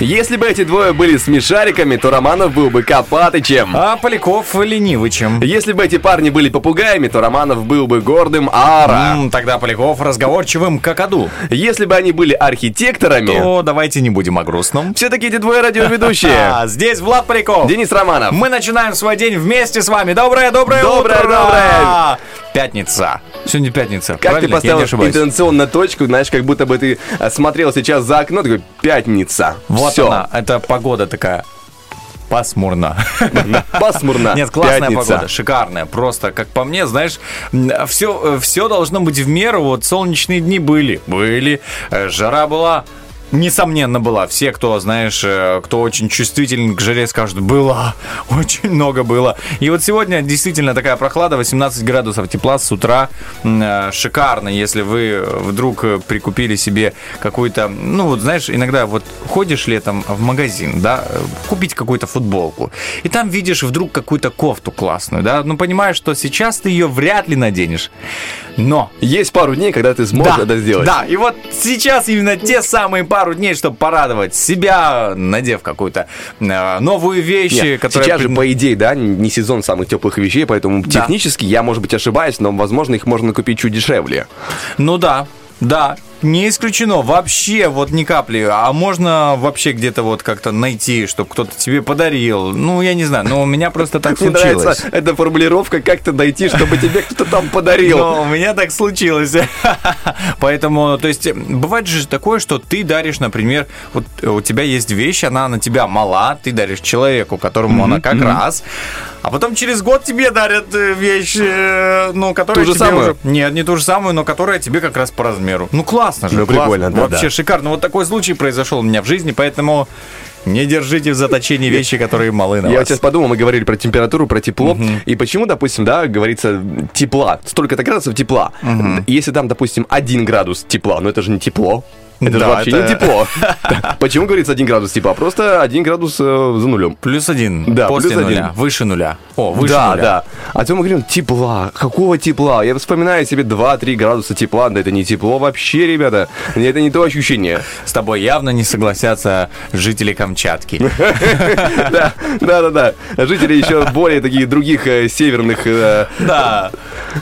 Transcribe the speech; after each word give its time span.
Если 0.00 0.36
бы 0.36 0.46
эти 0.48 0.64
двое 0.64 0.94
были 0.94 1.18
смешариками, 1.18 1.96
то 1.96 2.10
Романов 2.10 2.54
был 2.54 2.70
бы 2.70 2.82
Копатычем. 2.82 3.76
А 3.76 3.96
Поляков 3.98 4.54
ленивычем. 4.54 5.40
Если 5.42 5.74
бы 5.74 5.84
эти 5.84 5.98
парни 5.98 6.30
были 6.30 6.48
попугаями, 6.48 7.08
то 7.08 7.20
Романов 7.20 7.66
был 7.66 7.86
бы 7.86 8.00
гордым 8.00 8.48
Ара. 8.50 9.12
М, 9.14 9.30
Тогда 9.30 9.58
Поляков 9.58 10.00
разговорчивым 10.00 10.78
какаду. 10.78 11.28
Если 11.50 11.84
бы 11.84 11.94
они 11.96 12.12
были 12.12 12.32
архитекторами, 12.32 13.26
То 13.38 13.60
давайте 13.62 14.00
не 14.00 14.08
будем 14.08 14.38
о 14.38 14.44
грустном. 14.44 14.94
все-таки 14.94 15.26
эти 15.26 15.36
двое 15.36 15.60
радиоведущие. 15.60 16.30
А, 16.50 16.66
здесь 16.66 17.00
Влад 17.00 17.26
Поляков. 17.26 17.68
Денис 17.68 17.92
Романов. 17.92 18.32
Мы 18.32 18.48
начинаем 18.48 18.94
свой 18.94 19.16
день 19.16 19.36
вместе 19.38 19.82
с 19.82 19.88
вами. 19.88 20.14
Доброе, 20.14 20.50
доброе, 20.50 20.82
Доброе, 20.82 21.18
утро! 21.18 21.28
доброе. 21.28 22.18
Пятница. 22.54 23.20
Сегодня 23.46 23.70
пятница. 23.70 24.14
Как 24.14 24.40
ты 24.40 24.48
правильно? 24.48 24.66
Я 24.66 24.72
поставил 24.86 25.06
интенционно 25.06 25.66
точку, 25.66 26.06
знаешь, 26.06 26.30
как 26.30 26.44
будто 26.44 26.66
бы 26.66 26.78
ты 26.78 26.98
а, 27.18 27.30
смотрел 27.30 27.72
сейчас 27.72 28.04
за 28.04 28.18
окно, 28.20 28.42
такой, 28.42 28.60
пятница. 28.80 29.56
Вот 29.90 29.92
Всё. 29.92 30.06
она, 30.06 30.28
это 30.32 30.58
погода 30.60 31.06
такая. 31.06 31.44
Пасмурно. 32.28 32.96
Пасмурно. 33.72 34.34
Нет, 34.36 34.50
классная 34.50 34.88
Пятница. 34.88 35.08
погода, 35.08 35.28
шикарная. 35.28 35.84
Просто, 35.86 36.30
как 36.30 36.46
по 36.48 36.62
мне, 36.62 36.86
знаешь, 36.86 37.18
все, 37.88 38.38
все 38.40 38.68
должно 38.68 39.00
быть 39.00 39.18
в 39.18 39.26
меру. 39.26 39.62
Вот 39.64 39.84
солнечные 39.84 40.40
дни 40.40 40.60
были, 40.60 41.00
были, 41.08 41.60
э, 41.90 42.08
жара 42.08 42.46
была. 42.46 42.84
Несомненно, 43.32 44.00
была. 44.00 44.26
Все, 44.26 44.50
кто, 44.52 44.80
знаешь, 44.80 45.22
э, 45.24 45.60
кто 45.62 45.80
очень 45.82 46.08
чувствителен 46.08 46.74
к 46.74 46.80
жаре, 46.80 47.06
скажут, 47.06 47.40
было, 47.40 47.94
очень 48.30 48.70
много 48.70 49.04
было. 49.04 49.36
И 49.60 49.70
вот 49.70 49.82
сегодня 49.84 50.20
действительно 50.22 50.74
такая 50.74 50.96
прохлада, 50.96 51.36
18 51.36 51.84
градусов 51.84 52.28
тепла 52.28 52.58
с 52.58 52.72
утра. 52.72 53.08
Э, 53.44 53.90
Шикарно, 53.92 54.48
если 54.48 54.82
вы 54.82 55.24
вдруг 55.24 55.84
э, 55.84 56.00
прикупили 56.06 56.56
себе 56.56 56.92
какую-то, 57.20 57.68
ну 57.68 58.06
вот, 58.06 58.20
знаешь, 58.20 58.50
иногда 58.50 58.86
вот 58.86 59.04
ходишь 59.28 59.68
летом 59.68 60.04
в 60.08 60.20
магазин, 60.20 60.80
да, 60.80 61.04
купить 61.46 61.74
какую-то 61.74 62.06
футболку, 62.08 62.72
и 63.04 63.08
там 63.08 63.28
видишь 63.28 63.62
вдруг 63.62 63.92
какую-то 63.92 64.30
кофту 64.30 64.72
классную, 64.72 65.22
да, 65.22 65.42
ну 65.44 65.56
понимаешь, 65.56 65.96
что 65.96 66.14
сейчас 66.14 66.58
ты 66.58 66.70
ее 66.70 66.88
вряд 66.88 67.28
ли 67.28 67.36
наденешь. 67.36 67.90
Но 68.56 68.90
Есть 69.00 69.32
пару 69.32 69.54
дней, 69.54 69.72
когда 69.72 69.94
ты 69.94 70.06
сможешь 70.06 70.38
это 70.38 70.58
сделать. 70.58 70.84
да, 70.84 71.04
и 71.06 71.16
вот 71.16 71.36
сейчас 71.52 72.08
именно 72.08 72.36
те 72.36 72.60
самые 72.62 73.04
пару 73.04 73.19
дней, 73.34 73.54
чтобы 73.54 73.76
порадовать 73.76 74.34
себя, 74.34 75.14
надев 75.16 75.62
какую-то 75.62 76.06
э, 76.40 76.78
новую 76.80 77.22
вещь, 77.22 77.52
Нет, 77.62 77.80
которая... 77.80 78.06
сейчас 78.06 78.20
же, 78.20 78.28
по 78.28 78.50
идее, 78.52 78.76
да, 78.76 78.94
не 78.94 79.30
сезон 79.30 79.62
самых 79.62 79.88
теплых 79.88 80.18
вещей, 80.18 80.46
поэтому 80.46 80.82
Да. 80.82 80.90
технически 81.00 81.44
я, 81.44 81.62
может 81.62 81.82
быть, 81.82 81.94
ошибаюсь, 81.94 82.40
но, 82.40 82.52
возможно, 82.52 82.94
их 82.94 83.06
можно 83.06 83.32
купить 83.32 83.58
чуть 83.58 83.72
дешевле. 83.72 84.26
Ну 84.78 84.98
да, 84.98 85.26
да, 85.60 85.96
не 86.22 86.48
исключено, 86.48 87.02
вообще 87.02 87.68
вот 87.68 87.90
ни 87.90 88.04
капли. 88.04 88.46
А 88.50 88.72
можно 88.72 89.34
вообще 89.36 89.72
где-то 89.72 90.02
вот 90.02 90.22
как-то 90.22 90.52
найти, 90.52 91.06
чтобы 91.06 91.30
кто-то 91.30 91.52
тебе 91.56 91.82
подарил. 91.82 92.50
Ну, 92.50 92.82
я 92.82 92.94
не 92.94 93.04
знаю, 93.04 93.26
но 93.28 93.42
у 93.42 93.46
меня 93.46 93.70
просто 93.70 94.00
так 94.00 94.12
Мне 94.20 94.30
случилось. 94.30 94.62
нравится 94.64 94.88
эта 94.92 95.14
формулировка, 95.14 95.80
как-то 95.80 96.12
найти, 96.12 96.48
чтобы 96.48 96.76
тебе 96.78 97.02
кто-то 97.02 97.24
там 97.30 97.48
подарил. 97.48 97.98
Но 97.98 98.22
у 98.22 98.24
меня 98.26 98.54
так 98.54 98.70
случилось. 98.72 99.34
Поэтому, 100.40 100.98
то 100.98 101.08
есть, 101.08 101.30
бывает 101.32 101.86
же 101.86 102.06
такое, 102.06 102.38
что 102.38 102.58
ты 102.58 102.84
даришь, 102.84 103.20
например, 103.20 103.66
вот 103.92 104.04
у 104.22 104.40
тебя 104.40 104.62
есть 104.62 104.90
вещь, 104.90 105.24
она 105.24 105.48
на 105.48 105.58
тебя 105.58 105.86
мала, 105.86 106.38
ты 106.42 106.52
даришь 106.52 106.80
человеку, 106.80 107.38
которому 107.38 107.84
она 107.84 108.00
как 108.00 108.20
раз, 108.20 108.62
а 109.22 109.30
потом 109.30 109.54
через 109.54 109.82
год 109.82 110.04
тебе 110.04 110.30
дарят 110.30 110.74
э, 110.74 110.94
вещь, 110.94 111.36
э, 111.38 112.10
ну, 112.14 112.32
которая 112.32 112.64
Ту 112.64 112.72
же 112.72 112.78
тебе 112.78 112.86
самую? 112.86 113.04
уже- 113.10 113.16
Нет, 113.24 113.52
не 113.52 113.62
ту 113.62 113.76
же 113.76 113.84
самую, 113.84 114.14
но 114.14 114.24
которая 114.24 114.58
тебе 114.58 114.80
как 114.80 114.96
раз 114.96 115.10
по 115.10 115.24
размеру. 115.24 115.68
Ну, 115.72 115.84
классно 116.10 116.28
же, 116.28 116.36
Ну, 116.38 116.46
прикольно, 116.46 116.90
да, 116.90 117.00
Вообще 117.02 117.22
да. 117.24 117.30
шикарно. 117.30 117.70
Вот 117.70 117.80
такой 117.80 118.04
случай 118.06 118.34
произошел 118.34 118.80
у 118.80 118.82
меня 118.82 119.02
в 119.02 119.06
жизни, 119.06 119.32
поэтому 119.32 119.88
не 120.46 120.66
держите 120.66 121.12
в 121.12 121.14
заточении 121.14 121.68
вещи, 121.68 121.98
которые 121.98 122.32
малы 122.32 122.60
на 122.62 122.68
Я 122.68 122.78
вас. 122.78 122.88
сейчас 122.88 122.98
подумал, 122.98 123.28
мы 123.28 123.36
говорили 123.36 123.64
про 123.64 123.76
температуру, 123.76 124.26
про 124.26 124.40
тепло. 124.40 124.76
И 125.06 125.16
почему, 125.16 125.46
допустим, 125.46 125.84
да, 125.84 126.06
говорится 126.06 126.62
тепла, 126.92 127.40
столько-то 127.44 127.82
градусов 127.82 128.14
тепла. 128.14 128.52
Если 129.06 129.32
там, 129.32 129.48
допустим, 129.48 129.86
один 129.88 130.24
градус 130.24 130.64
тепла, 130.68 131.00
но 131.00 131.08
это 131.10 131.22
же 131.22 131.30
не 131.30 131.38
тепло. 131.38 131.84
Это 132.20 132.32
же 132.32 132.38
Да, 132.38 132.48
вообще 132.48 132.70
это- 132.70 132.82
не 132.82 132.88
тепло. 132.88 133.26
Почему 133.98 134.26
говорится 134.26 134.52
один 134.52 134.66
градус 134.66 134.92
тепла? 134.92 135.14
Просто 135.14 135.62
один 135.62 135.82
градус 135.82 136.16
э, 136.20 136.24
за 136.58 136.68
нулем. 136.68 136.96
Плюс 137.00 137.28
один. 137.28 137.74
Да, 137.74 137.88
после 137.88 138.10
плюс 138.10 138.22
нуля. 138.24 138.40
один. 138.46 138.52
Выше 138.54 138.84
нуля. 138.84 139.16
О, 139.36 139.52
выше 139.52 139.72
да, 139.74 139.90
нуля. 139.90 140.02
да. 140.02 140.24
А 140.52 140.64
то 140.64 140.74
мы 140.74 140.80
говорим, 140.80 141.02
тепла. 141.02 141.70
Какого 141.74 142.18
тепла? 142.18 142.62
Я 142.64 142.74
вспоминаю 142.76 143.24
себе 143.26 143.42
2-3 143.42 143.94
градуса 143.96 144.34
тепла. 144.34 144.68
Да 144.70 144.80
это 144.80 144.90
не 144.90 145.04
тепло 145.04 145.38
вообще, 145.38 145.86
ребята. 145.86 146.28
Это 146.54 146.80
не 146.80 146.90
то 146.90 147.02
ощущение. 147.02 147.60
С 147.84 147.92
тобой 147.92 148.20
явно 148.20 148.50
не 148.50 148.64
согласятся 148.64 149.48
жители 149.72 150.12
Камчатки. 150.12 150.80
Да, 151.90 152.12
да, 152.40 152.62
да, 152.62 152.70
да. 153.16 153.26
Жители 153.26 153.54
еще 153.54 153.84
более 153.92 154.20
таких 154.20 154.48
других 154.48 154.86
э, 154.86 155.08
северных 155.08 155.66
э, 155.66 156.06
Да, 156.20 156.70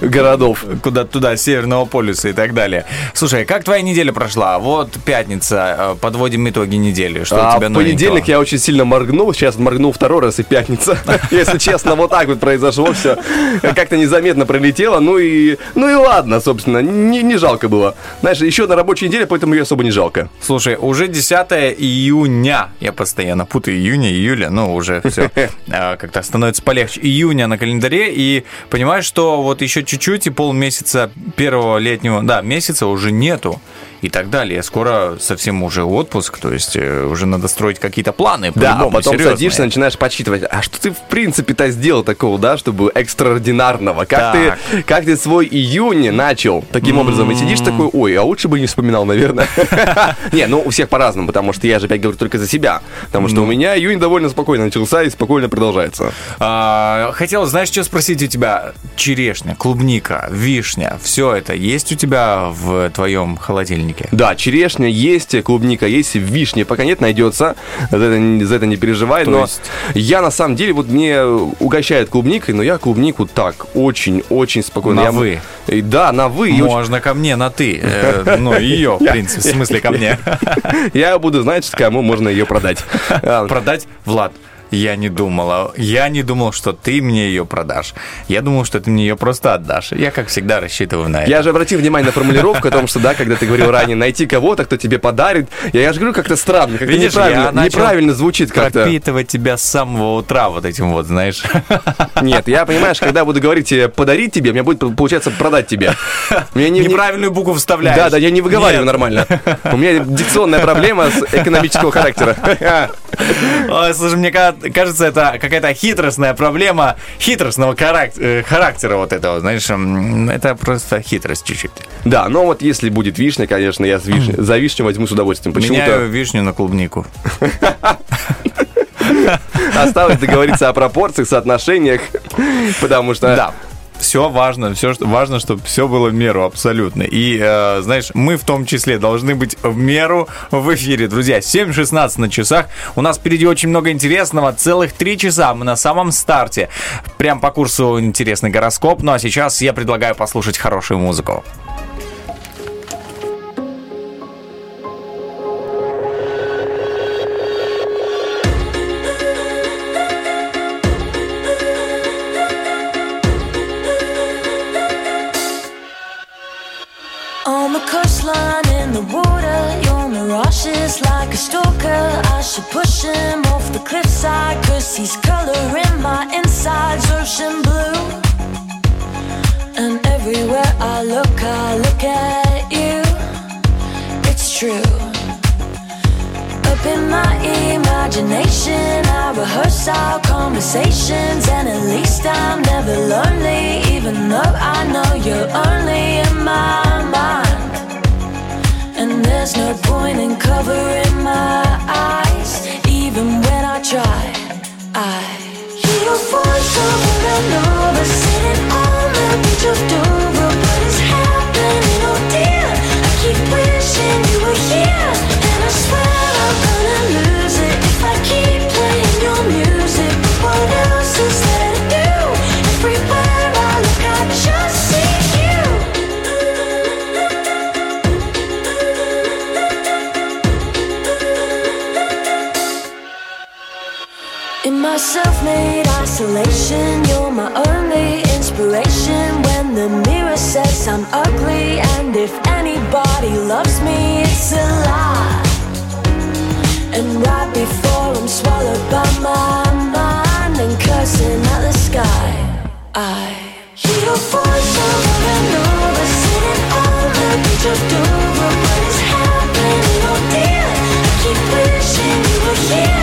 городов. 0.01 0.65
куда 0.83 1.05
туда, 1.05 1.37
Северного 1.37 1.85
полюса 1.85 2.29
и 2.29 2.33
так 2.33 2.55
далее. 2.55 2.85
Слушай, 3.15 3.45
как 3.45 3.65
твоя 3.65 3.83
неделя 3.83 4.13
прошла? 4.13 4.59
Вот 4.59 4.88
пятница, 5.05 5.77
э, 5.79 5.97
подводим 6.01 6.49
итоги 6.49 6.77
недели. 6.77 7.25
Что 7.25 7.37
у 7.37 7.39
А 7.39 7.57
тебя 7.57 7.69
в 7.69 7.73
понедельник 7.73 8.11
новенького? 8.11 8.31
я 8.31 8.41
очень 8.41 8.59
сильно 8.59 8.85
моргнул, 8.85 9.33
сейчас 9.35 9.57
моргнул 9.59 9.93
второй 9.93 10.23
раз 10.23 10.39
и 10.39 10.43
пятница. 10.43 10.99
Если 11.31 11.59
честно, 11.59 11.95
вот 11.95 12.11
так 12.11 12.29
вот 12.29 12.41
произошло 12.41 12.93
все. 12.93 13.17
Как-то 13.63 13.97
незаметно 13.97 14.47
пролетело, 14.47 15.01
ну 15.01 15.19
и, 15.19 15.57
ну 15.75 15.89
и 15.89 15.95
ладно, 15.95 16.41
собственно, 16.41 16.79
не, 16.79 17.23
не 17.23 17.37
жалко 17.37 17.69
было. 17.69 17.95
Знаешь, 18.21 18.39
еще 18.39 18.65
одна 18.65 18.77
рабочая 18.77 19.09
неделя, 19.09 19.27
поэтому 19.27 19.55
ее 19.55 19.63
особо 19.63 19.85
не 19.85 19.91
жалко. 19.91 20.29
Слушай, 20.41 20.77
уже 20.81 21.09
10 21.09 21.31
июня. 21.79 22.69
Я 22.81 22.93
постоянно 22.93 23.47
путаю 23.47 23.77
июня, 23.77 24.11
июля, 24.11 24.51
ну 24.51 24.75
уже 24.75 25.03
все 25.09 25.31
как-то 25.69 26.23
становится 26.23 26.63
полегче. 26.63 27.01
Июня 27.01 27.47
на 27.47 27.59
календаре, 27.59 28.13
и 28.15 28.45
понимаешь, 28.71 29.05
что 29.05 29.43
вот 29.43 29.63
еще 29.63 29.83
чуть-чуть 29.83 30.27
и 30.27 30.31
полмесяца 30.31 31.11
первого 31.37 31.79
летнего, 31.79 32.23
да, 32.23 32.41
месяца 32.43 32.87
уже 32.87 33.11
нету. 33.13 33.61
И 34.01 34.09
так 34.11 34.31
далее. 34.31 34.63
Скоро 34.63 35.17
совсем 35.21 35.63
уже 35.63 35.83
отпуск, 35.83 36.39
то 36.39 36.53
есть 36.53 36.77
э, 36.77 37.05
уже 37.05 37.27
надо 37.27 37.49
строить 37.49 37.79
какие-то 37.81 38.13
планы. 38.13 38.53
Да, 38.55 38.75
а 38.81 38.85
потом 38.91 39.15
серьезные. 39.15 39.31
садишься, 39.37 39.65
начинаешь 39.65 39.99
подсчитывать, 39.99 40.45
а 40.49 40.63
что 40.63 40.81
ты 40.81 40.91
в 40.93 41.01
принципе-то 41.09 41.69
сделал 41.71 42.05
такого, 42.05 42.39
да, 42.39 42.57
чтобы 42.57 42.93
экстраординарного? 42.95 44.05
Как 44.05 44.33
ты, 44.35 44.83
как 44.87 45.05
ты 45.05 45.17
свой 45.17 45.47
июнь 45.47 46.11
начал 46.13 46.65
таким 46.71 46.99
образом? 46.99 47.31
И 47.33 47.35
сидишь 47.35 47.61
такой, 47.61 47.89
ой, 47.93 48.15
а 48.17 48.23
лучше 48.23 48.47
бы 48.49 48.61
не 48.61 48.67
вспоминал, 48.67 49.05
наверное. 49.05 49.49
Не, 50.33 50.47
ну 50.47 50.63
у 50.65 50.71
всех 50.71 50.89
по-разному, 50.89 51.27
потому 51.27 51.53
что 51.53 51.67
я 51.67 51.79
же 51.81 51.87
опять 51.87 52.01
говорю 52.01 52.17
только 52.19 52.39
за 52.39 52.47
себя. 52.47 52.83
Потому 53.07 53.27
Ну. 53.27 53.33
что 53.33 53.43
у 53.43 53.47
меня 53.47 53.77
июнь 53.77 53.99
довольно 53.99 54.29
спокойно 54.29 54.67
начался 54.67 55.03
и 55.03 55.11
спокойно 55.11 55.49
продолжается. 55.49 56.13
А, 56.39 57.11
хотел, 57.15 57.47
знаешь, 57.47 57.69
что 57.69 57.83
спросить 57.83 58.23
у 58.23 58.27
тебя? 58.27 58.73
Черешня, 58.97 59.57
клубника, 59.57 60.29
вишня, 60.31 60.99
все 61.03 61.35
это 61.35 61.55
есть 61.55 61.91
у 61.93 61.97
тебя 61.97 62.49
в 62.51 62.91
твоем 62.91 63.37
холодильнике? 63.37 63.88
Да, 64.13 64.35
черешня 64.35 64.89
есть, 64.89 65.41
клубника 65.43 65.87
есть, 65.87 66.15
вишня 66.15 66.65
пока 66.65 66.85
нет, 66.85 67.01
найдется. 67.01 67.57
За 67.91 67.97
это, 67.97 68.19
не- 68.19 68.45
за 68.45 68.57
это 68.57 68.67
не 68.67 68.77
переживай. 68.77 69.25
То 69.25 69.31
но 69.31 69.41
есть- 69.43 69.61
я 69.95 70.23
на 70.23 70.31
самом 70.31 70.57
деле, 70.57 70.73
вот 70.73 70.89
мне 70.89 71.23
угощает 71.25 72.09
клубникой, 72.09 72.55
но 72.55 72.63
я 72.63 72.79
клубнику 72.79 73.27
так, 73.27 73.67
очень-очень 73.75 74.63
спокойно. 74.63 75.03
На 75.03 75.07
Я- 75.07 75.13
вы? 75.13 75.41
Да, 75.67 76.13
на 76.13 76.29
вы. 76.29 76.51
и 76.51 76.53
очень- 76.55 76.65
Можно 76.65 77.01
ко 77.01 77.15
мне 77.15 77.37
на 77.37 77.51
ты. 77.51 77.81
Э, 77.83 78.37
Ну, 78.39 78.59
ее, 78.59 78.97
в 79.01 79.05
принципе, 79.05 79.41
в 79.41 79.53
смысле 79.53 79.81
ко 79.81 79.91
мне. 79.91 80.19
Я 80.95 81.19
буду 81.19 81.43
знать, 81.43 81.69
кому 81.71 82.03
можно 82.03 82.29
ее 82.29 82.47
продать. 82.47 82.85
Продать, 83.49 83.87
Влад, 84.05 84.33
я 84.71 84.97
не 84.97 85.09
думала. 85.09 85.73
Я 85.77 86.09
не 86.09 86.23
думал, 86.23 86.53
что 86.53 86.73
ты 86.73 87.01
мне 87.03 87.29
ее 87.29 87.45
продашь. 87.47 87.95
Я 88.29 88.43
думал, 88.43 88.65
что 88.65 88.81
ты 88.81 88.91
мне 88.91 89.07
ее 89.07 89.17
просто 89.17 89.55
отдашь. 89.55 89.93
Я, 89.93 90.11
как 90.11 90.29
всегда, 90.29 90.61
рассчитываю 90.61 91.09
на 91.09 91.23
это. 91.23 91.31
Я 91.31 91.43
же 91.43 91.51
обратил 91.51 91.79
внимание 91.79 92.07
на 92.07 92.13
формулировку 92.13 92.69
о 92.69 92.71
том, 92.71 92.87
что, 92.87 92.99
да, 93.01 93.15
когда 93.15 93.37
ты 93.37 93.47
говорил 93.47 93.71
ранее, 93.71 93.97
найти 93.97 94.27
кого-то, 94.27 94.65
кто 94.65 94.77
тебе 94.77 94.99
подарит. 94.99 95.49
Я, 95.73 95.83
я 95.83 95.93
же 95.93 96.01
говорю, 96.01 96.15
как-то 96.15 96.37
странно, 96.37 96.79
как-то 96.79 96.93
Видишь, 96.93 97.13
неправильно, 97.13 97.65
неправильно 97.65 98.15
звучит 98.15 98.53
как-то. 98.53 98.83
Пропитывать 98.83 99.29
тебя 99.29 99.57
с 99.57 99.63
самого 99.63 100.19
утра 100.19 100.49
вот 100.49 100.65
этим 100.65 100.93
вот, 100.93 101.07
знаешь. 101.07 101.43
Нет, 102.23 102.49
я, 102.49 102.67
понимаешь, 102.67 102.99
когда 103.01 103.25
буду 103.25 103.41
говорить 103.41 103.69
тебе 103.69 103.89
подарить 103.89 104.33
тебе, 104.33 104.53
мне 104.53 104.63
будет 104.63 104.81
получаться 104.97 105.31
продать 105.31 105.67
тебе. 105.67 105.95
Мне 106.55 106.71
не, 106.71 106.81
не- 106.81 106.87
Неправильную 106.89 107.31
букву 107.31 107.55
вставляешь. 107.55 107.97
Да, 107.97 108.11
да, 108.11 108.19
я 108.19 108.31
не 108.31 108.41
выговариваю 108.41 108.85
Нет. 108.85 108.87
нормально. 108.87 109.27
У 109.73 109.77
меня 109.77 109.99
дикционная 110.01 110.61
проблема 110.61 111.11
с 111.11 111.23
экономического 111.35 111.93
характера. 111.93 112.37
Слушай, 113.95 114.17
мне 114.17 114.31
ка- 114.31 114.55
кажется, 114.75 115.07
это 115.07 115.39
какая-то 115.41 115.73
хитростная 115.75 116.35
проблема 116.35 116.97
хитростного 117.21 117.77
э, 117.79 118.43
характера 118.43 118.97
вот 118.97 119.13
этого, 119.13 119.41
знаешь, 119.41 119.69
это 120.31 120.55
просто 120.55 121.01
хитрость 121.01 121.45
чуть-чуть. 121.45 121.71
Да, 122.05 122.29
но 122.29 122.45
вот 122.45 122.63
если 122.63 122.91
будет 122.91 123.19
вишня, 123.19 123.47
конечно, 123.47 123.85
я 123.85 123.97
вишня- 123.97 124.41
за 124.41 124.59
вишню 124.59 124.85
возьму 124.85 125.07
с 125.07 125.13
удовольствием. 125.13 125.55
Меняю 125.57 126.09
вишню 126.09 126.43
на 126.43 126.53
клубнику. 126.53 127.07
осталось 129.75 130.19
договориться 130.19 130.69
о 130.69 130.73
пропорциях, 130.73 131.29
соотношениях, 131.29 132.01
потому 132.81 133.15
что... 133.15 133.35
Да. 133.35 133.55
Все 133.99 134.29
важно, 134.29 134.75
все 134.75 134.95
важно, 135.01 135.41
чтобы 135.41 135.63
все 135.65 135.89
было 135.89 136.09
в 136.09 136.15
меру 136.15 136.45
абсолютно. 136.45 137.03
И 137.03 137.39
э, 137.41 137.81
знаешь, 137.83 138.11
мы 138.15 138.37
в 138.37 138.45
том 138.45 138.65
числе 138.65 138.99
должны 138.99 139.35
быть 139.35 139.57
в 139.63 139.77
меру 139.77 140.29
в 140.51 140.75
эфире, 140.75 141.09
друзья. 141.09 141.39
7.16 141.39 142.21
на 142.21 142.31
часах. 142.31 142.67
У 142.97 143.03
нас 143.03 143.19
впереди 143.19 143.47
очень 143.47 143.69
много 143.69 143.91
интересного. 143.91 144.53
Целых 144.53 144.93
три 144.93 145.19
часа. 145.19 145.53
Мы 145.55 145.65
на 145.65 145.77
самом 145.77 146.13
старте. 146.13 146.69
Прям 147.17 147.41
по 147.41 147.51
курсу 147.51 148.01
интересный 148.01 148.51
гороскоп. 148.51 149.03
Ну 149.03 149.13
а 149.13 149.19
сейчас 149.19 149.61
я 149.61 149.73
предлагаю 149.73 150.15
послушать 150.15 150.59
хорошую 150.59 151.01
музыку. 151.01 151.45
Should 172.59 172.71
push 172.71 173.03
him 173.03 173.45
off 173.55 173.73
the 173.73 173.79
cliffside, 173.79 174.61
cause 174.65 174.97
he's 174.97 175.17
coloring 175.19 176.03
my 176.03 176.27
insides 176.35 177.09
ocean 177.13 177.63
blue. 177.63 178.01
And 179.77 180.05
everywhere 180.05 180.73
I 180.81 181.05
look, 181.05 181.37
I 181.41 181.77
look 181.77 182.03
at 182.03 182.73
you. 182.73 182.99
It's 184.29 184.59
true. 184.59 184.91
Up 186.73 186.85
in 186.85 187.09
my 187.09 187.33
imagination, 187.77 189.07
I 189.07 189.35
rehearse 189.39 189.87
our 189.87 190.19
conversations, 190.23 191.49
and 191.49 191.69
at 191.69 191.83
least 191.87 192.27
I'm 192.27 192.63
never 192.63 192.97
lonely, 193.15 193.87
even 193.95 194.29
though 194.29 194.55
I 194.75 194.85
know 194.93 195.15
you're 195.15 195.51
only 195.69 196.07
in 196.27 196.35
my 196.43 197.05
mind. 197.17 197.47
And 198.99 199.25
there's 199.25 199.57
no 199.57 199.75
point 199.85 200.19
in 200.19 200.35
covering 200.41 201.23
my 201.23 201.63
eyes, 201.87 202.28
try. 203.89 204.05
I 204.95 205.23
hear 205.81 206.01
your 206.05 206.21
voice 206.29 206.73
over 206.77 207.25
and 207.37 207.53
over, 207.57 208.05
sitting 208.05 208.63
on 208.69 209.05
the 209.17 209.29
beach 209.41 209.65
of 209.65 209.79
Dover, 209.89 210.53
but 210.61 210.81
it's 210.85 211.01
happening, 211.01 212.05
oh 212.05 212.21
dear. 212.29 212.69
I 212.69 213.13
keep 213.23 213.41
wishing 213.49 214.21
you 214.29 214.39
were 214.45 214.61
here, 214.69 215.13
Ugly, 241.39 241.79
and 241.81 242.17
if 242.17 242.35
anybody 242.49 243.31
loves 243.47 243.81
me, 243.83 244.23
it's 244.23 244.53
a 244.53 244.57
lie. 244.57 245.43
And 246.93 247.25
right 247.25 247.51
before 247.55 248.15
I'm 248.17 248.29
swallowed 248.29 248.91
by 248.91 249.07
my 249.21 249.63
mind 249.95 250.59
and 250.59 250.81
cursing 250.81 251.41
at 251.55 251.61
the 251.61 251.73
sky, 251.73 252.31
I 252.95 253.31
hear 253.75 253.99
your 254.05 254.17
voice 254.17 254.75
over 254.89 255.19
and 255.35 255.55
over, 255.63 256.07
sitting 256.23 256.63
on 256.83 256.93
the 257.07 257.31
beach 257.45 257.67
of 257.73 257.79
Dover. 257.91 258.53
But 258.65 258.81
it's 258.87 259.01
happening, 259.15 260.03
oh 260.11 260.21
dear. 260.35 260.67
I 260.99 261.13
keep 261.23 261.41
wishing 261.55 262.21
you 262.31 262.39
were 262.47 262.61
here, 262.69 262.98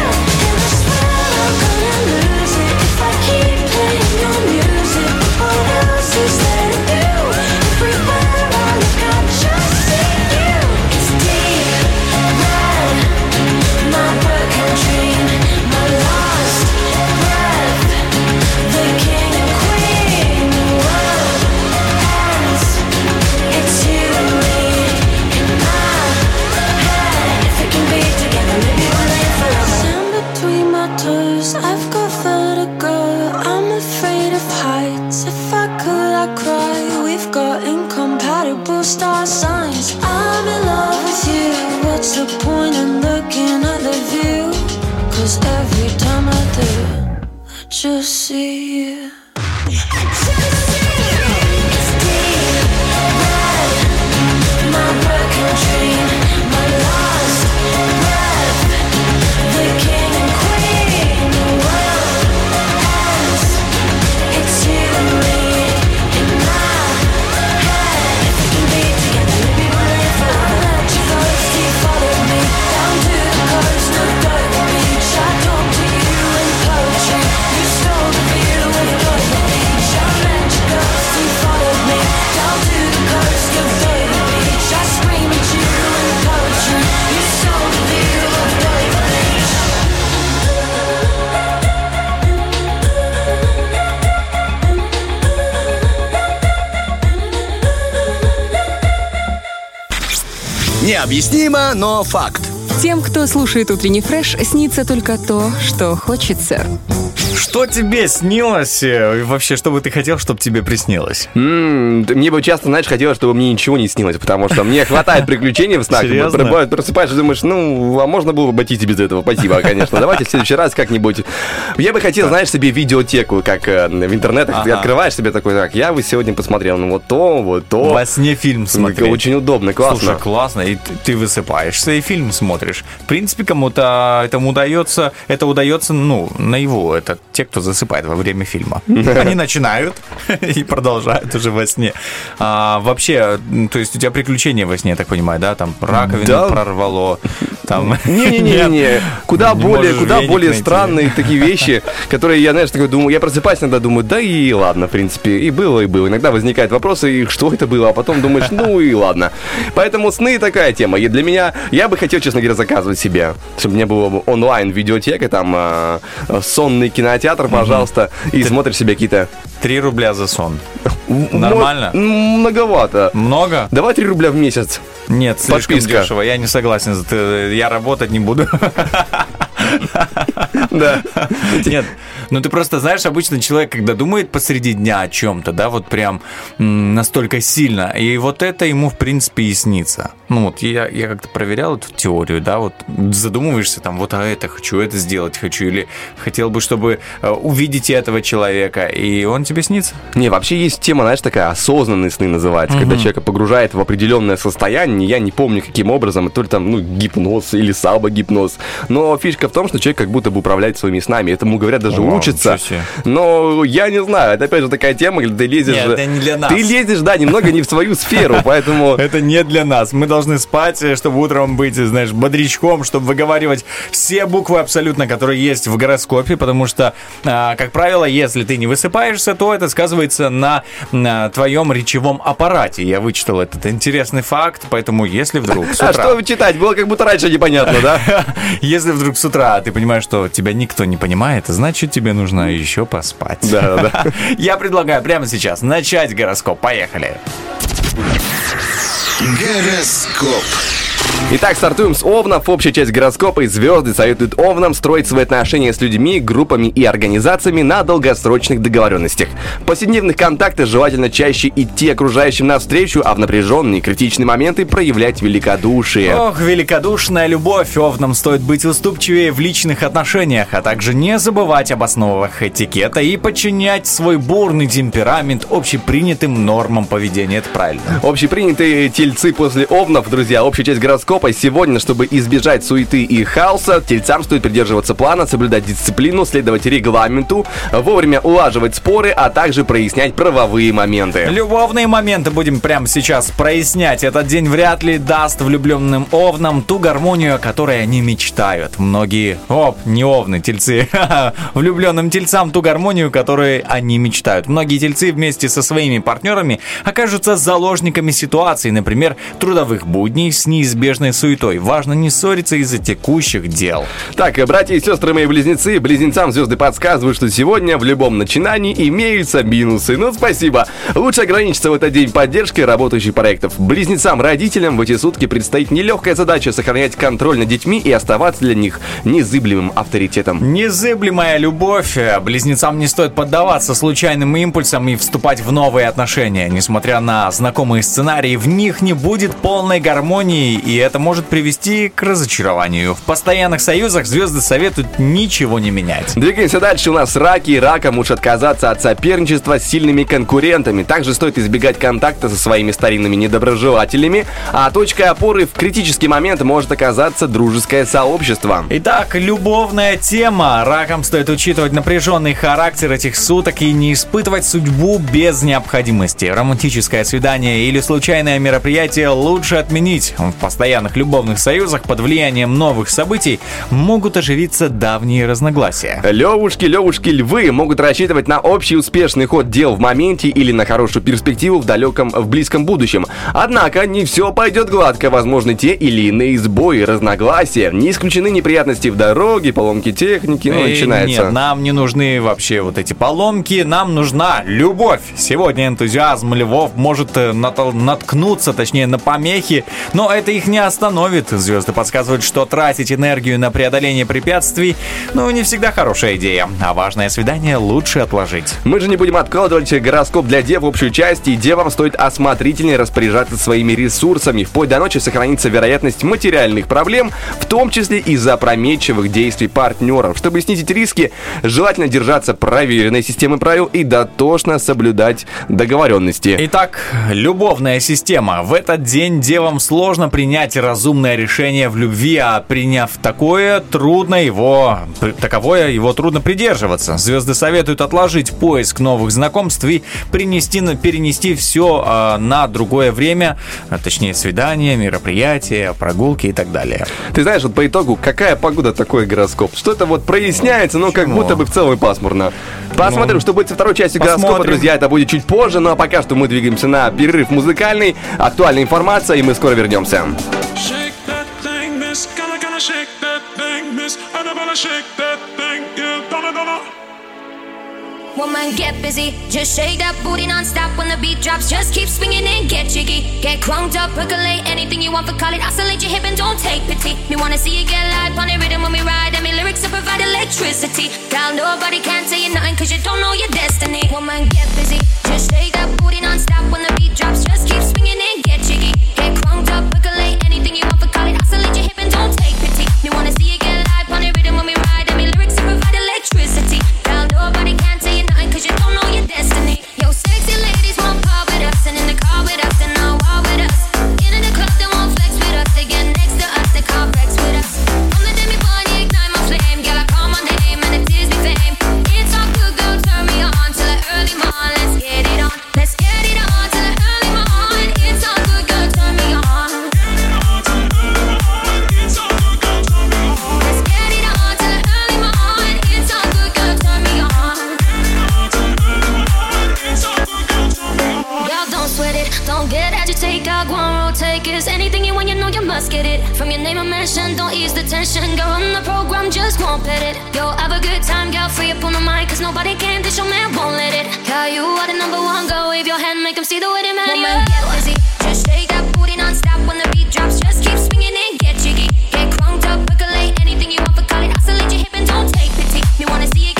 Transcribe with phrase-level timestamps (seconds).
[100.85, 102.43] Необъяснимо, но факт.
[102.79, 106.67] Тем, кто слушает утренний фреш, снится только то, что хочется.
[107.55, 108.83] Что тебе снилось?
[108.83, 111.29] э, И вообще, что бы ты хотел, чтобы тебе приснилось?
[111.35, 114.83] М, да Мне бы часто, знаешь, хотелось, чтобы мне ничего не снилось, потому что мне
[114.83, 116.01] хватает приключений в снах.
[116.01, 116.43] Серьезно?
[116.43, 119.21] Бывает, Просыпаешься и думаешь, ну, а можно было бы обойтись без этого?
[119.21, 120.01] Спасибо, конечно.
[120.01, 121.21] Давайте в следующий раз как-нибудь.
[121.77, 124.65] Я бы хотел, знаешь, себе видеотеку, как э, в интернетах.
[124.65, 124.79] Ты Ага.
[124.79, 127.93] открываешь себе такой, так, я бы сегодня посмотрел, ну, вот то, вот то.
[127.93, 129.09] Во сне фильм смотреть.
[129.09, 129.99] очень удобно, классно.
[129.99, 132.83] Слушай, классно, и ты, ты высыпаешься и фильм смотришь.
[132.99, 136.91] В принципе, кому-то этому удается, это удается, ну, наяву.
[136.91, 138.81] Это те, кто засыпает во время фильма.
[138.87, 139.95] Они начинают
[140.41, 141.93] и продолжают уже во сне.
[142.39, 143.39] А, вообще,
[143.71, 145.55] то есть у тебя приключения во сне, я так понимаю, да?
[145.55, 146.47] Там раковину Да.
[146.47, 147.19] прорвало,
[147.67, 147.97] там...
[148.05, 150.61] Не-не-не, куда Не более, куда более найти.
[150.61, 154.87] странные такие вещи, которые я, знаешь, такой думаю, я просыпаюсь иногда думаю, да и ладно,
[154.87, 156.07] в принципе, и было, и было.
[156.07, 159.31] Иногда возникают вопросы, и что это было, а потом думаешь, ну и ладно.
[159.73, 160.97] Поэтому сны такая тема.
[160.99, 164.69] И для меня, я бы хотел, честно говоря, заказывать себе, чтобы у меня была онлайн
[164.71, 165.99] видеотека, там э,
[166.29, 169.27] э, сонный кинотеатр, пожалуйста, и смотришь себе какие-то...
[169.61, 170.59] Три рубля за сон.
[171.07, 171.91] Нормально?
[171.93, 173.09] Многовато.
[173.13, 173.67] Много?
[173.71, 174.79] Давай 3 рубля в месяц.
[175.07, 176.01] Нет, слишком Подписка.
[176.01, 176.21] дешево.
[176.21, 177.05] Я не согласен.
[177.51, 178.47] Я работать не буду.
[180.79, 181.01] Да.
[181.65, 181.85] Нет,
[182.29, 186.21] ну ты просто знаешь, обычно человек, когда думает посреди дня о чем-то, да, вот прям
[186.57, 190.11] настолько сильно, и вот это ему, в принципе, и снится.
[190.29, 192.73] Ну вот я, я как-то проверял эту теорию, да, вот
[193.11, 197.89] задумываешься там, вот а это хочу, это сделать хочу, или хотел бы, чтобы э, увидеть
[197.89, 199.93] этого человека, и он тебе снится.
[200.15, 205.07] Не, вообще есть тема, знаешь, такая осознанные сны называется, когда человека погружает в определенное состояние,
[205.07, 208.57] я не помню каким образом, то ли там, ну, гипноз или сабо-гипноз.
[208.89, 211.31] Но фишка в том, что человек как будто бы управляет своими снами.
[211.31, 212.57] Этому говорят, даже Вау, учатся.
[213.03, 215.75] Но я не знаю, это опять же такая тема, где ты лезешь...
[215.75, 216.51] Нет, это не для нас.
[216.51, 218.95] Ты лезешь, да, немного не в свою сферу, поэтому...
[219.05, 219.93] Это не для нас.
[219.93, 225.43] Мы должны спать, э, чтобы утром быть, знаешь, бодрячком, чтобы выговаривать все буквы абсолютно, которые
[225.43, 226.93] есть в гороскопе, потому что,
[227.23, 232.83] а, как правило, если ты не высыпаешься, то это сказывается на, на твоем речевом аппарате.
[232.83, 236.57] Я вычитал этот интересный факт, поэтому если вдруг с А что читать?
[236.57, 237.99] Было как будто раньше непонятно, да?
[238.61, 242.85] Если вдруг с утра ты понимаешь, что тебя никто не понимает, значит тебе нужно еще
[242.85, 243.39] поспать.
[243.51, 244.05] Да, да, да.
[244.37, 246.59] Я предлагаю прямо сейчас начать гороскоп.
[246.59, 247.17] Поехали.
[249.19, 250.43] Гороскоп.
[251.31, 252.47] Итак, стартуем с Овнов.
[252.47, 257.63] Общая часть гороскопа и звезды советуют Овнам строить свои отношения с людьми, группами и организациями
[257.63, 259.29] на долгосрочных договоренностях.
[259.59, 266.15] В повседневных контактах желательно чаще идти окружающим навстречу, а в напряженные критичные моменты проявлять великодушие.
[266.15, 267.75] Ох, великодушная любовь.
[267.75, 273.17] Овнам стоит быть уступчивее в личных отношениях, а также не забывать об основах этикета и
[273.17, 277.37] подчинять свой бурный темперамент общепринятым нормам поведения.
[277.37, 277.99] Это правильно.
[278.03, 281.33] Общепринятые тельцы после Овнов, друзья, общая часть гороскопа.
[281.33, 288.19] Сегодня, чтобы избежать суеты и хаоса, тельцам стоит придерживаться плана, соблюдать дисциплину, следовать регламенту, вовремя
[288.19, 291.25] улаживать споры, а также прояснять правовые моменты.
[291.31, 294.03] Любовные моменты будем прямо сейчас прояснять.
[294.03, 298.77] Этот день вряд ли даст влюбленным овнам ту гармонию, о которой они мечтают.
[298.77, 300.87] Многие, оп, не овны, тельцы,
[301.55, 304.45] влюбленным тельцам ту гармонию, которой они мечтают.
[304.45, 311.57] Многие тельцы вместе со своими партнерами окажутся заложниками ситуаций, например, трудовых будней с неизбежной суетой.
[311.59, 313.85] Важно не ссориться из-за текущих дел.
[314.15, 318.75] Так, э, братья и сестры мои близнецы, близнецам звезды подсказывают, что сегодня в любом начинании
[318.89, 319.97] имеются минусы.
[319.97, 320.67] Ну, спасибо.
[320.93, 323.53] Лучше ограничиться в этот день поддержкой работающих проектов.
[323.57, 328.55] Близнецам, родителям в эти сутки предстоит нелегкая задача сохранять контроль над детьми и оставаться для
[328.55, 330.53] них незыблемым авторитетом.
[330.53, 331.97] Незыблемая любовь.
[331.97, 336.49] Э, Близнецам не стоит поддаваться случайным импульсам и вступать в новые отношения.
[336.49, 342.01] Несмотря на знакомые сценарии, в них не будет полной гармонии, и это может привести к
[342.01, 342.95] разочарованию.
[342.95, 346.13] В постоянных союзах звезды советуют ничего не менять.
[346.15, 346.89] Двигаемся дальше.
[346.89, 350.83] У нас раки и раком лучше отказаться от соперничества с сильными конкурентами.
[350.83, 356.71] Также стоит избегать контакта со своими старинными недоброжелателями, а точкой опоры в критический момент может
[356.71, 358.65] оказаться дружеское сообщество.
[358.69, 360.63] Итак, любовная тема.
[360.65, 366.25] Ракам стоит учитывать напряженный характер этих суток и не испытывать судьбу без необходимости.
[366.25, 370.15] Романтическое свидание или случайное мероприятие лучше отменить.
[370.17, 376.01] В постоянных любовных союзах под влиянием новых событий могут оживиться давние разногласия.
[376.09, 381.03] Левушки, левушки, львы могут рассчитывать на общий успешный ход дел в моменте или на хорошую
[381.03, 383.05] перспективу в далеком, в близком будущем.
[383.33, 388.95] Однако не все пойдет гладко, возможны те или иные сбои, разногласия, не исключены неприятности в
[388.95, 391.23] дороге, поломки техники, ну, Эй, начинается.
[391.23, 395.01] Нет, нам не нужны вообще вот эти поломки, нам нужна любовь.
[395.17, 401.29] Сегодня энтузиазм львов может э, наткнуться, точнее, на помехи, но это их их не остановит.
[401.29, 404.75] Звезды подсказывают, что тратить энергию на преодоление препятствий,
[405.13, 406.47] ну, не всегда хорошая идея.
[406.61, 408.53] А важное свидание лучше отложить.
[408.63, 412.77] Мы же не будем откладывать гороскоп для дев в общую часть, и девам стоит осмотрительнее
[412.77, 414.43] распоряжаться своими ресурсами.
[414.43, 420.17] Вплоть до ночи сохранится вероятность материальных проблем, в том числе из-за опрометчивых действий партнеров.
[420.17, 421.11] Чтобы снизить риски,
[421.43, 426.35] желательно держаться проверенной системы правил и дотошно соблюдать договоренности.
[426.39, 428.43] Итак, любовная система.
[428.43, 434.79] В этот день девам сложно принять разумное решение в любви, а приняв такое, трудно его,
[435.19, 436.97] таковое его трудно придерживаться.
[436.97, 443.37] Звезды советуют отложить поиск новых знакомств и принести, перенести все э, на другое время,
[443.69, 446.85] а, точнее свидания, мероприятия, прогулки и так далее.
[447.13, 449.55] Ты знаешь, вот по итогу, какая погода такой гороскоп?
[449.55, 452.33] Что-то вот проясняется, но как будто бы в целом пасмурно.
[452.75, 454.75] Посмотрим, ну, что будет со второй частью гороскопа, друзья.
[454.75, 457.95] Это будет чуть позже, ну а пока что мы двигаемся на перерыв музыкальный.
[458.17, 460.03] Актуальная информация, и мы скоро вернемся.
[468.17, 469.11] Woman, get busy.
[469.29, 471.49] Just shake that booty non-stop when the beat drops.
[471.49, 473.19] Just keep swinging and get jiggy.
[473.19, 475.43] Get crunked up, percolate anything you want for call it.
[475.43, 476.95] Oscillate your hip and don't take pity.
[477.09, 479.11] Me wanna see you get live on the rhythm when we ride.
[479.15, 480.87] And me lyrics to provide electricity.
[481.11, 483.83] Girl, nobody can tell you nothing cause you don't know your destiny.
[483.91, 484.79] Woman, get busy.
[485.11, 487.25] Just shake that booty non-stop when the beat drops.
[487.25, 488.71] Just keep swinging and get jiggy.
[488.95, 489.74] Get crunked up,
[490.23, 491.19] anything you want for call it.
[491.21, 492.65] Oscillate your hip and don't take pity.
[492.83, 493.39] Me wanna see you
[535.55, 536.03] must get it.
[536.17, 538.03] From your name I mention, don't ease the tension.
[538.19, 539.95] Girl, on the program, just won't pet it.
[540.13, 542.09] Yo, have a good time, girl, free up on the mic.
[542.09, 543.85] Cause nobody can dish your man, won't let it.
[544.03, 546.61] Girl, you are the number one, go wave your hand, make them see the way
[546.61, 546.91] they man.
[546.91, 550.19] Woman, get busy, just shake that booty non-stop when the beat drops.
[550.19, 551.71] Just keep swinging and get jiggy.
[551.95, 554.11] Get crunked up, percolate anything you want for call it.
[554.11, 555.63] Oscillate your hip and don't take pity.
[555.79, 556.34] Me wanna see you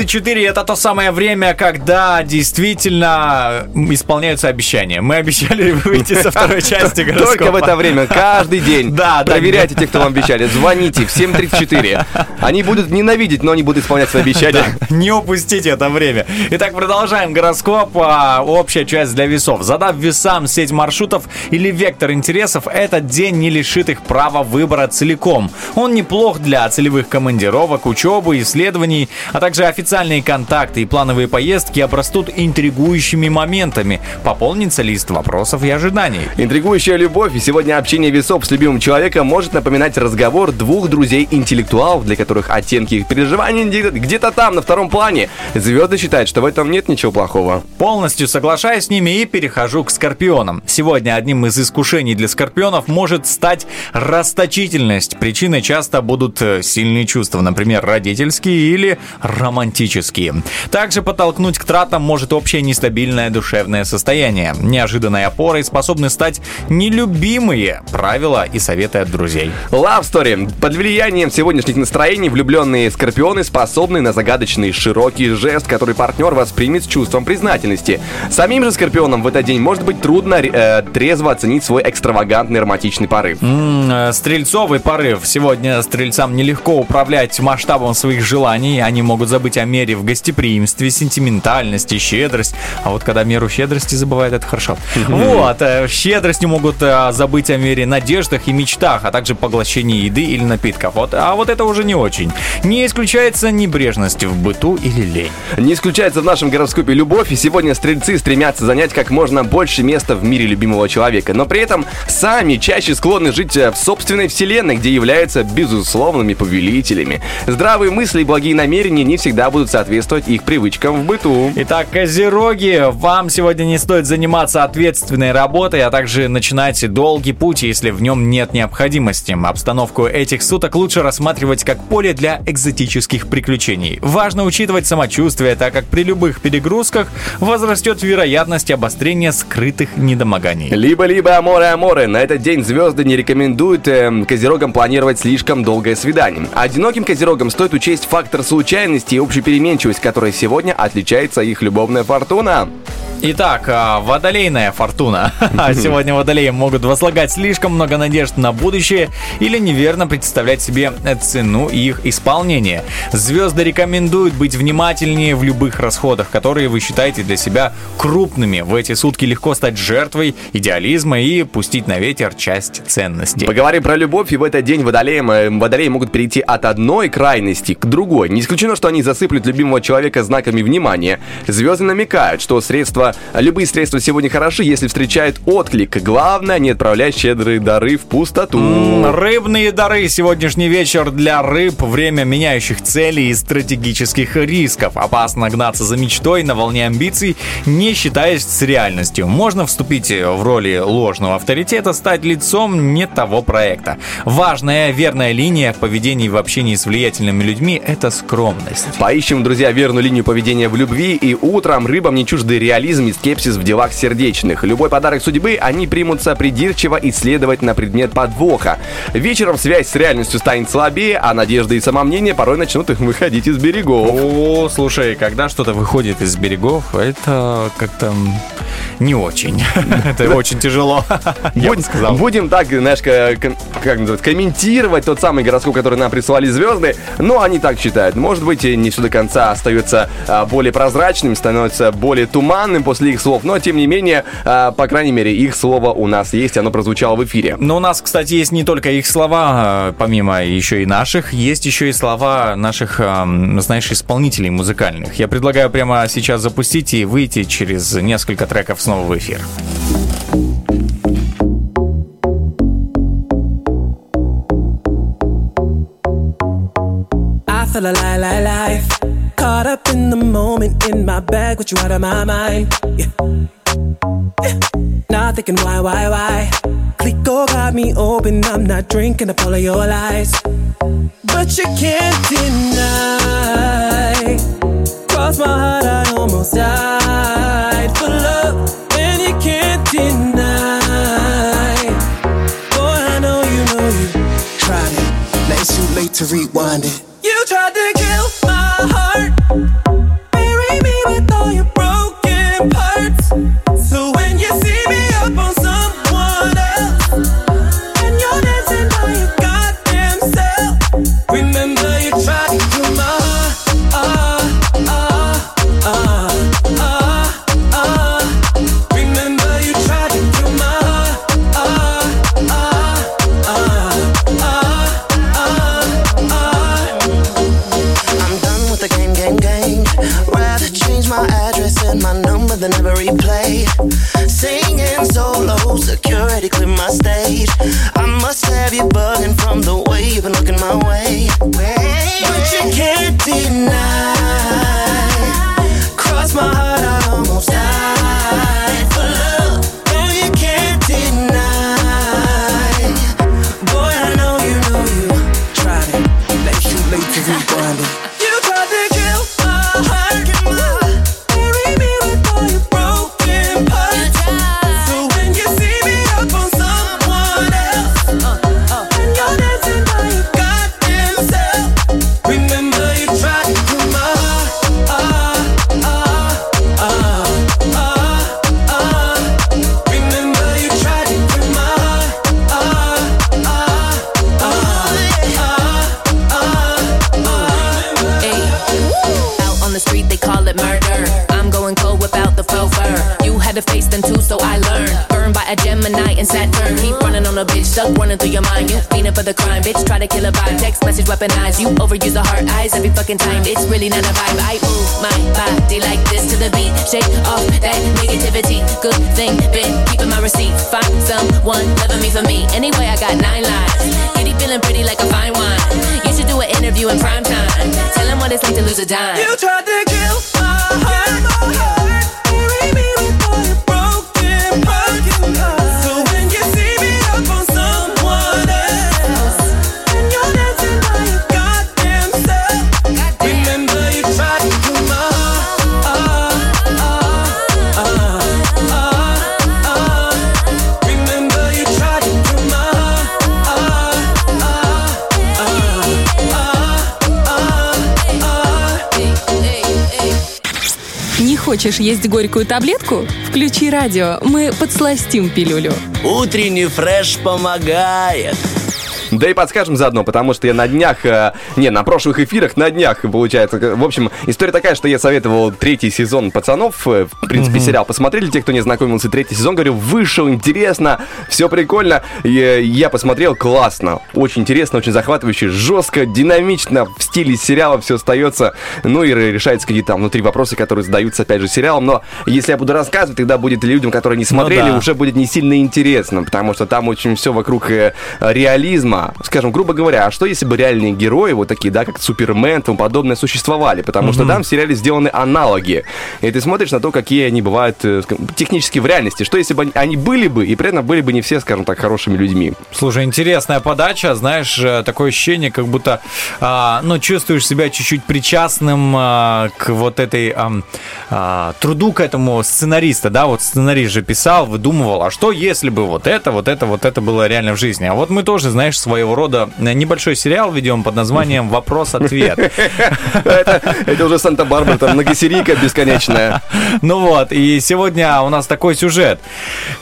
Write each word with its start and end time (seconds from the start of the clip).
7.34 0.00 0.48
это 0.48 0.64
то 0.64 0.76
самое 0.76 1.10
время, 1.10 1.54
когда 1.54 2.22
действительно 2.22 3.68
исполняются 3.74 4.48
обещания. 4.48 5.00
Мы 5.00 5.16
обещали 5.16 5.72
выйти 5.84 6.14
со 6.14 6.30
второй 6.30 6.62
части 6.62 7.02
гороскопа. 7.02 7.36
Только 7.36 7.52
в 7.52 7.56
это 7.56 7.76
время, 7.76 8.06
каждый 8.06 8.60
день. 8.60 8.90
Да. 9.00 9.22
Проверяйте 9.24 9.74
тех, 9.74 9.88
кто 9.88 10.00
вам 10.00 10.08
обещали. 10.08 10.46
Звоните 10.46 11.06
в 11.06 11.10
734. 11.10 12.04
Они 12.40 12.62
будут 12.62 12.90
ненавидеть, 12.90 13.42
но 13.42 13.52
они 13.52 13.62
будут 13.62 13.82
исполнять 13.82 14.10
свои 14.10 14.22
обещания. 14.22 14.64
Не 14.90 15.10
упустите 15.10 15.70
это 15.70 15.88
время. 15.88 16.26
Итак, 16.50 16.74
продолжаем 16.74 17.32
гороскоп. 17.32 17.96
А, 17.96 18.42
Общая 18.42 18.84
часть 18.84 19.14
для 19.14 19.26
весов. 19.26 19.62
Задав 19.62 19.96
весам 19.96 20.46
сеть 20.46 20.70
маршрутов 20.70 21.24
или 21.50 21.70
вектор 21.70 22.10
интересов, 22.12 22.66
этот 22.66 23.06
день 23.06 23.36
не 23.36 23.48
лишит 23.48 23.88
их 23.88 24.02
права 24.02 24.42
выбора 24.42 24.86
целиком. 24.88 25.50
Он 25.76 25.94
неплох 25.94 26.40
для 26.40 26.68
целевых 26.68 27.08
командировок, 27.08 27.86
учебы, 27.86 28.40
исследований, 28.40 29.08
а 29.32 29.40
также 29.40 29.64
официальные 29.90 30.22
контакты 30.22 30.82
и 30.82 30.84
плановые 30.84 31.26
поездки 31.26 31.80
обрастут 31.80 32.30
интригующими 32.36 33.28
моментами. 33.28 34.00
Пополнится 34.22 34.82
лист 34.82 35.10
вопросов 35.10 35.64
и 35.64 35.70
ожиданий. 35.70 36.28
Интригующая 36.36 36.94
любовь 36.94 37.34
и 37.34 37.40
сегодня 37.40 37.76
общение 37.76 38.12
весов 38.12 38.46
с 38.46 38.50
любимым 38.52 38.78
человеком 38.78 39.26
может 39.26 39.52
напоминать 39.52 39.98
разговор 39.98 40.52
двух 40.52 40.88
друзей-интеллектуалов, 40.88 42.06
для 42.06 42.14
которых 42.14 42.50
оттенки 42.50 42.94
их 42.94 43.08
переживаний 43.08 43.64
где- 43.64 43.90
где-то 43.90 44.30
там, 44.30 44.54
на 44.54 44.62
втором 44.62 44.90
плане. 44.90 45.28
Звезды 45.56 45.98
считают, 45.98 46.28
что 46.28 46.40
в 46.40 46.44
этом 46.44 46.70
нет 46.70 46.88
ничего 46.88 47.10
плохого. 47.10 47.64
Полностью 47.78 48.28
соглашаюсь 48.28 48.84
с 48.84 48.90
ними 48.90 49.10
и 49.22 49.24
перехожу 49.24 49.82
к 49.82 49.90
скорпионам. 49.90 50.62
Сегодня 50.66 51.16
одним 51.16 51.46
из 51.46 51.58
искушений 51.58 52.14
для 52.14 52.28
скорпионов 52.28 52.86
может 52.86 53.26
стать 53.26 53.66
расточительность. 53.92 55.18
Причиной 55.18 55.62
часто 55.62 56.00
будут 56.00 56.40
э, 56.42 56.62
сильные 56.62 57.06
чувства, 57.06 57.40
например, 57.40 57.84
родительские 57.84 58.72
или 58.72 58.96
романтические. 59.20 59.69
Также 60.70 61.02
подтолкнуть 61.02 61.58
к 61.58 61.64
тратам 61.64 62.02
может 62.02 62.32
общее 62.32 62.62
нестабильное 62.62 63.30
душевное 63.30 63.84
состояние. 63.84 64.54
Неожиданной 64.60 65.24
опорой 65.24 65.64
способны 65.64 66.08
стать 66.10 66.40
нелюбимые 66.68 67.82
правила 67.90 68.44
и 68.44 68.58
советы 68.58 68.98
от 68.98 69.10
друзей. 69.10 69.50
Love 69.70 70.02
Story. 70.02 70.50
Под 70.60 70.74
влиянием 70.74 71.30
сегодняшних 71.30 71.76
настроений 71.76 72.28
влюбленные 72.28 72.90
скорпионы 72.90 73.44
способны 73.44 74.00
на 74.00 74.12
загадочный 74.12 74.72
широкий 74.72 75.30
жест, 75.30 75.66
который 75.66 75.94
партнер 75.94 76.34
воспримет 76.34 76.84
с 76.84 76.86
чувством 76.86 77.24
признательности. 77.24 78.00
Самим 78.30 78.64
же 78.64 78.72
скорпионам 78.72 79.22
в 79.22 79.26
этот 79.26 79.44
день 79.44 79.60
может 79.60 79.84
быть 79.84 80.00
трудно 80.00 80.36
э, 80.36 80.82
трезво 80.82 81.32
оценить 81.32 81.64
свой 81.64 81.82
экстравагантный 81.84 82.60
романтичный 82.60 83.08
порыв. 83.08 83.38
Э, 83.42 84.12
Стрельцовый 84.12 84.80
порыв. 84.80 85.20
Сегодня 85.24 85.82
стрельцам 85.82 86.36
нелегко 86.36 86.76
управлять 86.76 87.38
масштабом 87.40 87.94
своих 87.94 88.24
желаний. 88.24 88.80
Они 88.80 89.00
они 89.00 89.06
могут 89.06 89.30
забыть 89.30 89.56
о 89.60 89.64
мере 89.64 89.96
в 89.96 90.04
гостеприимстве, 90.04 90.90
сентиментальности, 90.90 91.98
щедрость. 91.98 92.54
А 92.82 92.90
вот 92.90 93.04
когда 93.04 93.24
меру 93.24 93.48
щедрости 93.48 93.94
забывают, 93.94 94.34
это 94.34 94.46
хорошо. 94.46 94.76
Вот, 95.08 95.60
э, 95.60 95.86
щедростью 95.88 96.48
могут 96.48 96.76
э, 96.80 97.12
забыть 97.12 97.50
о 97.50 97.56
мере 97.56 97.86
надеждах 97.86 98.48
и 98.48 98.52
мечтах, 98.52 99.04
а 99.04 99.10
также 99.10 99.34
поглощении 99.34 100.04
еды 100.04 100.22
или 100.22 100.44
напитков. 100.44 100.94
Вот, 100.94 101.14
а 101.14 101.34
вот 101.34 101.48
это 101.48 101.64
уже 101.64 101.84
не 101.84 101.94
очень. 101.94 102.32
Не 102.64 102.86
исключается 102.86 103.50
небрежность 103.50 104.24
в 104.24 104.36
быту 104.36 104.76
или 104.76 105.02
лень. 105.02 105.32
Не 105.58 105.74
исключается 105.74 106.20
в 106.20 106.24
нашем 106.24 106.50
гороскопе 106.50 106.94
любовь, 106.94 107.32
и 107.32 107.36
сегодня 107.36 107.74
стрельцы 107.74 108.18
стремятся 108.18 108.64
занять 108.64 108.92
как 108.92 109.10
можно 109.10 109.44
больше 109.44 109.82
места 109.82 110.16
в 110.16 110.24
мире 110.24 110.46
любимого 110.46 110.88
человека, 110.88 111.34
но 111.34 111.46
при 111.46 111.60
этом 111.60 111.86
сами 112.08 112.56
чаще 112.56 112.94
склонны 112.94 113.32
жить 113.32 113.56
э, 113.56 113.70
в 113.70 113.76
собственной 113.76 114.28
вселенной, 114.28 114.76
где 114.76 114.92
являются 114.92 115.42
безусловными 115.42 116.34
повелителями. 116.34 117.20
Здравые 117.46 117.90
мысли 117.90 118.20
и 118.20 118.24
благие 118.24 118.54
намерения 118.54 119.04
не 119.04 119.16
всегда 119.16 119.49
будут 119.50 119.70
соответствовать 119.70 120.28
их 120.28 120.44
привычкам 120.44 121.02
в 121.02 121.06
быту. 121.06 121.52
Итак, 121.56 121.88
козероги, 121.90 122.84
вам 122.90 123.28
сегодня 123.30 123.64
не 123.64 123.78
стоит 123.78 124.06
заниматься 124.06 124.64
ответственной 124.64 125.32
работой, 125.32 125.82
а 125.82 125.90
также 125.90 126.28
начинать 126.28 126.92
долгий 126.92 127.32
путь, 127.32 127.62
если 127.62 127.90
в 127.90 128.02
нем 128.02 128.30
нет 128.30 128.52
необходимости. 128.52 129.36
Обстановку 129.42 130.06
этих 130.06 130.42
суток 130.42 130.74
лучше 130.74 131.02
рассматривать 131.02 131.64
как 131.64 131.82
поле 131.84 132.12
для 132.12 132.42
экзотических 132.46 133.26
приключений. 133.28 133.98
Важно 134.02 134.44
учитывать 134.44 134.86
самочувствие, 134.86 135.56
так 135.56 135.72
как 135.72 135.84
при 135.86 136.04
любых 136.04 136.40
перегрузках 136.40 137.08
возрастет 137.40 138.02
вероятность 138.02 138.70
обострения 138.70 139.32
скрытых 139.32 139.96
недомоганий. 139.96 140.70
Либо-либо 140.70 141.36
аморе-аморе. 141.36 142.06
На 142.06 142.18
этот 142.18 142.42
день 142.42 142.64
звезды 142.64 143.04
не 143.04 143.16
рекомендуют 143.16 143.88
э, 143.88 144.24
козерогам 144.26 144.72
планировать 144.72 145.18
слишком 145.18 145.64
долгое 145.64 145.96
свидание. 145.96 146.48
Одиноким 146.54 147.04
козерогам 147.04 147.50
стоит 147.50 147.74
учесть 147.74 148.04
фактор 148.04 148.42
случайности 148.42 149.16
и 149.16 149.18
общую 149.40 149.42
переменчивость, 149.42 150.00
которой 150.00 150.32
сегодня 150.32 150.72
отличается 150.72 151.40
их 151.40 151.62
любовная 151.62 152.04
фортуна. 152.04 152.68
Итак, 153.22 153.64
а, 153.68 154.00
водолейная 154.00 154.72
фортуна. 154.72 155.32
Сегодня 155.74 156.14
водолеи 156.14 156.48
могут 156.48 156.84
возлагать 156.86 157.30
слишком 157.30 157.74
много 157.74 157.98
надежд 157.98 158.38
на 158.38 158.50
будущее 158.52 159.10
или 159.40 159.58
неверно 159.58 160.06
представлять 160.06 160.62
себе 160.62 160.92
цену 161.20 161.68
их 161.68 162.00
исполнения. 162.04 162.82
Звезды 163.12 163.62
рекомендуют 163.62 164.32
быть 164.34 164.54
внимательнее 164.54 165.36
в 165.36 165.42
любых 165.42 165.80
расходах, 165.80 166.30
которые 166.30 166.68
вы 166.68 166.80
считаете 166.80 167.22
для 167.22 167.36
себя 167.36 167.74
крупными. 167.98 168.62
В 168.62 168.74
эти 168.74 168.94
сутки 168.94 169.26
легко 169.26 169.54
стать 169.54 169.76
жертвой 169.76 170.34
идеализма 170.54 171.20
и 171.20 171.42
пустить 171.42 171.86
на 171.86 171.98
ветер 171.98 172.32
часть 172.32 172.82
ценностей. 172.86 173.44
Поговорим 173.44 173.82
про 173.82 173.96
любовь, 173.96 174.32
и 174.32 174.38
в 174.38 174.42
этот 174.42 174.64
день 174.64 174.82
водолеям, 174.82 175.30
э, 175.30 175.50
водолеи 175.50 175.88
могут 175.88 176.10
перейти 176.10 176.40
от 176.40 176.64
одной 176.64 177.10
крайности 177.10 177.74
к 177.74 177.84
другой. 177.84 178.30
Не 178.30 178.40
исключено, 178.40 178.76
что 178.76 178.88
они 178.88 179.02
засыплют 179.30 179.46
любимого 179.46 179.80
человека 179.80 180.22
знаками 180.24 180.62
внимания. 180.62 181.20
Звезды 181.46 181.84
намекают, 181.84 182.42
что 182.42 182.60
средства, 182.60 183.14
любые 183.34 183.66
средства 183.66 184.00
сегодня 184.00 184.28
хороши, 184.28 184.64
если 184.64 184.88
встречают 184.88 185.40
отклик. 185.46 186.02
Главное, 186.02 186.58
не 186.58 186.70
отправлять 186.70 187.16
щедрые 187.16 187.60
дары 187.60 187.96
в 187.96 188.02
пустоту. 188.02 189.04
Рыбные 189.12 189.72
дары. 189.72 190.08
Сегодняшний 190.08 190.68
вечер 190.68 191.10
для 191.10 191.42
рыб. 191.42 191.80
Время 191.82 192.24
меняющих 192.24 192.82
целей 192.82 193.28
и 193.28 193.34
стратегических 193.34 194.36
рисков. 194.36 194.96
Опасно 194.96 195.48
гнаться 195.48 195.84
за 195.84 195.96
мечтой 195.96 196.42
на 196.42 196.54
волне 196.54 196.86
амбиций, 196.86 197.36
не 197.66 197.94
считаясь 197.94 198.44
с 198.44 198.62
реальностью. 198.62 199.26
Можно 199.28 199.66
вступить 199.66 200.10
в 200.10 200.42
роли 200.42 200.78
ложного 200.78 201.36
авторитета, 201.36 201.92
стать 201.92 202.24
лицом 202.24 202.94
не 202.94 203.06
того 203.06 203.42
проекта. 203.42 203.98
Важная 204.24 204.90
верная 204.90 205.32
линия 205.32 205.72
в 205.72 205.76
поведении 205.76 206.26
и 206.26 206.28
в 206.28 206.36
общении 206.36 206.74
с 206.74 206.86
влиятельными 206.86 207.44
людьми– 207.44 207.80
это 207.86 208.10
скромность. 208.10 208.86
Поищем, 209.20 209.42
друзья, 209.42 209.70
верную 209.70 210.02
линию 210.02 210.24
поведения 210.24 210.70
в 210.70 210.76
любви, 210.76 211.14
и 211.14 211.34
утром 211.34 211.86
рыбам 211.86 212.14
не 212.14 212.24
чужды 212.24 212.58
реализм 212.58 213.06
и 213.08 213.12
скепсис 213.12 213.56
в 213.56 213.62
делах 213.62 213.92
сердечных. 213.92 214.64
Любой 214.64 214.88
подарок 214.88 215.22
судьбы 215.22 215.58
они 215.60 215.86
примутся 215.86 216.34
придирчиво 216.34 216.98
исследовать 217.02 217.60
на 217.60 217.74
предмет 217.74 218.12
подвоха. 218.12 218.78
Вечером 219.12 219.58
связь 219.58 219.88
с 219.88 219.94
реальностью 219.94 220.40
станет 220.40 220.70
слабее, 220.70 221.18
а 221.18 221.34
надежды 221.34 221.76
и 221.76 221.80
самомнение 221.80 222.34
порой 222.34 222.56
начнут 222.56 222.88
их 222.88 223.00
выходить 223.00 223.46
из 223.46 223.58
берегов. 223.58 224.08
О, 224.10 224.70
слушай, 224.70 225.14
когда 225.16 225.50
что-то 225.50 225.74
выходит 225.74 226.22
из 226.22 226.34
берегов, 226.36 226.94
это 226.94 227.70
как-то 227.76 228.14
не 229.00 229.14
очень. 229.14 229.62
Это 230.04 230.34
очень 230.34 230.58
тяжело. 230.58 231.04
Будем 232.18 232.48
так, 232.48 232.68
знаешь, 232.68 233.02
как 233.02 233.98
называется, 233.98 234.24
комментировать 234.24 235.04
тот 235.04 235.20
самый 235.20 235.42
гороскоп, 235.42 235.74
который 235.74 235.98
нам 235.98 236.10
прислали 236.10 236.46
звезды, 236.46 236.94
но 237.18 237.40
они 237.40 237.58
так 237.58 237.78
считают. 237.78 238.14
Может 238.14 238.44
быть, 238.44 238.64
и 238.64 238.76
не 238.76 238.90
все 238.90 239.02
до 239.02 239.09
конца 239.10 239.50
остается 239.50 240.08
а, 240.26 240.46
более 240.46 240.72
прозрачным, 240.72 241.36
становится 241.36 241.92
более 241.92 242.26
туманным 242.26 242.82
после 242.82 243.12
их 243.12 243.20
слов, 243.20 243.44
но 243.44 243.58
тем 243.58 243.76
не 243.76 243.86
менее, 243.86 244.24
а, 244.44 244.72
по 244.72 244.86
крайней 244.88 245.12
мере, 245.12 245.34
их 245.34 245.54
слово 245.54 245.90
у 245.90 246.06
нас 246.06 246.32
есть, 246.32 246.56
оно 246.56 246.70
прозвучало 246.70 247.16
в 247.16 247.24
эфире. 247.24 247.56
Но 247.58 247.76
у 247.76 247.80
нас, 247.80 248.00
кстати, 248.02 248.34
есть 248.34 248.52
не 248.52 248.64
только 248.64 248.90
их 248.90 249.06
слова, 249.06 249.90
э, 249.90 249.92
помимо 249.98 250.44
еще 250.44 250.82
и 250.82 250.86
наших, 250.86 251.32
есть 251.32 251.66
еще 251.66 251.88
и 251.88 251.92
слова 251.92 252.54
наших, 252.56 252.98
знаешь, 252.98 253.90
исполнителей 253.90 254.50
музыкальных. 254.50 255.14
Я 255.14 255.28
предлагаю 255.28 255.70
прямо 255.70 256.06
сейчас 256.08 256.40
запустить 256.40 256.94
и 256.94 257.04
выйти 257.04 257.44
через 257.44 257.94
несколько 257.94 258.46
треков 258.46 258.80
снова 258.80 259.06
в 259.06 259.16
эфир. 259.16 259.40
I 267.80 267.82
feel 267.82 267.92
alive, 267.92 268.18
alive, 268.18 268.44
life. 268.44 269.00
Caught 269.36 269.66
up 269.66 269.88
in 269.88 270.10
the 270.10 270.16
moment, 270.16 270.86
in 270.86 271.06
my 271.06 271.20
bag, 271.20 271.56
with 271.56 271.72
you 271.72 271.78
out 271.78 271.90
of 271.90 272.02
my 272.02 272.24
mind. 272.24 272.68
Yeah. 272.98 273.06
Yeah. 274.42 274.58
Not 275.08 275.36
thinking 275.36 275.56
why, 275.56 275.80
why, 275.80 276.10
why. 276.10 276.50
Clico 276.98 277.46
got 277.46 277.72
me 277.72 277.94
open, 277.94 278.44
I'm 278.44 278.66
not 278.66 278.90
drinking 278.90 279.30
up 279.30 279.42
all 279.46 279.54
of 279.54 279.62
your 279.62 279.76
lies. 279.76 280.30
But 281.24 281.56
you 281.56 281.64
can't 281.80 282.28
deny. 282.28 283.16
Cross 285.08 285.38
my 285.38 285.46
heart, 285.46 285.84
I 285.86 286.12
almost 286.18 286.52
died 286.52 287.96
for 287.96 288.08
love, 288.08 288.69
late 295.94 296.12
to 296.14 296.24
rewind 296.26 296.84
it. 296.84 297.02
You 297.22 297.44
tried 297.46 297.74
to 297.74 297.79
security 336.40 336.48
clear 336.48 336.76
my 336.76 336.88
stage. 336.88 337.48
I 337.96 338.06
must 338.22 338.46
have 338.46 338.72
you 338.72 338.84
bugging 338.84 339.38
from 339.40 339.62
the 339.62 339.76
way 339.90 340.08
you've 340.08 340.24
been 340.24 340.32
looking 340.32 340.58
my 340.60 340.76
way. 340.88 341.28
Message 401.20 401.36
weaponized. 401.36 401.60
You 401.60 401.68
overuse 401.76 402.14
the 402.14 402.22
heart 402.22 402.48
eyes 402.50 402.74
every 402.74 402.90
fucking 402.90 403.18
time. 403.18 403.42
It's 403.44 403.64
really 403.68 403.88
not 403.88 404.04
a 404.04 404.12
vibe. 404.12 404.40
I 404.40 404.56
move 404.64 404.88
my 405.04 405.18
body 405.36 405.80
like 405.80 406.00
this 406.08 406.30
to 406.32 406.36
the 406.36 406.50
beat. 406.50 406.72
Shake 406.88 407.04
off 407.28 407.44
that 407.60 407.80
negativity. 408.00 408.64
Good 408.80 408.96
thing, 409.14 409.36
been 409.52 409.84
keeping 409.86 410.08
my 410.08 410.20
receipt. 410.20 410.52
Find 410.72 410.94
someone 411.02 411.66
loving 411.76 412.00
me 412.00 412.10
for 412.10 412.22
me. 412.22 412.46
Anyway, 412.54 412.86
I 412.86 412.96
got 412.96 413.16
nine 413.20 413.44
lives. 413.44 413.96
Kitty 414.16 414.32
feeling 414.38 414.60
pretty 414.60 414.84
like 414.84 415.00
a 415.00 415.06
fine 415.06 415.32
wine. 415.32 415.60
You 416.04 416.12
should 416.14 416.26
do 416.26 416.40
an 416.40 416.48
interview 416.56 416.88
in 416.88 416.98
prime 416.98 417.24
time. 417.24 417.70
Tell 417.94 418.06
him 418.06 418.18
what 418.18 418.32
it's 418.32 418.42
like 418.42 418.54
to 418.54 418.62
lose 418.62 418.78
a 418.78 418.86
dime. 418.86 419.18
You 419.18 419.36
tried 419.36 419.66
to 419.66 419.84
kill 419.88 420.16
my 420.40 420.56
heart. 420.80 421.79
Хочешь 451.60 451.78
есть 451.78 452.08
горькую 452.08 452.46
таблетку? 452.46 453.06
Включи 453.28 453.68
радио, 453.68 454.18
мы 454.22 454.50
подсластим 454.58 455.28
пилюлю. 455.28 455.74
Утренний 456.02 456.64
фреш 456.64 457.18
помогает. 457.18 458.34
Да 459.20 459.28
и 459.28 459.34
подскажем 459.34 459.76
заодно, 459.76 460.02
потому 460.02 460.32
что 460.32 460.46
я 460.46 460.54
на 460.54 460.66
днях, 460.66 461.04
э, 461.04 461.34
не, 461.56 461.68
на 461.68 461.82
прошлых 461.82 462.20
эфирах, 462.20 462.56
на 462.56 462.70
днях, 462.70 463.02
получается. 463.02 463.58
В 463.76 463.84
общем, 463.84 464.10
история 464.26 464.50
такая, 464.50 464.74
что 464.74 464.88
я 464.88 464.98
советовал 464.98 465.52
третий 465.52 465.90
сезон 465.90 466.30
«Пацанов». 466.30 466.86
э, 466.86 467.06
В 467.20 467.28
принципе, 467.28 467.60
сериал 467.60 467.84
посмотрели, 467.84 468.30
те, 468.30 468.40
кто 468.40 468.52
не 468.52 468.62
знакомился, 468.62 469.10
третий 469.10 469.34
сезон, 469.34 469.56
говорю, 469.56 469.74
вышел, 469.74 470.26
интересно, 470.30 471.00
все 471.28 471.50
прикольно. 471.50 472.02
И, 472.24 472.34
э, 472.38 472.62
я 472.62 472.88
посмотрел, 472.88 473.36
классно, 473.36 473.98
очень 474.14 474.40
интересно, 474.40 474.78
очень 474.78 474.92
захватывающе, 474.92 475.50
жестко, 475.50 476.06
динамично, 476.06 476.86
в 476.86 477.02
стиле 477.02 477.36
сериала 477.36 477.78
все 477.78 477.96
остается. 477.96 478.54
Ну 478.84 479.02
и 479.02 479.12
ре- 479.12 479.32
решаются 479.32 479.66
какие-то 479.66 479.88
там 479.88 480.00
внутри 480.00 480.22
вопросы, 480.22 480.56
которые 480.56 480.82
задаются, 480.82 481.24
опять 481.24 481.42
же, 481.42 481.48
сериалом. 481.48 481.84
Но 481.84 482.02
если 482.24 482.52
я 482.52 482.56
буду 482.56 482.72
рассказывать, 482.72 483.18
тогда 483.18 483.36
будет 483.36 483.64
людям, 483.64 483.90
которые 483.90 484.16
не 484.16 484.24
смотрели, 484.24 484.70
да. 484.70 484.78
уже 484.78 484.94
будет 484.94 485.14
не 485.14 485.26
сильно 485.26 485.60
интересно, 485.60 486.22
потому 486.22 486.54
что 486.54 486.64
там 486.64 486.88
очень 486.88 487.16
все 487.16 487.34
вокруг 487.34 487.70
э, 487.70 487.92
Скажем, 489.22 489.52
грубо 489.52 489.72
говоря, 489.74 490.06
а 490.06 490.10
что 490.10 490.26
если 490.26 490.46
бы 490.46 490.56
реальные 490.56 490.92
герои, 490.92 491.32
вот 491.32 491.48
такие, 491.48 491.70
да, 491.70 491.84
как 491.84 492.00
Супермен 492.00 492.60
и 492.60 492.62
тому 492.62 492.78
подобное, 492.78 493.16
существовали? 493.16 493.82
Потому 493.82 494.12
что 494.12 494.24
там 494.26 494.42
в 494.42 494.46
сериале 494.46 494.74
сделаны 494.74 495.10
аналоги. 495.12 495.84
И 496.20 496.30
ты 496.30 496.40
смотришь 496.40 496.70
на 496.70 496.80
то, 496.80 496.90
какие 496.90 497.26
они 497.26 497.42
бывают 497.42 497.78
э, 497.84 498.02
технически 498.36 498.78
в 498.78 498.86
реальности. 498.86 499.24
Что 499.24 499.38
если 499.38 499.54
бы 499.54 499.70
они- 499.74 499.96
были 499.96 500.28
бы, 500.28 500.46
и 500.46 500.54
при 500.56 500.68
этом 500.68 500.84
были 500.84 501.00
бы 501.00 501.12
не 501.12 501.20
все, 501.22 501.40
скажем 501.40 501.64
так, 501.64 501.78
хорошими 501.78 502.16
людьми? 502.16 502.52
Слушай, 502.72 503.04
интересная 503.04 503.60
подача, 503.60 504.14
знаешь, 504.14 504.58
э, 504.58 504.82
такое 504.84 505.08
ощущение, 505.08 505.50
как 505.50 505.66
будто, 505.66 506.00
а, 506.40 506.80
ну, 506.82 506.98
чувствуешь 506.98 507.46
себя 507.46 507.70
чуть-чуть 507.70 508.04
причастным 508.04 508.94
а, 508.96 509.48
к 509.56 509.70
вот 509.70 510.00
этой 510.00 510.30
ам, 510.30 510.64
а, 511.10 511.54
труду 511.60 511.92
к 511.92 512.00
этому 512.00 512.42
сценариста, 512.42 513.10
да, 513.10 513.26
вот 513.26 513.42
сценарист 513.42 513.92
же 513.92 514.02
писал, 514.02 514.46
выдумывал, 514.46 515.02
а 515.02 515.10
что 515.10 515.32
если 515.32 515.68
бы 515.70 515.86
вот 515.86 516.06
это, 516.06 516.30
вот 516.30 516.48
это, 516.48 516.66
вот 516.66 516.84
это 516.84 517.00
было 517.00 517.26
реально 517.26 517.54
в 517.54 517.58
жизни? 517.58 517.86
А 517.86 517.94
вот 517.94 518.10
мы 518.10 518.22
тоже, 518.22 518.50
знаешь, 518.50 518.78
своего 519.00 519.14
рода 519.14 519.48
небольшой 519.58 520.14
сериал 520.14 520.52
ведем 520.52 520.82
под 520.82 520.94
названием 520.94 521.48
«Вопрос-ответ». 521.50 522.38
Это 523.24 524.04
уже 524.04 524.18
Санта-Барбара, 524.18 524.76
там 524.76 524.92
многосерийка 524.92 525.56
бесконечная. 525.56 526.42
Ну 526.82 527.00
вот, 527.00 527.32
и 527.32 527.60
сегодня 527.60 528.20
у 528.20 528.28
нас 528.28 528.46
такой 528.46 528.74
сюжет. 528.74 529.18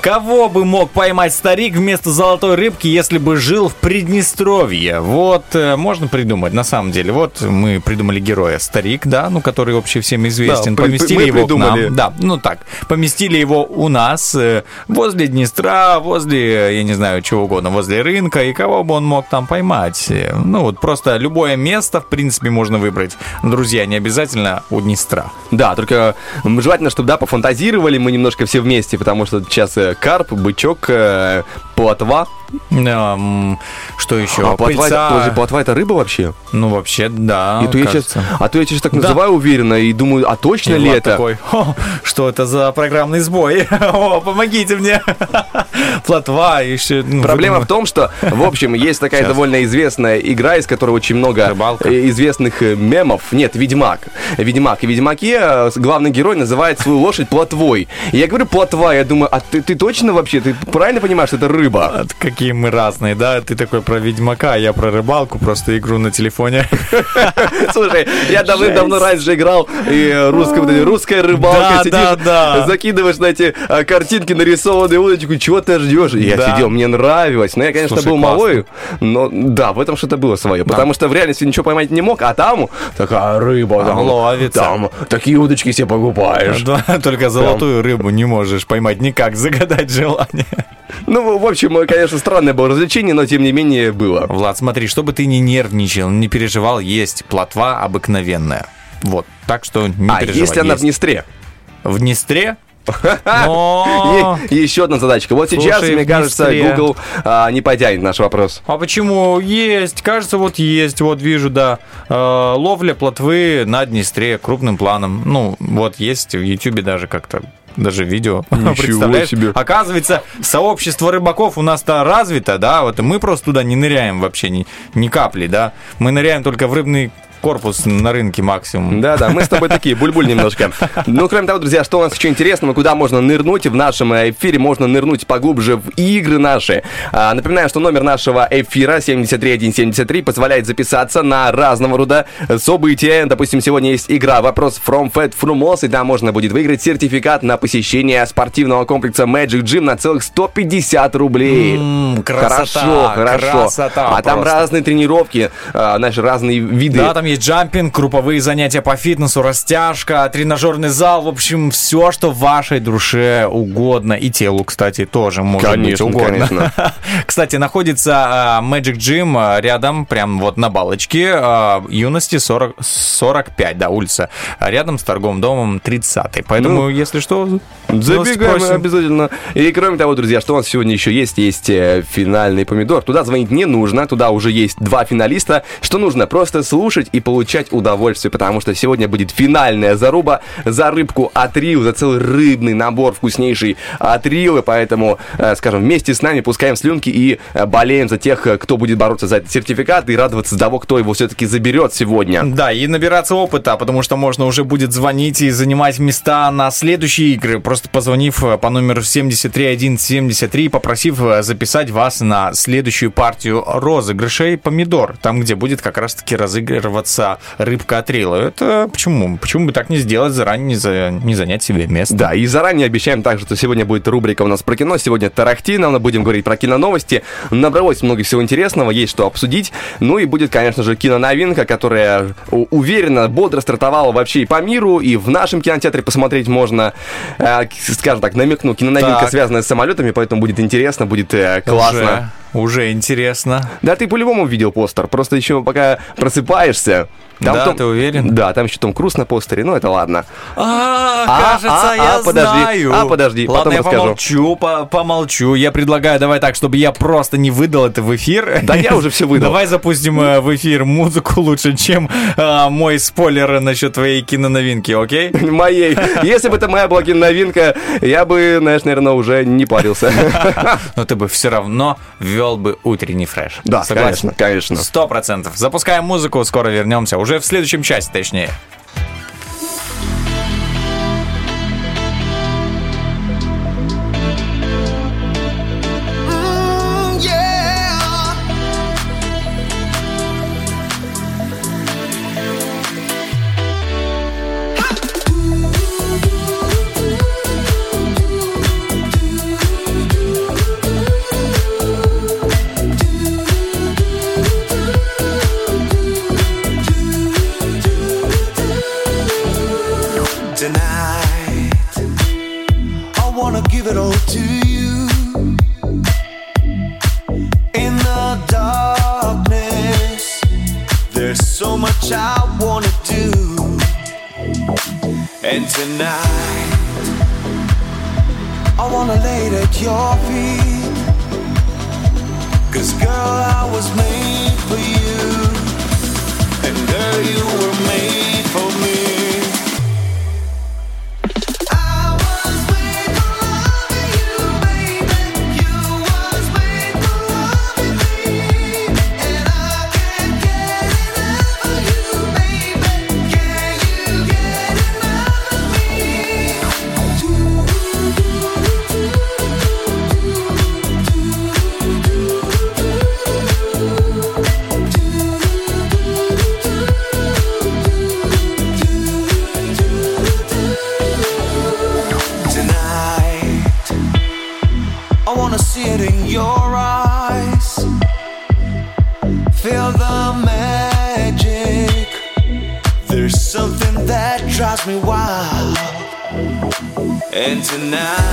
Кого 0.00 0.48
бы 0.48 0.64
мог 0.64 0.90
поймать 0.90 1.34
старик 1.34 1.74
вместо 1.74 2.10
золотой 2.10 2.54
рыбки, 2.54 2.86
если 2.86 3.18
бы 3.18 3.36
жил 3.36 3.68
в 3.68 3.74
Приднестровье? 3.74 5.00
Вот, 5.00 5.44
э, 5.54 5.74
можно 5.76 6.06
придумать, 6.06 6.52
на 6.52 6.64
самом 6.64 6.92
деле. 6.92 7.12
Вот 7.12 7.40
мы 7.40 7.80
придумали 7.80 8.20
героя. 8.20 8.58
Старик, 8.58 9.06
да, 9.06 9.30
ну, 9.30 9.40
который 9.40 9.74
вообще 9.74 10.00
всем 10.00 10.28
известен. 10.28 10.76
Да, 10.76 10.84
поместили 10.84 11.24
его 11.26 11.40
придумали. 11.40 11.86
к 11.86 11.90
нам. 11.90 11.96
Да, 11.96 12.12
ну 12.18 12.38
так, 12.38 12.60
поместили 12.88 13.36
его 13.38 13.64
у 13.64 13.88
нас, 13.88 14.34
э, 14.36 14.62
возле 14.86 15.26
Днестра, 15.26 15.98
возле, 15.98 16.76
я 16.76 16.82
не 16.84 16.94
знаю, 16.94 17.22
чего 17.22 17.44
угодно, 17.44 17.70
возле 17.70 18.02
рынка, 18.02 18.44
и 18.44 18.52
кого 18.52 18.84
бы 18.84 18.94
он 18.94 19.07
мог 19.08 19.28
там 19.28 19.46
поймать? 19.46 20.06
Э, 20.10 20.34
Ну, 20.44 20.60
вот 20.62 20.80
просто 20.80 21.16
любое 21.16 21.56
место, 21.56 22.00
в 22.00 22.06
принципе, 22.06 22.50
можно 22.50 22.78
выбрать. 22.78 23.16
Друзья, 23.42 23.86
не 23.86 23.96
обязательно 23.96 24.62
у 24.70 24.80
Днестра. 24.80 25.26
Да, 25.50 25.74
только 25.74 26.14
желательно, 26.44 26.90
чтобы, 26.90 27.08
да, 27.08 27.16
пофантазировали 27.16 27.98
мы 27.98 28.12
немножко 28.12 28.46
все 28.46 28.60
вместе, 28.60 28.98
потому 28.98 29.26
что 29.26 29.40
сейчас 29.42 29.76
э, 29.76 29.94
карп, 30.00 30.32
бычок, 30.32 30.84
э, 30.88 31.42
плотва. 31.74 32.26
Эм, 32.70 33.58
Что 33.98 34.16
еще? 34.18 34.42
А 34.42 34.56
плотва, 34.56 34.70
это, 34.70 34.80
Пыльца. 34.82 35.08
подожди, 35.10 35.30
плотва 35.34 35.58
это 35.60 35.74
рыба 35.74 35.92
вообще? 35.94 36.32
Ну, 36.52 36.68
вообще, 36.70 37.08
да. 37.10 37.60
И 37.64 37.68
то 37.68 37.76
я 37.78 37.86
сейчас, 37.86 38.14
а 38.40 38.48
то 38.48 38.58
я 38.58 38.64
сейчас 38.64 38.80
так 38.82 38.92
Да. 38.92 39.00
называю 39.02 39.32
уверенно 39.32 39.74
и 39.74 39.92
думаю, 39.92 40.30
а 40.30 40.36
точно 40.36 40.74
И 40.74 40.78
ли 40.78 40.84
Влад 40.86 40.98
это? 40.98 41.10
такой, 41.12 41.36
«О, 41.52 41.74
что 42.02 42.28
это 42.28 42.46
за 42.46 42.72
программный 42.72 43.20
сбой? 43.20 43.66
О, 43.80 44.20
помогите 44.20 44.76
мне. 44.76 45.02
Плотва 46.06 46.62
еще. 46.62 47.02
ну, 47.06 47.22
Проблема 47.22 47.60
в 47.60 47.66
том, 47.66 47.86
что, 47.86 48.10
в 48.22 48.42
общем, 48.42 48.74
есть 48.74 48.97
такая 49.00 49.20
Сейчас. 49.20 49.28
довольно 49.32 49.64
известная 49.64 50.18
игра, 50.18 50.56
из 50.56 50.66
которой 50.66 50.90
очень 50.90 51.16
много 51.16 51.48
Рыбалка. 51.48 51.88
э, 51.88 52.08
известных 52.08 52.62
э, 52.62 52.74
мемов. 52.76 53.32
Нет, 53.32 53.54
Ведьмак. 53.56 54.00
Ведьмак. 54.36 54.82
И 54.84 54.86
в 54.86 54.90
Ведьмаке 54.90 55.38
э, 55.40 55.70
главный 55.76 56.10
герой 56.10 56.36
называет 56.36 56.78
свою 56.80 56.98
лошадь 56.98 57.28
плотвой. 57.28 57.88
И 58.12 58.18
я 58.18 58.26
говорю 58.26 58.46
плотва, 58.46 58.92
я 58.94 59.04
думаю, 59.04 59.28
а 59.34 59.40
ты, 59.40 59.62
ты 59.62 59.74
точно 59.74 60.12
вообще, 60.12 60.40
ты 60.40 60.54
правильно 60.72 61.00
понимаешь, 61.00 61.28
что 61.30 61.36
это 61.36 61.48
рыба? 61.48 61.86
А, 61.86 62.04
Какие 62.18 62.52
мы 62.52 62.70
разные, 62.70 63.14
да? 63.14 63.40
Ты 63.40 63.54
такой 63.54 63.80
про 63.82 63.98
Ведьмака, 63.98 64.54
а 64.54 64.58
я 64.58 64.72
про 64.72 64.90
рыбалку, 64.90 65.38
просто 65.38 65.76
игру 65.78 65.98
на 65.98 66.10
телефоне. 66.10 66.66
Слушай, 67.72 68.06
я 68.30 68.42
давным-давно 68.42 68.98
раньше 68.98 69.34
играл, 69.34 69.68
и 69.90 70.28
русская, 70.30 70.84
русская 70.84 71.22
рыбалка, 71.22 71.82
Да, 71.84 72.54
сидишь, 72.56 72.66
закидываешь 72.66 73.18
на 73.18 73.26
эти 73.26 73.54
картинки, 73.84 74.32
нарисованные 74.32 74.98
удочку, 74.98 75.36
чего 75.36 75.60
ты 75.60 75.78
ждешь? 75.78 76.12
Я 76.14 76.52
сидел, 76.52 76.70
мне 76.70 76.86
нравилось. 76.86 77.56
Но 77.56 77.64
я, 77.64 77.72
конечно, 77.72 78.00
был 78.02 78.16
малой, 78.16 78.64
но 79.00 79.28
да, 79.30 79.72
в 79.72 79.80
этом 79.80 79.96
что-то 79.96 80.16
было 80.16 80.36
свое. 80.36 80.64
Потому 80.64 80.94
что 80.94 81.08
в 81.08 81.12
реальности 81.12 81.44
ничего 81.44 81.64
поймать 81.64 81.90
не 81.90 82.02
мог, 82.02 82.22
а 82.22 82.34
там 82.34 82.68
такая 82.96 83.38
рыба, 83.38 83.84
там, 83.84 83.98
ловится. 83.98 84.60
там 84.60 84.90
такие 85.08 85.36
удочки 85.36 85.72
себе 85.72 85.86
покупаешь. 85.86 86.62
Да, 86.62 86.82
Только 87.02 87.30
золотую 87.30 87.82
рыбу 87.82 88.10
не 88.10 88.24
можешь 88.24 88.66
поймать 88.66 89.00
никак, 89.00 89.36
загадать 89.36 89.90
желание. 89.90 90.46
Ну, 91.06 91.38
в 91.38 91.46
общем, 91.46 91.86
конечно, 91.86 92.18
странное 92.18 92.54
было 92.54 92.68
развлечение, 92.68 93.14
но 93.14 93.26
тем 93.26 93.42
не 93.42 93.52
менее 93.52 93.92
было. 93.92 94.26
Влад, 94.28 94.58
смотри, 94.58 94.86
чтобы 94.86 95.12
ты 95.12 95.26
не 95.26 95.40
нервничал, 95.40 96.08
не 96.08 96.28
переживал, 96.28 96.80
есть 96.80 97.24
плотва 97.26 97.80
обыкновенная. 97.80 98.66
Вот, 99.02 99.26
так 99.46 99.64
что 99.64 99.86
не 99.86 100.08
а, 100.08 100.20
переживай. 100.20 100.40
если 100.40 100.60
она 100.60 100.74
в 100.74 100.78
есть. 100.78 100.82
Днестре? 100.82 101.24
В 101.84 101.98
Днестре? 101.98 102.56
Но... 103.24 104.38
И 104.50 104.56
еще 104.56 104.84
одна 104.84 104.98
задачка. 104.98 105.34
Вот 105.34 105.50
сейчас, 105.50 105.82
мне 105.82 106.04
кажется. 106.04 106.50
Google 106.52 106.96
а, 107.24 107.50
не 107.50 107.60
потянет 107.60 108.02
наш 108.02 108.18
вопрос. 108.18 108.62
А 108.66 108.78
почему 108.78 109.40
есть? 109.40 110.02
Кажется, 110.02 110.38
вот 110.38 110.58
есть, 110.58 111.00
вот 111.00 111.20
вижу, 111.20 111.50
да. 111.50 111.78
Э, 112.08 112.54
ловля 112.56 112.94
плотвы 112.94 113.64
на 113.66 113.84
Днестре 113.86 114.38
крупным 114.38 114.76
планом. 114.76 115.22
Ну, 115.24 115.56
вот 115.58 115.96
есть 115.96 116.34
в 116.34 116.42
Ютубе 116.42 116.82
даже 116.82 117.06
как-то 117.06 117.42
даже 117.78 118.04
видео. 118.04 118.44
Ничего 118.50 118.74
Представляешь? 118.74 119.28
себе. 119.28 119.50
Оказывается, 119.54 120.22
сообщество 120.42 121.12
рыбаков 121.12 121.58
у 121.58 121.62
нас-то 121.62 122.04
развито, 122.04 122.58
да, 122.58 122.82
вот 122.82 122.98
и 122.98 123.02
мы 123.02 123.18
просто 123.20 123.46
туда 123.46 123.62
не 123.62 123.76
ныряем 123.76 124.20
вообще 124.20 124.50
ни, 124.50 124.66
ни 124.94 125.08
капли, 125.08 125.46
да. 125.46 125.72
Мы 125.98 126.10
ныряем 126.10 126.42
только 126.42 126.66
в 126.66 126.74
рыбный 126.74 127.10
корпус 127.40 127.86
на 127.86 128.12
рынке 128.12 128.42
максимум. 128.42 129.00
Да-да, 129.00 129.28
мы 129.30 129.42
с 129.42 129.48
тобой 129.48 129.68
такие, 129.68 129.94
буль-буль 129.94 130.26
немножко. 130.26 130.70
Ну, 131.06 131.28
кроме 131.28 131.46
того, 131.46 131.58
друзья, 131.58 131.84
что 131.84 131.98
у 131.98 132.02
нас 132.02 132.14
еще 132.14 132.28
интересного, 132.28 132.74
куда 132.74 132.94
можно 132.94 133.20
нырнуть 133.20 133.66
в 133.66 133.74
нашем 133.74 134.12
э, 134.12 134.30
эфире, 134.30 134.58
можно 134.58 134.86
нырнуть 134.86 135.26
поглубже 135.26 135.76
в 135.76 135.88
игры 135.96 136.38
наши. 136.38 136.82
А, 137.12 137.34
напоминаю, 137.34 137.68
что 137.68 137.80
номер 137.80 138.02
нашего 138.02 138.46
эфира 138.50 139.00
73173 139.00 140.22
позволяет 140.22 140.66
записаться 140.66 141.22
на 141.22 141.50
разного 141.52 141.98
рода 141.98 142.26
события. 142.58 143.26
Допустим, 143.26 143.60
сегодня 143.60 143.92
есть 143.92 144.10
игра 144.10 144.40
«Вопрос 144.42 144.80
from 144.84 145.12
Fat 145.12 145.34
Frumos», 145.40 145.84
и 145.84 145.88
там 145.88 146.06
можно 146.06 146.32
будет 146.32 146.52
выиграть 146.52 146.82
сертификат 146.82 147.42
на 147.42 147.56
посещение 147.56 148.24
спортивного 148.26 148.84
комплекса 148.84 149.24
Magic 149.24 149.62
Gym 149.62 149.80
на 149.80 149.96
целых 149.96 150.22
150 150.22 151.14
рублей. 151.16 151.76
М, 151.76 152.22
красота, 152.22 152.48
хорошо, 152.54 153.12
хорошо. 153.14 153.60
красота 153.62 154.08
а 154.16 154.22
там 154.22 154.40
просто. 154.40 154.54
разные 154.58 154.82
тренировки, 154.82 155.50
а, 155.74 155.98
наши 155.98 156.22
разные 156.22 156.58
виды 156.58 156.98
Да, 156.98 157.14
там 157.14 157.24
есть 157.28 157.42
джампинг, 157.42 157.94
групповые 157.94 158.40
занятия 158.40 158.82
по 158.82 158.96
фитнесу, 158.96 159.42
растяжка, 159.42 160.28
тренажерный 160.32 160.88
зал, 160.88 161.22
в 161.22 161.28
общем, 161.28 161.70
все, 161.70 162.10
что 162.12 162.30
вашей 162.30 162.80
душе 162.80 163.46
угодно. 163.46 164.14
И 164.14 164.30
телу, 164.30 164.64
кстати, 164.64 165.06
тоже 165.06 165.42
может 165.42 165.70
Конечно, 165.70 166.06
быть 166.06 166.14
угодно. 166.14 166.48
конечно. 166.48 166.94
Кстати, 167.26 167.56
находится 167.56 168.58
а, 168.58 168.62
Magic 168.62 168.94
Gym 168.96 169.34
а, 169.36 169.60
рядом, 169.60 170.06
прям 170.06 170.38
вот 170.38 170.56
на 170.56 170.70
балочке, 170.70 171.32
а, 171.34 171.84
юности 171.88 172.38
40, 172.38 172.76
45, 172.80 173.78
да, 173.78 173.90
улица, 173.90 174.30
рядом 174.60 174.98
с 174.98 175.02
торговым 175.02 175.40
домом 175.40 175.80
30 175.80 176.44
Поэтому, 176.46 176.82
Ну, 176.82 176.88
если 176.88 177.20
что, 177.20 177.60
Забегаем 177.88 178.62
обязательно. 178.62 179.30
И 179.54 179.72
кроме 179.72 179.96
того, 179.96 180.14
друзья, 180.14 180.40
что 180.40 180.54
у 180.54 180.56
нас 180.58 180.68
сегодня 180.68 180.92
еще 180.92 181.12
есть? 181.12 181.38
Есть 181.38 181.70
э, 181.70 182.02
финальный 182.08 182.64
помидор. 182.66 183.02
Туда 183.02 183.24
звонить 183.24 183.50
не 183.50 183.64
нужно, 183.64 184.06
туда 184.06 184.30
уже 184.30 184.50
есть 184.50 184.78
два 184.78 185.04
финалиста. 185.04 185.64
Что 185.80 185.98
нужно? 185.98 186.26
Просто 186.26 186.62
слушать 186.62 187.08
и 187.12 187.17
получать 187.20 187.72
удовольствие, 187.72 188.30
потому 188.30 188.60
что 188.60 188.74
сегодня 188.74 189.08
будет 189.08 189.30
финальная 189.30 189.96
заруба 189.96 190.40
за 190.64 190.90
рыбку 190.90 191.30
от 191.34 191.56
Рио, 191.56 191.82
за 191.82 191.92
целый 191.92 192.18
рыбный 192.18 192.74
набор 192.74 193.14
вкуснейший 193.14 193.76
от 193.98 194.26
Рио. 194.26 194.62
Поэтому, 194.62 195.18
э, 195.38 195.54
скажем, 195.56 195.80
вместе 195.80 196.14
с 196.14 196.22
нами 196.22 196.40
пускаем 196.40 196.76
слюнки 196.76 197.10
и 197.10 197.38
э, 197.54 197.66
болеем 197.66 198.08
за 198.08 198.18
тех, 198.18 198.46
э, 198.46 198.58
кто 198.58 198.76
будет 198.76 198.98
бороться 198.98 199.26
за 199.26 199.36
этот 199.36 199.50
сертификат 199.50 200.08
и 200.10 200.16
радоваться 200.16 200.58
того, 200.58 200.78
кто 200.78 200.98
его 200.98 201.12
все-таки 201.12 201.46
заберет 201.46 201.94
сегодня. 201.94 202.42
Да, 202.44 202.72
и 202.72 202.86
набираться 202.86 203.34
опыта, 203.34 203.76
потому 203.76 204.02
что 204.02 204.16
можно 204.16 204.46
уже 204.46 204.64
будет 204.64 204.92
звонить 204.92 205.40
и 205.40 205.50
занимать 205.50 205.98
места 205.98 206.50
на 206.50 206.70
следующие 206.70 207.34
игры, 207.34 207.60
просто 207.60 207.88
позвонив 207.88 208.42
по 208.60 208.70
номеру 208.70 209.02
73173, 209.02 210.68
попросив 210.68 211.20
э, 211.22 211.42
записать 211.42 211.90
вас 211.90 212.20
на 212.20 212.52
следующую 212.54 213.10
партию 213.10 213.64
розыгрышей 213.66 214.56
помидор, 214.56 215.16
там, 215.20 215.40
где 215.40 215.54
будет 215.54 215.82
как 215.82 215.98
раз-таки 215.98 216.36
разыгрываться 216.36 217.07
рыбка 217.58 217.98
от 217.98 218.10
Рила. 218.10 218.36
Это 218.36 218.88
почему? 218.92 219.36
Почему 219.38 219.66
бы 219.66 219.72
так 219.72 219.88
не 219.88 219.96
сделать, 219.98 220.32
заранее 220.32 220.66
не, 220.68 220.74
за- 220.76 221.10
не 221.10 221.34
занять 221.34 221.62
себе 221.62 221.86
место? 221.86 222.14
Да, 222.14 222.34
и 222.34 222.46
заранее 222.46 222.86
обещаем 222.86 223.22
также, 223.22 223.46
что 223.46 223.56
сегодня 223.56 223.84
будет 223.84 224.06
рубрика 224.08 224.42
у 224.42 224.46
нас 224.46 224.62
про 224.62 224.76
кино. 224.76 224.98
Сегодня 224.98 225.30
Тарахтина, 225.30 225.90
мы 225.90 225.98
будем 226.00 226.22
говорить 226.22 226.44
про 226.44 226.56
киноновости. 226.56 227.22
Набралось 227.50 228.02
много 228.02 228.22
всего 228.22 228.42
интересного, 228.42 228.90
есть 228.90 229.10
что 229.12 229.26
обсудить. 229.26 229.72
Ну 230.00 230.18
и 230.18 230.24
будет, 230.26 230.50
конечно 230.52 230.82
же, 230.82 230.96
киноновинка, 230.96 231.64
которая 231.64 232.34
уверенно, 232.50 233.28
бодро 233.28 233.60
стартовала 233.60 234.12
вообще 234.12 234.42
и 234.42 234.46
по 234.46 234.60
миру, 234.60 234.98
и 234.98 235.16
в 235.16 235.28
нашем 235.30 235.60
кинотеатре 235.60 236.02
посмотреть 236.02 236.48
можно, 236.48 236.92
э, 237.38 237.62
скажем 237.80 238.20
так, 238.20 238.34
намекну, 238.34 238.74
киноновинка, 238.74 239.20
Так. 239.20 239.30
связанная 239.30 239.62
с 239.62 239.66
самолетами, 239.66 240.10
поэтому 240.10 240.40
будет 240.40 240.60
интересно, 240.60 241.06
будет 241.06 241.32
э, 241.34 241.62
классно. 241.64 241.98
Уже, 242.02 242.30
уже 242.54 242.92
интересно. 242.92 243.68
Да, 243.82 243.96
ты 243.96 244.08
по-любому 244.08 244.46
видел 244.46 244.72
постер, 244.72 245.06
просто 245.06 245.36
еще 245.36 245.62
пока 245.62 245.98
просыпаешься. 246.16 247.08
Да, 247.40 247.64
Том- 247.64 247.76
ты 247.76 247.84
уверен? 247.84 248.34
Да, 248.34 248.52
там 248.52 248.66
еще 248.66 248.78
Том 248.78 248.92
Круз 248.92 249.16
на 249.16 249.24
постере, 249.24 249.64
ну 249.64 249.74
это 249.74 249.88
ладно. 249.90 250.24
А, 250.56 251.24
А, 251.26 251.40
кажется, 251.52 251.90
а, 251.92 251.94
я 251.96 252.16
а, 252.16 252.22
подожди, 252.22 252.60
знаю. 252.62 252.92
а, 252.94 253.06
подожди, 253.06 253.48
Ладно, 253.48 253.58
потом 253.58 253.72
я 253.72 253.78
расскажу. 253.78 254.00
помолчу, 254.02 254.56
по- 254.56 254.84
помолчу. 254.86 255.54
Я 255.54 255.72
предлагаю, 255.72 256.18
давай 256.20 256.40
так, 256.40 256.54
чтобы 256.54 256.76
я 256.76 256.92
просто 256.92 257.36
не 257.38 257.50
выдал 257.50 257.86
это 257.86 258.02
в 258.02 258.14
эфир. 258.16 258.60
Да 258.62 258.74
я 258.74 258.96
уже 258.96 259.10
всё 259.10 259.26
выдал. 259.26 259.48
Давай 259.50 259.66
запустим 259.66 260.20
э, 260.20 260.40
в 260.40 260.54
эфир 260.54 260.84
музыку 260.84 261.40
лучше, 261.40 261.76
чем 261.76 262.08
э, 262.36 262.68
мой 262.68 262.98
спойлер 262.98 263.60
насчет 263.60 263.92
твоей 263.94 264.22
киноновинки, 264.22 264.92
окей? 264.92 265.30
моей. 265.50 265.96
Если 266.22 266.48
бы 266.48 266.56
это 266.56 266.68
моя 266.68 266.88
была 266.88 267.02
новинка, 267.02 267.74
я 268.00 268.24
бы, 268.24 268.56
знаешь, 268.60 268.84
наверное, 268.84 269.12
уже 269.12 269.44
не 269.44 269.64
парился. 269.66 270.12
Но 270.96 271.04
ты 271.04 271.14
бы 271.14 271.28
все 271.28 271.48
равно 271.50 271.98
ввел 272.20 272.56
бы 272.56 272.76
утренний 272.84 273.26
фреш. 273.26 273.60
Да, 273.64 273.84
Согласен? 273.84 274.30
конечно, 274.30 274.34
конечно. 274.36 274.76
Сто 274.76 275.06
процентов. 275.06 275.56
Запускаем 275.56 276.04
музыку, 276.04 276.44
скоро 276.44 276.68
вернемся. 276.68 277.18
Уже 277.18 277.27
в 277.36 277.44
следующем 277.44 277.82
часе, 277.82 278.10
точнее. 278.12 278.50
And 325.50 325.66
tonight, 325.66 326.72
I 328.78 328.86
wanna 328.92 329.14
lay 329.14 329.46
it 329.46 329.54
at 329.54 329.80
your 329.80 330.14
feet. 330.28 330.92
Cause 332.70 332.92
girl, 332.92 333.08
I 333.08 333.64
was 333.72 333.88
made 333.96 334.58
for 334.68 334.76
you. 334.76 335.16
And 336.66 336.76
girl, 336.92 337.18
you 337.32 337.42
were 337.56 337.76
made 337.88 338.44
for 338.52 338.68
me. 338.82 338.97
now. 387.90 388.27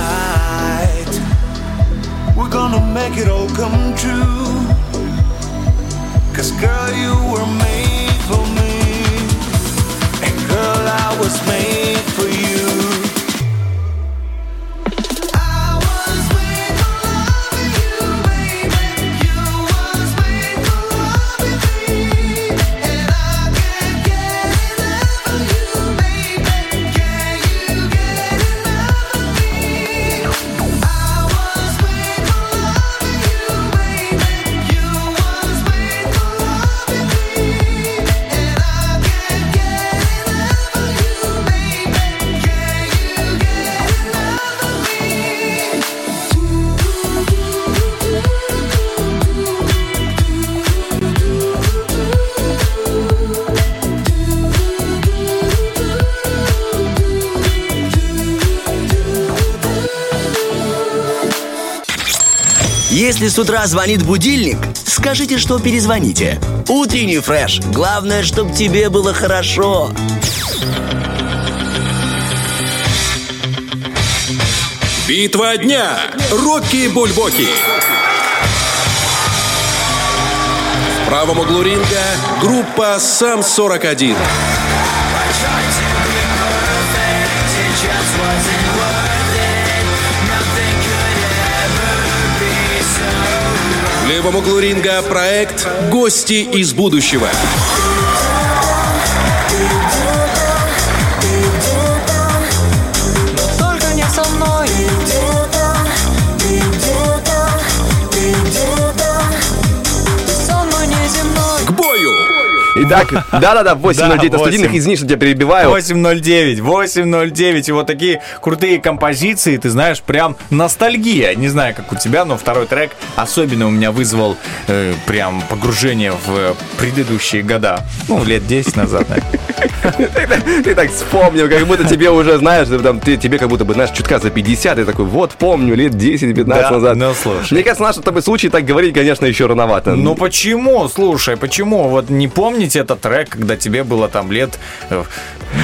С 63.36 63.38
утра 63.38 63.66
звонит 63.66 64.02
будильник, 64.02 64.56
скажите, 64.86 65.36
что 65.36 65.58
перезвоните. 65.58 66.40
Утренний 66.68 67.18
фреш. 67.18 67.60
Главное, 67.66 68.22
чтобы 68.22 68.54
тебе 68.54 68.88
было 68.88 69.12
хорошо. 69.12 69.90
Битва 75.06 75.58
дня. 75.58 75.98
Рокки 76.30 76.88
Бульбоки. 76.88 77.46
В 81.02 81.06
правом 81.06 81.38
углу 81.38 81.60
ринга 81.60 82.04
группа 82.40 82.98
Сам-41. 82.98 84.16
Левом 94.16 94.36
углу 94.36 94.58
ринга 94.58 95.02
проект 95.02 95.68
«Гости 95.90 96.48
из 96.50 96.72
будущего». 96.72 97.28
Итак, 112.86 113.26
да-да-да, 113.32 113.74
809 113.74 114.32
на 114.32 114.38
студийных, 114.38 114.68
8. 114.70 114.78
извини, 114.78 114.96
что 114.96 115.06
тебя 115.06 115.18
перебиваю. 115.18 115.70
809, 115.70 116.60
809. 116.60 117.68
И 117.68 117.72
вот 117.72 117.86
такие 117.86 118.22
крутые 118.40 118.80
композиции, 118.80 119.56
ты 119.56 119.70
знаешь, 119.70 120.00
прям 120.02 120.36
ностальгия. 120.50 121.34
Не 121.34 121.48
знаю, 121.48 121.74
как 121.74 121.92
у 121.92 121.96
тебя, 121.96 122.24
но 122.24 122.36
второй 122.36 122.66
трек 122.66 122.92
особенно 123.16 123.66
у 123.66 123.70
меня 123.70 123.90
вызвал 123.92 124.36
э, 124.68 124.94
прям 125.06 125.42
погружение 125.48 126.12
в 126.12 126.56
предыдущие 126.78 127.42
года. 127.42 127.84
Ну, 128.08 128.24
лет 128.24 128.46
10 128.46 128.76
назад. 128.76 129.06
Ты 130.64 130.74
так 130.74 130.90
вспомнил, 130.90 131.48
как 131.48 131.66
будто 131.66 131.84
тебе 131.84 132.10
уже, 132.10 132.38
знаешь, 132.38 132.68
там, 132.82 133.00
ты, 133.00 133.16
тебе 133.16 133.38
как 133.38 133.48
будто 133.48 133.64
бы, 133.64 133.74
знаешь, 133.74 133.90
чутка 133.90 134.18
за 134.18 134.30
50, 134.30 134.78
и 134.78 134.84
такой, 134.84 135.04
вот, 135.04 135.32
помню, 135.32 135.74
лет 135.74 135.94
10-15 135.94 136.44
Да, 136.44 136.70
назад. 136.70 136.96
ну, 136.96 137.14
слушай. 137.14 137.54
Мне 137.54 137.62
кажется, 137.62 137.82
в 137.82 137.86
нашем 137.86 138.02
с 138.02 138.04
тобой 138.04 138.22
случае 138.22 138.50
так 138.50 138.64
говорить, 138.64 138.94
конечно, 138.94 139.24
еще 139.26 139.46
рановато. 139.46 139.94
Ну 139.94 140.14
почему? 140.14 140.88
Слушай, 140.88 141.36
почему? 141.36 141.88
Вот 141.88 142.10
не 142.10 142.28
помните 142.28 142.75
этот 142.76 143.00
трек, 143.00 143.30
когда 143.30 143.56
тебе 143.56 143.84
было 143.84 144.08
там 144.08 144.30
лет 144.30 144.58
э, 144.90 145.04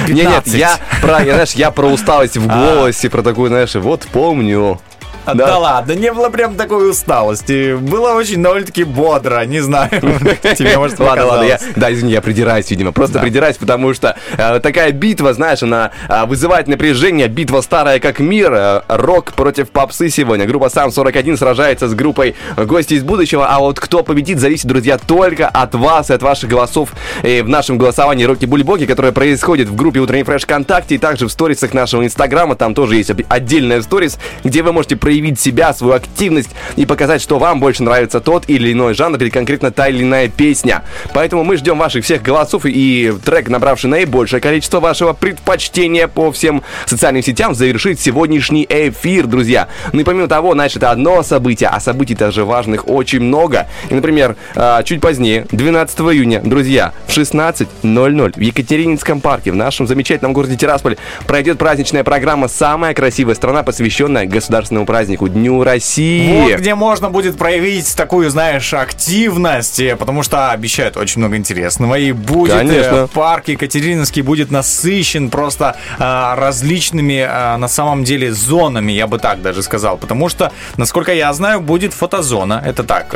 15? 0.07 0.15
Не, 0.15 0.23
нет, 0.23 0.47
я 0.47 0.79
про, 1.01 1.23
знаешь, 1.23 1.51
я 1.53 1.71
про 1.71 1.87
усталость 1.87 2.37
в 2.37 2.47
голосе, 2.47 3.09
про 3.09 3.21
такую, 3.21 3.49
знаешь, 3.49 3.75
вот 3.75 4.07
помню. 4.11 4.79
А, 5.25 5.33
Да. 5.33 5.57
ладно, 5.57 5.93
не 5.93 6.11
было 6.11 6.29
прям 6.29 6.55
такой 6.55 6.89
усталости. 6.89 7.75
Было 7.75 8.13
очень 8.13 8.41
довольно-таки 8.43 8.83
бодро, 8.83 9.43
не 9.45 9.59
знаю. 9.61 9.89
Тебе 10.57 10.77
может 10.77 10.99
Ладно, 10.99 11.25
ладно, 11.25 11.43
я, 11.45 11.59
да, 11.75 11.91
извини, 11.93 12.11
я 12.13 12.21
придираюсь, 12.21 12.69
видимо. 12.69 12.91
Просто 12.91 13.19
придираюсь, 13.19 13.57
потому 13.57 13.93
что 13.93 14.15
э, 14.37 14.59
такая 14.59 14.91
битва, 14.91 15.33
знаешь, 15.33 15.63
она 15.63 15.91
э, 16.09 16.25
вызывает 16.25 16.67
напряжение. 16.67 17.27
Битва 17.27 17.61
старая 17.61 17.99
как 17.99 18.19
мир. 18.19 18.53
э, 18.53 18.81
рок 18.87 19.33
против 19.33 19.69
попсы 19.69 20.09
сегодня. 20.09 20.45
Группа 20.45 20.69
Сам 20.69 20.91
41 20.91 21.37
сражается 21.37 21.87
с 21.87 21.93
группой 21.93 22.35
Гости 22.57 22.95
из 22.95 23.03
будущего. 23.03 23.47
А 23.47 23.59
вот 23.59 23.79
кто 23.79 24.03
победит, 24.03 24.39
зависит, 24.39 24.65
друзья, 24.67 24.97
только 24.97 25.47
от 25.47 25.73
вас 25.75 26.09
и 26.09 26.13
от 26.13 26.21
ваших 26.21 26.49
голосов 26.49 26.89
э, 27.23 27.43
в 27.43 27.49
нашем 27.49 27.77
голосовании 27.77 28.25
Роки 28.25 28.45
Бульбоки, 28.45 28.85
которое 28.85 29.11
происходит 29.11 29.67
в 29.69 29.75
группе 29.75 29.99
Утренний 29.99 30.23
Фреш 30.23 30.43
ВКонтакте 30.43 30.95
и 30.95 30.97
также 30.97 31.27
в 31.27 31.31
сторисах 31.31 31.73
нашего 31.73 32.03
Инстаграма. 32.05 32.55
Там 32.55 32.73
тоже 32.75 32.95
есть 32.95 33.11
отдельная 33.29 33.81
сторис, 33.81 34.17
где 34.43 34.61
вы 34.63 34.73
можете 34.73 34.95
проявить 34.95 35.12
себя, 35.39 35.73
свою 35.73 35.93
активность 35.93 36.49
и 36.75 36.85
показать, 36.85 37.21
что 37.21 37.39
вам 37.39 37.59
больше 37.59 37.83
нравится 37.83 38.19
тот 38.19 38.45
или 38.47 38.71
иной 38.71 38.93
жанр 38.93 39.17
или 39.17 39.29
конкретно 39.29 39.71
та 39.71 39.87
или 39.87 40.03
иная 40.03 40.27
песня. 40.27 40.83
Поэтому 41.13 41.43
мы 41.43 41.57
ждем 41.57 41.77
ваших 41.77 42.03
всех 42.03 42.21
голосов 42.21 42.65
и 42.65 43.13
трек, 43.23 43.49
набравший 43.49 43.89
наибольшее 43.89 44.41
количество 44.41 44.79
вашего 44.79 45.13
предпочтения 45.13 46.07
по 46.07 46.31
всем 46.31 46.63
социальным 46.85 47.23
сетям, 47.23 47.55
завершит 47.55 47.99
сегодняшний 47.99 48.65
эфир, 48.69 49.27
друзья. 49.27 49.67
Ну 49.91 50.01
и 50.01 50.03
помимо 50.03 50.27
того, 50.27 50.53
значит, 50.53 50.77
это 50.77 50.91
одно 50.91 51.23
событие, 51.23 51.69
а 51.69 51.79
событий 51.79 52.15
также 52.15 52.45
важных 52.45 52.87
очень 52.87 53.21
много. 53.21 53.67
И, 53.89 53.93
например, 53.93 54.35
а, 54.55 54.83
чуть 54.83 55.01
позднее, 55.01 55.45
12 55.51 55.99
июня, 56.13 56.41
друзья, 56.41 56.93
в 57.07 57.11
16.00 57.11 58.33
в 58.35 58.39
Екатерининском 58.39 59.21
парке, 59.21 59.51
в 59.51 59.55
нашем 59.55 59.87
замечательном 59.87 60.33
городе 60.33 60.55
Тирасполь, 60.55 60.97
пройдет 61.27 61.57
праздничная 61.57 62.03
программа 62.03 62.47
«Самая 62.47 62.93
красивая 62.93 63.35
страна», 63.35 63.63
посвященная 63.63 64.25
государственному 64.25 64.85
празднику 64.85 65.02
Дню 65.07 65.63
России. 65.63 66.41
Вот 66.41 66.59
где 66.59 66.75
можно 66.75 67.09
будет 67.09 67.37
проявить 67.37 67.95
такую, 67.95 68.29
знаешь, 68.29 68.73
активность, 68.73 69.79
э, 69.79 69.95
потому 69.95 70.23
что 70.23 70.51
обещают 70.51 70.97
очень 70.97 71.19
много 71.19 71.35
интересного. 71.37 71.95
И 71.95 72.11
будет 72.11 72.53
Конечно. 72.57 72.95
э, 72.95 73.07
парк 73.13 73.47
Екатерининский 73.47 74.21
будет 74.21 74.51
насыщен 74.51 75.29
просто 75.29 75.75
а, 75.99 76.35
различными, 76.35 77.25
а, 77.27 77.57
на 77.57 77.67
самом 77.67 78.03
деле, 78.03 78.31
зонами, 78.33 78.91
я 78.91 79.07
бы 79.07 79.19
так 79.19 79.41
даже 79.41 79.63
сказал. 79.63 79.97
Потому 79.97 80.29
что, 80.29 80.51
насколько 80.77 81.13
я 81.13 81.33
знаю, 81.33 81.61
будет 81.61 81.93
фотозона. 81.93 82.61
Это 82.65 82.83
так, 82.83 83.13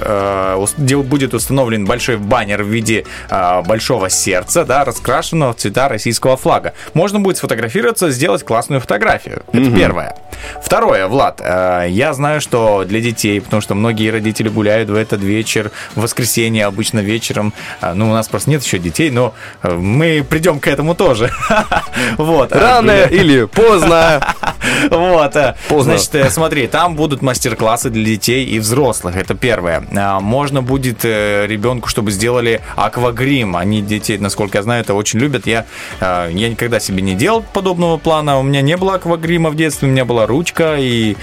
ус- 0.57 0.75
где 0.77 0.97
будет 0.97 1.33
установлен 1.33 1.85
большой 1.85 2.17
баннер 2.17 2.63
в 2.63 2.67
виде 2.67 3.05
а, 3.29 3.61
большого 3.61 4.09
сердца, 4.09 4.65
да, 4.65 4.83
раскрашенного 4.85 5.53
в 5.53 5.57
цвета 5.57 5.88
российского 5.89 6.38
флага. 6.38 6.73
Можно 6.93 7.19
будет 7.19 7.38
сфотографироваться, 7.38 8.09
сделать 8.11 8.43
классную 8.43 8.81
фотографию. 8.81 9.43
Это 9.51 9.71
первое. 9.71 10.15
Второе, 10.63 11.07
Влад, 11.07 11.41
э, 11.43 11.76
я 11.86 12.13
знаю, 12.13 12.41
что 12.41 12.84
для 12.86 13.01
детей, 13.01 13.39
потому 13.41 13.61
что 13.61 13.75
многие 13.75 14.09
родители 14.11 14.49
гуляют 14.49 14.89
в 14.89 14.95
этот 14.95 15.21
вечер, 15.21 15.71
в 15.95 16.01
воскресенье 16.01 16.65
обычно 16.65 16.99
вечером. 16.99 17.53
А, 17.82 17.93
Ну, 17.93 18.09
у 18.09 18.13
нас 18.13 18.28
просто 18.28 18.49
нет 18.49 18.63
еще 18.63 18.80
детей, 18.80 19.09
но 19.11 19.34
э, 19.63 19.73
мы 19.73 20.25
придем 20.28 20.59
к 20.59 20.67
этому 20.67 20.95
тоже. 20.95 21.32
Вот. 22.17 22.53
а, 22.53 22.59
Рано 22.59 22.91
гуля- 22.91 23.09
или 23.11 23.43
поздно. 23.47 24.21
вот. 24.89 25.34
Поздно. 25.67 25.93
Значит, 25.97 26.15
э, 26.15 26.30
смотри, 26.30 26.67
там 26.67 26.95
будут 26.95 27.21
мастер-классы 27.21 27.89
для 27.89 28.05
детей 28.05 28.45
и 28.45 28.59
взрослых. 28.59 29.15
Это 29.15 29.34
первое. 29.36 29.84
А, 29.95 30.19
Можно 30.19 30.61
будет 30.61 31.03
э, 31.03 31.45
ребенку, 31.47 31.89
чтобы 31.89 32.11
сделали 32.11 32.61
аквагрим. 32.75 33.55
Они 33.55 33.82
детей, 33.82 34.17
насколько 34.17 34.57
я 34.57 34.63
знаю, 34.63 34.82
это 34.82 34.93
очень 34.93 35.19
любят. 35.19 35.47
Я, 35.47 35.65
я 36.01 36.49
никогда 36.49 36.80
себе 36.80 37.01
не 37.01 37.15
делал 37.15 37.43
подобного 37.53 37.97
плана. 37.97 38.39
У 38.39 38.43
меня 38.43 38.61
не 38.61 38.78
было 38.78 38.95
аквагрима 38.95 39.49
в 39.49 39.55
детстве. 39.55 39.88
У 39.88 39.91
меня 39.91 40.05
была 40.05 40.25
ручка 40.28 40.75
и 40.78 41.15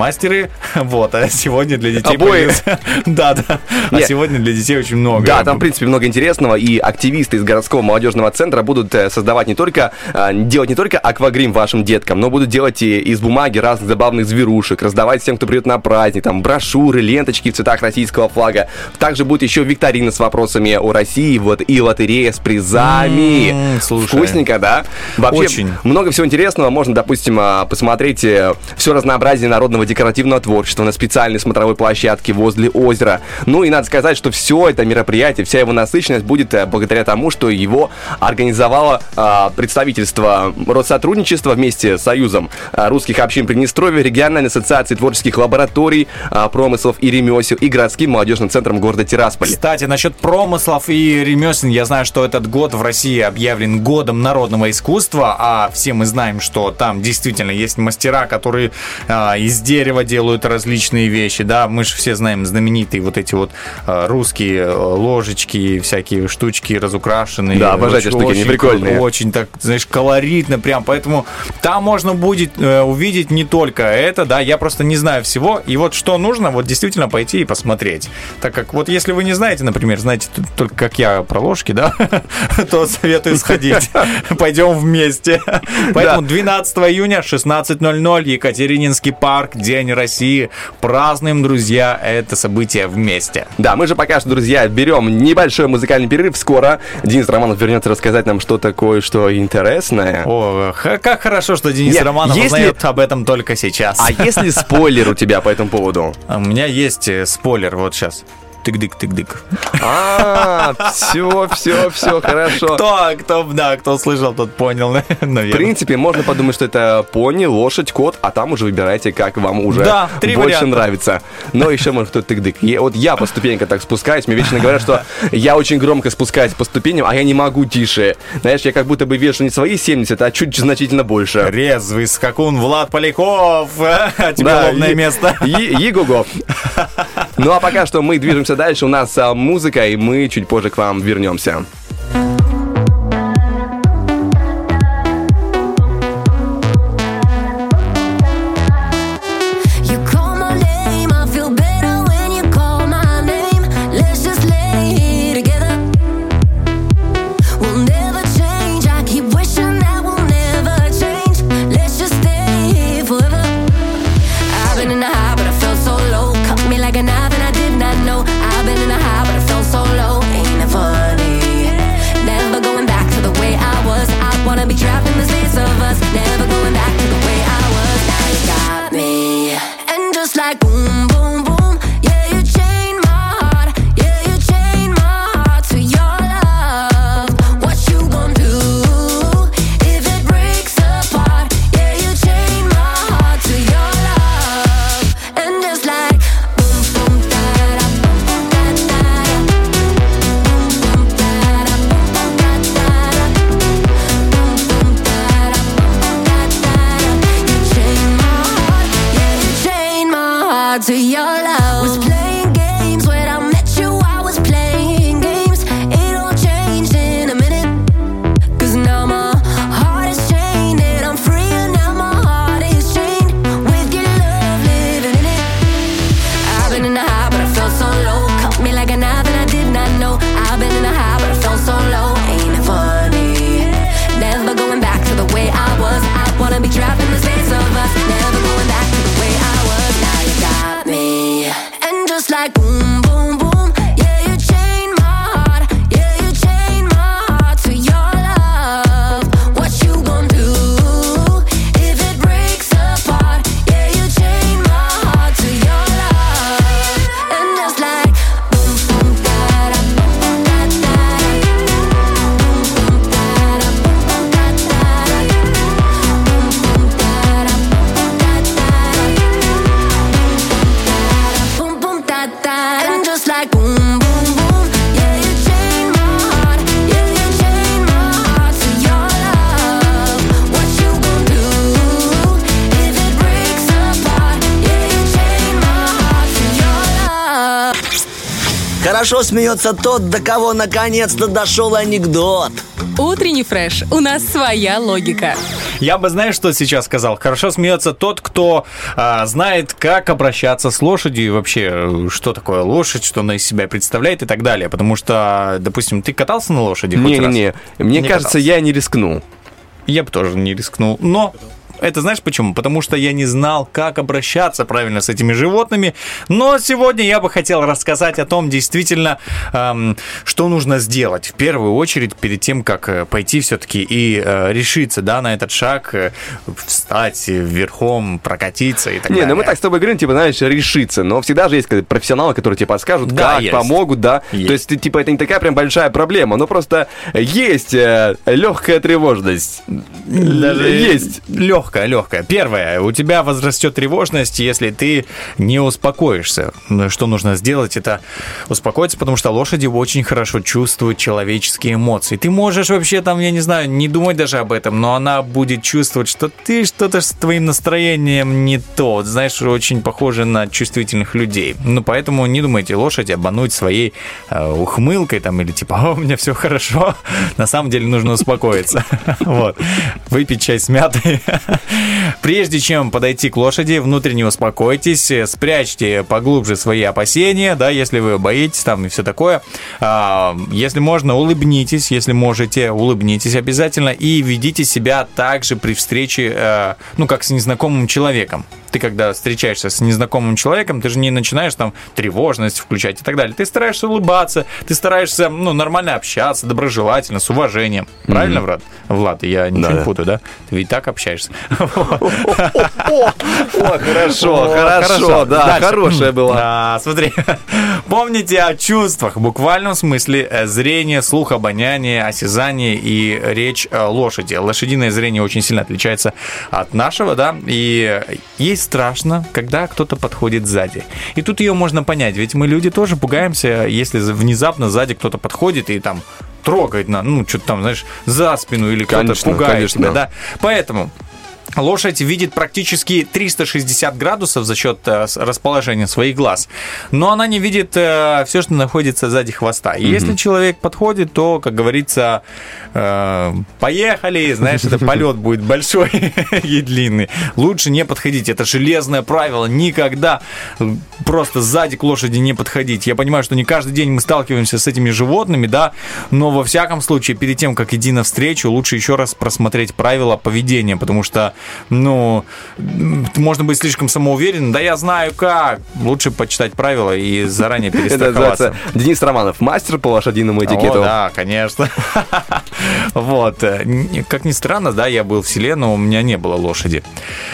фломастеры. 0.00 0.50
Вот. 0.74 1.14
А 1.14 1.28
сегодня 1.28 1.76
для 1.78 1.90
детей 1.90 2.16
Обои. 2.16 2.48
Да, 3.06 3.34
да. 3.34 3.60
А 3.90 4.00
сегодня 4.02 4.38
для 4.38 4.52
детей 4.52 4.78
очень 4.78 4.96
много. 4.96 5.26
Да, 5.26 5.44
там, 5.44 5.56
в 5.56 5.60
принципе, 5.60 5.86
много 5.86 6.06
интересного, 6.06 6.54
и 6.54 6.78
активисты 6.78 7.36
из 7.36 7.42
городского 7.42 7.82
молодежного 7.82 8.30
центра 8.30 8.62
будут 8.62 8.94
э, 8.94 9.10
создавать 9.10 9.46
не 9.46 9.54
только, 9.54 9.92
э, 10.14 10.30
делать 10.32 10.68
не 10.68 10.74
только 10.74 10.98
аквагрим 10.98 11.52
вашим 11.52 11.84
деткам, 11.84 12.20
но 12.20 12.30
будут 12.30 12.48
делать 12.48 12.82
и 12.82 12.98
из 12.98 13.20
бумаги 13.20 13.58
разных 13.58 13.88
забавных 13.88 14.26
зверушек, 14.26 14.82
раздавать 14.82 15.22
всем, 15.22 15.36
кто 15.36 15.46
придет 15.46 15.66
на 15.66 15.78
праздник, 15.78 16.22
там, 16.22 16.42
брошюры, 16.42 17.00
ленточки 17.00 17.50
в 17.50 17.54
цветах 17.54 17.82
российского 17.82 18.28
флага. 18.28 18.68
Также 18.98 19.24
будет 19.24 19.42
еще 19.42 19.64
викторина 19.64 20.10
с 20.10 20.18
вопросами 20.18 20.74
о 20.74 20.92
России, 20.92 21.36
вот, 21.38 21.62
и 21.66 21.80
лотерея 21.80 22.32
с 22.32 22.38
призами. 22.38 23.50
М, 23.50 23.80
слушай. 23.80 24.06
Вкусненько, 24.06 24.58
да? 24.58 24.84
Вообще, 25.18 25.40
Очень. 25.42 25.70
много 25.84 26.10
всего 26.10 26.26
интересного. 26.26 26.70
Можно, 26.70 26.94
допустим, 26.94 27.38
а, 27.40 27.66
посмотреть 27.66 28.18
все 28.18 28.92
разнообразие 28.94 29.48
народного 29.48 29.84
декоративного 29.90 30.40
творчества 30.40 30.84
на 30.84 30.92
специальной 30.92 31.40
смотровой 31.40 31.74
площадке 31.74 32.32
возле 32.32 32.70
озера. 32.70 33.20
Ну 33.46 33.64
и 33.64 33.70
надо 33.70 33.86
сказать, 33.86 34.16
что 34.16 34.30
все 34.30 34.68
это 34.68 34.84
мероприятие, 34.84 35.44
вся 35.44 35.58
его 35.58 35.72
насыщенность 35.72 36.24
будет 36.24 36.54
э, 36.54 36.64
благодаря 36.66 37.04
тому, 37.04 37.30
что 37.30 37.50
его 37.50 37.90
организовало 38.20 39.02
а, 39.16 39.50
представительство 39.50 40.54
Россотрудничества 40.66 41.54
вместе 41.54 41.98
с 41.98 42.02
Союзом 42.02 42.50
а, 42.72 42.88
русских 42.88 43.18
общин 43.18 43.46
Приднестровья, 43.46 44.02
региональной 44.02 44.48
ассоциацией 44.48 44.98
творческих 44.98 45.36
лабораторий, 45.38 46.06
а, 46.30 46.48
промыслов 46.48 46.96
и 47.00 47.10
ремесел 47.10 47.56
и 47.56 47.68
городским 47.68 48.12
молодежным 48.12 48.48
центром 48.48 48.80
города 48.80 49.04
Тирасполь. 49.04 49.48
Кстати, 49.48 49.84
насчет 49.84 50.14
промыслов 50.16 50.88
и 50.88 51.24
ремесел, 51.24 51.68
я 51.68 51.84
знаю, 51.84 52.04
что 52.04 52.24
этот 52.24 52.48
год 52.48 52.74
в 52.74 52.82
России 52.82 53.20
объявлен 53.20 53.82
годом 53.82 54.22
народного 54.22 54.70
искусства, 54.70 55.36
а 55.38 55.70
все 55.72 55.92
мы 55.92 56.06
знаем, 56.06 56.40
что 56.40 56.70
там 56.70 57.02
действительно 57.02 57.50
есть 57.50 57.76
мастера, 57.76 58.26
которые 58.26 58.70
а, 59.08 59.36
из 59.36 59.60
дерева 59.80 60.04
делают 60.04 60.44
различные 60.44 61.08
вещи, 61.08 61.42
да, 61.42 61.66
мы 61.66 61.84
же 61.84 61.94
все 61.94 62.14
знаем 62.14 62.44
знаменитые 62.44 63.00
вот 63.00 63.16
эти 63.16 63.34
вот 63.34 63.50
а, 63.86 64.06
русские 64.08 64.64
э, 64.64 64.74
ложечки, 64.74 65.78
всякие 65.80 66.28
штучки 66.28 66.74
разукрашенные. 66.74 67.58
Да, 67.58 67.72
обожаю 67.72 68.02
эти 68.02 68.08
Очень- 68.08 68.18
штуки, 68.18 68.32
они 68.32 68.40
очень 68.42 68.48
прикольные. 68.50 69.00
очень 69.00 69.32
так, 69.32 69.48
знаешь, 69.58 69.86
колоритно 69.86 70.58
прям, 70.58 70.84
поэтому 70.84 71.24
там 71.62 71.82
можно 71.82 72.12
будет, 72.12 72.58
э, 72.58 72.82
увидеть 72.82 73.30
не 73.30 73.44
только 73.44 73.84
это, 73.84 74.26
да, 74.26 74.40
я 74.40 74.58
просто 74.58 74.84
не 74.84 74.96
знаю 74.96 75.24
всего. 75.24 75.62
И 75.66 75.78
вот 75.78 75.94
что 75.94 76.18
нужно, 76.18 76.50
вот 76.50 76.66
действительно 76.66 77.08
пойти 77.08 77.40
и 77.40 77.44
посмотреть. 77.46 78.10
Так 78.42 78.54
как 78.54 78.74
вот 78.74 78.90
если 78.90 79.12
вы 79.12 79.24
не 79.24 79.32
знаете, 79.32 79.64
например, 79.64 79.98
знаете 79.98 80.28
только 80.56 80.74
как 80.74 80.98
я 80.98 81.22
про 81.22 81.40
ложки, 81.40 81.72
да, 81.72 81.94
то 82.70 82.86
советую 82.86 83.38
сходить. 83.38 83.90
Пойдем 84.38 84.78
вместе. 84.78 85.40
Поэтому 85.94 86.20
12 86.28 86.76
июня, 86.76 87.20
16.00, 87.20 88.28
Екатерининский 88.28 89.12
парк, 89.12 89.56
День 89.60 89.92
России. 89.92 90.50
Празднуем, 90.80 91.42
друзья, 91.42 91.98
это 92.02 92.36
событие 92.36 92.86
вместе. 92.86 93.46
Да, 93.58 93.76
мы 93.76 93.86
же 93.86 93.94
пока 93.94 94.20
что, 94.20 94.30
друзья, 94.30 94.66
берем 94.68 95.18
небольшой 95.18 95.68
музыкальный 95.68 96.08
перерыв. 96.08 96.36
Скоро 96.36 96.80
Денис 97.04 97.28
Романов 97.28 97.60
вернется 97.60 97.90
рассказать 97.90 98.26
нам 98.26 98.40
что-то 98.40 98.72
кое-что 98.72 99.34
интересное. 99.36 100.22
О, 100.24 100.72
как 101.02 101.20
хорошо, 101.20 101.56
что 101.56 101.72
Денис 101.72 101.94
Нет, 101.94 102.04
Романов 102.04 102.36
если- 102.36 102.46
узнает 102.46 102.84
об 102.84 102.98
этом 102.98 103.24
только 103.24 103.56
сейчас. 103.56 103.98
А 104.00 104.10
если 104.10 104.50
спойлер 104.50 105.08
у 105.10 105.14
тебя 105.14 105.40
по 105.40 105.48
этому 105.48 105.68
поводу? 105.68 106.14
У 106.28 106.40
меня 106.40 106.66
есть 106.66 107.08
э, 107.08 107.26
спойлер 107.26 107.76
вот 107.76 107.94
сейчас. 107.94 108.24
Тык-дык, 108.64 108.92
тык-дык. 109.00 109.38
А, 109.82 110.74
все, 110.92 111.48
все, 111.54 111.88
все, 111.90 112.20
хорошо. 112.20 112.74
Кто, 112.74 113.10
кто, 113.18 113.42
да, 113.44 113.76
кто 113.78 113.96
слышал, 113.98 114.34
тот 114.34 114.54
понял, 114.54 114.90
В 115.20 115.26
наверное. 115.26 115.52
принципе, 115.52 115.96
можно 115.96 116.22
подумать, 116.22 116.54
что 116.54 116.66
это 116.66 117.04
пони, 117.10 117.46
лошадь, 117.46 117.90
кот, 117.92 118.18
а 118.20 118.30
там 118.30 118.52
уже 118.52 118.64
выбирайте, 118.66 119.12
как 119.12 119.38
вам 119.38 119.60
уже 119.60 119.82
Да, 119.84 120.10
три 120.20 120.36
больше 120.36 120.58
варианта. 120.58 120.66
нравится. 120.76 121.22
Но 121.54 121.70
еще 121.70 121.92
может 121.92 122.10
кто-то 122.10 122.34
тык-дык. 122.34 122.56
Я- 122.60 122.80
Вот 122.82 122.94
я 122.94 123.16
по 123.16 123.26
ступенькам 123.26 123.66
так 123.68 123.80
спускаюсь, 123.82 124.26
мне 124.26 124.36
вечно 124.36 124.58
говорят, 124.60 124.82
что 124.82 125.02
я 125.32 125.56
очень 125.56 125.78
громко 125.78 126.10
спускаюсь 126.10 126.52
по 126.52 126.64
ступеням, 126.64 127.06
а 127.08 127.14
я 127.14 127.24
не 127.24 127.32
могу 127.34 127.64
тише. 127.64 128.16
Знаешь, 128.42 128.60
я 128.62 128.72
как 128.72 128.86
будто 128.86 129.06
бы 129.06 129.16
вешу 129.16 129.42
не 129.44 129.50
свои 129.50 129.78
70, 129.78 130.20
а 130.20 130.30
чуть 130.30 130.54
значительно 130.56 131.02
больше. 131.04 131.46
Резвый 131.50 132.06
скакун 132.06 132.58
Влад 132.60 132.90
Поляков. 132.90 133.70
Тебе 134.36 134.52
лобное 134.54 134.88
е- 134.90 134.94
место. 134.94 135.34
е- 135.44 135.72
Его-го. 135.88 136.26
Ну 137.38 137.52
а 137.52 137.60
пока 137.60 137.86
что 137.86 138.02
мы 138.02 138.18
движемся 138.18 138.49
дальше. 138.56 138.84
У 138.86 138.88
нас 138.88 139.16
а, 139.18 139.34
музыка, 139.34 139.86
и 139.86 139.96
мы 139.96 140.28
чуть 140.28 140.48
позже 140.48 140.70
к 140.70 140.76
вам 140.76 141.00
вернемся. 141.00 141.64
Хорошо 289.10 289.24
смеется 289.24 289.72
тот, 289.72 290.08
до 290.08 290.20
кого 290.20 290.52
наконец-то 290.52 291.26
дошел 291.26 291.74
анекдот. 291.74 292.52
Утренний 292.96 293.42
фреш. 293.42 293.82
У 293.90 293.98
нас 293.98 294.24
своя 294.24 294.78
логика. 294.78 295.34
Я 295.80 295.98
бы, 295.98 296.08
знаешь, 296.10 296.36
что 296.36 296.52
сейчас 296.52 296.84
сказал? 296.84 297.18
Хорошо 297.18 297.50
смеется 297.50 297.92
тот, 297.92 298.20
кто 298.20 298.66
а, 298.94 299.26
знает, 299.26 299.74
как 299.74 300.10
обращаться 300.10 300.70
с 300.70 300.80
лошадью 300.80 301.26
и 301.26 301.28
вообще, 301.30 301.70
э, 301.72 302.08
что 302.08 302.32
такое 302.32 302.62
лошадь, 302.62 303.02
что 303.02 303.22
она 303.22 303.34
из 303.34 303.44
себя 303.44 303.66
представляет 303.66 304.22
и 304.22 304.26
так 304.26 304.44
далее. 304.44 304.68
Потому 304.68 304.94
что, 304.94 305.56
допустим, 305.58 306.02
ты 306.02 306.12
катался 306.12 306.52
на 306.52 306.62
лошади? 306.62 306.94
Не-не-не, 306.94 307.54
мне 307.78 308.00
Не 308.02 308.08
кажется, 308.08 308.28
катался. 308.34 308.38
я 308.38 308.60
не 308.60 308.72
рискну. 308.72 309.24
Я 309.88 310.04
бы 310.04 310.12
тоже 310.12 310.36
не 310.36 310.54
рискнул. 310.54 310.98
Но 311.02 311.34
это 311.80 312.00
знаешь 312.00 312.20
почему? 312.22 312.54
Потому 312.54 312.82
что 312.82 312.96
я 312.96 313.12
не 313.12 313.24
знал, 313.26 313.68
как 313.70 313.98
обращаться 313.98 314.64
правильно 314.64 315.00
с 315.00 315.08
этими 315.08 315.32
животными. 315.32 315.94
Но 316.28 316.58
сегодня 316.58 317.04
я 317.04 317.20
бы 317.20 317.30
хотел 317.30 317.62
рассказать 317.62 318.18
о 318.18 318.26
том, 318.26 318.50
действительно, 318.50 319.18
эм, 319.52 319.96
что 320.24 320.48
нужно 320.48 320.78
сделать. 320.78 321.26
В 321.28 321.34
первую 321.34 321.74
очередь, 321.74 322.14
перед 322.14 322.40
тем, 322.40 322.62
как 322.62 322.88
э, 322.88 323.04
пойти 323.04 323.40
все-таки 323.40 323.82
и 323.82 324.20
э, 324.24 324.52
решиться 324.52 325.02
да, 325.02 325.22
на 325.22 325.34
этот 325.34 325.50
шаг, 325.50 325.94
э, 325.94 326.10
встать 326.66 327.28
верхом, 327.28 328.18
прокатиться 328.18 328.90
и 328.90 328.98
так 328.98 329.10
Не, 329.10 329.20
далее. 329.20 329.28
ну 329.28 329.36
мы 329.36 329.44
так 329.44 329.56
с 329.56 329.60
тобой 329.60 329.78
говорим, 329.80 329.98
типа, 329.98 330.12
знаешь, 330.12 330.40
решиться. 330.40 331.02
Но 331.02 331.20
всегда 331.20 331.48
же 331.48 331.56
есть 331.56 331.68
профессионалы, 331.86 332.34
которые 332.34 332.56
тебе 332.56 332.66
подскажут, 332.66 333.08
Да, 333.12 333.34
как, 333.34 333.42
есть. 333.42 333.52
помогут, 333.52 334.00
да. 334.00 334.22
Есть. 334.32 334.46
То 334.46 334.52
есть, 334.52 334.80
типа, 334.80 334.98
это 334.98 335.10
не 335.12 335.18
такая 335.18 335.40
прям 335.40 335.54
большая 335.54 335.90
проблема, 335.90 336.36
но 336.36 336.46
просто 336.46 336.88
есть 337.14 337.72
легкая 337.72 338.80
тревожность. 338.80 339.62
Даже 340.06 340.68
есть. 340.68 341.22
Легкая, 341.28 341.69
легкая. 341.74 342.22
Первое, 342.22 342.80
у 342.80 342.92
тебя 342.92 343.22
возрастет 343.22 343.74
тревожность, 343.74 344.38
если 344.38 344.70
ты 344.70 345.06
не 345.38 345.60
успокоишься. 345.60 346.52
Что 346.88 347.06
нужно 347.06 347.36
сделать, 347.36 347.76
это 347.76 348.00
успокоиться, 348.48 348.98
потому 348.98 349.16
что 349.16 349.30
лошади 349.30 349.66
очень 349.66 350.04
хорошо 350.04 350.40
чувствуют 350.40 350.98
человеческие 350.98 351.74
эмоции. 351.74 352.16
Ты 352.16 352.30
можешь 352.30 352.70
вообще 352.70 353.00
там, 353.02 353.20
я 353.20 353.30
не 353.30 353.40
знаю, 353.40 353.70
не 353.70 353.88
думать 353.88 354.16
даже 354.16 354.38
об 354.38 354.52
этом, 354.52 354.80
но 354.80 354.94
она 354.94 355.22
будет 355.22 355.62
чувствовать, 355.62 356.08
что 356.08 356.28
ты 356.28 356.64
что-то 356.64 357.00
с 357.00 357.12
твоим 357.12 357.46
настроением 357.46 358.44
не 358.44 358.58
то. 358.58 359.02
Знаешь, 359.02 359.40
очень 359.42 359.82
похоже 359.82 360.24
на 360.24 360.46
чувствительных 360.46 361.14
людей. 361.14 361.56
Ну, 361.64 361.82
поэтому 361.82 362.26
не 362.26 362.42
думайте 362.42 362.74
лошадь 362.76 363.10
обмануть 363.10 363.52
своей 363.52 363.92
э, 364.30 364.52
ухмылкой 364.52 365.20
там 365.20 365.40
или 365.40 365.52
типа, 365.52 365.80
«О, 365.80 365.94
у 365.94 365.96
меня 365.96 366.16
все 366.16 366.34
хорошо. 366.34 366.94
На 367.36 367.46
самом 367.46 367.70
деле 367.70 367.86
нужно 367.86 368.12
успокоиться. 368.12 368.84
Вот. 369.20 369.56
Выпить 370.08 370.42
чай 370.42 370.58
с 370.58 370.68
мятой. 370.68 371.20
Прежде 372.22 372.60
чем 372.60 372.90
подойти 372.90 373.30
к 373.30 373.36
лошади, 373.36 373.78
внутренне 373.78 374.26
успокойтесь, 374.26 375.10
спрячьте 375.26 376.02
поглубже 376.02 376.56
свои 376.56 376.82
опасения, 376.82 377.54
да, 377.54 377.70
если 377.70 378.00
вы 378.00 378.18
боитесь 378.18 378.62
там 378.64 378.86
и 378.86 378.88
все 378.88 379.02
такое. 379.02 379.42
А, 379.80 380.36
Если 380.50 380.80
можно, 380.80 381.14
улыбнитесь, 381.14 381.90
если 381.90 382.12
можете, 382.12 382.70
улыбнитесь 382.70 383.34
обязательно 383.36 383.90
и 383.90 384.22
ведите 384.22 384.64
себя 384.64 385.06
также 385.14 385.56
при 385.56 385.74
встрече, 385.74 386.32
э, 386.34 386.74
ну, 386.96 387.06
как 387.06 387.22
с 387.24 387.30
незнакомым 387.30 387.86
человеком. 387.86 388.44
Ты 388.70 388.78
когда 388.78 389.12
встречаешься 389.12 389.68
с 389.68 389.80
незнакомым 389.80 390.36
человеком, 390.36 390.80
ты 390.80 390.88
же 390.88 390.98
не 391.00 391.10
начинаешь 391.10 391.54
там 391.56 391.72
тревожность 391.96 392.58
включать 392.60 393.00
и 393.00 393.04
так 393.04 393.16
далее. 393.16 393.34
Ты 393.34 393.44
стараешься 393.44 393.88
улыбаться, 393.88 394.46
ты 394.66 394.74
стараешься, 394.74 395.28
ну, 395.28 395.52
нормально 395.52 395.96
общаться, 395.96 396.46
доброжелательно, 396.46 397.18
с 397.18 397.28
уважением. 397.30 397.88
Правильно, 398.06 398.40
Влад? 398.40 398.62
Влад, 398.88 399.22
я 399.24 399.50
ничего 399.50 399.68
Да. 399.70 399.78
не 399.78 399.84
путаю, 399.84 400.06
да? 400.06 400.20
Ты 400.48 400.56
ведь 400.56 400.68
так 400.68 400.86
общаешься. 400.88 401.30
Хорошо, 403.60 404.48
хорошо, 404.48 405.24
да, 405.24 405.58
хорошая 405.60 406.12
была. 406.12 406.78
Смотри. 406.80 407.12
Помните 407.88 408.40
о 408.40 408.54
чувствах, 408.56 409.16
в 409.16 409.20
буквальном 409.20 409.74
смысле 409.74 410.28
э, 410.30 410.46
зрение, 410.46 411.02
слух, 411.02 411.32
обоняние, 411.32 412.04
осязание 412.04 412.76
и 412.76 413.20
речь 413.34 413.66
э, 413.70 413.82
лошади. 413.84 414.34
Лошадиное 414.34 414.90
зрение 414.90 415.22
очень 415.22 415.42
сильно 415.42 415.62
отличается 415.62 416.12
от 416.50 416.72
нашего, 416.72 417.16
да, 417.16 417.34
и 417.46 418.00
ей 418.38 418.56
страшно, 418.56 419.26
когда 419.32 419.66
кто-то 419.66 419.96
подходит 419.96 420.46
сзади. 420.46 420.84
И 421.16 421.22
тут 421.22 421.40
ее 421.40 421.52
можно 421.52 421.82
понять, 421.82 422.16
ведь 422.16 422.34
мы 422.34 422.46
люди 422.46 422.70
тоже 422.70 422.96
пугаемся, 422.96 423.66
если 423.66 423.98
внезапно 423.98 424.70
сзади 424.70 424.94
кто-то 424.94 425.18
подходит 425.18 425.70
и 425.70 425.80
там 425.80 426.02
трогает 426.44 426.88
на, 426.88 427.02
ну, 427.02 427.26
что-то 427.26 427.46
там, 427.46 427.62
знаешь, 427.62 427.84
за 428.06 428.36
спину 428.36 428.70
или 428.70 428.84
кто-то 428.84 429.14
пугает 429.14 429.52
конечно. 429.52 429.80
тебя, 429.80 429.92
да. 429.92 430.10
Поэтому 430.40 430.90
Лошадь 431.56 432.00
видит 432.00 432.32
практически 432.32 433.06
360 433.10 433.96
градусов 433.96 434.44
за 434.44 434.54
счет 434.54 434.80
э, 434.86 435.06
расположения 435.16 435.86
своих 435.86 436.16
глаз, 436.16 436.48
но 436.90 437.10
она 437.12 437.26
не 437.26 437.38
видит 437.38 437.70
все, 437.70 438.42
что 438.42 438.54
находится 438.54 439.10
сзади 439.10 439.32
хвоста. 439.32 439.74
И 439.74 439.86
если 439.86 440.14
человек 440.16 440.58
подходит, 440.58 441.12
то, 441.12 441.40
как 441.40 441.54
говорится, 441.54 442.22
э, 442.74 443.34
поехали, 443.58 444.32
знаешь, 444.32 444.64
это 444.64 444.78
полет 444.78 445.16
будет 445.16 445.42
большой 445.42 445.90
и 446.42 446.60
длинный. 446.62 447.08
Лучше 447.36 447.70
не 447.70 447.84
подходить, 447.84 448.28
это 448.28 448.44
железное 448.44 449.02
правило, 449.02 449.46
никогда 449.46 450.20
просто 451.04 451.40
сзади 451.40 451.76
к 451.76 451.82
лошади 451.82 452.18
не 452.18 452.34
подходить. 452.34 452.86
Я 452.86 452.94
понимаю, 452.94 453.24
что 453.24 453.34
не 453.34 453.44
каждый 453.44 453.72
день 453.72 453.90
мы 453.90 454.00
сталкиваемся 454.00 454.58
с 454.58 454.66
этими 454.66 454.90
животными, 454.90 455.46
да, 455.46 455.72
но 456.10 456.30
во 456.30 456.44
всяком 456.44 456.80
случае, 456.80 457.16
перед 457.16 457.36
тем, 457.36 457.54
как 457.54 457.74
идти 457.74 457.92
навстречу, 457.92 458.50
лучше 458.50 458.76
еще 458.76 458.96
раз 458.96 459.14
просмотреть 459.14 459.74
правила 459.74 460.16
поведения, 460.16 460.76
потому 460.76 461.02
что, 461.02 461.34
ну, 461.68 462.24
можно 463.16 463.44
быть 463.44 463.58
слишком 463.58 463.88
самоуверенным, 463.88 464.52
да 464.52 464.60
я 464.60 464.76
знаю 464.76 465.12
как. 465.14 465.60
Лучше 465.80 466.10
почитать 466.10 466.52
правила 466.52 466.96
и 466.96 467.24
заранее 467.24 467.70
перестраховаться. 467.72 468.54
Денис 468.74 469.02
Романов, 469.02 469.40
мастер 469.40 469.78
по 469.78 469.88
лошадиному 469.88 470.44
этикету. 470.44 470.80
О, 470.80 470.84
да, 470.84 471.10
конечно. 471.14 471.68
Вот. 472.92 473.42
Как 474.08 474.24
ни 474.24 474.32
странно, 474.32 474.72
да, 474.72 474.86
я 474.86 475.04
был 475.04 475.22
в 475.22 475.28
селе, 475.28 475.54
но 475.54 475.72
у 475.72 475.76
меня 475.76 476.02
не 476.02 476.18
было 476.18 476.34
лошади. 476.34 476.82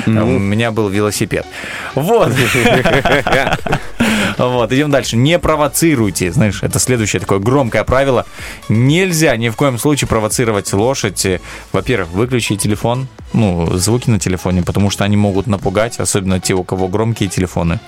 У 0.07 0.11
меня 0.11 0.71
был 0.71 0.89
велосипед. 0.89 1.47
Вот. 1.95 2.33
Вот, 4.39 4.73
идем 4.73 4.91
дальше. 4.91 5.17
Не 5.17 5.39
провоцируйте. 5.39 6.33
Знаешь, 6.33 6.63
это 6.63 6.79
следующее 6.79 7.21
такое 7.21 7.39
громкое 7.39 7.85
правило. 7.85 8.27
Нельзя 8.69 9.37
ни 9.37 9.49
в 9.49 9.57
коем 9.57 9.79
случае 9.79 10.09
провоцировать 10.09 10.73
лошадь. 10.73 11.27
Во-первых, 11.73 12.11
выключи 12.11 12.57
телефон, 12.57 13.09
ну, 13.33 13.77
звуки 13.77 14.11
на 14.11 14.19
телефоне, 14.19 14.63
потому 14.63 14.91
что 14.91 15.05
они 15.05 15.17
могут 15.17 15.47
напугать, 15.47 15.99
особенно 15.99 16.41
те, 16.41 16.55
у 16.55 16.65
кого 16.65 16.89
громкие 16.89 17.29
телефоны. 17.29 17.81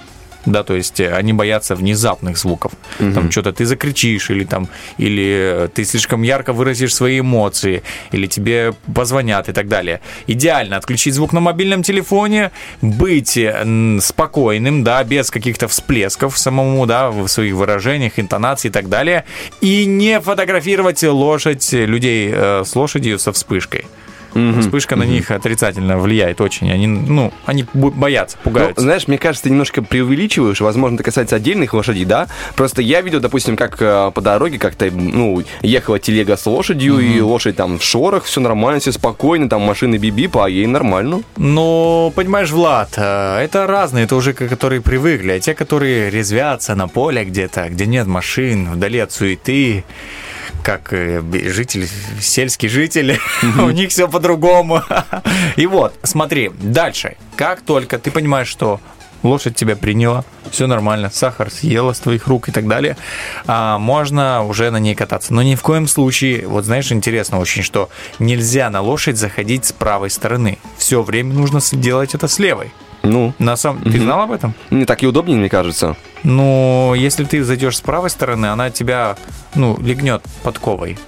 Да, 0.46 0.62
то 0.62 0.74
есть 0.74 1.00
э, 1.00 1.12
они 1.12 1.32
боятся 1.32 1.74
внезапных 1.74 2.38
звуков. 2.38 2.72
Там 3.14 3.30
что-то 3.30 3.52
ты 3.52 3.64
закричишь, 3.64 4.30
или 4.30 4.44
там, 4.44 4.68
или 4.96 5.64
э, 5.64 5.68
ты 5.74 5.84
слишком 5.84 6.22
ярко 6.22 6.52
выразишь 6.52 6.94
свои 6.94 7.20
эмоции, 7.20 7.82
или 8.12 8.26
тебе 8.26 8.74
позвонят 8.94 9.48
и 9.48 9.52
так 9.52 9.68
далее. 9.68 10.00
Идеально 10.26 10.76
отключить 10.76 11.14
звук 11.14 11.32
на 11.32 11.40
мобильном 11.40 11.82
телефоне, 11.82 12.50
быть 12.80 13.36
э, 13.36 13.98
спокойным, 14.00 14.84
да, 14.84 15.04
без 15.04 15.30
каких-то 15.30 15.68
всплесков 15.68 16.38
самому, 16.38 16.86
да, 16.86 17.10
в 17.10 17.28
своих 17.28 17.54
выражениях, 17.54 18.18
интонации 18.18 18.68
и 18.68 18.72
так 18.72 18.88
далее, 18.88 19.24
и 19.60 19.84
не 19.86 20.20
фотографировать 20.20 21.02
лошадь, 21.02 21.72
людей 21.72 22.30
э, 22.32 22.62
с 22.64 22.76
лошадью 22.76 23.18
со 23.18 23.32
вспышкой. 23.32 23.84
Вспышка 24.60 24.96
на 24.96 25.04
них 25.04 25.30
отрицательно 25.30 25.98
влияет 25.98 26.40
очень. 26.40 26.70
Они, 26.70 26.86
ну, 26.86 27.32
они 27.46 27.64
боятся, 27.74 28.36
Ну, 28.44 28.50
пугаются. 28.50 28.80
знаешь, 28.82 29.08
мне 29.08 29.18
кажется, 29.18 29.44
ты 29.44 29.50
немножко 29.50 29.82
преувеличиваешь, 29.82 30.60
возможно, 30.60 30.96
это 30.96 31.04
касается 31.04 31.36
отдельных 31.36 31.74
лошадей, 31.74 32.04
да? 32.04 32.26
Просто 32.56 32.82
я 32.82 33.00
видел, 33.00 33.20
допустим, 33.20 33.56
как 33.56 33.76
э, 33.80 34.10
по 34.14 34.20
дороге 34.20 34.58
как-то, 34.58 34.90
ну, 34.90 35.42
ехала 35.62 35.98
телега 35.98 36.36
с 36.36 36.46
лошадью, 36.46 36.98
и 36.98 37.20
лошадь 37.20 37.56
там 37.56 37.78
в 37.78 37.82
шорах, 37.84 38.24
все 38.24 38.40
нормально, 38.40 38.80
все 38.80 38.92
спокойно, 38.92 39.48
там 39.48 39.62
машины 39.62 39.96
бибип, 39.96 40.36
а 40.38 40.48
ей 40.48 40.66
нормально. 40.66 41.22
Ну, 41.36 42.12
понимаешь, 42.14 42.50
Влад, 42.50 42.94
э, 42.96 43.38
это 43.40 43.66
разные, 43.66 44.04
это 44.04 44.16
уже 44.16 44.32
которые 44.32 44.80
привыкли, 44.80 45.32
а 45.32 45.40
те, 45.40 45.54
которые 45.54 46.10
резвятся 46.10 46.74
на 46.74 46.88
поле 46.88 47.24
где-то, 47.24 47.68
где 47.68 47.86
нет 47.86 48.06
машин, 48.06 48.70
вдали 48.72 48.98
от 48.98 49.12
суеты, 49.12 49.84
как 50.68 50.92
э, 50.92 51.22
житель, 51.50 51.88
сельский 52.20 52.68
житель, 52.68 53.18
у 53.58 53.70
них 53.70 53.88
все 53.88 54.06
по-другому. 54.06 54.82
И 55.56 55.66
вот, 55.66 55.94
смотри, 56.02 56.50
дальше. 56.60 57.16
Как 57.36 57.62
только 57.62 57.98
ты 57.98 58.10
понимаешь, 58.10 58.48
что 58.48 58.78
лошадь 59.22 59.54
тебя 59.54 59.76
приняла, 59.76 60.26
все 60.50 60.66
нормально, 60.66 61.08
сахар 61.10 61.50
съела 61.50 61.94
с 61.94 62.00
твоих 62.00 62.26
рук 62.26 62.50
и 62.50 62.52
так 62.52 62.68
далее, 62.68 62.98
а, 63.46 63.78
можно 63.78 64.44
уже 64.44 64.70
на 64.70 64.76
ней 64.76 64.94
кататься. 64.94 65.32
Но 65.32 65.40
ни 65.40 65.54
в 65.54 65.62
коем 65.62 65.88
случае, 65.88 66.46
вот 66.46 66.66
знаешь, 66.66 66.92
интересно 66.92 67.38
очень, 67.38 67.62
что 67.62 67.88
нельзя 68.18 68.68
на 68.68 68.82
лошадь 68.82 69.16
заходить 69.16 69.64
с 69.64 69.72
правой 69.72 70.10
стороны. 70.10 70.58
Все 70.76 71.02
время 71.02 71.32
нужно 71.32 71.60
делать 71.72 72.14
это 72.14 72.28
с 72.28 72.38
левой. 72.38 72.74
Ну, 73.08 73.32
На 73.38 73.56
самом... 73.56 73.82
Ты 73.82 73.98
знал 74.00 74.20
об 74.22 74.32
этом? 74.32 74.54
не 74.70 74.84
так 74.84 75.02
и 75.02 75.06
удобнее, 75.06 75.38
мне 75.38 75.48
кажется. 75.48 75.96
Ну, 76.22 76.94
если 76.94 77.24
ты 77.24 77.42
зайдешь 77.42 77.76
с 77.78 77.80
правой 77.80 78.10
стороны, 78.10 78.46
она 78.46 78.70
тебя, 78.70 79.16
ну, 79.54 79.78
легнет 79.80 80.22
подковой. 80.42 80.98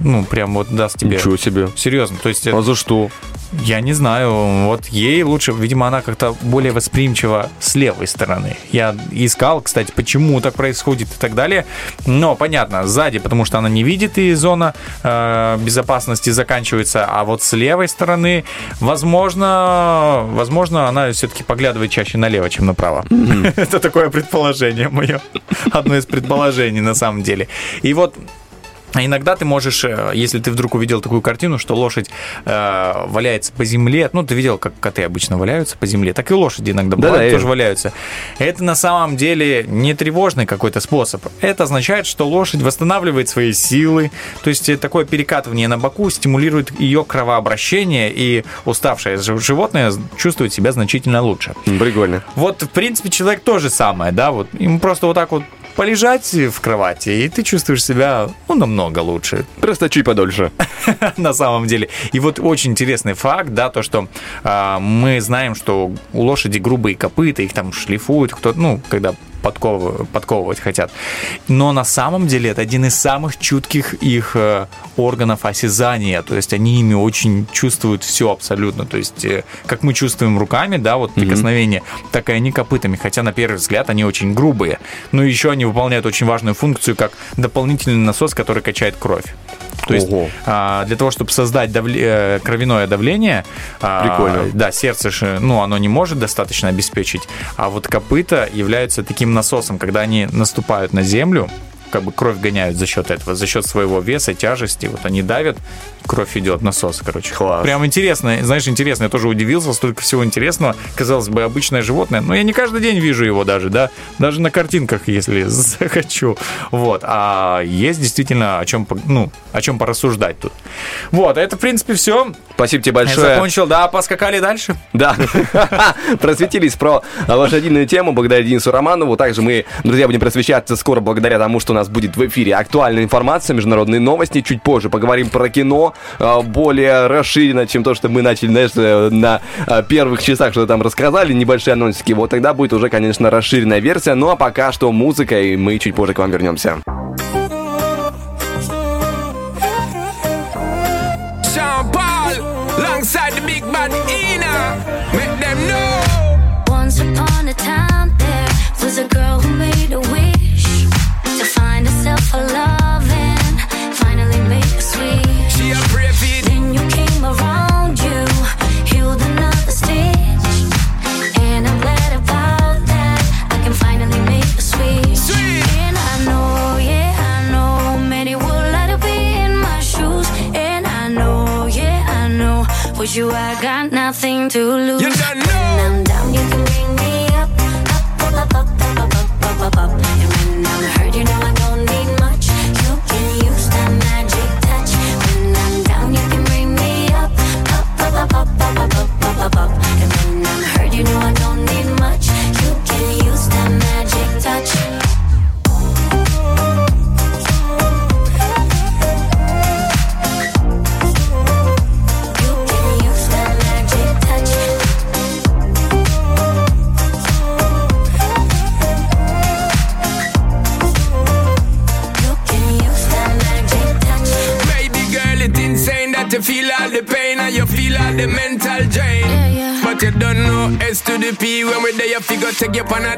Ну, 0.00 0.24
прям 0.24 0.54
вот 0.54 0.68
даст 0.70 0.98
тебе... 0.98 1.16
Ничего 1.16 1.36
себе. 1.36 1.68
Серьезно, 1.76 2.18
то 2.22 2.28
есть... 2.28 2.46
А 2.46 2.62
за 2.62 2.74
что? 2.74 3.10
Я 3.52 3.80
не 3.80 3.94
знаю, 3.94 4.66
вот 4.66 4.86
ей 4.88 5.22
лучше, 5.22 5.52
видимо, 5.52 5.88
она 5.88 6.02
как-то 6.02 6.36
более 6.42 6.72
восприимчива 6.72 7.48
с 7.60 7.74
левой 7.76 8.06
стороны. 8.06 8.56
Я 8.72 8.94
искал, 9.10 9.62
кстати, 9.62 9.90
почему 9.94 10.40
так 10.40 10.54
происходит 10.54 11.08
и 11.08 11.18
так 11.18 11.34
далее. 11.34 11.64
Но 12.06 12.34
понятно, 12.36 12.86
сзади, 12.86 13.18
потому 13.18 13.46
что 13.46 13.58
она 13.58 13.70
не 13.70 13.82
видит 13.82 14.18
и 14.18 14.34
зона 14.34 14.74
э, 15.02 15.58
безопасности 15.62 16.30
заканчивается, 16.30 17.06
а 17.06 17.24
вот 17.24 17.42
с 17.42 17.54
левой 17.54 17.88
стороны, 17.88 18.44
возможно, 18.80 20.26
возможно, 20.32 20.88
она 20.88 21.10
все-таки 21.12 21.42
поглядывает 21.42 21.90
чаще 21.90 22.18
налево, 22.18 22.50
чем 22.50 22.66
направо. 22.66 23.06
Это 23.56 23.80
такое 23.80 24.10
предположение 24.10 24.90
мое, 24.90 25.20
одно 25.70 25.96
из 25.96 26.04
предположений 26.04 26.80
на 26.80 26.94
самом 26.94 27.22
деле. 27.22 27.48
И 27.80 27.94
вот 27.94 28.14
а 28.94 29.04
иногда 29.04 29.36
ты 29.36 29.44
можешь, 29.44 29.84
э, 29.84 30.12
если 30.14 30.38
ты 30.38 30.50
вдруг 30.50 30.74
увидел 30.74 31.00
такую 31.00 31.20
картину, 31.20 31.58
что 31.58 31.74
лошадь 31.74 32.10
э, 32.44 32.92
валяется 33.06 33.52
по 33.52 33.64
земле, 33.64 34.08
ну, 34.12 34.22
ты 34.24 34.34
видел, 34.34 34.58
как 34.58 34.72
коты 34.80 35.02
обычно 35.02 35.36
валяются 35.38 35.76
по 35.76 35.86
земле, 35.86 36.12
так 36.12 36.30
и 36.30 36.34
лошади 36.34 36.70
иногда 36.70 36.96
бывают, 36.96 37.24
я 37.24 37.30
тоже 37.30 37.34
вижу. 37.36 37.48
валяются. 37.48 37.92
Это 38.38 38.64
на 38.64 38.74
самом 38.74 39.16
деле 39.16 39.64
не 39.68 39.94
тревожный 39.94 40.46
какой-то 40.46 40.80
способ. 40.80 41.26
Это 41.40 41.64
означает, 41.64 42.06
что 42.06 42.26
лошадь 42.28 42.62
восстанавливает 42.62 43.28
свои 43.28 43.52
силы, 43.52 44.10
то 44.42 44.48
есть 44.48 44.68
э, 44.68 44.76
такое 44.76 45.04
перекатывание 45.04 45.68
на 45.68 45.78
боку 45.78 46.10
стимулирует 46.10 46.78
ее 46.80 47.04
кровообращение, 47.04 48.12
и 48.14 48.44
уставшее 48.64 49.16
жи- 49.18 49.38
животное 49.38 49.92
чувствует 50.16 50.52
себя 50.52 50.72
значительно 50.72 51.22
лучше. 51.22 51.54
Прикольно. 51.64 52.22
Вот, 52.34 52.62
в 52.62 52.68
принципе, 52.68 53.10
человек 53.10 53.42
то 53.42 53.58
же 53.58 53.70
самое, 53.70 54.12
да, 54.12 54.30
вот 54.30 54.48
ему 54.58 54.78
просто 54.80 55.06
вот 55.06 55.14
так 55.14 55.30
вот 55.32 55.42
полежать 55.78 56.34
в 56.34 56.60
кровати, 56.60 57.10
и 57.10 57.28
ты 57.28 57.44
чувствуешь 57.44 57.84
себя, 57.84 58.28
ну, 58.48 58.56
намного 58.56 58.98
лучше, 58.98 59.46
Просто 59.60 59.88
чуть 59.88 60.04
подольше. 60.04 60.50
на 61.16 61.32
самом 61.32 61.68
деле. 61.68 61.88
И 62.12 62.18
вот 62.18 62.40
очень 62.40 62.72
интересный 62.72 63.14
факт, 63.14 63.50
да, 63.50 63.70
то, 63.70 63.82
что 63.82 64.08
а, 64.42 64.80
мы 64.80 65.20
знаем, 65.20 65.54
что 65.54 65.92
у 66.12 66.22
лошади 66.22 66.58
грубые 66.58 66.96
копыта, 66.96 67.42
их 67.42 67.52
там 67.52 67.72
шлифуют, 67.72 68.34
кто 68.34 68.52
ну, 68.54 68.80
когда 68.88 69.14
подков- 69.42 70.06
подковывать 70.06 70.60
хотят. 70.60 70.90
Но 71.48 71.72
на 71.72 71.84
самом 71.84 72.26
деле 72.26 72.50
это 72.50 72.62
один 72.62 72.84
из 72.84 72.94
самых 72.94 73.38
чутких 73.38 73.94
их 73.94 74.32
э, 74.34 74.66
органов 74.96 75.44
осязания. 75.44 76.22
То 76.22 76.36
есть 76.36 76.52
они 76.52 76.80
ими 76.80 76.94
очень 76.94 77.46
чувствуют 77.52 78.04
все 78.04 78.30
абсолютно. 78.30 78.84
То 78.84 78.96
есть 78.96 79.24
э, 79.24 79.44
как 79.66 79.82
мы 79.82 79.94
чувствуем 79.94 80.38
руками, 80.38 80.76
да, 80.76 80.96
вот 80.96 81.12
прикосновение, 81.14 81.82
так 82.12 82.28
и 82.30 82.32
они 82.32 82.52
копытами. 82.52 82.96
Хотя 82.96 83.22
на 83.22 83.32
первый 83.32 83.56
взгляд 83.56 83.90
они 83.90 84.04
очень 84.04 84.34
грубые. 84.34 84.78
Но 85.12 85.22
еще 85.22 85.50
они 85.50 85.64
выполняют 85.64 86.06
очень 86.06 86.26
важную 86.26 86.54
функцию, 86.54 86.96
как 86.96 87.12
дополнительный 87.36 87.96
насос, 87.96 88.34
который 88.34 88.62
качает 88.62 88.96
кровь. 88.98 89.34
То 89.88 89.94
есть 89.94 90.06
Ого. 90.08 90.28
а, 90.46 90.84
для 90.84 90.96
того, 90.96 91.10
чтобы 91.10 91.30
создать 91.30 91.70
давле- 91.70 91.98
э, 92.00 92.40
кровяное 92.44 92.86
давление, 92.86 93.44
а, 93.80 94.02
Прикольно. 94.06 94.50
да, 94.52 94.70
сердце 94.70 95.10
же, 95.10 95.38
ну, 95.40 95.62
оно 95.62 95.78
не 95.78 95.88
может 95.88 96.18
достаточно 96.18 96.68
обеспечить, 96.68 97.22
а 97.56 97.70
вот 97.70 97.88
копыта 97.88 98.48
являются 98.52 99.02
таким 99.02 99.32
насосом, 99.32 99.78
когда 99.78 100.00
они 100.00 100.28
наступают 100.30 100.92
на 100.92 101.02
землю, 101.02 101.48
как 101.90 102.02
бы 102.02 102.12
кровь 102.12 102.38
гоняют 102.38 102.76
за 102.76 102.86
счет 102.86 103.10
этого, 103.10 103.34
за 103.34 103.46
счет 103.46 103.66
своего 103.66 104.00
веса, 104.00 104.34
тяжести, 104.34 104.86
вот 104.86 105.00
они 105.04 105.22
давят, 105.22 105.56
кровь 106.06 106.36
идет, 106.36 106.62
насос, 106.62 107.02
короче. 107.04 107.34
Класс. 107.34 107.62
Прям 107.62 107.84
интересно, 107.84 108.38
знаешь, 108.42 108.66
интересно, 108.68 109.04
я 109.04 109.08
тоже 109.08 109.28
удивился, 109.28 109.72
столько 109.72 110.02
всего 110.02 110.24
интересного. 110.24 110.76
Казалось 110.96 111.28
бы, 111.28 111.42
обычное 111.42 111.82
животное, 111.82 112.20
но 112.20 112.34
я 112.34 112.42
не 112.42 112.52
каждый 112.52 112.80
день 112.80 112.98
вижу 112.98 113.24
его 113.24 113.44
даже, 113.44 113.70
да, 113.70 113.90
даже 114.18 114.40
на 114.40 114.50
картинках, 114.50 115.08
если 115.08 115.42
захочу. 115.44 116.36
Вот, 116.70 117.02
а 117.04 117.62
есть 117.62 118.00
действительно 118.00 118.58
о 118.58 118.66
чем, 118.66 118.86
ну, 119.06 119.30
о 119.52 119.60
чем 119.60 119.78
порассуждать 119.78 120.38
тут. 120.38 120.52
Вот, 121.10 121.36
это, 121.36 121.56
в 121.56 121.60
принципе, 121.60 121.94
все. 121.94 122.32
Спасибо 122.58 122.82
тебе 122.82 122.90
Я 122.90 123.04
большое. 123.04 123.34
закончил, 123.34 123.68
да, 123.68 123.86
поскакали 123.86 124.40
дальше. 124.40 124.74
Да, 124.92 125.14
просветились 126.20 126.74
про 126.74 127.02
лошадиную 127.28 127.86
тему 127.86 128.12
благодаря 128.12 128.42
Денису 128.42 128.72
Романову. 128.72 129.16
Также 129.16 129.42
мы, 129.42 129.64
друзья, 129.84 130.08
будем 130.08 130.18
просвещаться 130.18 130.74
скоро 130.74 130.98
благодаря 130.98 131.38
тому, 131.38 131.60
что 131.60 131.72
у 131.72 131.76
нас 131.76 131.88
будет 131.88 132.16
в 132.16 132.26
эфире 132.26 132.56
актуальная 132.56 133.04
информация, 133.04 133.54
международные 133.54 134.00
новости. 134.00 134.40
Чуть 134.40 134.60
позже 134.60 134.90
поговорим 134.90 135.30
про 135.30 135.48
кино 135.48 135.94
э, 136.18 136.40
более 136.42 137.06
расширенно, 137.06 137.64
чем 137.68 137.84
то, 137.84 137.94
что 137.94 138.08
мы 138.08 138.22
начали, 138.22 138.48
знаешь, 138.48 138.70
э, 138.74 139.08
на 139.08 139.40
э, 139.68 139.84
первых 139.88 140.20
часах, 140.20 140.50
что 140.50 140.66
там 140.66 140.82
рассказали, 140.82 141.32
небольшие 141.32 141.74
анонсики. 141.74 142.12
Вот 142.12 142.30
тогда 142.30 142.54
будет 142.54 142.72
уже, 142.72 142.88
конечно, 142.88 143.30
расширенная 143.30 143.78
версия. 143.78 144.14
Ну 144.14 144.30
а 144.30 144.36
пока 144.36 144.72
что 144.72 144.90
музыка, 144.90 145.40
и 145.40 145.56
мы 145.56 145.78
чуть 145.78 145.94
позже 145.94 146.12
к 146.12 146.18
вам 146.18 146.32
вернемся. 146.32 146.78
on 157.00 157.47
take 232.58 232.74
you 232.74 232.82
on 232.82 233.04
a 233.04 233.16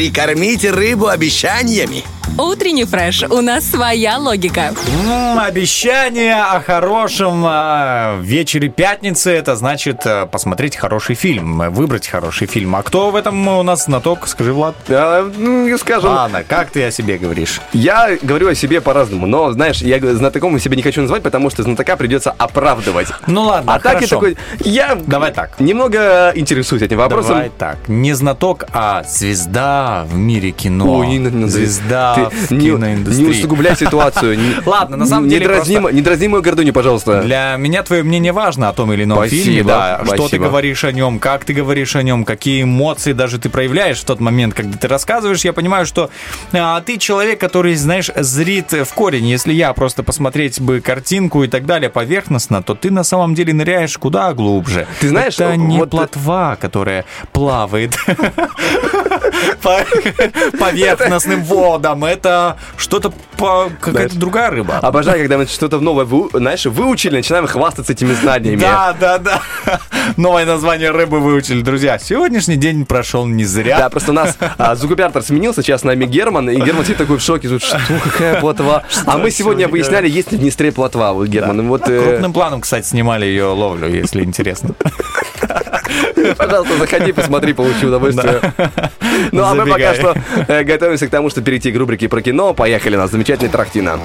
Прикормите 0.00 0.70
рыбу 0.70 1.08
обещаниями. 1.08 2.02
Утренний 2.40 2.84
фреш. 2.86 3.22
У 3.28 3.42
нас 3.42 3.66
своя 3.70 4.16
логика. 4.16 4.72
М, 5.06 5.38
обещание 5.38 6.36
о 6.42 6.60
хорошем 6.60 7.42
а, 7.46 8.18
вечере 8.22 8.68
пятницы 8.70 9.30
это 9.30 9.56
значит 9.56 10.06
а, 10.06 10.24
посмотреть 10.26 10.74
хороший 10.76 11.16
фильм, 11.16 11.60
э, 11.60 11.68
выбрать 11.68 12.08
хороший 12.08 12.46
фильм. 12.46 12.74
А 12.76 12.82
кто 12.82 13.10
в 13.10 13.16
этом 13.16 13.46
у 13.46 13.62
нас 13.62 13.84
знаток? 13.84 14.26
Скажи, 14.26 14.54
Влад. 14.54 14.74
А, 14.88 15.30
ну, 15.36 15.76
скажем, 15.76 16.10
Ладно, 16.10 16.42
как 16.48 16.70
ты 16.70 16.82
о 16.84 16.90
себе 16.90 17.18
говоришь? 17.18 17.60
Я 17.74 18.16
говорю 18.22 18.48
о 18.48 18.54
себе 18.54 18.80
по-разному, 18.80 19.26
но, 19.26 19.52
знаешь, 19.52 19.82
я 19.82 19.98
говорю, 19.98 20.16
знатоком 20.16 20.58
себя 20.58 20.76
не 20.76 20.82
хочу 20.82 21.02
называть, 21.02 21.22
потому 21.22 21.50
что 21.50 21.62
знатока 21.62 21.98
придется 21.98 22.30
оправдывать. 22.30 23.08
Ну 23.26 23.42
ладно, 23.44 23.74
А 23.74 23.78
так 23.78 24.00
я 24.00 24.08
хорошо. 24.08 24.16
такой, 24.16 24.36
я 24.60 24.98
Давай 25.06 25.32
так. 25.32 25.60
немного 25.60 26.32
интересуюсь 26.34 26.82
этим 26.82 26.96
вопросом. 26.96 27.34
Давай 27.34 27.50
так, 27.58 27.76
не 27.88 28.14
знаток, 28.14 28.64
а 28.72 29.02
звезда 29.02 30.06
в 30.08 30.16
мире 30.16 30.52
кино. 30.52 31.00
Ой, 31.00 31.06
не 31.08 31.18
надо 31.18 31.36
называть. 31.36 31.68
звезда 31.68 32.14
Ты 32.14 32.29
не, 32.50 32.70
киноиндустрии. 32.70 33.24
не 33.24 33.30
усугубляй 33.30 33.76
ситуацию. 33.76 34.38
Ладно, 34.66 34.96
на 34.96 35.06
самом 35.06 35.24
не 35.24 35.30
деле 35.30 35.46
не 35.92 36.02
дразни 36.02 36.28
мою 36.28 36.42
гордыню, 36.42 36.72
пожалуйста. 36.72 37.22
Для 37.22 37.56
меня 37.58 37.82
твое 37.82 38.02
мнение 38.02 38.32
важно 38.32 38.68
о 38.68 38.72
том 38.72 38.92
или 38.92 39.04
ином 39.04 39.18
Спасибо, 39.18 39.44
фильме, 39.44 39.64
да. 39.64 40.00
Что 40.04 40.28
ты 40.28 40.38
говоришь 40.38 40.84
о 40.84 40.92
нем, 40.92 41.18
как 41.18 41.44
ты 41.44 41.52
говоришь 41.52 41.96
о 41.96 42.02
нем, 42.02 42.24
какие 42.24 42.62
эмоции 42.62 43.12
даже 43.12 43.38
ты 43.38 43.48
проявляешь 43.48 43.98
в 44.00 44.04
тот 44.04 44.20
момент, 44.20 44.54
когда 44.54 44.76
ты 44.76 44.88
рассказываешь. 44.88 45.44
Я 45.44 45.52
понимаю, 45.52 45.86
что 45.86 46.10
а, 46.52 46.80
ты 46.80 46.98
человек, 46.98 47.40
который, 47.40 47.74
знаешь, 47.74 48.10
зрит 48.14 48.72
в 48.72 48.94
корень. 48.94 49.26
Если 49.26 49.52
я 49.52 49.72
просто 49.72 50.02
посмотреть 50.02 50.60
бы 50.60 50.80
картинку 50.80 51.44
и 51.44 51.48
так 51.48 51.66
далее 51.66 51.90
поверхностно, 51.90 52.62
то 52.62 52.74
ты 52.74 52.90
на 52.90 53.04
самом 53.04 53.34
деле 53.34 53.52
ныряешь 53.52 53.96
куда 53.98 54.32
глубже. 54.32 54.86
Ты 55.00 55.08
знаешь, 55.08 55.34
это 55.34 55.56
не 55.56 55.78
вот- 55.78 55.90
плотва, 55.90 56.56
которая 56.60 57.04
плавает 57.32 57.96
по 59.62 59.84
поверхностным 60.58 61.42
водам. 61.44 62.04
Это 62.10 62.56
что-то 62.76 63.12
по- 63.36 63.70
какая-то 63.80 64.16
другая 64.18 64.50
рыба. 64.50 64.78
Обожаю, 64.78 65.18
когда 65.20 65.38
мы 65.38 65.46
что-то 65.46 65.80
новое, 65.80 66.04
вы- 66.04 66.28
знаешь, 66.32 66.66
выучили, 66.66 67.16
начинаем 67.16 67.46
хвастаться 67.46 67.92
этими 67.92 68.12
знаниями. 68.14 68.60
Да, 68.60 68.94
да, 68.98 69.18
да. 69.18 69.40
Новое 70.16 70.44
название 70.46 70.90
рыбы 70.90 71.20
выучили, 71.20 71.62
друзья. 71.62 71.98
Сегодняшний 71.98 72.56
день 72.56 72.84
прошел 72.86 73.26
не 73.26 73.44
зря. 73.44 73.78
Да, 73.78 73.90
просто 73.90 74.10
у 74.10 74.14
нас 74.14 74.36
а, 74.58 74.74
звукоператор 74.74 75.22
сменился, 75.22 75.62
сейчас 75.62 75.82
с 75.82 75.84
нами 75.84 76.04
Герман, 76.06 76.50
и 76.50 76.56
Герман 76.60 76.84
сидит 76.84 76.98
такой 76.98 77.18
в 77.18 77.22
шоке, 77.22 77.48
тут, 77.48 77.62
что, 77.62 77.80
какая 78.04 78.40
плотва? 78.40 78.84
А 79.06 79.18
мы 79.18 79.30
сегодня 79.30 79.68
выясняли, 79.68 80.08
есть 80.08 80.32
ли 80.32 80.38
в 80.38 80.40
Днестре 80.40 80.72
плотва, 80.72 81.12
вот, 81.12 81.28
Герман, 81.28 81.60
и 81.60 81.64
вот... 81.64 81.88
э, 81.88 82.02
Крупным 82.02 82.32
планом, 82.32 82.60
кстати, 82.60 82.86
снимали 82.86 83.24
ее 83.26 83.44
ловлю, 83.46 83.88
если 83.88 84.22
интересно. 84.24 84.74
Пожалуйста, 86.36 86.78
заходи, 86.78 87.12
посмотри, 87.12 87.52
получи 87.52 87.86
удовольствие. 87.86 88.40
Ну, 89.32 89.44
а 89.44 89.54
мы 89.54 89.66
пока 89.66 89.94
что 89.94 90.14
э, 90.48 90.62
готовимся 90.62 91.06
к 91.06 91.10
тому, 91.10 91.30
чтобы 91.30 91.46
перейти 91.46 91.72
к 91.72 91.76
рубрике 91.76 92.08
про 92.08 92.22
кино. 92.22 92.54
Поехали, 92.54 92.96
у 92.96 92.98
нас 92.98 93.10
замечательный 93.10 93.50
Трахтина. 93.50 93.98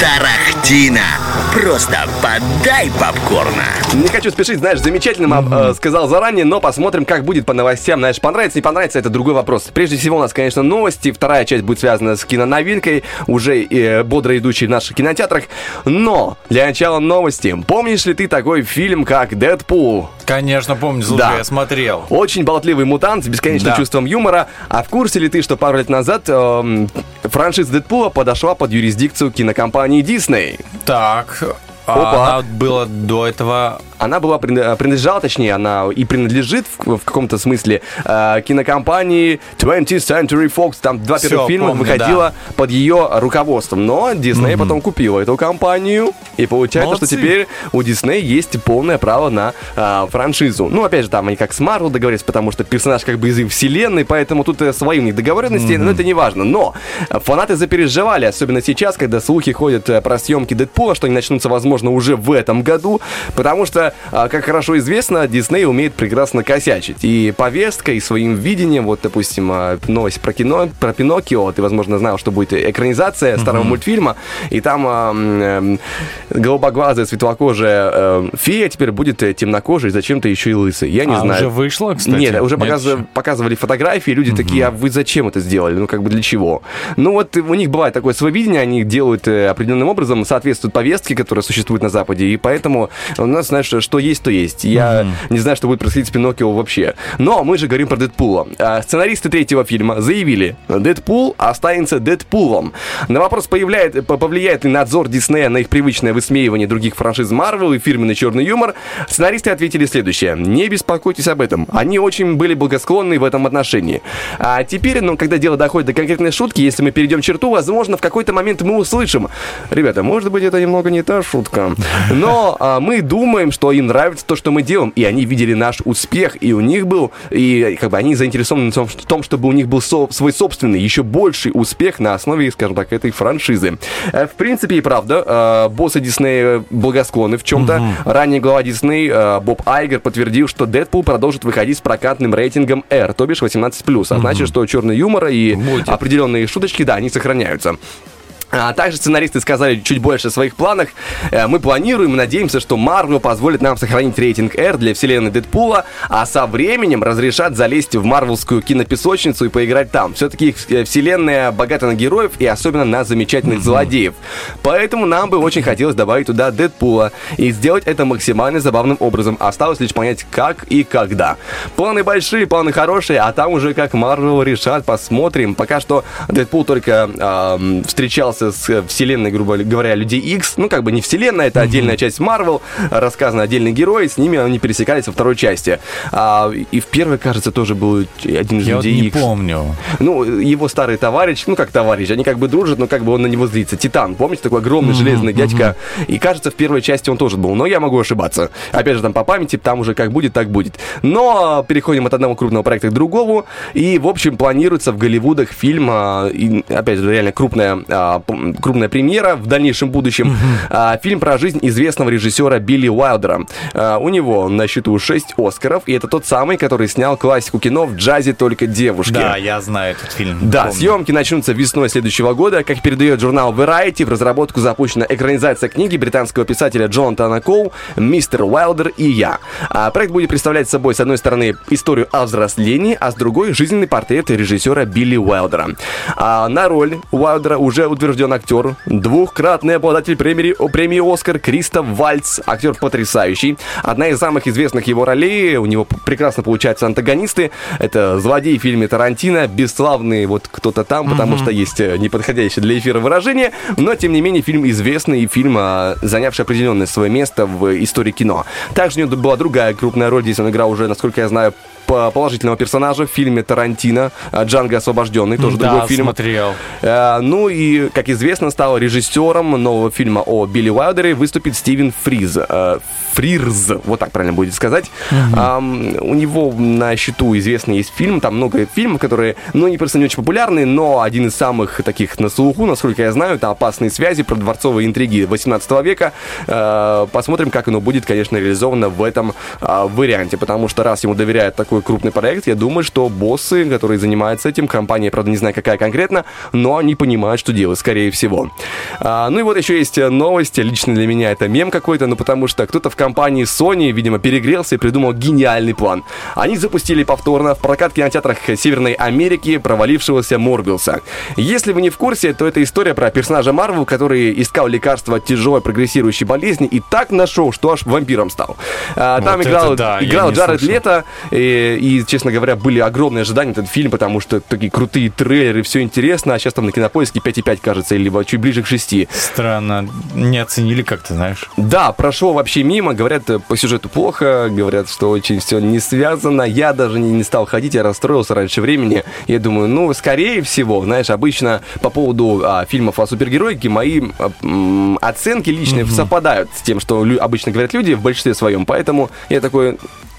Тарахтина. 0.00 1.29
Просто 1.52 1.98
подай 2.22 2.90
попкорна. 3.00 3.64
Не 3.92 4.06
хочу 4.06 4.30
спешить, 4.30 4.58
знаешь, 4.60 4.78
замечательно 4.78 5.44
э, 5.70 5.74
сказал 5.74 6.06
заранее, 6.06 6.44
но 6.44 6.60
посмотрим, 6.60 7.04
как 7.04 7.24
будет 7.24 7.44
по 7.44 7.52
новостям. 7.54 7.98
Знаешь, 7.98 8.20
понравится, 8.20 8.56
не 8.58 8.62
понравится, 8.62 9.00
это 9.00 9.10
другой 9.10 9.34
вопрос. 9.34 9.64
Прежде 9.74 9.96
всего, 9.96 10.18
у 10.18 10.20
нас, 10.20 10.32
конечно, 10.32 10.62
новости. 10.62 11.10
Вторая 11.10 11.44
часть 11.44 11.64
будет 11.64 11.80
связана 11.80 12.14
с 12.16 12.24
киноновинкой, 12.24 13.02
уже 13.26 13.64
э, 13.64 14.04
бодро 14.04 14.38
идущей 14.38 14.68
в 14.68 14.70
наших 14.70 14.96
кинотеатрах. 14.96 15.44
Но 15.84 16.38
для 16.48 16.66
начала 16.66 17.00
новости. 17.00 17.56
Помнишь 17.66 18.06
ли 18.06 18.14
ты 18.14 18.28
такой 18.28 18.62
фильм, 18.62 19.04
как 19.04 19.36
«Дэдпул»? 19.36 20.08
Конечно, 20.26 20.76
помню, 20.76 21.02
слушай, 21.02 21.18
Да. 21.18 21.38
я 21.38 21.44
смотрел. 21.44 22.04
Очень 22.10 22.44
болтливый 22.44 22.84
мутант 22.84 23.24
с 23.24 23.28
бесконечным 23.28 23.72
Да. 23.72 23.76
чувством 23.76 24.04
юмора. 24.04 24.46
А 24.68 24.84
в 24.84 24.88
курсе 24.88 25.18
ли 25.18 25.28
ты, 25.28 25.42
что 25.42 25.56
пару 25.56 25.78
лет 25.78 25.88
назад 25.88 26.28
эм, 26.28 26.88
франшиза 27.24 27.72
Дэдпула 27.72 28.10
подошла 28.10 28.54
под 28.54 28.70
юрисдикцию 28.70 29.32
кинокомпании 29.32 30.02
Дисней? 30.02 30.60
Так, 30.84 31.39
а 31.42 31.69
Опа. 31.86 32.38
она 32.38 32.42
была 32.42 32.86
до 32.86 33.26
этого... 33.26 33.80
Она 33.98 34.18
была 34.18 34.38
прин- 34.38 34.76
принадлежала, 34.76 35.20
точнее, 35.20 35.52
она 35.54 35.88
и 35.94 36.04
принадлежит 36.06 36.64
в, 36.78 36.96
в 36.96 37.04
каком-то 37.04 37.36
смысле 37.36 37.82
э, 38.04 38.40
кинокомпании 38.46 39.40
20th 39.58 39.84
Century 39.98 40.50
Fox. 40.54 40.76
Там 40.80 41.02
два 41.04 41.18
Всё, 41.18 41.28
первых 41.28 41.48
фильма 41.48 41.68
помню, 41.68 41.82
выходило 41.84 42.34
под 42.56 42.70
ее 42.70 43.08
руководством. 43.12 43.84
Но 43.84 44.12
Дисней 44.14 44.56
потом 44.56 44.80
купила 44.80 45.20
эту 45.20 45.36
компанию. 45.36 46.12
И 46.38 46.46
получается, 46.46 46.86
Молодцы. 46.86 47.06
что 47.06 47.16
теперь 47.16 47.46
у 47.72 47.82
Дисней 47.82 48.22
есть 48.22 48.62
полное 48.62 48.96
право 48.96 49.28
на 49.28 49.52
э, 49.76 50.06
франшизу. 50.10 50.68
Ну, 50.70 50.84
опять 50.84 51.04
же, 51.04 51.10
там 51.10 51.28
они 51.28 51.36
как 51.36 51.52
с 51.52 51.60
Марвел 51.60 51.90
договорились, 51.90 52.22
потому 52.22 52.52
что 52.52 52.64
персонаж 52.64 53.04
как 53.04 53.18
бы 53.18 53.28
из 53.28 53.38
их 53.38 53.50
вселенной, 53.50 54.06
поэтому 54.06 54.44
тут 54.44 54.62
э, 54.62 54.72
свои 54.72 54.98
у 54.98 55.02
них 55.02 55.14
договоренности, 55.14 55.74
но 55.74 55.90
это 55.90 56.04
не 56.04 56.14
важно. 56.14 56.44
Но 56.44 56.72
фанаты 57.10 57.56
запереживали, 57.56 58.24
особенно 58.24 58.62
сейчас, 58.62 58.96
когда 58.96 59.20
слухи 59.20 59.52
ходят 59.52 59.90
э, 59.90 60.00
про 60.00 60.18
съемки 60.18 60.54
Дэдпула, 60.54 60.94
что 60.94 61.06
они 61.06 61.14
начнутся, 61.14 61.50
возможно, 61.50 61.69
уже 61.72 62.16
в 62.16 62.32
этом 62.32 62.62
году, 62.62 63.00
потому 63.36 63.66
что, 63.66 63.94
э, 64.12 64.28
как 64.30 64.44
хорошо 64.44 64.78
известно, 64.78 65.26
Дисней 65.28 65.64
умеет 65.66 65.94
прекрасно 65.94 66.42
косячить. 66.42 66.98
И 67.02 67.32
повесткой, 67.36 67.96
и 67.96 68.00
своим 68.00 68.34
видением, 68.34 68.84
вот, 68.86 69.00
допустим, 69.02 69.50
э, 69.52 69.78
новость 69.88 70.20
про 70.20 70.32
кино, 70.32 70.68
про 70.80 70.92
Пиноккио, 70.92 71.52
ты, 71.52 71.62
возможно, 71.62 71.98
знал, 71.98 72.18
что 72.18 72.30
будет 72.30 72.52
экранизация 72.52 73.38
старого 73.38 73.62
мультфильма, 73.62 74.16
и 74.50 74.60
там 74.60 74.86
э, 74.86 75.76
э, 76.30 76.38
голубоглазая, 76.38 77.06
светлокожая 77.06 77.90
э, 77.92 78.28
фея 78.36 78.68
теперь 78.68 78.90
будет 78.92 79.22
э, 79.22 79.34
темнокожей, 79.34 79.90
зачем-то 79.90 80.28
еще 80.28 80.50
и 80.50 80.54
лысой. 80.54 80.90
Я 80.90 81.04
не 81.04 81.14
А, 81.14 81.20
знаю. 81.20 81.40
уже 81.40 81.48
вышло, 81.48 81.94
кстати? 81.94 82.16
Нет, 82.16 82.40
уже 82.40 82.56
Нет 82.56 82.64
показыв- 82.68 82.94
еще? 82.98 83.06
показывали 83.14 83.54
фотографии, 83.54 84.10
люди 84.12 84.32
такие, 84.32 84.66
а 84.66 84.70
вы 84.70 84.90
зачем 84.90 85.28
это 85.28 85.40
сделали? 85.40 85.74
Ну, 85.74 85.86
как 85.86 86.02
бы 86.02 86.10
для 86.10 86.22
чего? 86.22 86.62
Ну, 86.96 87.12
вот 87.12 87.36
у 87.36 87.54
них 87.54 87.70
бывает 87.70 87.94
такое 87.94 88.14
свое 88.14 88.32
видение, 88.32 88.60
они 88.60 88.84
делают 88.84 89.28
э, 89.28 89.48
определенным 89.48 89.88
образом, 89.88 90.24
соответствуют 90.24 90.72
повестке, 90.72 91.14
которая 91.14 91.42
существует 91.42 91.59
на 91.68 91.88
Западе, 91.88 92.26
и 92.26 92.36
поэтому 92.36 92.90
у 93.18 93.26
нас, 93.26 93.48
знаешь, 93.48 93.66
что 93.78 93.98
есть, 93.98 94.22
то 94.22 94.30
есть. 94.30 94.64
Я 94.64 95.06
не 95.30 95.38
знаю, 95.38 95.56
что 95.56 95.66
будет 95.68 95.80
происходить 95.80 96.08
с 96.08 96.10
Пиноккио 96.10 96.52
вообще. 96.52 96.94
Но 97.18 97.44
мы 97.44 97.58
же 97.58 97.66
говорим 97.66 97.88
про 97.88 97.96
Дэдпула. 97.96 98.48
А, 98.58 98.82
Сценаристы 98.82 99.28
третьего 99.28 99.64
фильма 99.64 100.00
заявили, 100.00 100.56
Дэдпул 100.68 101.34
останется 101.38 102.00
Дэдпулом. 102.00 102.72
На 103.08 103.20
вопрос, 103.20 103.46
появляет, 103.46 104.06
по- 104.06 104.16
повлияет 104.16 104.64
ли 104.64 104.70
надзор 104.70 105.08
Диснея 105.08 105.48
на 105.48 105.58
их 105.58 105.68
привычное 105.68 106.12
высмеивание 106.12 106.66
других 106.66 106.94
франшиз 106.96 107.30
Марвел 107.30 107.72
и 107.72 107.78
фирменный 107.78 108.14
черный 108.14 108.44
юмор, 108.44 108.74
сценаристы 109.08 109.50
ответили 109.50 109.86
следующее. 109.86 110.36
Не 110.36 110.68
беспокойтесь 110.68 111.28
об 111.28 111.40
этом. 111.40 111.66
Они 111.72 111.98
очень 111.98 112.34
были 112.36 112.54
благосклонны 112.54 113.18
в 113.18 113.24
этом 113.24 113.46
отношении. 113.46 114.02
А 114.38 114.62
теперь, 114.64 115.00
ну, 115.00 115.16
когда 115.16 115.38
дело 115.38 115.56
доходит 115.56 115.86
до 115.88 115.92
конкретной 115.92 116.30
шутки, 116.32 116.60
если 116.60 116.82
мы 116.82 116.90
перейдем 116.90 117.20
черту, 117.20 117.50
возможно, 117.50 117.96
в 117.96 118.00
какой-то 118.00 118.32
момент 118.32 118.62
мы 118.62 118.76
услышим. 118.76 119.28
Ребята, 119.70 120.02
может 120.02 120.30
быть, 120.30 120.44
это 120.44 120.60
немного 120.60 120.90
не 120.90 121.02
та 121.02 121.22
шутка. 121.22 121.49
Но 122.10 122.56
а, 122.60 122.80
мы 122.80 123.02
думаем, 123.02 123.52
что 123.52 123.72
им 123.72 123.86
нравится 123.86 124.24
то, 124.24 124.36
что 124.36 124.50
мы 124.50 124.62
делаем, 124.62 124.92
и 124.96 125.04
они 125.04 125.24
видели 125.24 125.54
наш 125.54 125.78
успех, 125.84 126.36
и 126.40 126.52
у 126.52 126.60
них 126.60 126.86
был, 126.86 127.10
и 127.30 127.76
как 127.80 127.90
бы 127.90 127.98
они 127.98 128.14
заинтересованы 128.14 128.70
в 128.72 129.06
том, 129.06 129.22
чтобы 129.22 129.48
у 129.48 129.52
них 129.52 129.68
был 129.68 129.80
со- 129.80 130.08
свой 130.10 130.32
собственный, 130.32 130.80
еще 130.80 131.02
больший 131.02 131.52
успех 131.54 131.98
на 131.98 132.14
основе, 132.14 132.50
скажем 132.50 132.74
так, 132.74 132.92
этой 132.92 133.10
франшизы. 133.10 133.78
Э, 134.12 134.26
В 134.26 134.32
принципе, 134.32 134.76
и 134.76 134.80
правда, 134.80 135.24
э, 135.26 135.68
боссы 135.74 136.00
Диснея 136.00 136.64
благосклонны 136.70 137.36
в 137.36 137.44
чем-то. 137.44 137.82
Ранее 138.04 138.40
глава 138.40 138.62
Дисней 138.62 139.08
э, 139.10 139.40
Боб 139.40 139.62
Айгер 139.66 140.00
подтвердил, 140.00 140.48
что 140.48 140.66
Дэдпул 140.66 141.02
продолжит 141.02 141.44
выходить 141.44 141.78
с 141.78 141.80
прокатным 141.80 142.34
рейтингом 142.34 142.84
R, 142.90 143.12
то 143.14 143.26
бишь 143.26 143.42
18+. 143.42 144.06
А 144.10 144.18
значит, 144.20 144.48
что 144.48 144.64
черный 144.66 144.96
юмор 144.96 145.26
и 145.28 145.54
определенные 145.86 146.46
шуточки, 146.46 146.82
да, 146.82 146.94
они 146.96 147.08
сохраняются. 147.10 147.76
А 148.52 148.72
также 148.72 148.96
сценаристы 148.98 149.40
сказали 149.40 149.80
чуть 149.80 149.98
больше 149.98 150.28
о 150.28 150.30
своих 150.30 150.56
планах. 150.56 150.88
Э, 151.30 151.46
Мы 151.46 151.60
планируем 151.60 152.14
и 152.14 152.16
надеемся, 152.16 152.60
что 152.60 152.76
Марвел 152.76 153.20
позволит 153.20 153.62
нам 153.62 153.76
сохранить 153.76 154.18
рейтинг 154.18 154.56
R 154.56 154.76
для 154.76 154.94
вселенной 154.94 155.30
Дэдпула, 155.30 155.84
а 156.08 156.26
со 156.26 156.46
временем 156.46 157.02
разрешат 157.02 157.56
залезть 157.56 157.94
в 157.94 158.04
марвелскую 158.04 158.62
кинопесочницу 158.62 159.44
и 159.44 159.48
поиграть 159.48 159.90
там. 159.90 160.14
Все-таки 160.14 160.48
их 160.48 160.70
э, 160.70 160.84
вселенная 160.84 161.52
богата 161.52 161.86
на 161.86 161.94
героев 161.94 162.32
и 162.38 162.46
особенно 162.46 162.84
на 162.84 163.04
замечательных 163.04 163.62
злодеев. 163.62 164.14
Поэтому 164.62 165.06
нам 165.06 165.30
бы 165.30 165.38
очень 165.38 165.62
хотелось 165.62 165.94
добавить 165.94 166.26
туда 166.26 166.50
Дэдпула 166.50 167.12
и 167.36 167.50
сделать 167.52 167.84
это 167.86 168.04
максимально 168.04 168.60
забавным 168.60 168.96
образом. 169.00 169.36
Осталось 169.40 169.80
лишь 169.80 169.94
понять, 169.94 170.26
как 170.30 170.64
и 170.64 170.82
когда. 170.82 171.36
Планы 171.76 172.02
большие, 172.02 172.46
планы 172.46 172.72
хорошие, 172.72 173.20
а 173.20 173.32
там 173.32 173.52
уже 173.52 173.74
как 173.74 173.94
Марвел 173.94 174.42
решат, 174.42 174.84
посмотрим. 174.84 175.54
Пока 175.54 175.80
что 175.80 176.04
Дэдпул 176.28 176.64
только 176.64 177.08
ам, 177.20 177.84
встречался 177.84 178.39
с 178.40 178.68
э, 178.68 178.82
вселенной, 178.86 179.30
грубо 179.30 179.56
говоря, 179.58 179.94
Людей 179.94 180.20
X. 180.20 180.54
Ну, 180.56 180.68
как 180.68 180.82
бы 180.82 180.92
не 180.92 181.00
вселенная, 181.00 181.48
это 181.48 181.60
отдельная 181.60 181.96
часть 181.96 182.20
Марвел, 182.20 182.62
рассказаны 182.90 183.42
отдельные 183.42 183.72
герои, 183.72 184.06
с 184.06 184.16
ними 184.16 184.38
они 184.38 184.58
пересекались 184.58 185.06
во 185.06 185.12
второй 185.12 185.36
части. 185.36 185.78
А, 186.12 186.50
и 186.50 186.80
в 186.80 186.86
первой, 186.86 187.18
кажется, 187.18 187.52
тоже 187.52 187.74
был 187.74 188.06
один 188.24 188.60
из 188.60 188.66
Я 188.66 188.76
вот 188.76 188.84
Людей 188.84 189.00
не 189.00 189.08
Икс. 189.08 189.18
помню. 189.18 189.76
Ну, 189.98 190.24
его 190.24 190.68
старый 190.68 190.96
товарищ, 190.96 191.44
ну 191.46 191.56
как 191.56 191.70
товарищ, 191.70 192.10
они 192.10 192.24
как 192.24 192.38
бы 192.38 192.48
дружат, 192.48 192.78
но 192.78 192.86
как 192.86 193.04
бы 193.04 193.12
он 193.12 193.22
на 193.22 193.26
него 193.26 193.46
злится. 193.46 193.76
Титан, 193.76 194.14
помните, 194.14 194.42
такой 194.42 194.60
огромный 194.60 194.94
железный 194.94 195.32
дядька? 195.32 195.76
И 196.08 196.18
кажется, 196.18 196.50
в 196.50 196.54
первой 196.54 196.82
части 196.82 197.10
он 197.10 197.16
тоже 197.16 197.36
был, 197.36 197.54
но 197.54 197.66
я 197.66 197.80
могу 197.80 197.98
ошибаться. 197.98 198.50
Опять 198.72 198.96
же, 198.96 199.02
там 199.02 199.12
по 199.12 199.24
памяти, 199.24 199.56
там 199.56 199.80
уже 199.80 199.94
как 199.94 200.12
будет, 200.12 200.32
так 200.32 200.50
будет. 200.50 200.78
Но 201.02 201.64
переходим 201.66 202.06
от 202.06 202.14
одного 202.14 202.34
крупного 202.34 202.62
проекта 202.62 202.88
к 202.88 202.92
другому. 202.92 203.46
И, 203.74 203.98
в 203.98 204.06
общем, 204.06 204.36
планируется 204.36 204.92
в 204.92 204.98
Голливудах 204.98 205.50
фильм, 205.50 205.88
а, 205.90 206.28
и, 206.28 206.64
опять 206.68 206.98
же, 206.98 207.10
реально 207.10 207.32
крупная, 207.32 207.78
а, 207.88 208.20
крупная 208.60 208.88
премьера 208.88 209.36
в 209.36 209.46
дальнейшем 209.46 209.90
будущем. 209.90 210.36
А, 210.68 210.98
Фильм 211.02 211.20
про 211.20 211.38
жизнь 211.38 211.58
известного 211.62 212.08
режиссера 212.10 212.58
Билли 212.58 212.88
Уайлдера. 212.88 213.42
А, 213.74 213.98
У 213.98 214.08
него 214.08 214.48
на 214.48 214.66
счету 214.66 214.98
6 214.98 215.34
Оскаров, 215.38 215.84
и 215.86 215.92
это 215.92 216.08
тот 216.08 216.26
самый, 216.26 216.56
который 216.56 216.88
снял 216.88 217.16
классику 217.16 217.58
кино 217.58 217.86
в 217.86 217.94
джазе 217.96 218.32
только 218.32 218.66
девушки. 218.66 219.12
Да, 219.12 219.36
я 219.36 219.60
знаю 219.60 219.96
этот 219.98 220.12
фильм. 220.12 220.38
Да, 220.50 220.64
помню. 220.64 220.76
съемки 220.78 221.12
начнутся 221.12 221.52
весной 221.52 221.88
следующего 221.88 222.34
года. 222.34 222.62
Как 222.64 222.82
передает 222.82 223.20
журнал 223.20 223.52
Variety, 223.52 224.04
в 224.04 224.08
разработку 224.10 224.60
запущена 224.60 225.06
экранизация 225.08 225.68
книги 225.68 225.96
британского 225.96 226.44
писателя 226.44 226.86
Джонатана 226.86 227.40
Коу 227.40 227.72
«Мистер 227.96 228.42
Уайлдер 228.44 228.88
и 228.96 229.08
я». 229.08 229.38
А 229.70 229.90
проект 229.90 230.12
будет 230.12 230.28
представлять 230.28 230.68
собой, 230.68 230.94
с 230.94 231.00
одной 231.00 231.18
стороны, 231.18 231.56
историю 231.70 232.08
о 232.12 232.26
взрослении, 232.26 232.96
а 233.00 233.10
с 233.10 233.14
другой— 233.14 233.52
жизненный 233.54 233.86
портрет 233.86 234.30
режиссера 234.30 234.84
Билли 234.84 235.16
Уайлдера. 235.16 235.68
А 236.16 236.48
на 236.48 236.68
роль 236.68 236.98
Уайлдера 237.10 237.56
уже 237.56 237.86
утвержден 237.86 238.19
актер, 238.26 238.76
двухкратный 238.86 239.76
обладатель 239.76 240.16
премии, 240.16 240.54
премии 240.70 241.00
«Оскар» 241.12 241.38
Кристоф 241.38 241.86
Вальц. 241.86 242.40
Актер 242.46 242.74
потрясающий. 242.74 243.58
Одна 243.82 244.08
из 244.08 244.18
самых 244.18 244.46
известных 244.46 244.86
его 244.86 245.04
ролей, 245.04 245.56
у 245.56 245.66
него 245.66 245.86
прекрасно 246.04 246.42
получаются 246.42 246.86
антагонисты. 246.86 247.50
Это 247.78 248.18
злодей 248.20 248.58
в 248.58 248.62
фильме 248.62 248.88
Тарантино, 248.88 249.46
бесславный 249.46 250.26
вот 250.26 250.48
кто-то 250.50 250.84
там, 250.84 251.08
потому 251.08 251.38
что 251.38 251.50
есть 251.50 251.80
э, 251.80 251.96
неподходящее 251.96 252.62
для 252.62 252.78
эфира 252.78 253.00
выражение. 253.00 253.52
Но, 253.76 253.94
тем 253.94 254.12
не 254.12 254.20
менее, 254.20 254.42
фильм 254.42 254.68
известный 254.68 255.22
и 255.22 255.26
фильм, 255.26 255.56
а, 255.58 255.96
занявший 256.02 256.44
определенное 256.44 256.86
свое 256.86 257.10
место 257.10 257.46
в 257.46 257.82
истории 257.82 258.12
кино. 258.12 258.44
Также 258.74 259.00
у 259.00 259.06
него 259.06 259.16
была 259.16 259.36
другая 259.36 259.74
крупная 259.74 260.10
роль. 260.10 260.22
Здесь 260.22 260.38
он 260.38 260.50
играл 260.50 260.70
уже, 260.70 260.88
насколько 260.88 261.20
я 261.20 261.28
знаю, 261.28 261.54
положительного 262.10 262.56
персонажа 262.56 263.06
в 263.06 263.10
фильме 263.10 263.42
Тарантино 263.42 264.12
а, 264.32 264.44
«Джанго 264.44 264.76
освобожденный», 264.76 265.36
тоже 265.36 265.56
Да, 265.56 265.70
другой 265.70 265.88
фильм. 265.88 266.04
смотрел. 266.06 266.54
Э, 266.82 267.18
Ну 267.20 267.48
и, 267.48 267.88
как 267.88 268.08
известно, 268.08 268.50
стал 268.50 268.78
режиссером 268.78 269.62
нового 269.62 269.90
фильма 269.90 270.22
о 270.24 270.46
Билли 270.46 270.70
Уайлдере 270.70 271.14
выступит 271.14 271.56
Стивен 271.56 271.92
Фриз. 272.02 272.38
Э, 272.48 272.78
Фрирз, 273.12 273.72
вот 273.84 273.98
так 274.00 274.12
правильно 274.12 274.32
будет 274.32 274.54
сказать. 274.54 274.90
Ам, 275.10 275.96
у 276.00 276.14
него 276.14 276.52
на 276.56 276.94
счету 276.96 277.36
известный 277.36 277.78
есть 277.78 277.92
фильм, 277.94 278.20
там 278.20 278.36
много 278.36 278.66
фильмов, 278.66 279.00
которые, 279.00 279.34
ну, 279.52 279.66
не 279.68 279.78
просто 279.78 279.98
не 279.98 280.04
очень 280.04 280.16
популярные, 280.16 280.64
но 280.66 281.00
один 281.02 281.26
из 281.26 281.34
самых 281.34 281.82
таких 281.84 282.18
на 282.20 282.28
слуху, 282.28 282.66
насколько 282.66 283.02
я 283.02 283.12
знаю, 283.12 283.34
это 283.36 283.50
«Опасные 283.50 283.90
связи» 283.90 284.22
про 284.22 284.36
дворцовые 284.36 284.86
интриги 284.86 285.24
18 285.24 285.70
века. 285.82 286.12
Э, 286.46 287.06
Посмотрим, 287.12 287.50
как 287.50 287.68
оно 287.68 287.80
будет, 287.80 288.06
конечно, 288.06 288.36
реализовано 288.36 288.88
в 288.88 289.02
этом 289.02 289.34
а, 289.60 289.86
варианте, 289.86 290.36
потому 290.36 290.68
что 290.68 290.82
раз 290.82 291.02
ему 291.04 291.14
доверяют 291.14 291.54
такой 291.80 291.82
крупный 291.82 292.12
проект, 292.12 292.46
я 292.46 292.54
думаю, 292.54 292.84
что 292.84 293.08
боссы, 293.08 293.64
которые 293.64 293.98
занимаются 293.98 294.48
этим, 294.48 294.68
компания, 294.68 295.10
правда, 295.10 295.30
не 295.30 295.36
знаю, 295.36 295.54
какая 295.54 295.76
конкретно, 295.76 296.24
но 296.52 296.76
они 296.76 296.94
понимают, 296.94 297.40
что 297.40 297.52
делать, 297.52 297.78
скорее 297.78 298.10
всего. 298.10 298.50
А, 299.00 299.30
ну 299.30 299.40
и 299.40 299.42
вот 299.42 299.56
еще 299.56 299.78
есть 299.78 299.96
новость, 299.96 300.58
лично 300.58 300.94
для 300.94 301.06
меня 301.06 301.30
это 301.30 301.48
мем 301.48 301.70
какой-то, 301.70 302.06
ну 302.06 302.16
потому 302.16 302.48
что 302.48 302.66
кто-то 302.66 302.90
в 302.90 302.96
компании 302.96 303.44
Sony, 303.44 303.90
видимо, 303.92 304.18
перегрелся 304.18 304.74
и 304.74 304.78
придумал 304.78 305.12
гениальный 305.12 305.74
план. 305.74 306.04
Они 306.34 306.56
запустили 306.56 307.04
повторно 307.04 307.54
в 307.54 307.58
прокат 307.58 307.92
в 307.92 307.94
кинотеатрах 307.94 308.38
Северной 308.56 308.92
Америки 308.92 309.58
провалившегося 309.58 310.38
Морбиуса. 310.38 311.00
Если 311.36 311.72
вы 311.72 311.82
не 311.82 311.90
в 311.90 311.96
курсе, 311.96 312.32
то 312.32 312.46
это 312.46 312.62
история 312.62 312.94
про 312.94 313.10
персонажа 313.10 313.52
Марвел, 313.52 313.84
который 313.84 314.40
искал 314.40 314.66
лекарство 314.66 315.16
от 315.16 315.24
тяжелой 315.24 315.60
прогрессирующей 315.60 316.26
болезни 316.26 316.66
и 316.66 316.80
так 316.80 317.10
нашел, 317.10 317.52
что 317.52 317.72
аж 317.72 317.84
вампиром 317.84 318.30
стал. 318.30 318.56
А, 318.96 319.20
там 319.20 319.38
Вот 319.38 319.46
играл, 319.46 319.66
это 319.66 319.76
да, 319.76 319.98
играл 320.00 320.32
Джаред 320.32 320.60
слышал. 320.60 320.74
Лето, 320.74 321.04
и, 321.30 321.69
и, 321.78 322.04
честно 322.06 322.32
говоря, 322.32 322.56
были 322.56 322.78
огромные 322.80 323.22
ожидания 323.22 323.52
этот 323.52 323.68
фильм, 323.68 323.90
потому 323.90 324.20
что 324.20 324.40
такие 324.40 324.70
крутые 324.70 325.10
трейлеры, 325.10 325.62
все 325.62 325.80
интересно, 325.82 326.34
а 326.34 326.38
сейчас 326.38 326.54
там 326.54 326.66
на 326.66 326.72
кинопоиске 326.72 327.20
5,5, 327.20 327.58
кажется, 327.62 327.96
либо 327.96 328.24
чуть 328.24 328.40
ближе 328.40 328.62
к 328.62 328.66
6. 328.66 329.08
Странно, 329.10 329.88
не 330.14 330.38
оценили 330.38 330.82
как-то, 330.82 331.14
знаешь. 331.14 331.48
Да, 331.56 331.92
прошло 331.92 332.32
вообще 332.32 332.62
мимо, 332.62 332.94
говорят, 332.94 333.28
э, 333.30 333.38
по 333.38 333.56
сюжету 333.56 333.88
плохо, 333.88 334.48
говорят, 334.50 334.88
что 334.90 335.10
очень 335.10 335.40
все 335.40 335.58
не 335.58 335.78
связано. 335.78 336.42
Я 336.42 336.72
даже 336.72 336.98
не, 336.98 337.10
не 337.10 337.22
стал 337.22 337.46
ходить, 337.46 337.74
я 337.74 337.82
расстроился 337.82 338.34
раньше 338.34 338.60
времени. 338.60 339.04
Я 339.26 339.38
думаю, 339.38 339.68
ну, 339.68 339.92
скорее 339.94 340.42
всего, 340.42 340.82
знаешь, 340.84 341.10
обычно 341.10 341.62
по 341.82 341.90
поводу 341.90 342.42
а, 342.44 342.64
фильмов 342.64 342.98
о 342.98 343.06
супергероике 343.06 343.68
мои 343.68 344.00
а, 344.18 344.30
м, 344.42 344.98
оценки 345.00 345.50
личные 345.50 345.86
совпадают 345.86 346.50
с 346.56 346.62
тем, 346.62 346.80
что 346.80 347.04
лю- 347.04 347.20
обычно 347.20 347.52
говорят 347.52 347.72
люди 347.74 347.92
в 347.94 348.00
большинстве 348.02 348.34
своем. 348.34 348.66
Поэтому 348.66 349.10
я 349.28 349.40
такой, 349.40 349.78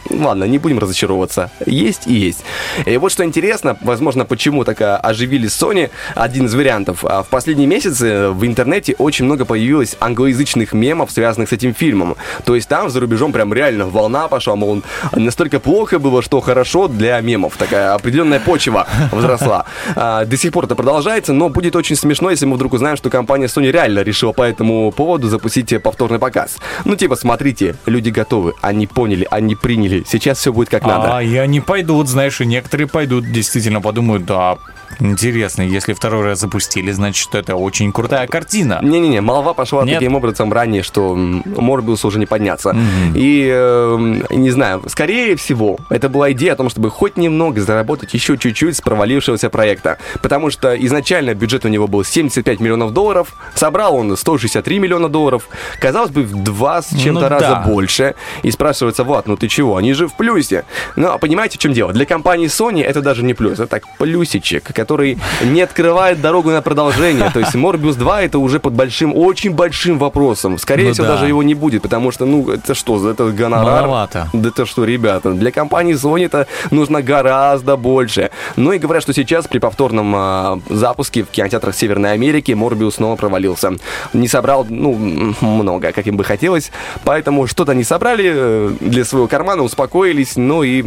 Ладно, 0.09 0.45
не 0.45 0.57
будем 0.57 0.79
разочаровываться. 0.79 1.51
Есть 1.65 2.07
и 2.07 2.13
есть. 2.13 2.43
И 2.85 2.97
вот 2.97 3.11
что 3.11 3.23
интересно, 3.23 3.77
возможно, 3.81 4.25
почему 4.25 4.63
так 4.63 4.81
а, 4.81 4.97
оживили 4.97 5.47
Sony, 5.47 5.89
один 6.15 6.45
из 6.45 6.55
вариантов. 6.55 7.05
А 7.05 7.23
В 7.23 7.27
последние 7.27 7.67
месяцы 7.67 8.29
в 8.29 8.45
интернете 8.45 8.95
очень 8.97 9.25
много 9.25 9.45
появилось 9.45 9.95
англоязычных 9.99 10.73
мемов, 10.73 11.11
связанных 11.11 11.49
с 11.49 11.53
этим 11.53 11.73
фильмом. 11.73 12.15
То 12.45 12.55
есть 12.55 12.67
там 12.67 12.89
за 12.89 12.99
рубежом 12.99 13.31
прям 13.31 13.53
реально 13.53 13.87
волна 13.87 14.27
пошла, 14.27 14.55
мол, 14.55 14.81
настолько 15.13 15.59
плохо 15.59 15.99
было, 15.99 16.21
что 16.21 16.41
хорошо 16.41 16.87
для 16.87 17.19
мемов. 17.21 17.55
Такая 17.57 17.93
определенная 17.93 18.39
почва 18.39 18.87
возросла. 19.11 19.65
А, 19.95 20.25
До 20.25 20.37
сих 20.37 20.51
пор 20.51 20.65
это 20.65 20.75
продолжается, 20.75 21.33
но 21.33 21.49
будет 21.49 21.75
очень 21.75 21.95
смешно, 21.95 22.31
если 22.31 22.45
мы 22.45 22.55
вдруг 22.55 22.73
узнаем, 22.73 22.97
что 22.97 23.09
компания 23.09 23.45
Sony 23.45 23.71
реально 23.71 24.01
решила 24.01 24.31
по 24.31 24.43
этому 24.43 24.91
поводу 24.91 25.29
запустить 25.29 25.81
повторный 25.81 26.19
показ. 26.19 26.57
Ну, 26.85 26.95
типа, 26.95 27.15
смотрите, 27.15 27.75
люди 27.85 28.09
готовы, 28.09 28.53
они 28.61 28.87
поняли, 28.87 29.27
они 29.29 29.55
приняли. 29.55 29.90
Сейчас 30.07 30.39
все 30.39 30.51
будет 30.53 30.69
как 30.69 30.83
надо. 30.83 31.17
А, 31.17 31.23
и 31.23 31.35
они 31.37 31.59
пойдут, 31.61 32.07
знаешь, 32.07 32.41
и 32.41 32.45
некоторые 32.45 32.87
пойдут, 32.87 33.31
действительно 33.31 33.81
подумают, 33.81 34.25
да, 34.25 34.57
интересно, 34.99 35.61
если 35.63 35.93
второй 35.93 36.23
раз 36.25 36.39
запустили, 36.39 36.91
значит, 36.91 37.33
это 37.33 37.55
очень 37.55 37.91
крутая 37.91 38.27
картина. 38.27 38.79
Не-не-не, 38.81 39.21
молва 39.21 39.53
пошла 39.53 39.83
Нет? 39.83 39.95
таким 39.99 40.15
образом 40.15 40.51
ранее, 40.53 40.83
что 40.83 41.13
м, 41.13 41.43
Морбиусу 41.45 42.07
уже 42.07 42.19
не 42.19 42.25
подняться. 42.25 42.75
И, 43.15 43.49
э, 43.51 44.21
не 44.29 44.51
знаю, 44.51 44.83
скорее 44.87 45.35
всего, 45.35 45.77
это 45.89 46.09
была 46.09 46.31
идея 46.33 46.53
о 46.53 46.55
том, 46.55 46.69
чтобы 46.69 46.89
хоть 46.89 47.17
немного 47.17 47.61
заработать 47.61 48.13
еще 48.13 48.37
чуть-чуть 48.37 48.77
с 48.77 48.81
провалившегося 48.81 49.49
проекта. 49.49 49.97
Потому 50.21 50.49
что 50.51 50.75
изначально 50.75 51.33
бюджет 51.33 51.65
у 51.65 51.67
него 51.69 51.87
был 51.87 52.03
75 52.03 52.59
миллионов 52.59 52.93
долларов, 52.93 53.33
собрал 53.55 53.95
он 53.95 54.15
163 54.15 54.79
миллиона 54.79 55.09
долларов. 55.09 55.47
Казалось 55.79 56.11
бы, 56.11 56.23
в 56.23 56.43
два 56.43 56.81
с 56.81 56.89
чем-то 56.89 57.21
Ну 57.21 57.29
раза 57.29 57.47
да. 57.47 57.63
больше. 57.67 58.15
И 58.43 58.51
спрашивается, 58.51 59.03
вот, 59.03 59.27
ну 59.27 59.37
ты 59.37 59.47
чего, 59.47 59.79
они 59.81 59.93
же 59.93 60.07
в 60.07 60.13
плюсе. 60.13 60.63
Но 60.95 61.17
понимаете, 61.17 61.57
в 61.57 61.61
чем 61.61 61.73
дело? 61.73 61.91
Для 61.91 62.05
компании 62.05 62.47
Sony 62.47 62.83
это 62.83 63.01
даже 63.01 63.23
не 63.23 63.33
плюс, 63.33 63.53
это 63.53 63.67
так 63.67 63.83
плюсичек, 63.97 64.63
который 64.73 65.17
не 65.43 65.61
открывает 65.61 66.21
дорогу 66.21 66.51
на 66.51 66.61
продолжение. 66.61 67.29
То 67.31 67.39
есть 67.39 67.55
Morbius 67.55 67.95
2 67.95 68.21
это 68.23 68.39
уже 68.39 68.59
под 68.59 68.73
большим, 68.73 69.15
очень 69.15 69.51
большим 69.51 69.97
вопросом. 69.97 70.57
Скорее 70.57 70.87
Ну 70.87 70.93
всего, 70.93 71.07
да. 71.07 71.13
даже 71.13 71.27
его 71.27 71.43
не 71.43 71.55
будет, 71.55 71.81
потому 71.81 72.11
что, 72.11 72.25
ну, 72.25 72.49
это 72.51 72.73
что, 72.75 72.99
за 72.99 73.09
это 73.09 73.29
гонорар? 73.31 73.81
Маловато. 73.81 74.29
Да 74.33 74.49
это 74.49 74.65
что, 74.65 74.85
ребята, 74.85 75.31
для 75.31 75.51
компании 75.51 75.95
Sony 75.95 76.25
это 76.25 76.47
нужно 76.69 77.01
гораздо 77.01 77.75
больше. 77.77 78.29
Ну 78.55 78.71
и 78.71 78.77
говорят, 78.77 79.03
что 79.03 79.13
сейчас 79.13 79.47
при 79.47 79.59
повторном 79.59 80.13
а, 80.15 80.59
запуске 80.69 81.23
в 81.23 81.27
кинотеатрах 81.27 81.75
Северной 81.75 82.13
Америки 82.13 82.51
Морбиус 82.51 82.95
снова 82.95 83.15
провалился. 83.15 83.71
Не 84.13 84.27
собрал, 84.27 84.65
ну, 84.69 84.93
много, 85.41 85.91
как 85.91 86.05
им 86.07 86.17
бы 86.17 86.23
хотелось, 86.23 86.71
поэтому 87.03 87.47
что-то 87.47 87.73
не 87.73 87.83
собрали 87.83 88.31
э, 88.33 88.71
для 88.79 89.05
своего 89.05 89.27
кармана, 89.27 89.63
успокоились, 89.71 90.35
ну 90.35 90.63
и 90.63 90.85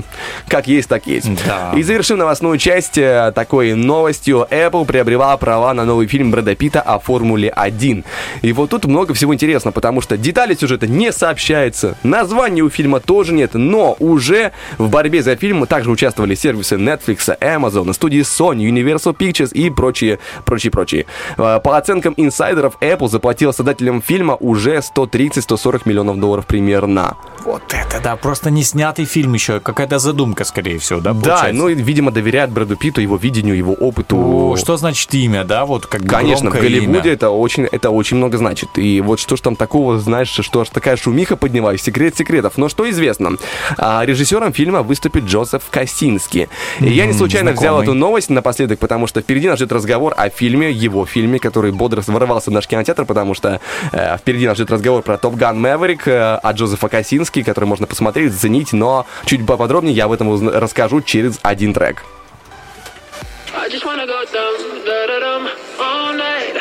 как 0.49 0.66
есть, 0.66 0.89
так 0.89 1.07
есть. 1.07 1.28
Да. 1.47 1.72
И 1.74 1.82
завершим 1.82 2.18
новостную 2.18 2.59
часть 2.59 2.99
э, 2.99 3.32
такой 3.35 3.74
новостью. 3.74 4.47
Apple 4.51 4.85
приобрела 4.85 5.37
права 5.37 5.72
на 5.74 5.85
новый 5.85 6.07
фильм 6.07 6.30
Брэда 6.30 6.55
Питта 6.55 6.80
о 6.80 6.99
Формуле 6.99 7.51
1. 7.51 8.05
И 8.43 8.53
вот 8.53 8.70
тут 8.70 8.85
много 8.85 9.14
всего 9.14 9.35
интересно, 9.35 9.72
потому 9.72 10.01
что 10.01 10.16
детали 10.16 10.55
сюжета 10.55 10.87
не 10.87 11.12
сообщается, 11.12 11.97
названия 12.03 12.62
у 12.62 12.70
фильма 12.70 13.01
тоже 13.01 13.32
нет, 13.32 13.55
но 13.55 13.97
уже 13.99 14.53
в 14.78 14.89
борьбе 14.91 15.22
за 15.22 15.37
фильм 15.37 15.66
также 15.66 15.91
участвовали 15.91 16.35
сервисы 16.35 16.76
Netflix, 16.76 17.37
Amazon, 17.41 17.93
студии 17.93 18.20
Sony, 18.20 18.68
Universal 18.68 19.16
Pictures 19.16 19.53
и 19.53 19.70
прочие, 19.70 20.18
прочие, 20.45 20.70
прочие. 20.70 21.07
Э, 21.39 21.61
По 21.62 21.76
оценкам 21.76 22.14
инсайдеров, 22.16 22.76
Apple 22.80 23.09
заплатила 23.09 23.53
создателям 23.53 24.03
фильма 24.03 24.35
уже 24.35 24.76
130-140 24.76 25.82
миллионов 25.85 26.18
долларов 26.20 26.47
примерно. 26.47 27.16
Вот 27.45 27.62
это 27.72 28.01
да, 28.03 28.16
просто 28.16 28.51
не 28.51 28.62
снятый 28.75 29.05
фильм 29.05 29.35
еще, 29.35 29.61
какая-то 29.61 30.01
задумка, 30.01 30.43
скорее 30.45 30.79
всего, 30.81 30.99
да, 30.99 31.12
Да, 31.12 31.20
получается? 31.20 31.53
ну 31.53 31.68
и, 31.68 31.75
видимо, 31.75 32.11
доверяют 32.11 32.51
Брэду 32.51 32.75
Питту, 32.77 33.01
его 33.01 33.16
видению, 33.16 33.57
его 33.57 33.72
опыту. 33.72 34.16
О, 34.18 34.57
что 34.57 34.77
значит 34.77 35.14
имя, 35.14 35.45
да, 35.45 35.64
вот 35.64 35.87
как 35.87 36.05
Конечно, 36.05 36.51
в 36.51 36.55
Голливуде 36.55 36.99
имя. 37.01 37.12
это 37.12 37.31
очень, 37.31 37.64
это 37.70 37.91
очень 37.91 38.16
много 38.16 38.37
значит. 38.37 38.70
И 38.77 39.01
вот 39.01 39.20
что 39.20 39.37
ж 39.37 39.41
там 39.43 39.55
такого, 39.55 39.99
знаешь, 40.01 40.29
что 40.29 40.61
аж 40.61 40.70
такая 40.70 40.97
шумиха 40.97 41.37
поднялась, 41.37 41.83
секрет 41.83 42.16
секретов. 42.16 42.55
Но 42.59 42.68
что 42.68 42.91
известно, 42.91 43.37
а, 43.79 44.05
режиссером 44.05 44.53
фильма 44.53 44.83
выступит 44.83 45.25
Джозеф 45.25 45.62
Косинский. 45.70 46.49
И 46.81 46.89
я 46.91 47.07
не 47.07 47.12
случайно 47.12 47.53
взял 47.53 47.77
знакомый. 47.77 47.85
эту 47.85 47.95
новость 47.95 48.31
напоследок, 48.31 48.81
потому 48.81 49.07
что 49.07 49.20
впереди 49.20 49.47
нас 49.47 49.59
ждет 49.59 49.70
разговор 49.70 50.14
о 50.16 50.31
фильме, 50.31 50.72
его 50.72 51.07
фильме, 51.07 51.39
который 51.39 51.70
бодро 51.70 52.03
ворвался 52.09 52.51
в 52.51 52.55
наш 52.55 52.66
кинотеатр, 52.66 53.05
потому 53.05 53.35
что 53.35 53.61
э, 53.93 54.16
впереди 54.18 54.49
нас 54.49 54.57
ждет 54.57 54.72
разговор 54.72 55.03
про 55.03 55.16
Топ 55.16 55.37
Ган 55.37 55.61
Мэверик 55.61 56.09
от 56.09 56.57
Джозефа 56.57 56.89
Косински, 56.89 57.43
который 57.45 57.66
можно 57.66 57.87
посмотреть, 57.87 58.33
заценить, 58.33 58.64
но 58.73 59.07
чуть 59.27 59.47
поподробнее 59.47 59.95
я 59.95 60.05
об 60.05 60.12
этом 60.12 60.29
узна- 60.29 60.59
расскажу 60.59 61.01
через 61.03 61.39
один 61.43 61.73
трек. 61.75 62.03
I 63.57 63.69
just 63.71 63.85
wanna 63.85 64.07
go 64.07 64.19
dum 64.33 64.85
da 64.85 65.07
da 65.07 65.19
dum 65.21 65.49
all 65.81 66.12
night. 66.15 66.57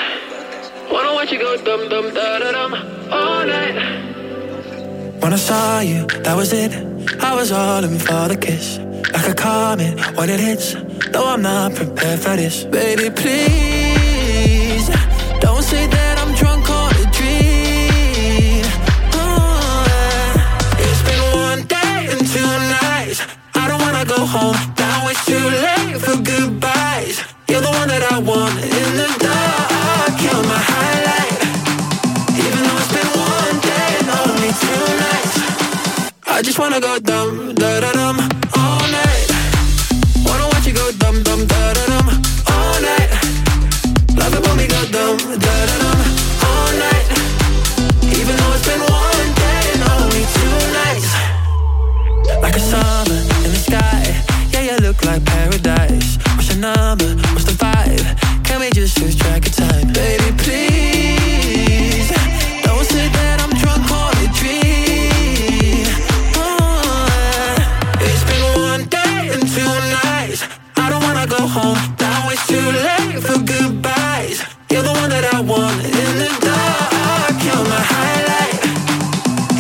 Wanna 0.92 1.14
watch 1.16 1.32
you 1.32 1.40
go 1.40 1.56
dum 1.58 1.90
dum 1.90 2.14
da 2.14 2.40
da 2.40 2.52
dum 2.52 2.74
all 3.12 3.46
night. 3.46 3.76
When 5.22 5.34
I 5.34 5.38
saw 5.38 5.80
you, 5.82 6.06
that 6.24 6.36
was 6.36 6.54
it. 6.54 6.72
I 7.22 7.34
was 7.36 7.52
all 7.52 7.84
in 7.84 7.98
for 8.00 8.28
the 8.28 8.36
kiss. 8.38 8.80
Like 9.14 9.28
a 9.30 9.34
comet 9.34 9.94
when 10.18 10.30
it 10.30 10.40
hits. 10.40 10.76
No, 11.14 11.26
I'm 11.28 11.42
not 11.42 11.76
prepared 11.76 12.20
for 12.20 12.36
this. 12.36 12.64
Baby, 12.66 13.10
please. 13.12 14.88
Don't 15.40 15.64
say 15.64 15.88
that 15.88 16.13
too 25.34 25.50
late 25.66 25.98
for 26.06 26.16
goodbyes. 26.32 27.18
You're 27.50 27.66
the 27.68 27.74
one 27.80 27.88
that 27.94 28.04
I 28.14 28.18
want 28.30 28.54
in 28.82 28.90
the 29.02 29.10
dark. 29.26 30.14
You're 30.26 30.46
my 30.54 30.62
highlight. 30.72 31.38
Even 32.46 32.60
though 32.66 32.80
it's 32.82 32.94
been 32.98 33.12
one 33.34 33.58
day 33.72 33.88
and 34.00 34.10
only 34.22 34.52
two 34.64 34.86
nights. 35.06 35.36
I 36.36 36.38
just 36.48 36.58
wanna 36.62 36.80
go 36.80 36.94
dum 37.00 37.56
da 37.62 37.72
da 37.84 37.92
dum 38.00 38.18
all 38.62 38.86
night. 39.00 39.28
Wanna 40.28 40.46
watch 40.54 40.66
you 40.70 40.76
go 40.82 40.86
dum 41.02 41.16
dum 41.28 41.40
da 41.52 41.62
da 41.78 41.84
dum 41.92 42.08
all 42.54 42.78
night. 42.90 43.12
Love 44.20 44.34
it 44.38 44.42
when 44.46 44.56
we 44.62 44.68
go 44.76 44.82
dum 44.96 45.18
da 45.46 45.56
da 45.70 45.76
dum 45.84 46.00
all 46.50 46.70
night. 46.86 47.08
Even 48.20 48.34
though 48.40 48.54
it's 48.56 48.66
been 48.70 48.84
one 48.86 49.30
day 49.42 49.62
and 49.74 49.82
only 49.98 50.24
two 50.38 50.58
nights. 50.80 51.10
Like 52.46 52.56
a 52.62 52.64
summer 52.72 53.20
in 53.46 53.50
the 53.56 53.62
sky, 53.70 54.02
look 54.84 55.06
like 55.06 55.24
paradise. 55.24 56.18
What's 56.36 56.50
your 56.50 56.60
number? 56.60 57.16
What's 57.32 57.46
the 57.46 57.54
vibe? 57.54 58.04
Can 58.44 58.60
we 58.60 58.70
just 58.72 59.00
lose 59.00 59.16
track 59.16 59.48
of 59.48 59.56
time? 59.56 59.88
Baby, 59.94 60.30
please 60.44 62.10
don't 62.68 62.86
say 62.94 63.08
that 63.08 63.40
I'm 63.44 63.54
drunk 63.64 63.88
or 64.00 64.12
a 64.12 64.28
dream. 64.40 65.88
Oh, 66.36 67.56
it's 68.08 68.24
been 68.28 68.44
one 68.60 68.84
day 68.92 69.32
and 69.32 69.48
two 69.56 69.74
nights. 70.04 70.44
I 70.76 70.90
don't 70.92 71.02
wanna 71.02 71.28
go 71.28 71.48
home. 71.48 71.80
Now 72.04 72.30
it's 72.34 72.46
too 72.46 72.68
late 72.88 73.24
for 73.24 73.40
goodbyes. 73.40 74.44
You're 74.70 74.84
the 74.84 74.92
one 74.92 75.10
that 75.16 75.26
I 75.34 75.40
want 75.40 75.80
in 75.80 76.12
the 76.22 76.32
dark. 76.44 77.36
You're 77.48 77.66
my 77.72 77.84
highlight. 77.94 78.60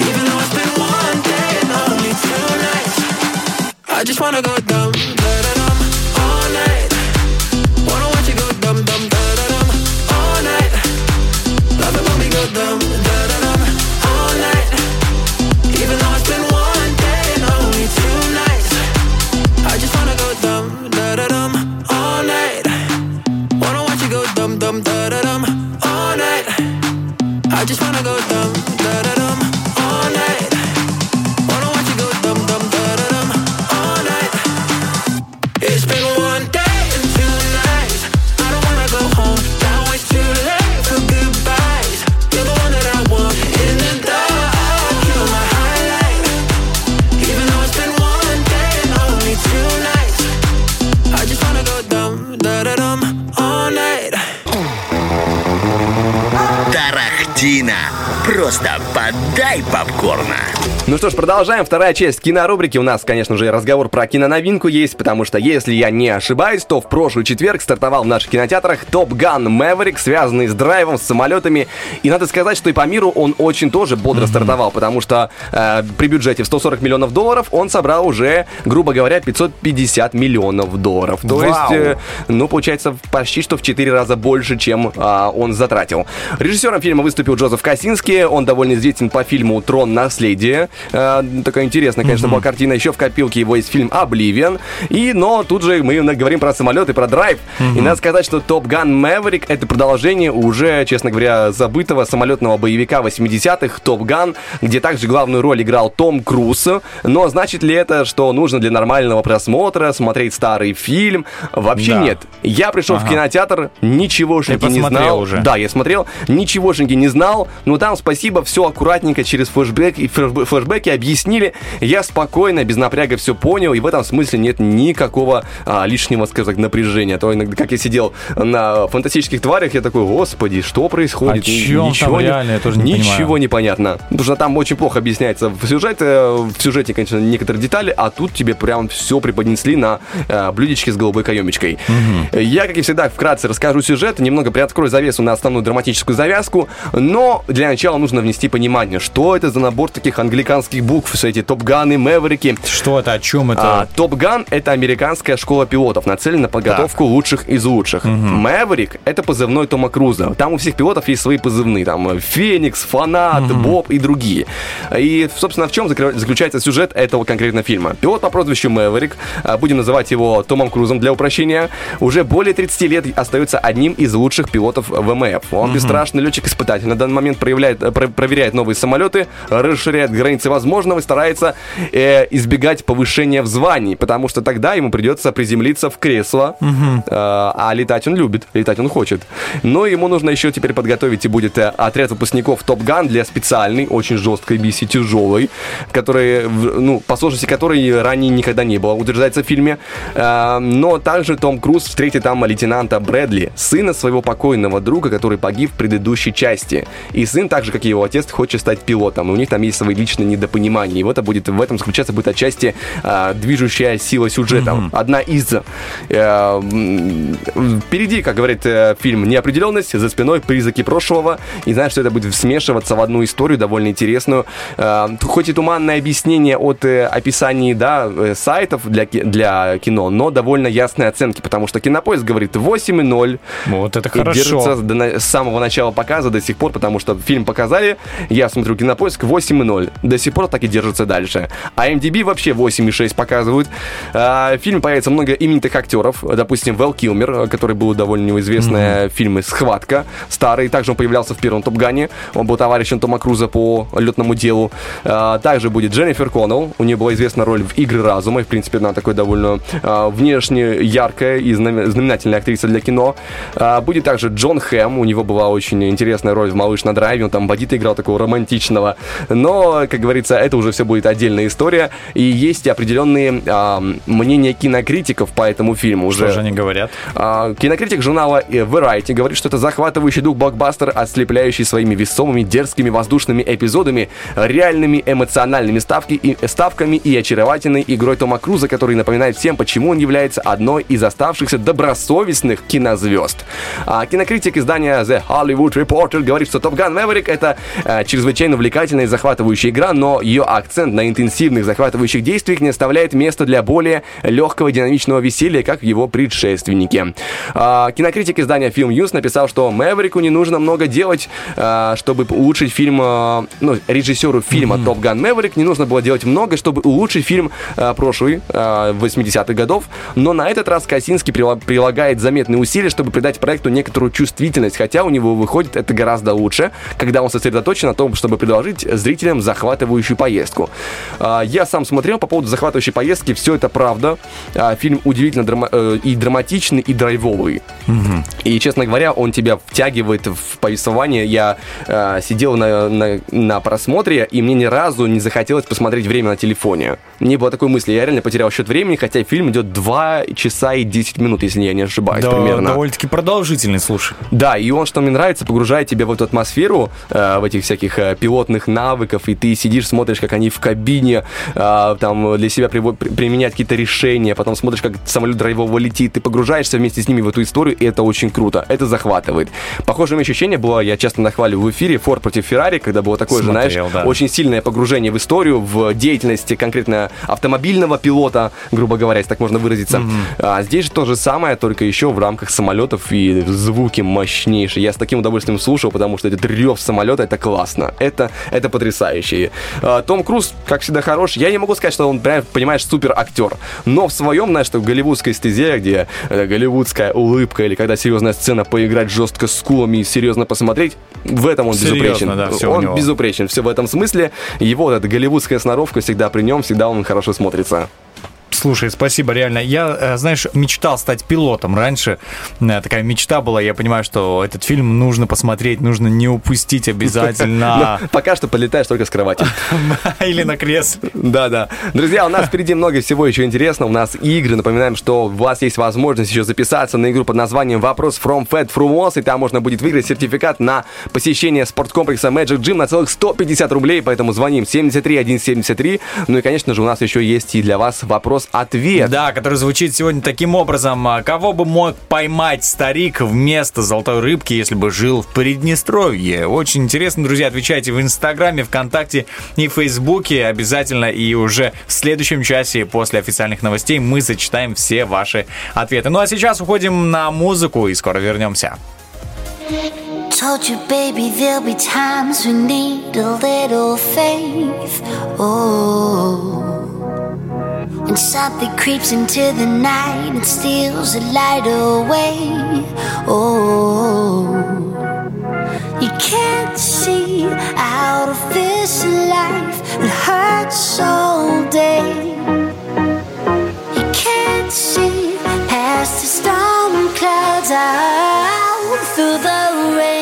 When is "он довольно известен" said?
88.25-89.09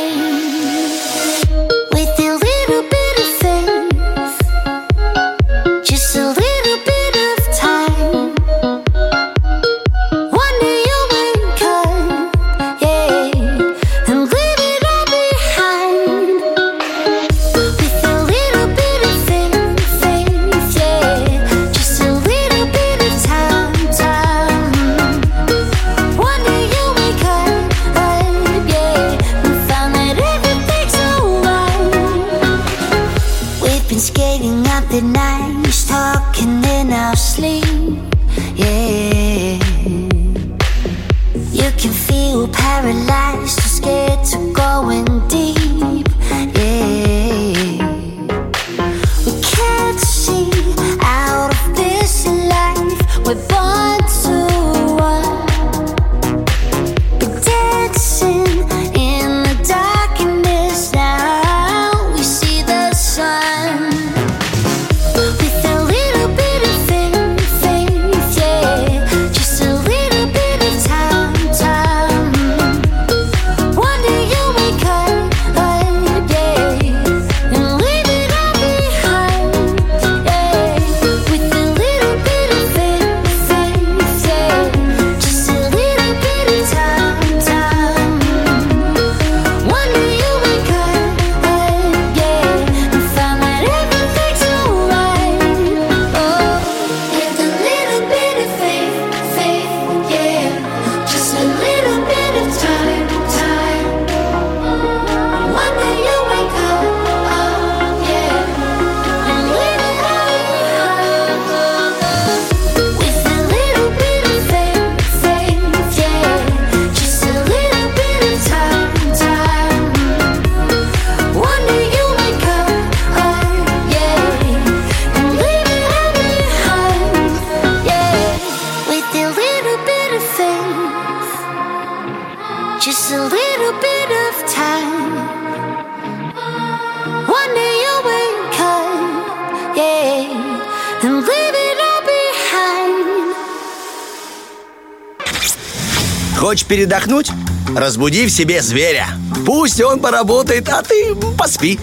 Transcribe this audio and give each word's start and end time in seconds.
Передохнуть? 146.72 147.30
Разбуди 147.76 148.26
в 148.26 148.32
себе 148.32 148.62
зверя. 148.62 149.10
Пусть 149.46 149.82
он 149.82 150.00
поработает, 150.00 150.70
а 150.70 150.82
ты 150.82 151.14
поспи. 151.38 151.78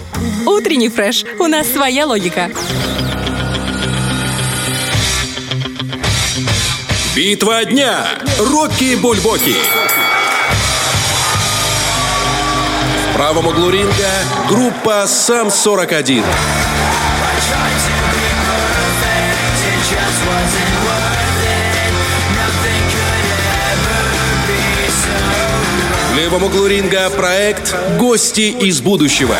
Утренний 0.47 0.89
фреш. 0.89 1.25
У 1.37 1.45
нас 1.45 1.67
своя 1.67 2.07
логика. 2.07 2.49
Битва 7.15 7.65
дня. 7.65 8.03
Рокки 8.39 8.95
Бульбоки. 8.95 9.53
В 13.11 13.15
правом 13.15 13.45
углу 13.45 13.69
ринга 13.69 14.09
группа 14.47 15.05
«Сам-41». 15.05 16.23
Левом 26.29 26.43
углу 26.43 26.67
ринга 26.67 27.09
проект 27.09 27.75
«Гости 27.97 28.51
из 28.51 28.81
будущего». 28.81 29.35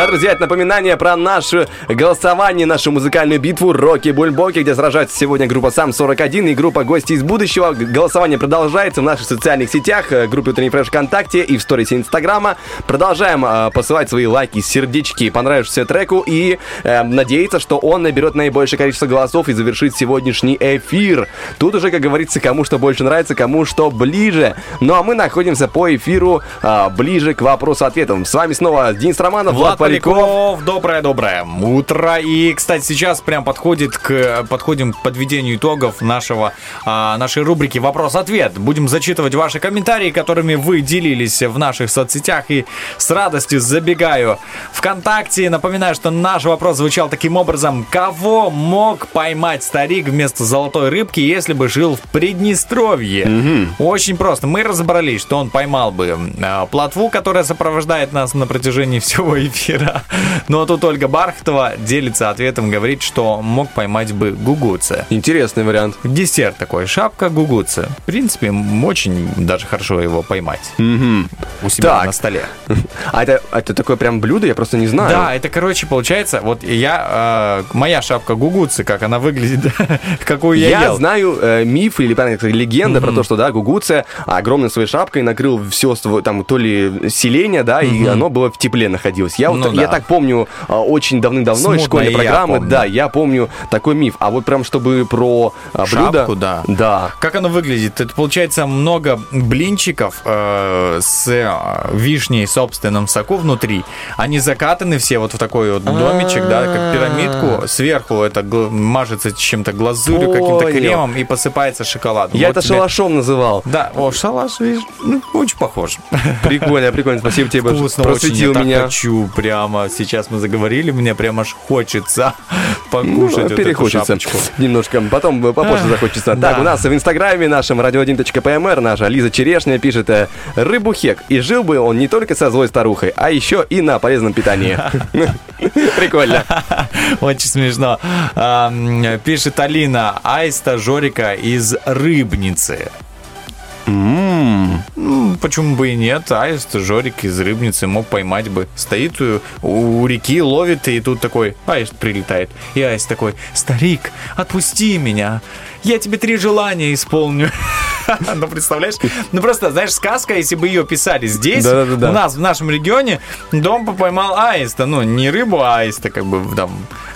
Да, 0.00 0.06
друзья, 0.06 0.32
это 0.32 0.40
напоминание 0.40 0.96
про 0.96 1.14
наше 1.14 1.68
голосование, 1.86 2.64
нашу 2.64 2.90
музыкальную 2.90 3.38
битву 3.38 3.74
Рокки 3.74 4.08
Бульбоки, 4.08 4.60
где 4.60 4.74
сражается 4.74 5.14
сегодня 5.14 5.46
группа 5.46 5.70
Сам 5.70 5.92
41 5.92 6.48
и 6.48 6.54
группа 6.54 6.84
Гости 6.84 7.12
из 7.12 7.22
будущего. 7.22 7.74
Голосование 7.74 8.38
продолжается 8.38 9.02
в 9.02 9.04
наших 9.04 9.26
социальных 9.26 9.68
сетях, 9.68 10.10
э, 10.10 10.26
группе 10.26 10.52
Утренний 10.52 10.70
Фреш 10.70 10.86
ВКонтакте 10.86 11.42
и 11.42 11.58
в 11.58 11.60
сторис 11.60 11.92
Инстаграма. 11.92 12.56
Продолжаем 12.86 13.44
э, 13.44 13.70
посылать 13.74 14.08
свои 14.08 14.24
лайки, 14.24 14.60
сердечки, 14.60 15.28
понравившемуся 15.28 15.84
треку 15.84 16.24
и 16.26 16.58
э, 16.82 17.02
надеяться, 17.02 17.60
что 17.60 17.76
он 17.76 18.02
наберет 18.02 18.34
наибольшее 18.34 18.78
количество 18.78 19.04
голосов 19.04 19.50
и 19.50 19.52
завершит 19.52 19.94
сегодняшний 19.94 20.56
эфир. 20.58 21.28
Тут 21.58 21.74
уже, 21.74 21.90
как 21.90 22.00
говорится, 22.00 22.40
кому 22.40 22.64
что 22.64 22.78
больше 22.78 23.04
нравится, 23.04 23.34
кому 23.34 23.66
что 23.66 23.90
ближе. 23.90 24.56
Ну 24.80 24.94
а 24.94 25.02
мы 25.02 25.14
находимся 25.14 25.68
по 25.68 25.94
эфиру 25.94 26.40
э, 26.62 26.88
ближе 26.96 27.34
к 27.34 27.42
вопросу-ответам. 27.42 28.24
С 28.24 28.32
вами 28.32 28.54
снова 28.54 28.94
Денис 28.94 29.20
Романов, 29.20 29.56
Влад, 29.56 29.78
Влад 29.78 29.89
Поляков. 29.90 30.64
Доброе-доброе 30.64 31.44
утро. 31.44 32.18
И, 32.18 32.52
кстати, 32.54 32.84
сейчас 32.84 33.20
прям 33.20 33.42
подходит 33.42 33.98
к, 33.98 34.44
подходим 34.48 34.92
к 34.92 35.02
подведению 35.02 35.56
итогов 35.56 36.00
нашего, 36.00 36.52
а, 36.84 37.16
нашей 37.18 37.42
рубрики 37.42 37.78
«Вопрос-ответ». 37.78 38.56
Будем 38.56 38.86
зачитывать 38.86 39.34
ваши 39.34 39.58
комментарии, 39.58 40.10
которыми 40.10 40.54
вы 40.54 40.80
делились 40.80 41.42
в 41.42 41.58
наших 41.58 41.90
соцсетях. 41.90 42.44
И 42.50 42.66
с 42.98 43.10
радостью 43.10 43.60
забегаю 43.60 44.38
ВКонтакте. 44.72 45.50
Напоминаю, 45.50 45.96
что 45.96 46.10
наш 46.10 46.44
вопрос 46.44 46.76
звучал 46.76 47.08
таким 47.08 47.36
образом. 47.36 47.84
Кого 47.90 48.48
мог 48.48 49.08
поймать 49.08 49.64
старик 49.64 50.06
вместо 50.06 50.44
золотой 50.44 50.90
рыбки, 50.90 51.18
если 51.18 51.52
бы 51.52 51.68
жил 51.68 51.96
в 51.96 52.00
Приднестровье? 52.12 53.68
Очень 53.80 54.16
просто. 54.16 54.46
Мы 54.46 54.62
разобрались, 54.62 55.20
что 55.22 55.36
он 55.36 55.50
поймал 55.50 55.90
бы 55.90 56.16
э, 56.38 56.66
плотву, 56.70 57.10
которая 57.10 57.42
сопровождает 57.42 58.12
нас 58.12 58.34
на 58.34 58.46
протяжении 58.46 59.00
всего 59.00 59.36
эфира. 59.36 59.79
Но 60.48 60.66
тут 60.66 60.84
Ольга 60.84 61.08
Бархтова 61.08 61.74
делится 61.78 62.30
ответом, 62.30 62.70
говорит, 62.70 63.02
что 63.02 63.40
мог 63.42 63.70
поймать 63.70 64.12
бы 64.12 64.32
гугуца. 64.32 65.06
Интересный 65.10 65.64
вариант. 65.64 65.96
Десерт 66.04 66.56
такой, 66.56 66.86
шапка 66.86 67.28
гугуца. 67.30 67.88
В 67.98 68.02
принципе, 68.02 68.50
очень 68.84 69.28
даже 69.36 69.66
хорошо 69.66 70.00
его 70.00 70.22
поймать 70.22 70.72
у 70.78 71.68
себя 71.68 71.90
Так. 71.90 72.06
на 72.06 72.12
столе. 72.12 72.44
А 73.12 73.22
это, 73.22 73.42
это 73.52 73.74
такое 73.74 73.96
прям 73.96 74.20
блюдо, 74.20 74.46
я 74.46 74.54
просто 74.54 74.76
не 74.76 74.86
знаю. 74.86 75.10
Да, 75.10 75.34
это, 75.34 75.48
короче, 75.48 75.86
получается, 75.86 76.40
вот 76.42 76.62
я, 76.62 77.64
э, 77.70 77.76
моя 77.76 78.02
шапка 78.02 78.34
гугуцы, 78.34 78.84
как 78.84 79.02
она 79.02 79.18
выглядит, 79.18 79.72
какую 80.24 80.58
я, 80.58 80.68
Я 80.68 80.82
ел. 80.84 80.96
знаю 80.96 81.38
э, 81.40 81.64
миф 81.64 82.00
или 82.00 82.14
правильно 82.14 82.38
легенда 82.48 83.00
про 83.00 83.12
то, 83.12 83.22
что 83.22 83.36
да, 83.36 83.50
Гугуция 83.50 84.04
огромной 84.26 84.70
своей 84.70 84.86
шапкой 84.88 85.22
накрыл 85.22 85.62
все 85.70 85.94
там 86.22 86.44
то 86.44 86.56
ли 86.56 87.08
селение, 87.10 87.62
да, 87.62 87.82
и 87.82 88.06
оно 88.06 88.28
было 88.30 88.50
в 88.50 88.58
тепле 88.58 88.88
находилось. 88.88 89.36
Я, 89.38 89.50
вот, 89.50 89.59
Ну 89.68 89.72
я 89.74 89.82
да. 89.86 89.88
так 89.96 90.06
помню 90.06 90.48
а, 90.68 90.80
очень 90.80 91.20
давным-давно 91.20 91.74
из 91.74 91.84
школьной 91.84 92.12
я 92.12 92.16
программы, 92.16 92.56
помню. 92.56 92.70
да, 92.70 92.84
я 92.84 93.08
помню 93.08 93.48
такой 93.70 93.94
миф. 93.94 94.14
А 94.18 94.30
вот 94.30 94.44
прям 94.44 94.64
чтобы 94.64 95.06
про 95.08 95.52
а, 95.72 95.84
блюдо, 95.86 96.18
Шапку, 96.18 96.36
да. 96.36 96.62
да. 96.66 97.10
Как 97.20 97.34
оно 97.34 97.48
выглядит? 97.48 98.00
Это 98.00 98.14
получается 98.14 98.66
много 98.66 99.20
блинчиков 99.32 100.22
э, 100.24 100.98
с 101.02 101.28
э, 101.28 101.50
вишней 101.92 102.46
в 102.46 102.50
собственном 102.50 103.06
соку 103.08 103.36
внутри. 103.36 103.84
Они 104.16 104.38
закатаны 104.38 104.98
все 104.98 105.18
вот 105.18 105.34
в 105.34 105.38
такой 105.38 105.72
вот 105.72 105.84
домичек, 105.84 106.48
да, 106.48 106.64
как 106.64 106.92
пирамидку. 106.94 107.66
Сверху 107.68 108.22
это 108.22 108.42
мажется 108.42 109.32
чем-то 109.32 109.72
глазурью, 109.72 110.32
каким-то 110.32 110.72
кремом 110.72 111.14
и 111.16 111.24
посыпается 111.24 111.84
шоколадом. 111.84 112.38
Я 112.38 112.48
Вот 112.48 112.56
это 112.56 112.66
тебе- 112.66 112.76
шалашом 112.76 113.16
называл. 113.16 113.62
Да, 113.64 113.92
о, 113.94 114.10
шалаш, 114.12 114.60
видишь, 114.60 114.82
ну, 115.02 115.20
очень 115.34 115.58
похож. 115.58 115.98
Прикольно, 116.42 116.92
прикольно. 116.92 117.20
Спасибо 117.20 117.48
тебе, 117.50 117.60
Вкусно 117.70 118.04
просветил 118.04 118.50
очень, 118.50 118.60
я 118.60 118.64
меня. 118.66 118.82
хочу 118.84 119.28
прямо. 119.50 119.88
Сейчас 119.88 120.30
мы 120.30 120.38
заговорили, 120.38 120.92
мне 120.92 121.14
прям 121.16 121.40
аж 121.40 121.52
хочется 121.52 122.34
покушать 122.92 123.36
Ну, 123.36 123.42
вот 123.42 123.52
эту 123.52 123.56
перехочется 123.56 124.06
шапочку. 124.06 124.38
немножко. 124.58 125.02
Потом 125.10 125.44
э, 125.44 125.52
попозже 125.52 125.88
захочется. 125.88 126.36
да. 126.36 126.50
Так, 126.50 126.60
у 126.60 126.62
нас 126.62 126.84
в 126.84 126.94
инстаграме 126.94 127.48
нашем 127.48 127.80
radio1.pmr 127.80 128.80
наша 128.80 129.08
Лиза 129.08 129.30
Черешня 129.30 129.80
пишет 129.80 130.08
э, 130.08 130.28
«Рыбу 130.54 130.92
хек». 130.92 131.24
И 131.28 131.40
жил 131.40 131.64
бы 131.64 131.80
он 131.80 131.98
не 131.98 132.06
только 132.06 132.36
со 132.36 132.48
злой 132.50 132.68
старухой, 132.68 133.12
а 133.16 133.32
еще 133.32 133.66
и 133.68 133.80
на 133.80 133.98
полезном 133.98 134.34
питании. 134.34 134.78
Прикольно. 135.96 136.44
Очень 137.20 137.48
смешно. 137.48 137.98
Пишет 139.24 139.58
Алина, 139.58 140.20
аиста 140.22 140.78
Жорика 140.78 141.34
из 141.34 141.74
Рыбницы. 141.84 142.90
Ну, 143.86 145.36
почему 145.40 145.76
бы 145.76 145.90
и 145.90 145.96
нет? 145.96 146.30
Аист 146.30 146.72
Жорик 146.74 147.24
из 147.24 147.38
Рыбницы 147.40 147.86
мог 147.86 148.06
поймать 148.06 148.48
бы. 148.48 148.68
Стоит 148.76 149.20
у, 149.20 149.40
у 149.62 150.06
реки, 150.06 150.40
ловит, 150.42 150.88
и 150.88 151.00
тут 151.00 151.20
такой 151.20 151.56
аист 151.66 151.96
прилетает. 151.96 152.50
И 152.74 152.82
аист 152.82 153.08
такой, 153.08 153.34
старик, 153.54 154.12
отпусти 154.36 154.98
меня. 154.98 155.40
Я 155.82 155.98
тебе 155.98 156.18
три 156.18 156.36
желания 156.36 156.92
исполню. 156.94 157.50
Ну, 158.34 158.48
представляешь? 158.48 158.94
Ну, 159.30 159.40
просто, 159.40 159.70
знаешь, 159.70 159.92
сказка, 159.92 160.34
если 160.34 160.56
бы 160.56 160.66
ее 160.66 160.84
писали 160.84 161.28
здесь, 161.28 161.64
у 161.64 162.12
нас, 162.12 162.34
в 162.34 162.40
нашем 162.40 162.68
регионе, 162.68 163.20
дом 163.52 163.86
поймал 163.86 164.36
аиста. 164.36 164.86
Ну, 164.86 165.02
не 165.02 165.30
рыбу, 165.30 165.60
а 165.60 165.80
аиста, 165.80 166.10
как 166.10 166.24
бы 166.24 166.56
там 166.56 166.70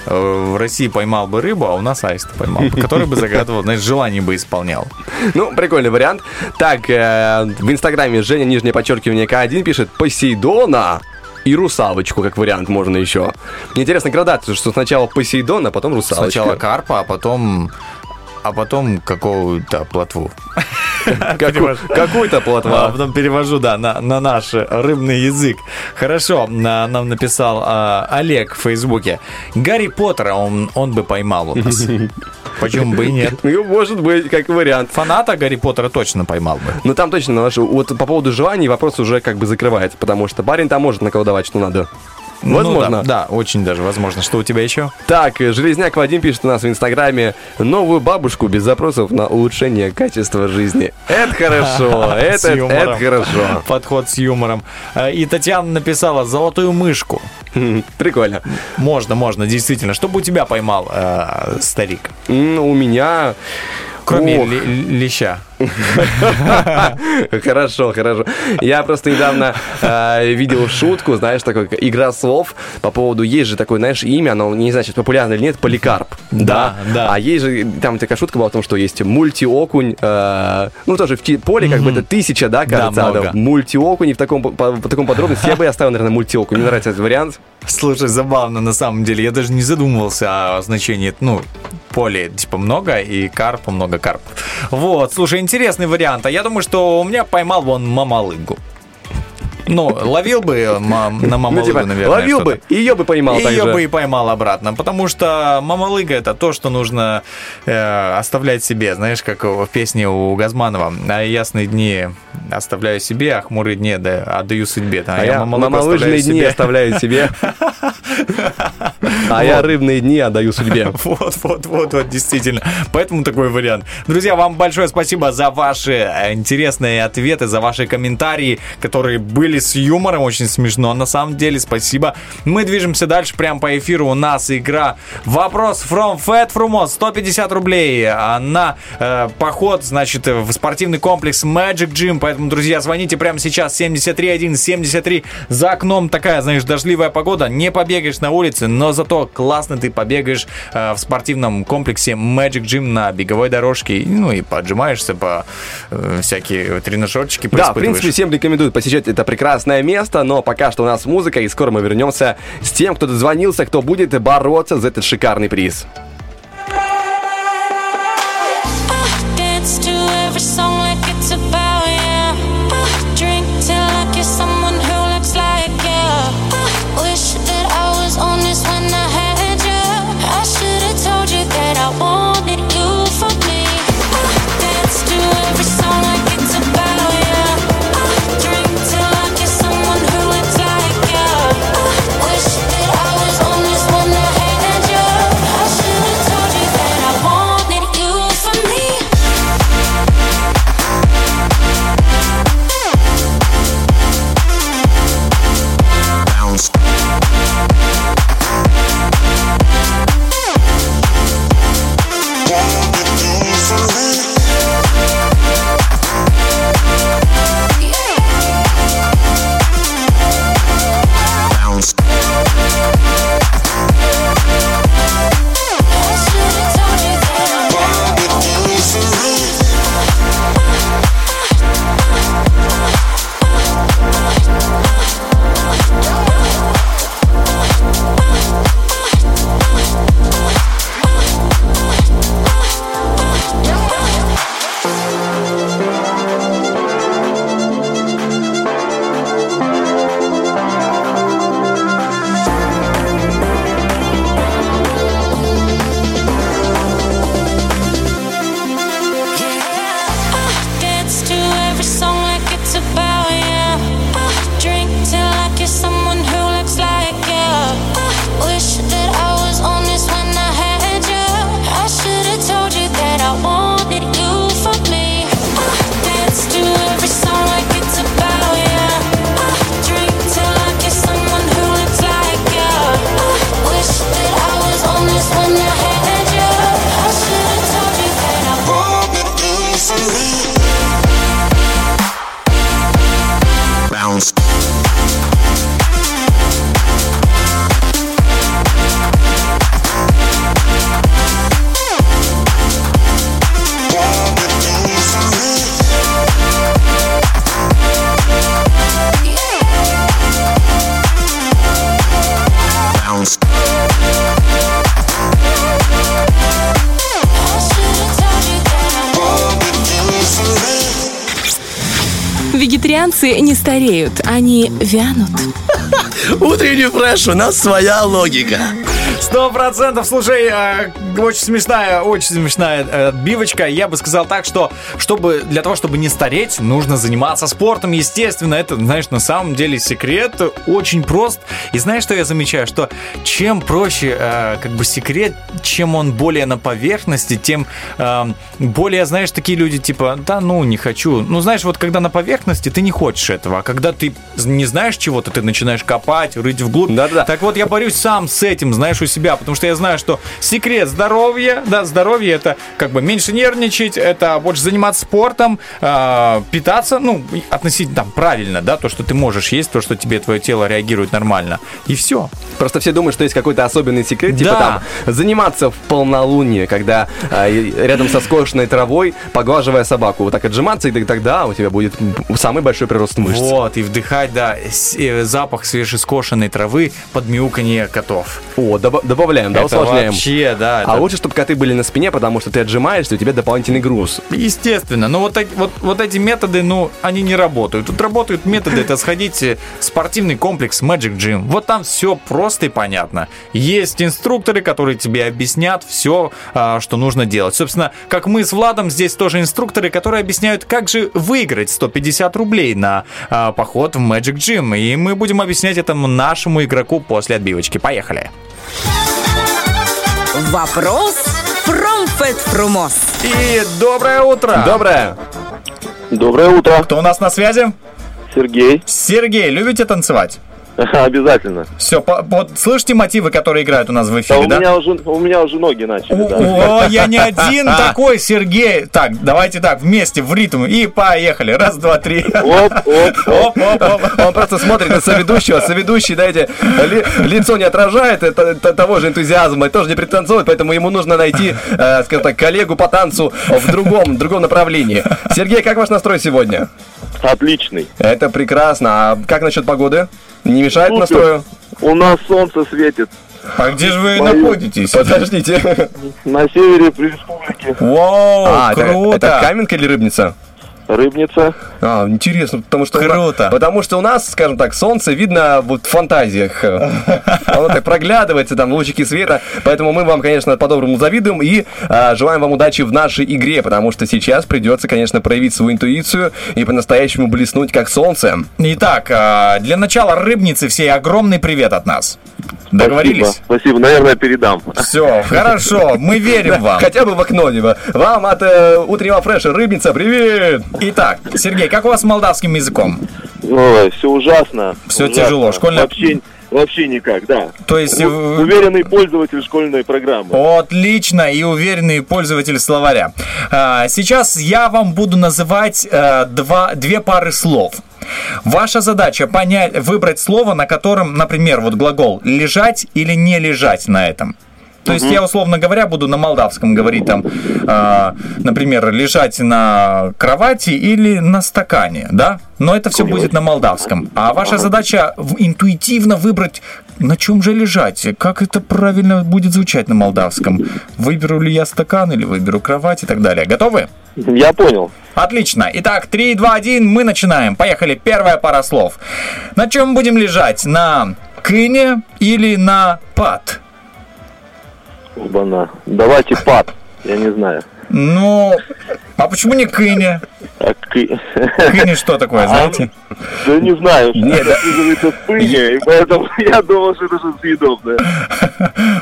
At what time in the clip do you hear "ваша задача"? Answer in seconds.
518.44-519.26, 534.32-535.14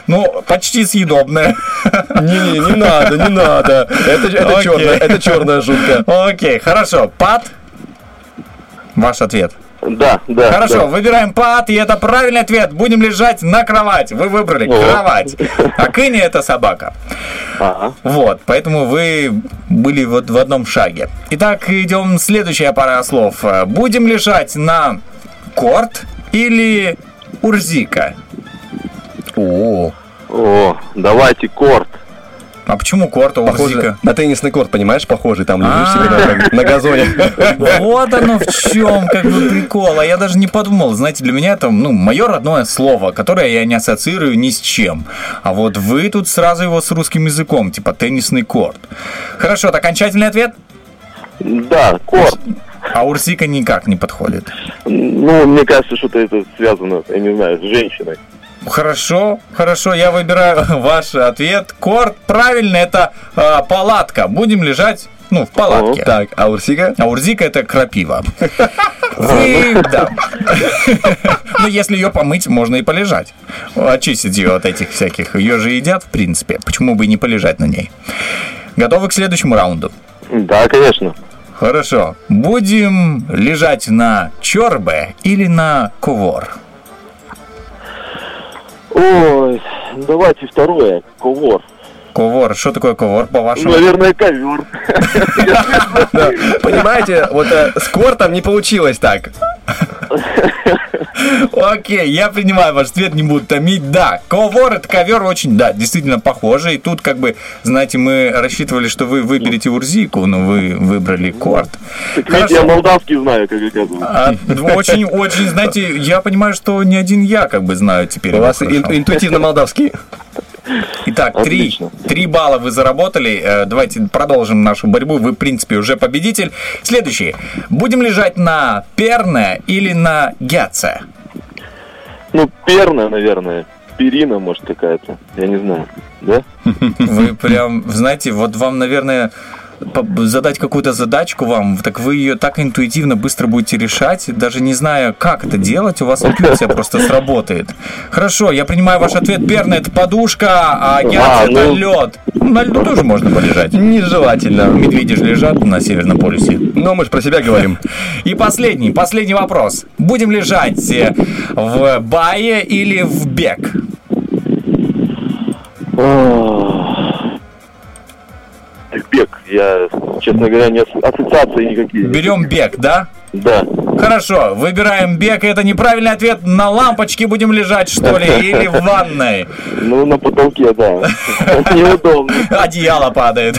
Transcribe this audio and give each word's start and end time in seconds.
Ну, 0.09 0.43
почти 0.47 0.84
съедобное. 0.84 1.55
Не, 2.20 2.59
не 2.59 2.76
надо, 2.76 3.16
не 3.16 3.28
надо. 3.28 3.89
Это, 4.06 4.26
это, 4.26 4.48
Окей. 4.59 4.62
черная, 4.64 4.97
это 4.98 5.18
черная 5.22 5.62
шутка. 5.62 6.02
Окей, 6.26 6.59
хорошо. 6.59 7.10
Пад? 7.16 7.51
Ваш 8.97 9.22
ответ. 9.22 9.52
Да, 9.82 10.20
да. 10.28 10.52
Хорошо, 10.52 10.78
да. 10.78 10.86
выбираем 10.86 11.32
пад, 11.32 11.68
и 11.68 11.74
это 11.74 11.96
правильный 11.96 12.40
ответ. 12.40 12.72
Будем 12.72 13.02
лежать 13.02 13.42
на 13.42 13.64
кровать. 13.64 14.12
Вы 14.12 14.28
выбрали 14.28 14.68
О. 14.68 14.92
кровать. 14.92 15.36
А 15.76 15.86
кыни 15.90 16.20
это 16.20 16.42
собака. 16.42 16.94
Ага. 17.59 17.94
Вот, 18.04 18.40
поэтому 18.46 18.86
вы 18.86 19.42
были 19.68 20.04
вот 20.04 20.30
в 20.30 20.36
одном 20.36 20.66
шаге. 20.66 21.09
Итак, 21.30 21.68
идем 21.68 22.18
следующая 22.18 22.72
пара 22.72 23.02
слов. 23.02 23.44
Будем 23.66 24.06
лежать 24.06 24.54
на 24.54 25.00
корт 25.54 26.06
или 26.30 26.96
урзика? 27.40 28.14
О, 29.36 29.92
О, 30.28 30.76
давайте 30.94 31.48
корт. 31.48 31.88
А 32.66 32.76
почему 32.76 33.09
корт, 33.09 33.39
а 33.39 33.43
похоже 33.43 33.62
урзика? 33.76 33.98
на 34.02 34.14
теннисный 34.14 34.51
корт, 34.51 34.70
понимаешь, 34.70 35.06
похожий, 35.06 35.44
там 35.44 35.62
лежишь 35.62 35.93
себе 35.93 36.48
на, 36.51 36.56
на 36.56 36.64
газоне. 36.64 37.06
Вот 37.80 38.14
оно 38.14 38.39
в 38.39 38.47
чем, 38.47 39.06
как 39.09 39.24
бы 39.24 39.48
прикол. 39.48 39.98
А 39.98 40.05
я 40.05 40.16
даже 40.16 40.39
не 40.39 40.47
подумал. 40.47 40.94
Знаете, 40.94 41.24
для 41.24 41.32
меня 41.32 41.52
это, 41.52 41.70
ну, 41.70 41.93
мое 41.93 42.26
родное 42.28 42.64
слово, 42.64 43.10
которое 43.10 43.48
я 43.48 43.64
не 43.64 43.74
ассоциирую 43.74 44.39
ни 44.39 44.51
с 44.51 44.60
чем. 44.60 45.05
А 45.43 45.52
вот 45.52 45.76
вы 45.76 46.09
тут 46.09 46.28
сразу 46.28 46.64
его 46.64 46.80
с 46.80 46.90
русским 46.90 47.26
языком, 47.26 47.70
типа 47.70 47.93
теннисный 47.94 48.43
корт. 48.43 48.78
Хорошо, 49.39 49.68
это 49.68 49.78
окончательный 49.78 50.28
ответ? 50.28 50.55
Да, 51.40 51.98
корт. 52.05 52.39
А 52.94 53.05
урсика 53.05 53.47
никак 53.47 53.86
не 53.86 53.97
подходит. 53.97 54.51
Ну, 54.84 55.47
мне 55.47 55.64
кажется, 55.64 55.97
что-то 55.97 56.18
это 56.18 56.44
связано, 56.56 57.02
я 57.09 57.18
не 57.18 57.34
знаю, 57.34 57.59
с 57.59 57.62
женщиной. 57.62 58.16
Хорошо, 58.66 59.40
хорошо, 59.55 59.94
я 59.94 60.10
выбираю 60.10 60.64
ваш 60.80 61.14
ответ. 61.14 61.74
Корт, 61.78 62.16
правильно, 62.26 62.76
это 62.76 63.12
э, 63.36 63.59
палатка. 63.68 64.28
Будем 64.28 64.62
лежать, 64.62 65.09
ну, 65.30 65.47
в 65.47 65.51
палатке. 65.51 66.05
Так, 66.05 66.28
а 66.36 66.48
урсика? 66.48 66.94
А 66.98 67.06
урзика 67.06 67.44
это 67.44 67.62
крапива. 67.62 68.22
Вы, 69.16 69.82
да. 69.93 70.09
Ну, 71.59 71.68
если 71.68 71.94
ее 71.94 72.10
помыть, 72.10 72.48
можно 72.48 72.76
и 72.76 72.82
полежать. 72.82 73.34
Очистить 73.76 74.36
ее 74.36 74.56
от 74.56 74.66
этих 74.66 74.90
всяких. 74.90 75.36
Ее 75.36 75.59
же 75.59 75.70
едят, 75.70 76.02
в 76.02 76.09
принципе. 76.09 76.59
Почему 76.64 76.97
бы 76.97 77.05
и 77.05 77.09
не 77.09 77.16
полежать 77.16 77.60
на 77.60 77.66
ней? 77.66 77.90
Готовы 78.76 79.09
к 79.09 79.12
следующему 79.12 79.55
раунду? 79.55 79.93
Да, 80.30 80.66
конечно. 80.66 81.14
Хорошо. 81.55 82.16
Будем 82.28 83.24
лежать 83.30 83.86
на 83.89 84.32
чорбе 84.40 85.14
или 85.22 85.47
на 85.47 85.93
ковор? 86.01 86.59
Ой, 88.94 89.60
Давайте 89.97 90.47
второе. 90.47 91.02
Ковор. 91.19 91.62
Ковор. 92.14 92.55
Что 92.55 92.73
такое 92.73 92.94
ковор, 92.94 93.27
по-вашему? 93.27 93.73
Наверное, 93.73 94.14
ковер. 94.14 94.64
Понимаете, 96.62 97.27
вот 97.31 97.47
э, 97.51 97.73
с 97.77 97.89
кортом 97.89 98.32
не 98.32 98.43
получилось 98.43 98.98
так. 98.98 99.31
Окей, 101.62 102.10
я 102.10 102.28
принимаю 102.28 102.74
ваш 102.74 102.90
ответ, 102.90 103.14
не 103.14 103.22
буду 103.22 103.47
томить. 103.47 103.90
Да, 103.90 104.20
ковор 104.28 104.72
это 104.72 104.89
ковер 104.89 105.22
очень, 105.22 105.56
да, 105.56 105.72
действительно 105.72 106.18
похоже. 106.18 106.74
И 106.74 106.78
тут, 106.78 107.01
как 107.01 107.18
бы, 107.18 107.36
знаете, 107.62 107.98
мы 107.98 108.32
рассчитывали, 108.34 108.89
что 108.89 109.05
вы 109.05 109.22
выберете 109.22 109.70
Урзику, 109.70 110.26
но 110.26 110.40
вы 110.44 110.76
выбрали 110.76 111.30
корт. 111.30 111.70
Так 112.16 112.30
ведь 112.30 112.51
я 112.51 112.62
молдавский 112.62 113.16
знаю, 113.16 113.47
как 113.48 113.62
оказывается. 113.62 114.76
Очень, 114.76 115.05
очень, 115.05 115.48
знаете, 115.48 115.97
я 115.98 116.20
понимаю, 116.20 116.55
что 116.55 116.82
не 116.82 116.97
один 116.97 117.22
я 117.22 117.47
как 117.47 117.62
бы 117.62 117.76
знаю 117.76 118.09
теперь. 118.09 118.34
У 118.34 118.40
вас 118.40 118.60
интуитивно 118.62 119.39
молдавский. 119.39 119.93
Итак, 121.06 121.43
три, 121.43 121.78
три 122.06 122.26
балла 122.26 122.59
вы 122.59 122.70
заработали. 122.70 123.40
Э, 123.43 123.64
Давайте 123.66 124.02
продолжим 124.12 124.62
нашу 124.62 124.86
борьбу. 124.86 125.18
Вы, 125.18 125.32
в 125.32 125.34
принципе, 125.34 125.76
уже 125.76 125.97
победитель. 125.97 126.52
Следующий. 126.82 127.34
Будем 127.68 128.01
лежать 128.01 128.36
на 128.36 128.84
перне 128.94 129.60
или 129.66 129.93
на 129.93 130.34
гяце? 130.39 131.01
Ну, 132.32 132.50
перна, 132.66 133.09
наверное. 133.09 133.66
Перина, 133.98 134.38
может, 134.38 134.64
какая-то. 134.64 135.18
Я 135.36 135.46
не 135.46 135.59
знаю. 135.59 135.86
Да? 136.22 136.42
Вы 136.64 137.34
прям, 137.34 137.84
знаете, 137.88 138.32
вот 138.32 138.56
вам, 138.56 138.78
наверное, 138.78 139.30
задать 140.18 140.59
какую-то 140.59 140.92
задачку 140.92 141.44
вам, 141.46 141.78
так 141.78 142.00
вы 142.00 142.16
ее 142.16 142.36
так 142.36 142.59
интуитивно 142.59 143.16
быстро 143.16 143.46
будете 143.46 143.76
решать, 143.76 144.26
даже 144.36 144.60
не 144.60 144.74
зная, 144.74 145.12
как 145.12 145.44
это 145.44 145.59
делать, 145.59 146.02
у 146.02 146.06
вас 146.06 146.24
интуиция 146.24 146.68
просто 146.68 146.98
сработает. 146.98 147.70
Хорошо, 148.10 148.52
я 148.52 148.64
принимаю 148.64 149.00
ваш 149.00 149.14
ответ. 149.14 149.46
Перна 149.46 149.74
это 149.74 149.90
подушка, 149.90 150.48
а 150.48 151.02
гяц 151.02 151.22
А, 151.22 151.44
это 151.44 151.52
ну. 151.52 151.74
лед. 151.74 152.18
На 152.34 152.62
льду 152.62 152.84
тоже 152.84 153.02
можно 153.02 153.30
полежать. 153.30 153.72
Нежелательно. 153.72 154.62
Медведи 154.62 155.14
же 155.14 155.24
лежат 155.24 155.64
на 155.64 155.80
Северном 155.80 156.18
полюсе. 156.18 156.59
Но 156.74 156.94
мы 156.94 157.04
же 157.04 157.10
про 157.10 157.20
себя 157.20 157.40
говорим. 157.40 157.78
И 158.24 158.34
последний, 158.34 158.90
последний 158.90 159.34
вопрос. 159.34 159.86
Будем 159.98 160.30
лежать 160.30 160.90
э, 160.90 161.14
в 161.54 162.00
бае 162.00 162.64
или 162.64 163.02
в 163.02 163.26
бег? 163.26 163.72
Бег. 169.10 169.40
Я, 169.48 169.89
честно 170.20 170.48
говоря, 170.48 170.69
не 170.70 170.81
ас- 170.81 170.89
ассоциации 171.02 171.64
никакие. 171.70 172.06
Берем 172.06 172.47
бег, 172.47 172.77
да? 172.78 173.09
Да. 173.32 173.64
Хорошо, 173.98 174.55
выбираем 174.55 175.16
бег. 175.16 175.44
Это 175.44 175.62
неправильный 175.62 176.12
ответ. 176.12 176.40
На 176.43 176.70
лампочке 176.70 177.27
будем 177.27 177.52
лежать, 177.52 177.89
что 177.89 178.19
ли, 178.19 178.27
или 178.27 178.66
в 178.66 178.81
ванной? 178.81 179.47
Ну, 179.82 180.06
на 180.06 180.16
потолке, 180.16 180.73
да. 180.73 181.02
Неудобно. 181.74 182.35
Одеяло 182.51 183.10
падает. 183.10 183.59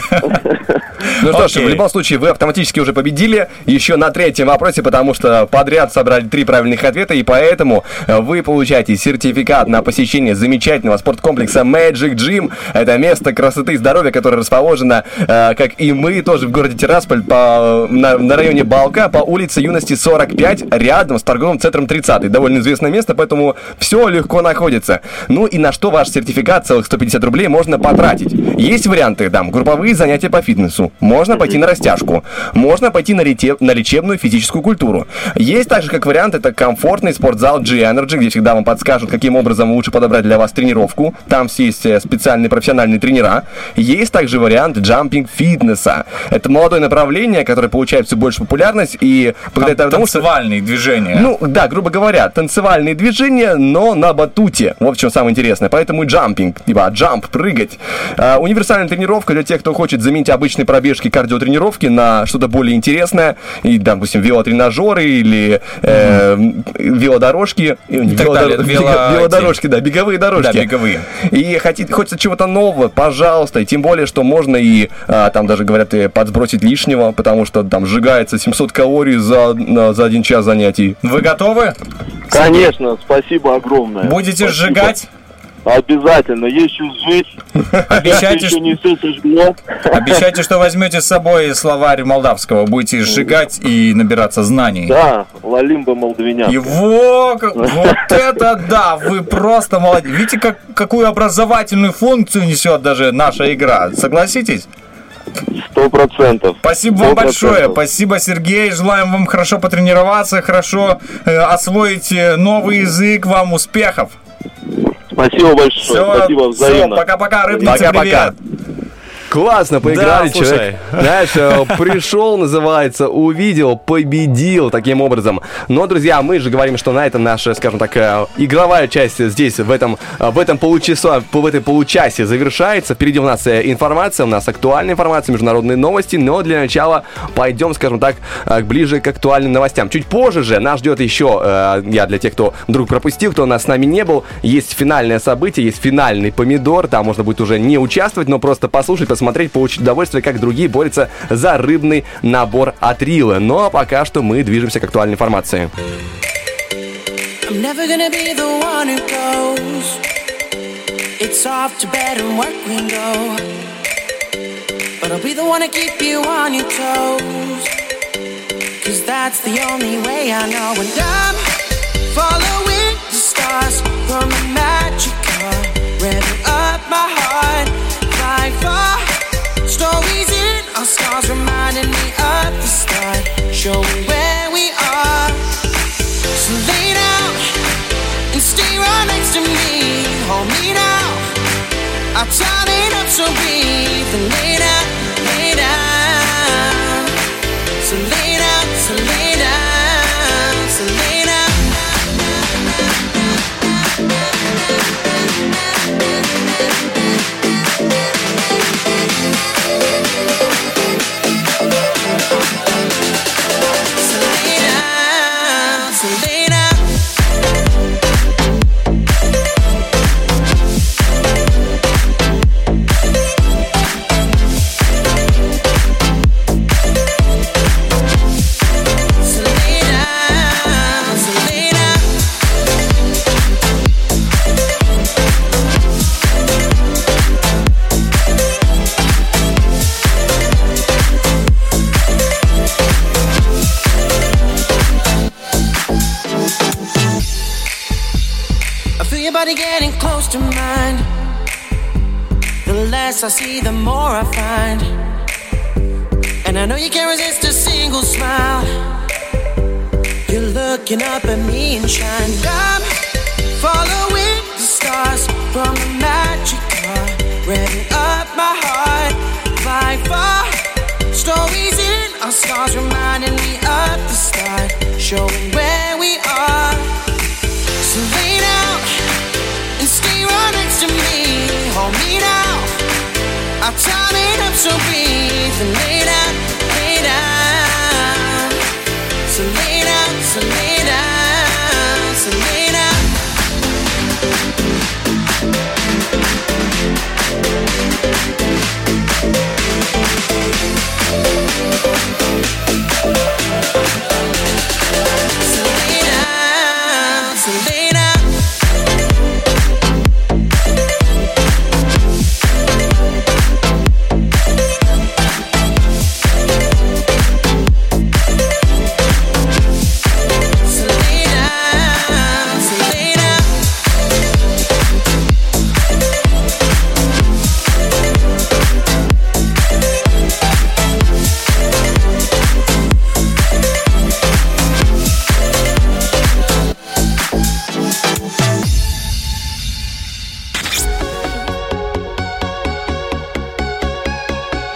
Ну 1.22 1.32
что 1.32 1.48
ж, 1.48 1.56
в 1.56 1.68
любом 1.68 1.88
случае, 1.88 2.18
вы 2.18 2.30
автоматически 2.30 2.80
уже 2.80 2.92
победили 2.92 3.48
еще 3.66 3.96
на 3.96 4.10
третьем 4.10 4.46
вопросе, 4.46 4.82
потому 4.82 5.14
что 5.14 5.46
подряд 5.46 5.92
собрали 5.92 6.26
три 6.26 6.44
правильных 6.44 6.82
ответа, 6.84 7.14
и 7.14 7.22
поэтому 7.22 7.84
вы 8.08 8.42
получаете 8.42 8.96
сертификат 8.96 9.68
на 9.68 9.82
посещение 9.82 10.34
замечательного 10.34 10.96
спорткомплекса 10.96 11.60
Magic 11.60 12.14
Gym. 12.14 12.52
Это 12.72 12.96
место 12.98 13.32
красоты 13.32 13.74
и 13.74 13.76
здоровья, 13.76 14.10
которое 14.10 14.36
расположено, 14.38 15.04
э, 15.18 15.54
как 15.54 15.72
и 15.78 15.92
мы, 15.92 16.22
тоже 16.22 16.48
в 16.48 16.50
городе 16.50 16.76
Тирасполь, 16.76 17.22
по, 17.22 17.86
на, 17.90 18.18
на 18.18 18.36
районе 18.36 18.64
Балка, 18.64 19.08
по 19.08 19.18
улице 19.18 19.60
Юности 19.60 19.94
45, 20.24 20.64
рядом 20.72 21.18
с 21.18 21.22
торговым 21.22 21.58
центром 21.58 21.86
30. 21.86 22.30
Довольно 22.30 22.58
известное 22.58 22.90
место, 22.90 23.14
поэтому 23.14 23.56
все 23.78 24.08
легко 24.08 24.42
находится. 24.42 25.00
Ну 25.28 25.46
и 25.46 25.58
на 25.58 25.72
что 25.72 25.90
ваш 25.90 26.08
сертификат, 26.08 26.66
целых 26.66 26.86
150 26.86 27.22
рублей, 27.24 27.48
можно 27.48 27.78
потратить? 27.78 28.32
Есть 28.58 28.86
варианты, 28.86 29.30
там, 29.30 29.50
групповые 29.50 29.94
занятия 29.94 30.30
по 30.30 30.40
фитнесу, 30.42 30.92
можно 31.00 31.36
пойти 31.36 31.58
на 31.58 31.66
растяжку, 31.66 32.24
можно 32.54 32.90
пойти 32.90 33.14
на, 33.14 33.22
лете- 33.22 33.56
на 33.60 33.72
лечебную 33.72 34.18
физическую 34.18 34.62
культуру. 34.62 35.06
Есть 35.36 35.68
также 35.68 35.90
как 35.90 36.06
вариант, 36.06 36.34
это 36.34 36.52
комфортный 36.52 37.12
спортзал 37.12 37.60
G-Energy, 37.60 38.16
где 38.16 38.28
всегда 38.30 38.54
вам 38.54 38.64
подскажут, 38.64 39.10
каким 39.10 39.36
образом 39.36 39.72
лучше 39.72 39.90
подобрать 39.90 40.22
для 40.22 40.38
вас 40.38 40.52
тренировку. 40.52 41.14
Там 41.28 41.48
все 41.48 41.66
есть 41.66 41.84
э, 41.86 42.00
специальные 42.00 42.48
профессиональные 42.48 43.00
тренера. 43.00 43.44
Есть 43.76 44.12
также 44.12 44.38
вариант 44.38 44.78
джампинг 44.78 45.28
фитнеса. 45.30 46.06
Это 46.30 46.50
молодое 46.50 46.80
направление, 46.80 47.44
которое 47.44 47.68
получает 47.68 48.06
все 48.06 48.16
больше 48.16 48.40
популярность 48.40 48.96
и 49.00 49.34
благодаря 49.54 49.90
тому, 49.90 50.06
что 50.06 50.13
Танцевальные 50.14 50.60
движения. 50.60 51.16
ну, 51.20 51.38
да, 51.40 51.66
грубо 51.68 51.90
говоря, 51.90 52.28
танцевальные 52.28 52.94
движения, 52.94 53.56
но 53.56 53.94
на 53.94 54.12
батуте. 54.12 54.74
Вот 54.80 54.96
в 54.96 55.00
чем 55.00 55.10
самое 55.10 55.32
интересное. 55.32 55.68
Поэтому 55.68 56.04
и 56.04 56.06
джампинг, 56.06 56.64
типа 56.64 56.88
джамп, 56.92 57.26
прыгать. 57.28 57.78
А, 58.16 58.38
универсальная 58.38 58.88
тренировка 58.88 59.32
для 59.32 59.42
тех, 59.42 59.60
кто 59.60 59.72
хочет 59.74 60.02
заменить 60.02 60.30
обычные 60.30 60.64
пробежки, 60.66 61.10
кардиотренировки 61.10 61.86
на 61.86 62.26
что-то 62.26 62.48
более 62.48 62.76
интересное. 62.76 63.36
И, 63.64 63.78
допустим, 63.78 64.20
велотренажеры 64.20 65.04
или 65.04 65.60
э, 65.82 66.36
велодорожки. 66.78 67.76
Далее. 67.88 68.58
Вело- 68.58 69.12
Велодорожки, 69.18 69.66
да, 69.66 69.80
беговые 69.80 70.18
дорожки. 70.18 70.52
Да, 70.52 70.62
беговые. 70.62 71.00
И 71.30 71.58
хотите, 71.58 71.92
хочется 71.92 72.18
чего-то 72.18 72.46
нового, 72.46 72.88
пожалуйста. 72.88 73.60
И 73.60 73.66
тем 73.66 73.82
более, 73.82 74.06
что 74.06 74.22
можно 74.22 74.56
и, 74.56 74.88
а, 75.08 75.30
там 75.30 75.46
даже 75.46 75.64
говорят, 75.64 75.92
и 75.94 76.08
подсбросить 76.08 76.62
лишнего, 76.62 77.12
потому 77.12 77.44
что 77.44 77.62
там 77.64 77.86
сжигается 77.86 78.38
700 78.38 78.72
калорий 78.72 79.16
за, 79.16 79.54
на- 79.54 79.92
за 80.04 80.08
один 80.08 80.22
час 80.22 80.44
занятий. 80.44 80.96
Вы 81.02 81.20
готовы? 81.22 81.74
Конечно, 82.28 82.98
спасибо 83.02 83.56
огромное. 83.56 84.04
Будете 84.04 84.48
Спасибо. 84.48 84.52
сжигать? 84.52 85.06
Обязательно. 85.64 86.44
Есть 86.44 86.74
что 86.74 86.84
сжечь. 86.92 87.36
Обещайте, 87.88 88.48
что- 88.48 88.58
не 88.58 88.76
все 88.76 88.96
сожгло. 88.96 89.56
Обещайте, 89.84 90.42
что 90.42 90.58
возьмете 90.58 91.00
с 91.00 91.06
собой 91.06 91.54
словарь 91.54 92.04
молдавского, 92.04 92.66
будете 92.66 93.00
сжигать 93.00 93.60
и 93.64 93.94
набираться 93.94 94.42
знаний. 94.42 94.86
Да, 94.88 95.24
Лалимба 95.42 95.94
Молдавиня. 95.94 96.50
Его, 96.50 97.38
вот 97.40 97.96
это 98.10 98.62
да, 98.68 98.96
вы 98.96 99.22
просто 99.22 99.80
молодец. 99.80 100.10
Видите, 100.10 100.38
как, 100.38 100.58
какую 100.74 101.08
образовательную 101.08 101.94
функцию 101.94 102.44
несет 102.44 102.82
даже 102.82 103.12
наша 103.12 103.54
игра, 103.54 103.90
согласитесь? 103.92 104.68
Сто 105.70 105.90
процентов. 105.90 106.56
Спасибо 106.60 106.96
вам 106.96 107.14
большое, 107.14 107.70
спасибо, 107.70 108.18
Сергей, 108.18 108.70
желаем 108.70 109.12
вам 109.12 109.26
хорошо 109.26 109.58
потренироваться, 109.58 110.42
хорошо 110.42 111.00
э, 111.24 111.36
освоить 111.36 112.12
э, 112.12 112.36
новый 112.36 112.78
язык, 112.80 113.26
вам 113.26 113.52
успехов. 113.52 114.10
Спасибо 115.10 115.54
большое. 115.54 115.70
Все, 115.70 116.16
Спасибо 116.16 116.48
взаимно. 116.48 116.96
пока-пока, 116.96 117.46
рыбница, 117.46 117.72
Пока-пока. 117.72 118.32
привет. 118.32 118.34
Классно 119.34 119.80
поиграли, 119.80 120.28
Да, 120.28 120.32
человек. 120.32 120.76
Знаешь, 120.92 121.30
э, 121.34 121.64
пришел, 121.76 122.36
называется, 122.38 123.08
увидел, 123.08 123.76
победил 123.76 124.70
таким 124.70 125.00
образом. 125.00 125.40
Но, 125.66 125.88
друзья, 125.88 126.22
мы 126.22 126.38
же 126.38 126.50
говорим, 126.50 126.78
что 126.78 126.92
на 126.92 127.04
этом 127.04 127.24
наша, 127.24 127.52
скажем 127.54 127.80
так, 127.80 127.96
э, 127.96 128.26
игровая 128.36 128.86
часть 128.86 129.18
здесь, 129.18 129.58
в 129.58 129.72
этом, 129.72 129.98
э, 130.20 130.30
в 130.30 130.38
этом 130.38 130.56
получаса, 130.56 131.20
в 131.32 131.46
этой 131.46 131.60
получасе 131.60 132.26
завершается. 132.26 132.94
Впереди 132.94 133.18
у 133.18 133.24
нас 133.24 133.44
информация, 133.48 134.22
у 134.22 134.28
нас 134.28 134.46
актуальная 134.46 134.94
информация, 134.94 135.32
международные 135.32 135.76
новости. 135.76 136.14
Но 136.14 136.42
для 136.42 136.60
начала 136.60 137.02
пойдем, 137.34 137.74
скажем 137.74 137.98
так, 137.98 138.14
ближе 138.62 139.00
к 139.00 139.08
актуальным 139.08 139.50
новостям. 139.50 139.88
Чуть 139.88 140.06
позже 140.06 140.44
же 140.44 140.60
нас 140.60 140.78
ждет 140.78 141.00
еще, 141.00 141.82
я 141.84 142.06
для 142.06 142.18
тех, 142.20 142.34
кто 142.34 142.54
вдруг 142.68 142.88
пропустил, 142.88 143.32
кто 143.32 143.42
у 143.42 143.46
нас 143.46 143.64
с 143.64 143.66
нами 143.66 143.84
не 143.84 144.04
был, 144.04 144.22
есть 144.44 144.74
финальное 144.74 145.18
событие, 145.18 145.66
есть 145.66 145.82
финальный 145.82 146.30
помидор. 146.30 146.86
Там 146.86 147.06
можно 147.06 147.24
будет 147.24 147.40
уже 147.40 147.58
не 147.58 147.78
участвовать, 147.78 148.28
но 148.28 148.38
просто 148.38 148.68
послушать, 148.68 149.08
посмотреть, 149.08 149.23
получить 149.32 149.80
удовольствие, 149.80 150.22
как 150.22 150.40
другие 150.40 150.68
борются 150.68 151.10
за 151.30 151.56
рыбный 151.58 152.04
набор 152.22 152.74
от 152.80 153.02
Рилы. 153.02 153.38
Но 153.38 153.70
пока 153.70 154.04
что 154.04 154.22
мы 154.22 154.42
движемся 154.42 154.80
к 154.80 154.84
актуальной 154.84 155.14
информации. 155.14 155.70
I'm 157.48 157.60
never 157.60 157.86
gonna 157.86 158.10
be 158.10 158.32
the 158.34 158.48
one 158.62 158.88
who 158.88 158.98
goes. 159.06 159.98
It's 161.20 161.46
off 161.46 161.78
to 161.80 161.86
bed 161.88 162.18
and 162.18 162.38
work 162.38 162.54
go. 162.88 163.36
But 165.00 165.12
I'll 165.12 165.22
be 165.22 165.34
the 165.34 165.44
one 165.44 165.60
to 165.60 165.68
keep 165.68 166.00
you 166.00 166.22
on 166.22 166.54
your 166.54 166.64
toes. 166.64 167.64
Cause 168.84 169.04
that's 169.04 169.40
the 169.42 169.60
only 169.70 169.98
way 169.98 170.32
I 170.32 170.48
know. 170.48 170.74
And 170.76 170.90
I'm 170.98 171.36
following 172.16 172.96
the 173.10 173.20
stars 173.30 173.80
from 174.08 174.32
a 174.32 174.42
magic 174.54 175.12
car. 175.28 175.52
Revving 176.00 176.42
up 176.48 176.80
my 176.88 177.06
heart, 177.18 177.68
flying 178.14 178.52
far. 178.62 179.03
Stories 179.74 180.30
in 180.30 180.62
our 180.76 180.84
scars 180.84 181.28
reminding 181.28 181.90
me 181.90 182.06
of 182.14 182.54
the 182.54 182.62
start. 182.62 183.24
Showing 183.52 184.06
where 184.06 184.46
we 184.52 184.70
are. 184.70 185.30
So 186.42 186.52
lay 186.70 186.94
down 186.94 187.30
and 188.34 188.40
stay 188.40 188.78
right 188.78 189.06
next 189.08 189.34
to 189.34 189.40
me. 189.40 190.06
Hold 190.30 190.46
me 190.54 190.74
now. 190.74 191.10
Our 192.14 192.26
time 192.30 192.68
ain't 192.68 192.94
up, 192.94 193.08
so 193.08 193.26
breathe 193.42 194.14
and 194.14 194.24
lay 194.34 194.58
down, 194.62 194.86
lay 195.26 195.54
down. 195.56 195.93
Less 253.14 253.22
I 253.22 253.28
see, 253.28 253.60
the 253.60 253.72
more 253.72 254.10
I 254.22 254.24
find. 254.40 254.80
And 256.46 256.58
I 256.58 256.66
know 256.66 256.76
you 256.76 256.90
can't 256.90 257.10
resist 257.10 257.44
a 257.44 257.52
single 257.52 258.02
smile. 258.02 258.64
You're 260.28 260.50
looking 260.60 261.02
up 261.02 261.24
at 261.24 261.38
me 261.46 261.76
and 261.76 261.88
shine. 261.88 262.32
I'm 262.42 262.82
following 263.62 264.38
the 264.58 264.66
stars 264.76 265.26
from 265.52 265.74
the 265.82 265.90
magic 266.00 266.62
car, 266.74 267.04
revving 267.46 267.86
up 267.92 268.26
my 268.42 268.54
heart. 268.66 269.14
Fly 269.62 269.92
far, 270.10 270.42
stories 271.12 271.78
in 271.78 272.08
our 272.22 272.32
stars, 272.32 272.74
reminding 272.76 273.36
me 273.44 273.54
of 273.82 273.96
the 274.10 274.18
start, 274.28 274.68
showing 274.98 275.46
where 275.52 275.98
we 275.98 276.18
are. 276.18 276.74
So 277.90 278.00
lay 278.16 278.34
down 278.48 278.78
and 279.78 279.88
stay 279.88 280.24
right 280.24 280.52
next 280.58 280.80
to 280.82 280.88
me. 280.88 281.20
Hold 281.76 281.92
me 282.02 282.18
now. 282.18 282.73
Our 283.64 283.72
time 283.72 284.14
ain't 284.14 284.42
up, 284.42 284.52
so 284.52 284.68
breathe 284.84 285.60
and 285.64 285.72
lay 285.72 286.04
down, 286.04 286.34
lay 286.68 287.00
down. 287.00 288.50
So 289.34 289.42
lay 289.42 289.80
down, 289.80 290.12
so 290.20 290.40
lay 290.52 290.84
down, 290.84 292.14
so 292.22 292.30
lay 292.44 292.68
down. 292.76 293.00
So 305.50 305.53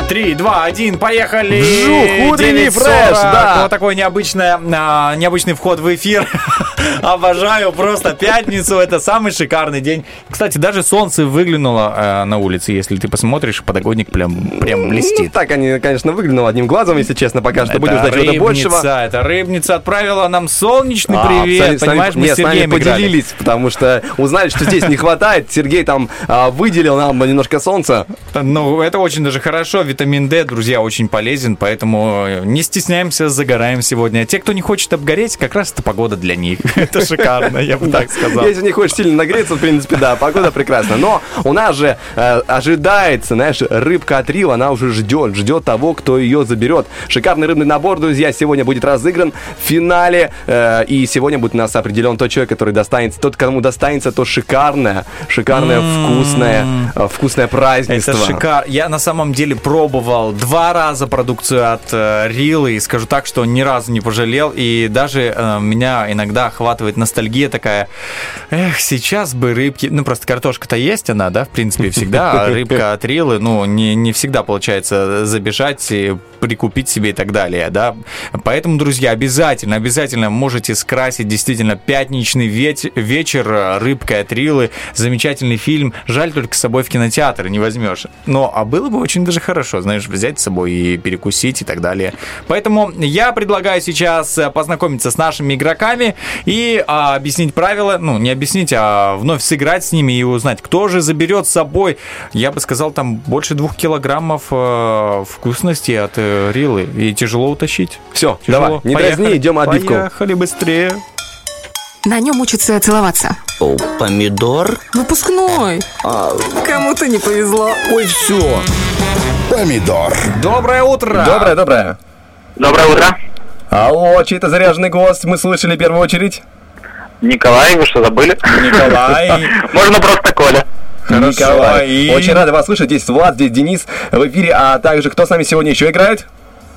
Три, 0.09 0.33
два, 0.35 0.65
один, 0.65 0.99
поехали! 0.99 1.61
Вжух, 1.61 2.33
утренний 2.33 2.69
9:40. 2.69 2.71
фреш, 2.71 3.11
да. 3.13 3.59
Вот 3.63 3.71
такой 3.71 3.95
необычный, 3.95 4.53
а, 4.73 5.15
необычный 5.17 5.53
вход 5.53 5.81
в 5.81 5.95
эфир. 5.95 6.27
Обожаю 7.03 7.73
просто 7.73 8.15
пятницу, 8.15 8.77
это 8.79 9.01
самый 9.01 9.33
шикарный 9.33 9.81
день. 9.83 10.05
Кстати, 10.31 10.57
даже 10.57 10.83
солнце 10.83 11.27
выглянуло 11.27 11.93
э, 11.97 12.25
на 12.25 12.39
улице, 12.39 12.73
если 12.73 12.97
ты 12.97 13.09
посмотришь, 13.09 13.63
подоконник 13.63 14.11
прям, 14.11 14.35
прям 14.61 14.83
Ну, 14.85 14.89
блестит. 14.89 15.33
так 15.33 15.51
они, 15.51 15.79
конечно, 15.79 16.13
выглянуло 16.13 16.49
одним 16.49 16.67
глазом, 16.67 16.97
если 16.97 17.13
честно, 17.15 17.43
пока 17.43 17.65
что. 17.67 17.73
Это 17.75 17.81
Будем 17.81 17.99
ждать 17.99 18.15
чего-то 18.15 18.39
большего. 18.41 19.01
это 19.05 19.23
рыбница 19.23 19.75
отправила 19.75 20.27
нам 20.29 20.49
солнечный 20.49 21.19
А, 21.19 21.27
привет, 21.27 21.59
с 21.63 21.67
нами- 21.67 21.77
с 21.77 21.81
нами- 21.83 21.91
понимаешь, 21.91 22.15
мы 22.15 22.23
нет, 22.23 22.35
с 22.35 22.37
Сергеем 22.37 22.71
играли. 22.71 22.93
поделились, 23.03 23.35
потому 23.37 23.71
что 23.71 24.03
узнали, 24.17 24.49
что 24.49 24.65
здесь 24.65 24.89
не 24.89 24.97
хватает. 24.97 25.53
Сергей 25.53 25.85
там 25.85 26.09
а, 26.29 26.51
выделил 26.51 26.97
нам 26.97 27.19
немножко 27.19 27.61
солнца. 27.61 28.07
Ну, 28.35 28.81
это 28.81 28.99
очень 28.99 29.23
даже 29.23 29.41
хорошо. 29.41 29.83
Витамин 29.99 30.29
D, 30.29 30.45
друзья, 30.45 30.81
очень 30.81 31.09
полезен, 31.09 31.57
поэтому 31.57 32.25
э, 32.25 32.43
не 32.45 32.63
стесняемся, 32.63 33.29
загораем 33.29 33.83
сегодня. 33.83 34.25
Те, 34.27 34.39
кто 34.39 34.53
не 34.53 34.61
хочет 34.61 34.93
обгореть, 34.93 35.37
как 35.37 35.57
раз 35.57 35.73
это 35.73 35.83
погода 35.83 36.17
для 36.17 36.37
них. 36.37 36.61
Это 36.77 37.05
шикарно, 37.05 37.59
я 37.59 37.77
бы 37.77 37.91
так 37.91 38.13
сказал. 38.13 38.47
Если 38.47 38.63
не 38.63 38.71
хочешь 38.71 38.95
сильно 38.95 39.17
нагреться, 39.17 39.57
в 39.57 39.59
принципе, 39.59 39.97
да, 39.97 40.15
погода 40.15 40.53
прекрасна. 40.53 40.97
Но 40.97 41.21
у 41.43 41.53
нас 41.53 41.75
же 41.75 41.99
э, 42.15 42.41
ожидается, 42.47 43.35
знаешь, 43.35 43.61
рыбка 43.61 44.19
от 44.19 44.31
Рил, 44.31 44.53
она 44.53 44.71
уже 44.71 44.93
ждет, 44.93 45.35
ждет 45.35 45.65
того, 45.65 45.95
кто 45.95 46.17
ее 46.17 46.45
заберет. 46.45 46.87
Шикарный 47.09 47.49
рыбный 47.49 47.67
набор, 47.67 47.99
друзья, 47.99 48.31
сегодня 48.31 48.65
будет 48.65 48.85
разыгран 48.85 49.33
в 49.61 49.67
финале. 49.69 50.31
э, 50.47 50.85
и 50.85 51.07
сегодня 51.07 51.41
будет 51.41 51.55
у 51.55 51.59
нас 51.59 51.75
определен 51.75 52.17
тот 52.17 52.31
человек, 52.31 52.51
который 52.51 52.73
достанется, 52.73 53.19
тот, 53.19 53.37
кому 53.37 53.61
достанется 53.61 54.13
то 54.13 54.25
шикарное, 54.25 55.07
шикарное, 55.27 55.81
вкусное, 55.81 56.93
э, 56.95 57.09
вкусное 57.09 57.49
празднество. 57.49 58.13
Это 58.13 58.27
шикарно. 58.27 58.71
Я 58.71 58.89
на 58.89 59.01
самом 59.01 59.33
деле 59.33 59.57
пробовал 59.57 59.88
два 60.33 60.73
раза 60.73 61.07
продукцию 61.07 61.73
от 61.73 61.83
э, 61.93 62.29
Рилы, 62.29 62.73
и 62.73 62.81
скажу 62.81 63.07
так, 63.07 63.27
что 63.27 63.45
ни 63.45 63.61
разу 63.61 63.93
не 63.93 64.01
пожалел, 64.01 64.53
и 64.55 64.89
даже 64.89 65.33
э, 65.35 65.59
меня 65.61 66.11
иногда 66.11 66.47
охватывает 66.47 66.97
ностальгия 66.97 67.49
такая, 67.49 67.89
эх, 68.51 68.81
сейчас 68.81 69.35
бы 69.35 69.55
рыбки, 69.55 69.87
ну 69.87 70.05
просто 70.05 70.27
картошка-то 70.27 70.77
есть 70.77 71.11
она, 71.11 71.31
да, 71.31 71.45
в 71.45 71.49
принципе, 71.49 71.91
всегда, 71.91 72.45
а 72.45 72.47
рыбка 72.53 72.93
от 72.93 73.05
Рилы, 73.05 73.39
ну, 73.39 73.65
не, 73.65 73.95
не 73.95 74.13
всегда 74.13 74.43
получается 74.43 75.27
забежать 75.27 75.87
и 75.91 76.17
прикупить 76.41 76.89
себе 76.89 77.11
и 77.11 77.13
так 77.13 77.33
далее, 77.33 77.71
да. 77.71 77.97
Поэтому, 78.45 78.79
друзья, 78.79 79.11
обязательно, 79.11 79.77
обязательно 79.77 80.31
можете 80.31 80.75
скрасить 80.75 81.29
действительно 81.29 81.77
пятничный 81.77 82.47
вет- 82.47 82.93
вечер 82.95 83.51
э, 83.51 83.79
рыбкой 83.79 84.21
от 84.21 84.33
Рилы. 84.33 84.71
Замечательный 84.95 85.57
фильм. 85.57 85.93
Жаль, 86.07 86.33
только 86.33 86.55
с 86.55 86.59
собой 86.59 86.83
в 86.83 86.89
кинотеатр 86.89 87.49
не 87.49 87.59
возьмешь. 87.59 88.07
Но, 88.27 88.53
а 88.55 88.65
было 88.65 88.89
бы 88.89 89.01
очень 89.01 89.25
даже 89.25 89.41
хорошо, 89.41 89.78
знаешь, 89.81 90.07
взять 90.09 90.39
с 90.39 90.43
собой 90.43 90.73
и 90.73 90.97
перекусить 90.97 91.63
и 91.63 91.65
так 91.65 91.81
далее. 91.81 92.15
Поэтому 92.47 92.91
я 92.97 93.33
предлагаю 93.33 93.81
сейчас 93.81 94.37
э, 94.39 94.51
познакомиться 94.51 95.11
с 95.11 95.17
нашими 95.17 95.55
игроками 95.55 96.15
и 96.45 96.83
а, 96.87 97.15
объяснить 97.15 97.55
правила, 97.55 97.99
ну, 97.99 98.19
не 98.19 98.31
объяснить, 98.31 98.73
а 98.77 99.17
вновь 99.17 99.43
сыграть 99.43 99.85
с 99.85 99.93
ними 99.93 100.13
и 100.13 100.23
узнать, 100.23 100.61
кто 100.63 100.89
же 100.89 101.01
заберет 101.01 101.47
с 101.47 101.51
собой, 101.51 101.99
я 102.33 102.53
бы 102.53 102.61
сказал, 102.61 102.91
там 102.91 103.17
больше 103.17 103.55
двух 103.55 103.77
килограммов 103.77 104.45
э, 104.51 105.25
вкусности 105.29 105.93
от 105.93 106.13
э, 106.17 106.53
Рилы. 106.53 106.89
И 106.97 107.15
тяжело 107.15 107.51
утащить. 107.51 107.99
Все, 108.13 108.39
Тяжело. 108.47 108.67
давай, 108.67 108.81
не 108.85 108.95
Поехали. 108.95 109.17
дразни, 109.17 109.37
идем 109.37 109.59
отбивку. 109.59 109.95
Поехали 109.95 110.35
быстрее. 110.35 110.93
На 112.05 112.21
нем 112.21 112.41
учатся 112.41 112.79
целоваться. 112.81 113.37
О, 113.61 113.77
помидор? 113.99 114.79
Выпускной. 114.95 115.81
Кому-то 116.65 117.07
не 117.09 117.19
повезло. 117.19 117.73
Ой, 117.91 118.07
все. 118.07 118.63
Помидор. 119.51 120.13
Доброе 120.43 120.83
утро. 120.83 121.25
Доброе, 121.25 121.55
доброе. 121.55 121.99
Доброе 122.57 122.87
утро. 122.87 123.19
Алло, 123.71 124.23
чей-то 124.23 124.49
заряженный 124.49 124.89
гость, 124.91 125.25
мы 125.25 125.37
слышали 125.39 125.75
в 125.77 125.79
первую 125.79 126.01
очередь. 126.01 126.43
Николай, 127.21 127.75
вы 127.77 127.85
что, 127.87 128.03
забыли? 128.05 128.33
Николай. 128.63 129.29
Можно 129.73 130.01
просто 130.01 130.33
Коля. 130.35 130.65
Николай. 131.11 131.89
и- 131.89 132.11
Очень 132.15 132.35
рады 132.35 132.53
вас 132.53 132.67
слышать. 132.67 132.87
Здесь 132.87 133.09
Влад, 133.09 133.35
здесь 133.35 133.51
Денис 133.51 133.87
в 134.13 134.27
эфире. 134.29 134.53
А 134.55 134.79
также 134.79 135.11
кто 135.11 135.27
с 135.27 135.31
нами 135.31 135.43
сегодня 135.43 135.71
еще 135.71 135.89
играет? 135.91 136.27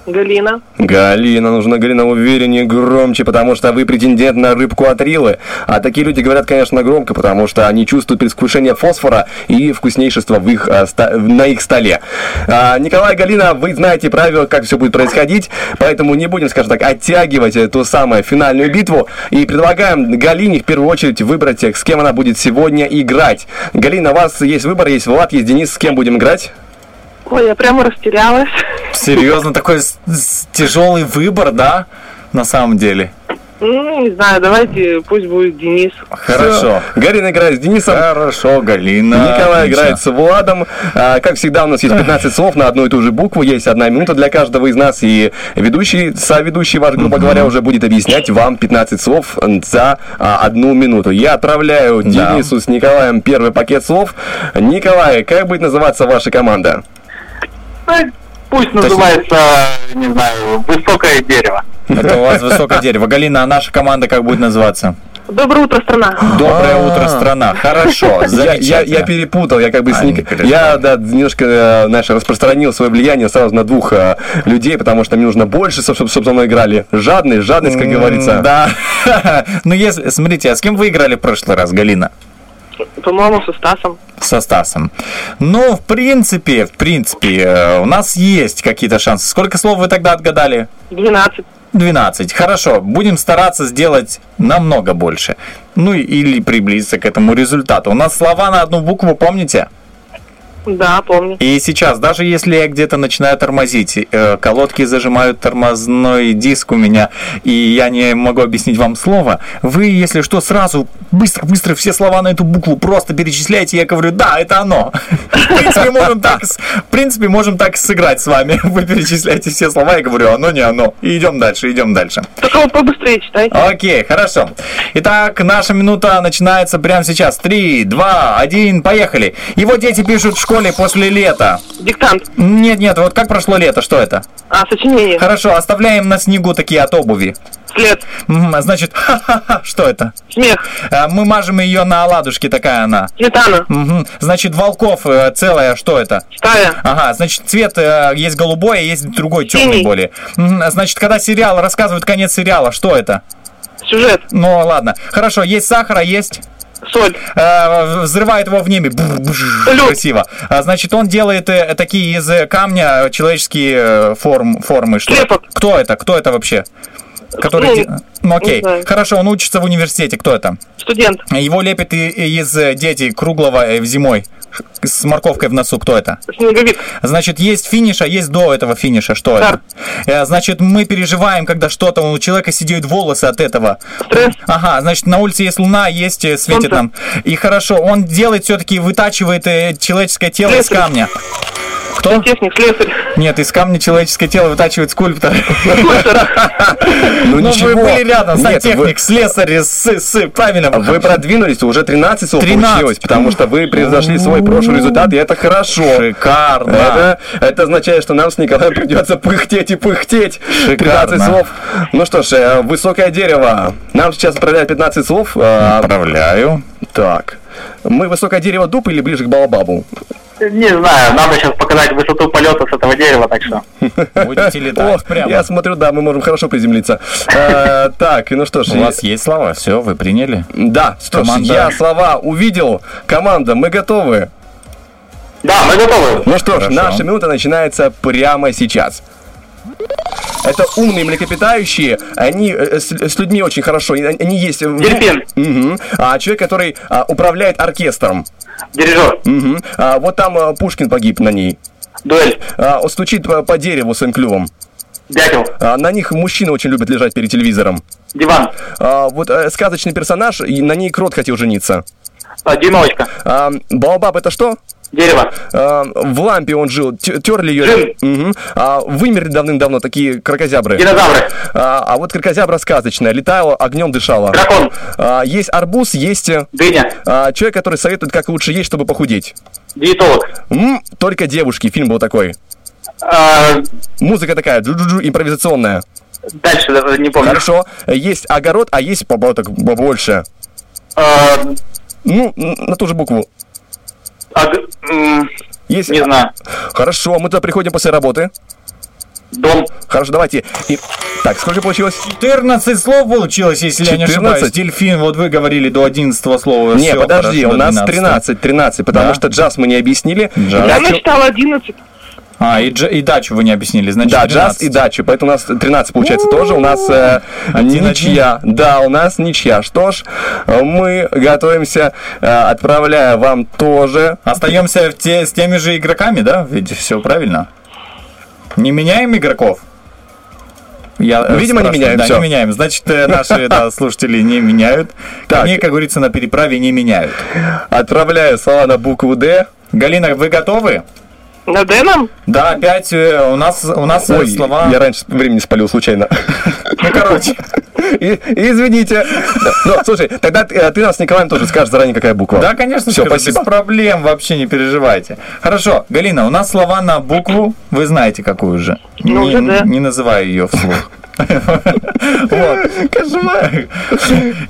Галина. 0.07 0.61
Галина, 0.77 1.51
нужно 1.51 1.77
Галина 1.77 2.05
увереннее, 2.07 2.65
громче, 2.65 3.23
потому 3.23 3.55
что 3.55 3.71
вы 3.71 3.85
претендент 3.85 4.35
на 4.37 4.55
рыбку 4.55 4.85
от 4.85 4.99
Рилы. 5.01 5.37
А 5.67 5.79
такие 5.79 6.05
люди 6.05 6.21
говорят, 6.21 6.47
конечно, 6.47 6.81
громко, 6.83 7.13
потому 7.13 7.47
что 7.47 7.67
они 7.67 7.85
чувствуют 7.85 8.19
предвкушение 8.19 8.75
фосфора 8.75 9.27
и 9.47 9.71
вкуснейшества 9.71 10.39
в 10.39 10.49
их, 10.49 10.67
ста- 10.87 11.11
на 11.17 11.45
их 11.45 11.61
столе. 11.61 11.99
А, 12.47 12.77
Николай, 12.79 13.15
Галина, 13.15 13.53
вы 13.53 13.75
знаете 13.75 14.09
правила, 14.09 14.45
как 14.45 14.63
все 14.63 14.77
будет 14.77 14.91
происходить, 14.91 15.49
поэтому 15.77 16.15
не 16.15 16.27
будем, 16.27 16.49
скажем 16.49 16.69
так, 16.69 16.81
оттягивать 16.81 17.55
эту 17.55 17.85
самую 17.85 18.23
финальную 18.23 18.71
битву 18.73 19.07
и 19.29 19.45
предлагаем 19.45 20.17
Галине 20.17 20.59
в 20.61 20.63
первую 20.65 20.89
очередь 20.89 21.21
выбрать, 21.21 21.63
с 21.63 21.83
кем 21.83 21.99
она 21.99 22.11
будет 22.11 22.37
сегодня 22.37 22.85
играть. 22.87 23.47
Галина, 23.73 24.11
у 24.11 24.15
вас 24.15 24.41
есть 24.41 24.65
выбор, 24.65 24.87
есть 24.87 25.05
Влад, 25.07 25.31
есть 25.33 25.45
Денис, 25.45 25.71
с 25.71 25.77
кем 25.77 25.95
будем 25.95 26.17
играть? 26.17 26.51
Ой, 27.31 27.45
я 27.47 27.55
прямо 27.55 27.85
растерялась. 27.85 28.49
Серьезно, 28.93 29.53
такой 29.53 29.79
тяжелый 30.51 31.05
выбор, 31.05 31.51
да? 31.51 31.85
На 32.33 32.43
самом 32.43 32.77
деле. 32.77 33.11
Ну, 33.61 34.01
не 34.01 34.09
знаю, 34.09 34.41
давайте, 34.41 35.01
пусть 35.07 35.27
будет 35.27 35.57
Денис. 35.57 35.91
Хорошо. 36.09 36.81
Галина 36.95 37.29
играет 37.29 37.57
с 37.57 37.59
Денисом. 37.59 37.95
Хорошо, 37.95 38.61
Галина. 38.61 39.13
Николай 39.15 39.61
Отлично. 39.61 39.81
играет 39.81 39.99
с 39.99 40.05
Владом. 40.11 40.65
А, 40.95 41.19
как 41.19 41.35
всегда, 41.35 41.65
у 41.65 41.67
нас 41.67 41.83
есть 41.83 41.95
15 41.95 42.33
слов 42.33 42.55
на 42.55 42.67
одну 42.67 42.87
и 42.87 42.89
ту 42.89 43.01
же 43.03 43.11
букву. 43.11 43.43
Есть 43.43 43.67
одна 43.67 43.87
минута 43.89 44.15
для 44.15 44.29
каждого 44.29 44.65
из 44.65 44.75
нас. 44.75 45.03
И 45.03 45.31
ведущий, 45.55 46.13
соведущий 46.15 46.79
ваш, 46.79 46.95
грубо 46.95 47.19
говоря, 47.19 47.45
уже 47.45 47.61
будет 47.61 47.83
объяснять 47.83 48.29
вам 48.31 48.57
15 48.57 48.99
слов 48.99 49.37
за 49.63 49.99
а, 50.17 50.39
одну 50.41 50.73
минуту. 50.73 51.11
Я 51.11 51.35
отправляю 51.35 52.01
Да. 52.03 52.31
Денису 52.33 52.59
с 52.59 52.67
Николаем 52.67 53.21
первый 53.21 53.51
пакет 53.51 53.85
слов. 53.85 54.15
Николай, 54.55 55.23
как 55.23 55.47
будет 55.47 55.61
называться 55.61 56.07
ваша 56.07 56.31
команда? 56.31 56.81
Пусть 58.49 58.73
называется, 58.73 59.37
не 59.93 60.11
знаю, 60.11 60.59
высокое 60.67 61.21
дерево. 61.21 61.63
Это 61.87 62.17
у 62.17 62.21
вас 62.21 62.41
высокое 62.41 62.79
дерево. 62.81 63.07
Галина, 63.07 63.43
а 63.43 63.45
наша 63.45 63.71
команда 63.71 64.07
как 64.07 64.23
будет 64.23 64.39
называться? 64.39 64.95
Доброе 65.29 65.63
утро, 65.65 65.81
страна. 65.81 66.17
Доброе 66.37 66.75
А. 66.75 66.85
утро, 66.87 67.07
страна. 67.07 67.53
Хорошо, 67.55 68.07
Я, 68.07 68.21
я, 68.23 68.27
замечательно. 68.27 68.97
я 68.97 69.03
перепутал, 69.05 69.59
я 69.59 69.71
как 69.71 69.83
бы 69.83 69.91
переживай. 69.93 70.49
Я, 70.49 70.77
да, 70.77 70.95
немножко, 70.97 71.45
э, 71.45 71.85
знаешь, 71.87 72.09
распространил 72.09 72.73
свое 72.73 72.91
влияние 72.91 73.29
сразу 73.29 73.55
на 73.55 73.63
двух 73.63 73.93
э, 73.93 74.17
людей, 74.43 74.77
потому 74.77 75.05
что 75.05 75.15
мне 75.15 75.25
нужно 75.25 75.45
больше, 75.45 75.81
чтобы, 75.81 76.09
чтобы 76.09 76.25
со 76.25 76.33
мной 76.33 76.47
играли. 76.47 76.85
Жадность, 76.91 77.43
жадность, 77.43 77.77
как 77.77 77.87
говорится. 77.87 78.41
Да. 78.43 78.69
Ну, 79.63 79.73
если, 79.73 80.09
смотрите, 80.09 80.51
а 80.51 80.55
с 80.55 80.61
кем 80.61 80.75
вы 80.75 80.89
играли 80.89 81.15
в 81.15 81.19
прошлый 81.19 81.55
раз, 81.55 81.71
Галина? 81.71 82.11
По-моему, 83.03 83.41
со 83.43 83.53
Стасом. 83.53 83.97
Со 84.19 84.41
Стасом. 84.41 84.91
Ну, 85.39 85.75
в 85.75 85.81
принципе, 85.81 86.65
в 86.65 86.71
принципе, 86.71 87.39
э, 87.39 87.79
у 87.79 87.85
нас 87.85 88.15
есть 88.15 88.61
какие-то 88.61 88.99
шансы. 88.99 89.27
Сколько 89.27 89.57
слов 89.57 89.79
вы 89.79 89.87
тогда 89.87 90.13
отгадали? 90.13 90.67
12. 90.91 91.45
12. 91.73 92.33
Хорошо, 92.33 92.81
будем 92.81 93.17
стараться 93.17 93.65
сделать 93.65 94.19
намного 94.37 94.93
больше. 94.93 95.35
Ну 95.75 95.93
или 95.93 96.41
приблизиться 96.41 96.99
к 96.99 97.05
этому 97.05 97.33
результату. 97.33 97.91
У 97.91 97.93
нас 97.93 98.15
слова 98.17 98.51
на 98.51 98.61
одну 98.61 98.81
букву, 98.81 99.15
помните? 99.15 99.69
Да, 100.65 101.01
помню. 101.01 101.37
И 101.39 101.59
сейчас, 101.59 101.99
даже 101.99 102.23
если 102.23 102.55
я 102.55 102.67
где-то 102.67 102.97
начинаю 102.97 103.37
тормозить, 103.37 103.97
э, 104.11 104.37
колодки 104.37 104.85
зажимают 104.85 105.39
тормозной 105.39 106.33
диск 106.33 106.71
у 106.71 106.75
меня, 106.75 107.09
и 107.43 107.51
я 107.51 107.89
не 107.89 108.13
могу 108.13 108.41
объяснить 108.41 108.77
вам 108.77 108.95
слово, 108.95 109.39
вы, 109.61 109.85
если 109.85 110.21
что, 110.21 110.41
сразу 110.41 110.87
быстро-быстро 111.11 111.75
все 111.75 111.93
слова 111.93 112.21
на 112.21 112.29
эту 112.29 112.43
букву 112.43 112.77
просто 112.77 113.13
перечисляете, 113.13 113.77
я 113.77 113.85
говорю, 113.85 114.11
да, 114.11 114.39
это 114.39 114.59
оно. 114.59 114.91
В 115.31 115.57
принципе, 115.57 115.91
можем 115.91 116.21
так, 116.21 116.43
в 116.43 116.83
принципе, 116.91 117.27
можем 117.27 117.57
так 117.57 117.77
сыграть 117.77 118.21
с 118.21 118.27
вами. 118.27 118.59
Вы 118.63 118.85
перечисляете 118.85 119.49
все 119.49 119.71
слова, 119.71 119.97
я 119.97 120.03
говорю, 120.03 120.31
оно 120.31 120.51
не 120.51 120.61
оно. 120.61 120.93
И 121.01 121.17
идем 121.17 121.39
дальше, 121.39 121.71
идем 121.71 121.93
дальше. 121.93 122.21
Только 122.39 122.59
вот 122.59 122.71
побыстрее 122.71 123.19
читайте. 123.19 123.55
Окей, 123.55 124.03
хорошо. 124.03 124.49
Итак, 124.93 125.41
наша 125.43 125.73
минута 125.73 126.21
начинается 126.21 126.79
прямо 126.79 127.03
сейчас. 127.03 127.37
Три, 127.37 127.83
два, 127.83 128.37
один, 128.37 128.81
поехали. 128.81 129.35
Его 129.55 129.75
дети 129.75 130.03
пишут 130.03 130.37
в 130.37 130.39
школе 130.51 130.73
после 130.73 131.09
лета. 131.09 131.59
Диктант. 131.79 132.23
Нет, 132.35 132.79
нет, 132.79 132.97
вот 132.97 133.13
как 133.13 133.27
прошло 133.29 133.55
лето, 133.57 133.81
что 133.81 133.97
это? 133.97 134.21
А, 134.49 134.65
сочинение. 134.69 135.17
Хорошо, 135.17 135.55
оставляем 135.55 136.09
на 136.09 136.17
снегу 136.17 136.53
такие 136.53 136.81
от 136.81 136.93
обуви. 136.93 137.35
След. 137.73 138.01
А 138.27 138.61
Значит, 138.61 138.91
ха-ха-ха, 138.93 139.61
что 139.63 139.83
это? 139.83 140.11
Смех. 140.29 140.67
А, 140.91 141.07
Мы 141.07 141.23
мажем 141.23 141.61
ее 141.61 141.85
на 141.85 142.03
оладушки, 142.03 142.49
такая 142.49 142.83
она. 142.83 143.07
Сметана. 143.15 143.65
Значит, 144.19 144.53
волков 144.53 145.05
э, 145.05 145.31
целая, 145.33 145.77
что 145.77 145.97
это? 145.97 146.23
Стая. 146.35 146.73
Ага, 146.83 147.13
значит, 147.13 147.43
цвет 147.45 147.77
э, 147.77 148.11
есть 148.17 148.35
голубой, 148.35 148.79
а 148.79 148.81
есть 148.81 149.09
другой, 149.11 149.47
темный 149.47 149.75
Синий. 149.75 149.83
более. 149.85 150.11
Мгм, 150.35 150.61
а 150.63 150.69
Значит, 150.71 150.99
когда 150.99 151.17
сериал, 151.17 151.61
рассказывают 151.61 152.03
конец 152.03 152.33
сериала, 152.33 152.73
что 152.73 152.97
это? 152.97 153.21
Сюжет. 153.85 154.21
Ну, 154.31 154.65
ладно. 154.65 154.95
Хорошо, 155.11 155.43
есть 155.43 155.67
сахар, 155.67 155.99
а 155.99 156.03
есть... 156.03 156.41
Соль. 156.89 157.15
Э, 157.35 158.01
взрывает 158.01 158.47
его 158.47 158.59
в 158.59 158.69
небе. 158.69 158.89
Бур, 158.89 159.35
Красиво. 159.87 160.25
А, 160.49 160.63
значит, 160.63 160.93
он 160.93 161.07
делает 161.07 161.49
э, 161.49 161.75
такие 161.75 162.17
из 162.17 162.29
э, 162.29 162.47
камня 162.47 163.09
человеческие 163.11 163.75
э, 163.77 164.15
форм, 164.19 164.61
формы. 164.61 164.99
Что? 164.99 165.39
Кто 165.53 165.77
это? 165.77 165.95
Кто 165.95 166.17
это 166.17 166.31
вообще? 166.31 166.63
Который... 167.31 167.85
Ну, 167.85 167.97
Ну, 168.23 168.35
окей. 168.35 168.63
Хорошо, 168.85 169.17
он 169.17 169.27
учится 169.27 169.59
в 169.59 169.63
университете. 169.63 170.17
Кто 170.17 170.35
это? 170.35 170.57
Студент. 170.77 171.19
Его 171.31 171.61
и 171.61 172.39
из 172.39 172.55
э, 172.57 172.73
дети 172.75 173.11
круглого 173.11 173.65
э, 173.65 173.83
зимой. 173.85 174.25
С 174.83 175.05
морковкой 175.05 175.47
в 175.49 175.53
носу. 175.53 175.79
Кто 175.79 175.97
это? 175.97 176.19
Снеговик. 176.35 176.77
Значит, 177.01 177.39
есть 177.39 177.67
финиш, 177.67 178.01
а 178.01 178.07
есть 178.07 178.29
до 178.29 178.53
этого 178.53 178.75
финиша. 178.75 179.15
Что 179.15 179.37
это? 179.37 179.61
Э, 180.05 180.25
Значит, 180.25 180.59
мы 180.59 180.85
переживаем, 180.85 181.45
когда 181.45 181.69
что-то 181.69 182.01
у 182.11 182.19
человека 182.19 182.51
сидеют 182.51 182.85
волосы 182.85 183.25
от 183.25 183.39
этого. 183.39 183.77
Стресс. 184.05 184.35
Ага, 184.47 184.81
значит, 184.81 185.07
на 185.07 185.19
улице 185.19 185.43
есть 185.43 185.59
луна, 185.59 185.87
есть 185.87 186.21
светит 186.21 186.41
Солнце. 186.43 186.69
нам. 186.69 186.93
И 187.23 187.35
хорошо, 187.35 187.75
он 187.77 188.03
делает 188.03 188.43
все-таки, 188.43 188.79
вытачивает 188.79 189.43
человеческое 189.79 190.29
тело 190.31 190.51
из 190.51 190.65
Слесарь. 190.67 190.77
камня. 190.77 191.07
Кто? 191.97 192.21
Техник, 192.23 192.53
слесарь. 192.55 192.87
Нет, 193.17 193.39
из 193.39 193.51
камня 193.51 193.79
человеческое 193.79 194.27
тело 194.27 194.49
вытачивает 194.49 194.91
скульптор. 194.91 195.33
Ну, 195.65 195.75
Ну, 197.25 197.35
вы 197.35 197.41
ничего. 197.41 197.81
были 197.83 198.07
рядом, 198.07 198.37
сантехник, 198.37 198.99
слесарь, 198.99 199.59
с, 199.61 199.85
с, 199.87 200.27
правильно. 200.29 200.69
Вы 200.71 200.99
продвинулись, 200.99 201.61
уже 201.63 201.83
13 201.83 202.29
слов 202.29 202.43
13. 202.43 202.69
получилось, 202.71 202.99
потому 202.99 203.31
что 203.31 203.47
вы 203.47 203.67
превзошли 203.67 204.17
свой 204.17 204.43
прошлый 204.43 204.77
результат, 204.77 205.13
и 205.13 205.17
это 205.17 205.35
хорошо. 205.35 205.83
Шикарно. 205.97 206.71
Это, 206.75 207.19
это 207.41 207.63
означает, 207.63 208.03
что 208.03 208.13
нам 208.13 208.31
с 208.31 208.37
Николаем 208.37 208.73
придется 208.73 209.17
пыхтеть 209.17 209.71
и 209.71 209.75
пыхтеть. 209.75 210.39
Шикарно. 210.65 211.17
15 211.17 211.21
слов. 211.23 211.47
Ну 211.93 212.05
что 212.05 212.23
ж, 212.23 212.33
э, 212.33 212.61
высокое 212.61 213.09
дерево. 213.09 213.73
Нам 213.93 214.13
сейчас 214.13 214.35
отправляют 214.35 214.69
15 214.69 215.05
слов. 215.05 215.35
э, 215.37 215.77
Отправляю. 215.79 216.63
Так. 216.93 217.37
Мы 217.83 218.07
высокое 218.07 218.39
дерево 218.39 218.67
дуб 218.67 218.87
или 218.87 219.01
ближе 219.01 219.25
к 219.25 219.27
балабабу? 219.27 219.85
Не 220.49 220.69
знаю, 220.69 221.13
надо 221.13 221.35
сейчас 221.35 221.53
показать 221.55 221.91
высоту 221.91 222.29
полета 222.29 222.65
с 222.69 222.73
этого 222.73 222.95
дерева, 222.95 223.27
так 223.27 223.43
что. 223.43 223.61
Будете 224.25 224.59
летать 224.59 225.03
прямо. 225.05 225.29
Я 225.29 225.43
смотрю, 225.43 225.75
да, 225.75 225.91
мы 225.91 226.01
можем 226.01 226.21
хорошо 226.21 226.47
приземлиться. 226.47 226.99
Э, 227.33 227.89
Так, 227.97 228.31
ну 228.31 228.45
что 228.45 228.63
ж. 228.63 228.69
У 228.69 228.79
вас 228.79 229.03
есть 229.03 229.23
слова, 229.23 229.53
все, 229.53 229.81
вы 229.81 229.95
приняли? 229.95 230.45
Да, 230.53 230.97
что 231.03 231.23
ж, 231.23 231.29
я 231.39 231.71
слова 231.71 232.17
увидел. 232.17 232.81
Команда, 233.05 233.55
мы 233.55 233.69
готовы. 233.69 234.29
Да, 235.43 235.55
мы 235.67 235.75
готовы. 235.75 236.23
Ну 236.25 236.37
что 236.37 236.59
ж, 236.59 236.69
наша 236.69 237.03
минута 237.03 237.27
начинается 237.27 237.91
прямо 238.01 238.51
сейчас. 238.53 239.01
Это 240.43 240.65
умные 240.75 241.05
млекопитающие, 241.05 241.99
они 242.15 242.51
э, 242.51 242.79
с, 242.79 242.91
с 242.91 243.19
людьми 243.19 243.43
очень 243.43 243.61
хорошо, 243.61 243.93
они 243.93 244.37
есть... 244.37 244.59
Дельфин. 244.59 245.23
Мгм. 245.35 245.79
А 245.97 246.17
человек, 246.17 246.39
который 246.39 246.75
а, 246.89 247.05
управляет 247.07 247.59
оркестром. 247.59 248.25
Дирижер. 248.73 249.19
Мгм. 249.23 249.59
А, 249.77 249.99
вот 249.99 250.15
там 250.15 250.37
а, 250.37 250.53
Пушкин 250.53 250.89
погиб 250.89 251.19
на 251.19 251.29
ней. 251.29 251.59
Дуэль. 252.03 252.39
А, 252.57 252.79
он 252.79 252.89
стучит 252.89 253.23
по, 253.23 253.43
по 253.43 253.57
дереву 253.57 253.93
своим 253.93 254.13
клювом. 254.13 254.47
Дятел. 255.09 255.45
А, 255.59 255.77
на 255.77 255.91
них 255.91 256.11
мужчины 256.11 256.51
очень 256.51 256.69
любят 256.69 256.89
лежать 256.89 257.13
перед 257.13 257.29
телевизором. 257.29 257.83
Диван. 258.13 258.49
А, 258.79 259.09
вот 259.09 259.29
э, 259.29 259.49
сказочный 259.49 259.93
персонаж, 259.93 260.41
и 260.41 260.61
на 260.61 260.73
ней 260.73 260.89
крот 260.89 261.13
хотел 261.13 261.37
жениться. 261.37 261.83
А, 262.43 262.55
Дюймовочка. 262.55 263.07
А, 263.25 263.51
Баобаб 263.69 264.15
это 264.15 264.31
что? 264.31 264.57
Дерево. 264.91 265.31
А, 265.53 265.83
в 265.85 266.19
лампе 266.19 266.55
он 266.55 266.67
жил, 266.69 266.95
терли 266.97 267.51
ее. 267.51 267.95
Мгм. 268.01 268.33
А, 268.55 268.81
вымерли 268.81 269.29
давным-давно 269.29 269.79
такие 269.79 270.19
крокозябры. 270.21 270.77
Динозавры. 270.77 271.29
А, 271.53 271.83
а 271.87 271.97
вот 271.97 272.11
крокозябра 272.11 272.57
сказочная, 272.57 273.13
летала, 273.13 273.55
огнем 273.55 273.91
дышала. 273.91 274.31
Дракон. 274.31 274.71
А, 274.97 275.21
есть 275.23 275.49
арбуз, 275.49 275.93
есть 275.93 276.27
э, 276.29 276.47
Дыня. 276.51 276.93
а, 277.05 277.31
человек, 277.31 277.53
который 277.53 277.77
советует, 277.77 278.11
как 278.11 278.27
лучше 278.27 278.51
есть, 278.51 278.65
чтобы 278.65 278.85
похудеть. 278.85 279.33
Диетолог. 279.75 280.27
М, 280.49 280.81
только 280.97 281.25
девушки, 281.27 281.69
фильм 281.69 281.87
был 281.87 281.99
такой. 281.99 282.33
А, 283.01 283.61
Музыка 284.01 284.35
такая, 284.35 284.59
джу-джу-джу, 284.61 284.99
импровизационная. 285.07 285.83
Дальше 286.33 286.71
даже 286.73 286.97
не 286.99 287.09
помню. 287.09 287.29
Хорошо. 287.29 287.65
Есть 287.87 288.25
огород, 288.29 288.67
а 288.71 288.81
есть 288.81 289.03
побо- 289.05 289.33
так 289.33 289.45
побольше. 289.45 290.23
А, 290.95 291.37
Ну, 292.03 292.33
на 292.35 292.75
ту 292.75 292.87
же 292.87 292.93
букву. 292.93 293.25
аг- 294.33 294.57
Есть. 295.67 295.89
Не 295.89 296.03
знаю. 296.03 296.31
Хорошо, 296.73 297.19
мы 297.19 297.29
туда 297.29 297.41
приходим 297.41 297.71
после 297.71 297.91
работы. 297.91 298.29
Дом. 299.31 299.65
Хорошо, 299.87 300.11
давайте. 300.11 300.43
И- 300.67 300.77
Так, 301.23 301.39
сколько 301.39 301.61
получилось? 301.61 301.95
14 302.19 302.77
слов 302.79 303.07
получилось, 303.07 303.61
если 303.61 303.85
я 303.85 303.91
не 303.95 304.05
14? 304.07 304.17
ошибаюсь. 304.33 304.51
Дельфин, 304.51 304.99
вот 304.99 305.15
вы 305.15 305.29
говорили 305.29 305.69
до 305.69 305.85
11 305.85 306.37
слова. 306.39 306.73
Не, 306.73 306.89
Всё, 306.89 307.01
подожди, 307.01 307.41
хорошо, 307.43 307.53
у 307.55 307.57
нас 307.57 307.75
12. 307.75 307.85
13, 307.95 308.41
13, 308.41 308.85
потому 308.85 309.07
Да? 309.09 309.13
что 309.13 309.27
джаз 309.27 309.57
мы 309.57 309.67
не 309.67 309.75
объяснили. 309.75 310.31
Джаз. 310.37 310.67
Я 310.67 310.79
насчитала 310.79 311.25
11. 311.27 311.75
А, 312.43 312.59
и, 312.59 312.71
дж- 312.71 312.89
и 312.89 313.03
дачу 313.03 313.35
вы 313.35 313.43
не 313.43 313.51
объяснили, 313.51 313.91
значит 313.91 314.11
Да, 314.13 314.21
13. 314.25 314.33
джаз 314.33 314.61
и 314.63 314.69
дачу, 314.69 315.03
поэтому 315.03 315.29
у 315.29 315.33
нас 315.35 315.43
13 315.43 315.93
получается 315.93 316.27
тоже. 316.27 316.55
У 316.55 316.59
нас 316.59 316.89
э, 316.89 317.21
Один-один. 317.53 317.89
ничья. 317.89 318.39
Да, 318.41 318.79
у 318.79 318.89
нас 318.89 319.19
ничья. 319.19 319.61
Что 319.61 319.91
ж, 319.91 320.03
мы 320.47 321.07
готовимся, 321.11 321.93
э, 322.19 322.25
отправляя 322.27 323.17
вам 323.17 323.45
тоже. 323.45 324.17
Остаемся 324.23 324.89
в 324.89 324.95
те, 324.97 325.27
с 325.27 325.31
теми 325.33 325.57
же 325.57 325.77
игроками, 325.77 326.21
да? 326.21 326.47
Ведь 326.49 326.75
все 326.75 326.99
правильно. 326.99 327.47
Не 328.55 328.71
меняем 328.71 329.15
игроков? 329.15 329.59
Я, 330.97 331.21
э, 331.21 331.33
Ну, 331.33 331.37
видимо, 331.37 331.61
не 331.61 331.69
меняем, 331.69 331.97
Да, 331.99 332.05
всё. 332.05 332.15
не 332.17 332.23
меняем. 332.23 332.53
Значит, 332.53 332.89
э, 332.89 333.05
наши 333.05 333.47
да, 333.49 333.69
слушатели 333.69 334.19
не 334.21 334.39
меняют. 334.39 334.91
Так. 335.27 335.41
Коней, 335.41 335.57
как 335.59 335.69
говорится, 335.69 335.99
на 335.99 336.09
переправе 336.09 336.57
не 336.57 336.71
меняют. 336.71 337.11
Отправляю 337.69 338.39
слова 338.39 338.65
на 338.65 338.77
букву 338.79 339.15
Д. 339.15 339.45
Галина, 339.71 340.15
вы 340.15 340.29
готовы? 340.29 340.81
На 341.45 341.65
Дэном? 341.65 342.09
Да, 342.27 342.51
опять 342.51 342.93
э, 342.93 343.31
у 343.31 343.35
нас, 343.35 343.65
у 343.65 343.85
нас 343.85 344.09
э, 344.09 344.17
Ой, 344.19 344.27
слова... 344.27 344.69
я 344.71 344.79
раньше 344.79 345.03
времени 345.07 345.39
спалил 345.39 345.67
случайно. 345.67 346.07
Ну, 346.83 346.89
короче. 346.93 347.35
Извините. 347.99 349.05
Ну, 349.65 349.73
слушай, 349.83 350.07
тогда 350.07 350.43
ты 350.43 350.55
э, 350.55 350.71
ты 350.71 350.81
нас 350.81 350.97
с 350.97 350.99
Николаем 350.99 351.29
тоже 351.29 351.47
скажешь 351.47 351.69
заранее, 351.69 351.95
какая 351.95 352.13
буква. 352.13 352.39
Да, 352.39 352.53
конечно, 352.53 352.91
Все, 352.91 353.05
спасибо. 353.05 353.39
без 353.39 353.45
проблем, 353.45 354.03
вообще 354.03 354.37
не 354.37 354.45
переживайте. 354.45 355.17
Хорошо, 355.41 355.85
Галина, 355.89 356.27
у 356.27 356.29
нас 356.29 356.51
слова 356.51 356.81
на 356.81 356.99
букву, 356.99 357.53
вы 357.71 357.85
знаете 357.87 358.23
какую 358.23 358.59
же. 358.59 358.79
Ну, 359.03 359.23
не, 359.23 359.35
уже 359.35 359.41
да. 359.41 359.65
не 359.65 359.79
называю 359.79 360.27
ее 360.27 360.47
вслух. 360.47 360.91
Вот. 361.17 362.89
Кошмар. 362.91 363.67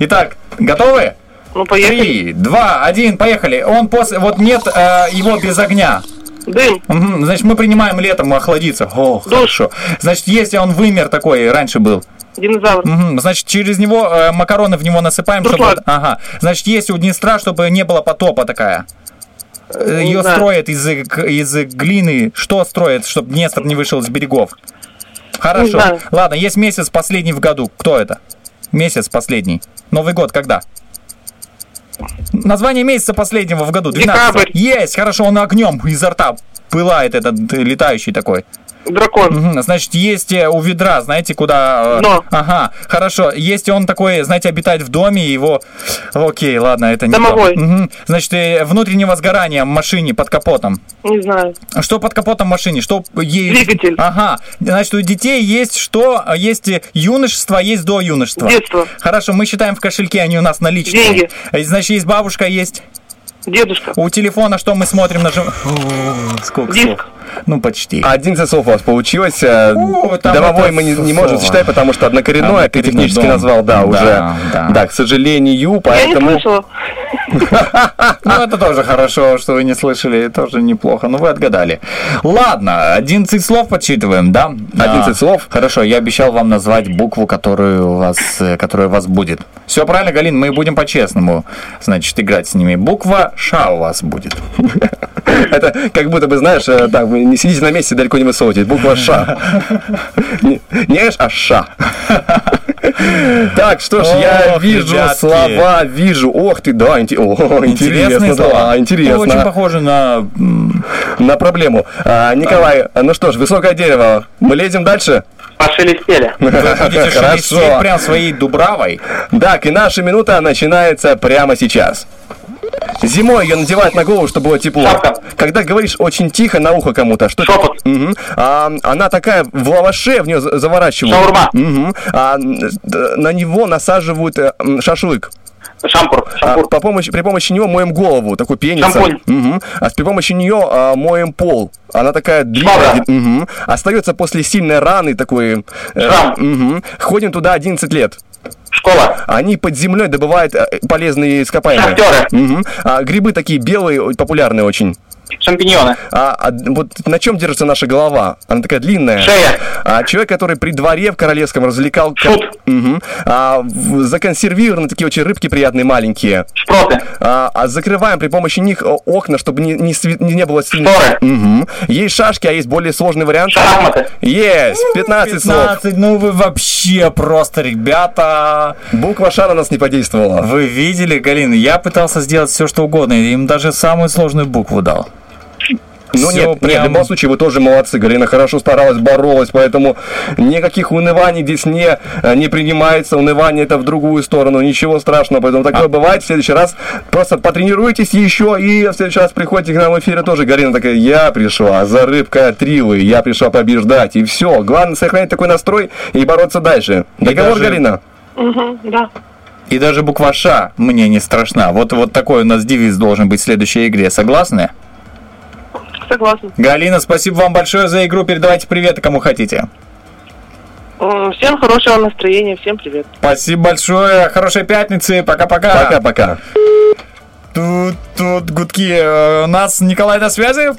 Итак, 0.00 0.36
готовы? 0.58 1.14
Ну, 1.54 1.66
поехали. 1.66 1.98
Три, 1.98 2.32
два, 2.32 2.84
один, 2.84 3.18
поехали. 3.18 3.62
Он 3.62 3.88
после... 3.88 4.18
Вот 4.18 4.38
нет 4.38 4.62
э, 4.74 5.06
его 5.12 5.38
без 5.38 5.58
огня. 5.58 6.02
Дым. 6.46 7.24
Значит, 7.24 7.44
мы 7.44 7.54
принимаем 7.56 8.00
летом 8.00 8.32
охладиться. 8.34 8.86
О, 8.94 9.20
хорошо. 9.20 9.70
Значит, 10.00 10.26
если 10.26 10.56
он 10.56 10.72
вымер 10.72 11.08
такой, 11.08 11.50
раньше 11.50 11.78
был. 11.78 12.02
Динозавр. 12.36 12.86
Мгм, 12.86 13.20
Значит, 13.20 13.46
через 13.46 13.78
него 13.78 14.08
э, 14.08 14.32
макароны 14.32 14.76
в 14.76 14.82
него 14.82 15.00
насыпаем, 15.00 15.44
чтобы... 15.44 15.58
Дуршлаг. 15.58 15.78
Ага. 15.86 16.18
Значит, 16.40 16.66
есть 16.66 16.90
у 16.90 16.96
Днестра, 16.98 17.38
чтобы 17.38 17.68
не 17.70 17.84
было 17.84 18.00
потопа 18.00 18.44
такая. 18.44 18.86
Э, 19.74 20.00
Не 20.02 20.12
Ее 20.12 20.22
знаю. 20.22 20.36
строят 20.36 20.68
из, 20.68 20.84
г- 20.86 21.28
из 21.30 21.54
глины. 21.74 22.32
Что 22.34 22.64
строят, 22.64 23.06
чтобы 23.06 23.30
Днестр 23.32 23.64
не 23.64 23.74
вышел 23.74 24.00
с 24.02 24.08
берегов? 24.08 24.52
Хорошо. 25.38 25.98
Ладно, 26.10 26.34
есть 26.34 26.56
месяц 26.56 26.88
последний 26.90 27.32
в 27.32 27.40
году. 27.40 27.70
Кто 27.76 27.98
это? 27.98 28.18
Месяц 28.70 29.08
последний. 29.08 29.60
Новый 29.90 30.14
год 30.14 30.32
когда? 30.32 30.62
Название 32.32 32.84
месяца 32.84 33.14
последнего 33.14 33.64
в 33.64 33.70
году. 33.70 33.90
12 33.90 34.32
Декабрь. 34.34 34.50
Есть, 34.54 34.96
хорошо, 34.96 35.24
он 35.24 35.38
огнем 35.38 35.80
изо 35.84 36.10
рта 36.10 36.36
пылает 36.72 37.14
этот 37.14 37.52
э, 37.52 37.62
летающий 37.62 38.12
такой. 38.12 38.44
Дракон. 38.86 39.32
Мгм, 39.34 39.62
Значит, 39.62 39.94
есть 39.94 40.32
э, 40.32 40.48
у 40.48 40.60
ведра, 40.60 41.02
знаете, 41.02 41.34
куда... 41.34 41.98
э, 41.98 42.00
Дно. 42.00 42.24
Ага, 42.30 42.72
хорошо. 42.88 43.30
Есть 43.30 43.68
он 43.68 43.86
такой, 43.86 44.22
знаете, 44.22 44.48
обитает 44.48 44.82
в 44.82 44.88
доме, 44.88 45.24
его... 45.24 45.60
Окей, 46.14 46.58
ладно, 46.58 46.86
это 46.86 47.06
не 47.06 47.12
то. 47.12 47.18
Домовой. 47.18 47.56
Мгм. 47.56 47.90
Значит, 48.06 48.32
э, 48.32 48.64
внутреннего 48.64 49.14
сгорания 49.16 49.64
в 49.64 49.68
машине 49.68 50.14
под 50.14 50.30
капотом. 50.30 50.80
Не 51.04 51.20
знаю. 51.22 51.54
Что 51.80 51.98
под 52.00 52.14
капотом 52.14 52.48
машине? 52.48 52.80
Что 52.80 53.04
ей... 53.16 53.50
Двигатель. 53.50 53.94
Ага. 53.98 54.38
Значит, 54.60 54.94
у 54.94 55.00
детей 55.00 55.42
есть 55.42 55.76
что? 55.76 56.24
Есть 56.36 56.68
юношество, 56.94 57.58
есть 57.58 57.84
до 57.84 58.00
юношества. 58.00 58.48
Детство. 58.48 58.86
Хорошо, 59.00 59.32
мы 59.32 59.46
считаем 59.46 59.74
в 59.76 59.80
кошельке, 59.80 60.20
они 60.20 60.38
у 60.38 60.42
нас 60.42 60.60
наличные. 60.60 61.02
Деньги. 61.04 61.30
Значит, 61.52 61.90
есть 61.90 62.06
бабушка, 62.06 62.46
есть... 62.46 62.82
Дедушка. 63.46 63.92
У 63.96 64.08
телефона 64.10 64.58
что 64.58 64.74
мы 64.74 64.86
смотрим? 64.86 65.22
Нажим... 65.22 65.44
Сколько 66.44 66.72
Диск. 66.72 66.86
слов? 66.86 67.06
Ну, 67.46 67.60
почти. 67.60 68.02
11 68.04 68.48
слов 68.48 68.66
у 68.66 68.70
вас 68.70 68.82
получилось. 68.82 69.42
О, 69.42 70.18
Домовой 70.22 70.70
мы 70.70 70.82
не, 70.82 70.92
не 70.92 71.12
можем 71.12 71.38
сочетать, 71.38 71.66
потому 71.66 71.92
что 71.92 72.06
однокоренное, 72.06 72.68
ты 72.68 72.78
Однокоренный 72.78 72.82
технически 72.92 73.20
дом. 73.20 73.28
назвал, 73.30 73.62
да, 73.62 73.80
Да, 73.80 73.84
уже. 73.86 74.70
да. 74.72 74.86
к 74.86 74.92
сожалению, 74.92 75.54
Я 75.56 75.68
не 75.74 75.80
поэтому... 75.80 76.30
слышала. 76.32 76.64
Ну, 78.24 78.32
это 78.42 78.58
тоже 78.58 78.84
хорошо, 78.84 79.38
что 79.38 79.54
вы 79.54 79.64
не 79.64 79.74
слышали, 79.74 80.28
тоже 80.28 80.62
неплохо. 80.62 81.08
Ну, 81.08 81.18
вы 81.18 81.28
отгадали. 81.28 81.80
Ладно, 82.22 82.94
11 82.94 83.44
слов 83.44 83.68
подсчитываем, 83.68 84.32
да? 84.32 84.46
11 84.46 85.08
А, 85.08 85.14
слов? 85.14 85.46
Хорошо, 85.48 85.82
я 85.82 85.98
обещал 85.98 86.32
вам 86.32 86.48
назвать 86.48 86.94
букву, 86.96 87.26
которую 87.26 87.90
у 87.90 87.96
вас, 87.96 88.18
э, 88.40 88.56
которая 88.56 88.88
у 88.88 88.90
вас 88.90 89.06
будет. 89.06 89.40
Все 89.66 89.86
правильно, 89.86 90.12
Галин, 90.12 90.38
мы 90.38 90.52
будем 90.52 90.74
по-честному, 90.74 91.44
значит, 91.80 92.18
играть 92.20 92.46
с 92.46 92.54
ними. 92.54 92.76
Буква 92.76 93.32
Ш 93.36 93.70
у 93.70 93.78
вас 93.78 94.02
будет. 94.02 94.36
Это 95.50 95.90
как 95.92 96.10
будто 96.10 96.28
бы, 96.28 96.36
знаешь, 96.38 96.68
э, 96.68 96.88
так, 96.88 97.06
не 97.08 97.36
сидите 97.36 97.62
на 97.62 97.70
месте, 97.70 97.94
далеко 97.94 98.18
не 98.18 98.24
высовывайтесь. 98.24 98.66
Буква 98.66 98.96
Ш. 98.96 99.38
Не 100.42 100.60
не 100.88 101.10
Ш, 101.10 101.16
а 101.18 101.28
Ша. 101.30 101.66
Так, 103.56 103.80
что 103.80 104.02
ж, 104.02 104.06
я 104.20 104.58
вижу 104.58 104.96
слова, 105.16 105.84
вижу. 105.84 106.30
Ох 106.30 106.60
ты, 106.60 106.72
да, 106.72 107.00
инте- 107.00 107.16
о, 107.24 107.64
Интересные 107.66 108.18
интересно, 108.18 108.34
слова. 108.34 108.52
да, 108.52 108.70
Очень 108.72 108.80
интересно. 108.82 109.44
похоже 109.44 109.80
на... 109.80 110.26
На 111.18 111.36
проблему. 111.36 111.86
А, 112.04 112.34
Николай, 112.34 112.86
ну 112.94 113.14
что 113.14 113.32
ж, 113.32 113.36
высокое 113.36 113.74
дерево. 113.74 114.26
Мы 114.40 114.56
лезем 114.56 114.84
дальше? 114.84 115.24
Пошелестели. 115.58 116.32
Хорошо. 116.40 117.78
прям 117.80 117.98
своей 117.98 118.32
дубравой. 118.32 119.00
Так, 119.40 119.66
и 119.66 119.70
наша 119.70 120.02
минута 120.02 120.40
начинается 120.40 121.16
прямо 121.16 121.56
сейчас. 121.56 122.06
Зимой 123.02 123.46
ее 123.46 123.56
надевают 123.56 123.94
на 123.94 124.04
голову, 124.04 124.28
чтобы 124.28 124.48
было 124.50 124.58
тепло. 124.58 124.84
Шапка. 124.88 125.14
Когда 125.36 125.62
говоришь 125.62 125.96
очень 125.98 126.30
тихо 126.30 126.58
на 126.60 126.72
ухо 126.72 126.92
кому-то, 126.92 127.28
что 127.28 127.44
Шепот. 127.44 127.78
Мгм. 127.84 128.14
А, 128.36 128.72
она 128.82 129.08
такая 129.08 129.44
в 129.52 129.68
лаваше 129.68 130.22
в 130.22 130.26
нее 130.26 130.40
за- 130.40 130.58
заворачивают. 130.58 131.14
Шаурма. 131.16 131.50
Мгм. 131.52 131.94
А, 132.12 132.36
на 132.38 133.32
него 133.32 133.66
насаживают 133.66 134.38
э, 134.38 134.52
шашлык. 134.80 135.30
Шампур. 135.86 136.24
А, 136.34 136.38
Шампур. 136.38 136.68
по 136.68 136.80
помощи, 136.80 137.10
при 137.10 137.22
помощи 137.22 137.52
него 137.52 137.66
моем 137.68 137.92
голову, 137.92 138.36
такой 138.36 138.56
пеница. 138.56 138.90
Шампунь. 138.92 139.18
Мгм. 139.26 139.60
А 139.80 139.90
при 139.90 140.02
помощи 140.04 140.32
нее 140.32 140.60
а, 140.64 140.94
моем 140.96 141.32
пол. 141.32 141.70
Она 141.92 142.12
такая 142.12 142.44
длинная. 142.44 143.02
Мгм. 143.06 143.48
Остается 143.66 144.14
после 144.14 144.42
сильной 144.42 144.78
раны 144.78 145.14
такой. 145.14 145.64
э, 145.94 146.00
Шрам. 146.00 146.34
мгм. 146.36 146.84
Ходим 146.98 147.32
туда 147.32 147.52
11 147.52 147.92
лет. 147.92 148.18
Школа. 148.70 149.18
Они 149.26 149.56
под 149.56 149.76
землей 149.76 150.08
добывают 150.08 150.54
э, 150.54 150.66
полезные 150.88 151.42
ископаемые. 151.42 151.96
Шахтеры. 151.96 152.26
Мгм. 152.32 152.64
А, 152.84 153.02
грибы 153.02 153.32
такие 153.32 153.58
белые, 153.60 154.14
популярные 154.14 154.64
очень. 154.64 154.96
Шампиньоны. 155.40 155.96
А, 156.10 156.34
а 156.38 156.50
вот 156.68 156.92
на 157.06 157.18
чем 157.18 157.38
держится 157.38 157.64
наша 157.64 157.86
голова? 157.86 158.36
Она 158.48 158.62
такая 158.62 158.80
длинная. 158.80 159.18
Шея. 159.20 159.58
А, 159.84 160.02
человек, 160.04 160.28
который 160.28 160.56
при 160.56 160.70
дворе 160.72 161.12
в 161.12 161.16
королевском 161.16 161.64
развлекал... 161.64 162.14
Шут. 162.16 162.44
Мгм. 162.66 163.02
А, 163.24 163.64
законсервированы 163.66 164.88
такие 164.88 165.06
очень 165.06 165.22
рыбки 165.22 165.48
приятные 165.48 165.84
маленькие. 165.84 166.46
Шпроты. 166.54 167.00
А, 167.20 167.50
а 167.52 167.66
закрываем 167.68 168.18
при 168.18 168.28
помощи 168.28 168.60
них 168.60 168.82
окна, 168.84 169.38
чтобы 169.38 169.62
не, 169.62 169.74
не, 169.74 169.92
сви- 169.92 170.22
не 170.22 170.46
было 170.46 170.62
сильно... 170.62 170.90
Шторы. 170.90 171.18
Мгм. 171.20 171.68
Есть 171.88 172.14
шашки, 172.14 172.46
а 172.46 172.52
есть 172.52 172.68
более 172.68 172.92
сложный 172.92 173.24
вариант. 173.24 173.52
Шахматы. 173.52 174.06
Есть! 174.20 174.80
15, 174.94 175.42
слов. 175.42 175.56
15, 175.56 175.96
ну 175.96 176.16
вы 176.16 176.32
вообще 176.32 177.10
просто, 177.10 177.62
ребята. 177.62 178.76
Буква 178.92 179.30
Ш 179.30 179.48
на 179.48 179.54
нас 179.54 179.70
не 179.70 179.78
подействовала. 179.78 180.42
Вы 180.42 180.66
видели, 180.66 181.18
Галина, 181.18 181.54
я 181.54 181.78
пытался 181.78 182.20
сделать 182.20 182.50
все, 182.50 182.66
что 182.66 182.84
угодно, 182.84 183.14
им 183.14 183.46
даже 183.46 183.72
самую 183.72 184.08
сложную 184.08 184.46
букву 184.46 184.82
дал. 184.82 185.08
Ну 186.14 186.28
Всё 186.28 186.36
нет, 186.36 186.46
нет, 186.48 186.56
в 186.56 186.60
прям- 186.60 186.84
любом 186.88 187.04
случае 187.06 187.30
вы 187.30 187.38
тоже 187.38 187.58
молодцы. 187.58 187.98
Галина 187.98 188.26
хорошо 188.26 188.58
старалась, 188.58 188.98
боролась, 188.98 189.48
поэтому 189.50 189.96
никаких 190.36 190.92
унываний 190.92 191.40
здесь 191.42 191.64
не, 191.64 191.98
э, 192.22 192.34
не 192.34 192.48
принимается. 192.48 193.16
Унывание 193.16 193.64
это 193.64 193.78
в 193.78 193.82
другую 193.82 194.22
сторону, 194.22 194.60
ничего 194.60 195.00
страшного. 195.00 195.40
Поэтому 195.40 195.66
А 195.66 195.72
такое 195.72 195.88
бывает. 195.88 196.22
В 196.22 196.26
следующий 196.26 196.52
раз 196.52 196.76
просто 197.10 197.38
потренируйтесь 197.38 198.12
еще 198.12 198.58
и 198.60 198.86
в 198.88 198.92
следующий 198.92 199.20
раз 199.20 199.32
приходите 199.32 199.72
к 199.72 199.76
нам 199.80 199.92
в 199.94 199.98
эфире 200.00 200.22
тоже. 200.22 200.44
Галина 200.44 200.74
такая, 200.74 200.92
я 200.92 201.30
пришла 201.30 201.86
за 201.86 202.04
рыбкой 202.04 202.48
от 202.48 202.62
Ривы, 202.62 202.98
я 202.98 203.22
пришла 203.22 203.48
побеждать. 203.48 204.14
И 204.14 204.24
все. 204.24 204.62
Главное 204.62 204.96
сохранять 204.96 205.30
такой 205.30 205.48
настрой 205.48 205.88
и 206.12 206.26
бороться 206.26 206.60
дальше. 206.60 207.06
Договор, 207.20 207.52
даже- 207.58 207.64
Галина? 207.70 208.00
Угу, 208.36 208.78
да. 208.84 209.08
И 209.70 209.78
даже 209.78 210.02
буква 210.02 210.34
Ш 210.34 210.72
мне 210.76 211.08
не 211.08 211.20
страшна. 211.20 211.72
Вот, 211.72 211.94
вот 211.94 212.12
такой 212.12 212.42
у 212.42 212.44
нас 212.44 212.66
девиз 212.66 212.98
должен 212.98 213.30
быть 213.30 213.40
в 213.40 213.44
следующей 213.44 213.86
игре. 213.86 214.10
Согласны? 214.10 214.68
Согласна. 216.12 216.50
Галина, 216.58 217.00
спасибо 217.00 217.36
вам 217.36 217.52
большое 217.52 217.88
за 217.88 218.04
игру. 218.06 218.24
Передавайте 218.24 218.66
привет 218.66 219.00
кому 219.00 219.18
хотите. 219.18 219.64
Всем 220.98 221.58
хорошего 221.58 221.96
настроения, 221.96 222.56
всем 222.56 222.76
привет. 222.76 223.06
Спасибо 223.18 223.62
большое. 223.70 224.28
Хорошей 224.28 224.64
пятницы. 224.64 225.22
Пока-пока. 225.22 225.84
Пока-пока. 225.84 226.38
Тут, 227.54 227.96
тут 228.16 228.50
гудки. 228.50 228.92
Э, 228.92 229.44
У 229.44 229.46
нас 229.46 229.80
Николай 229.80 230.20
на 230.20 230.30
связи. 230.30 230.72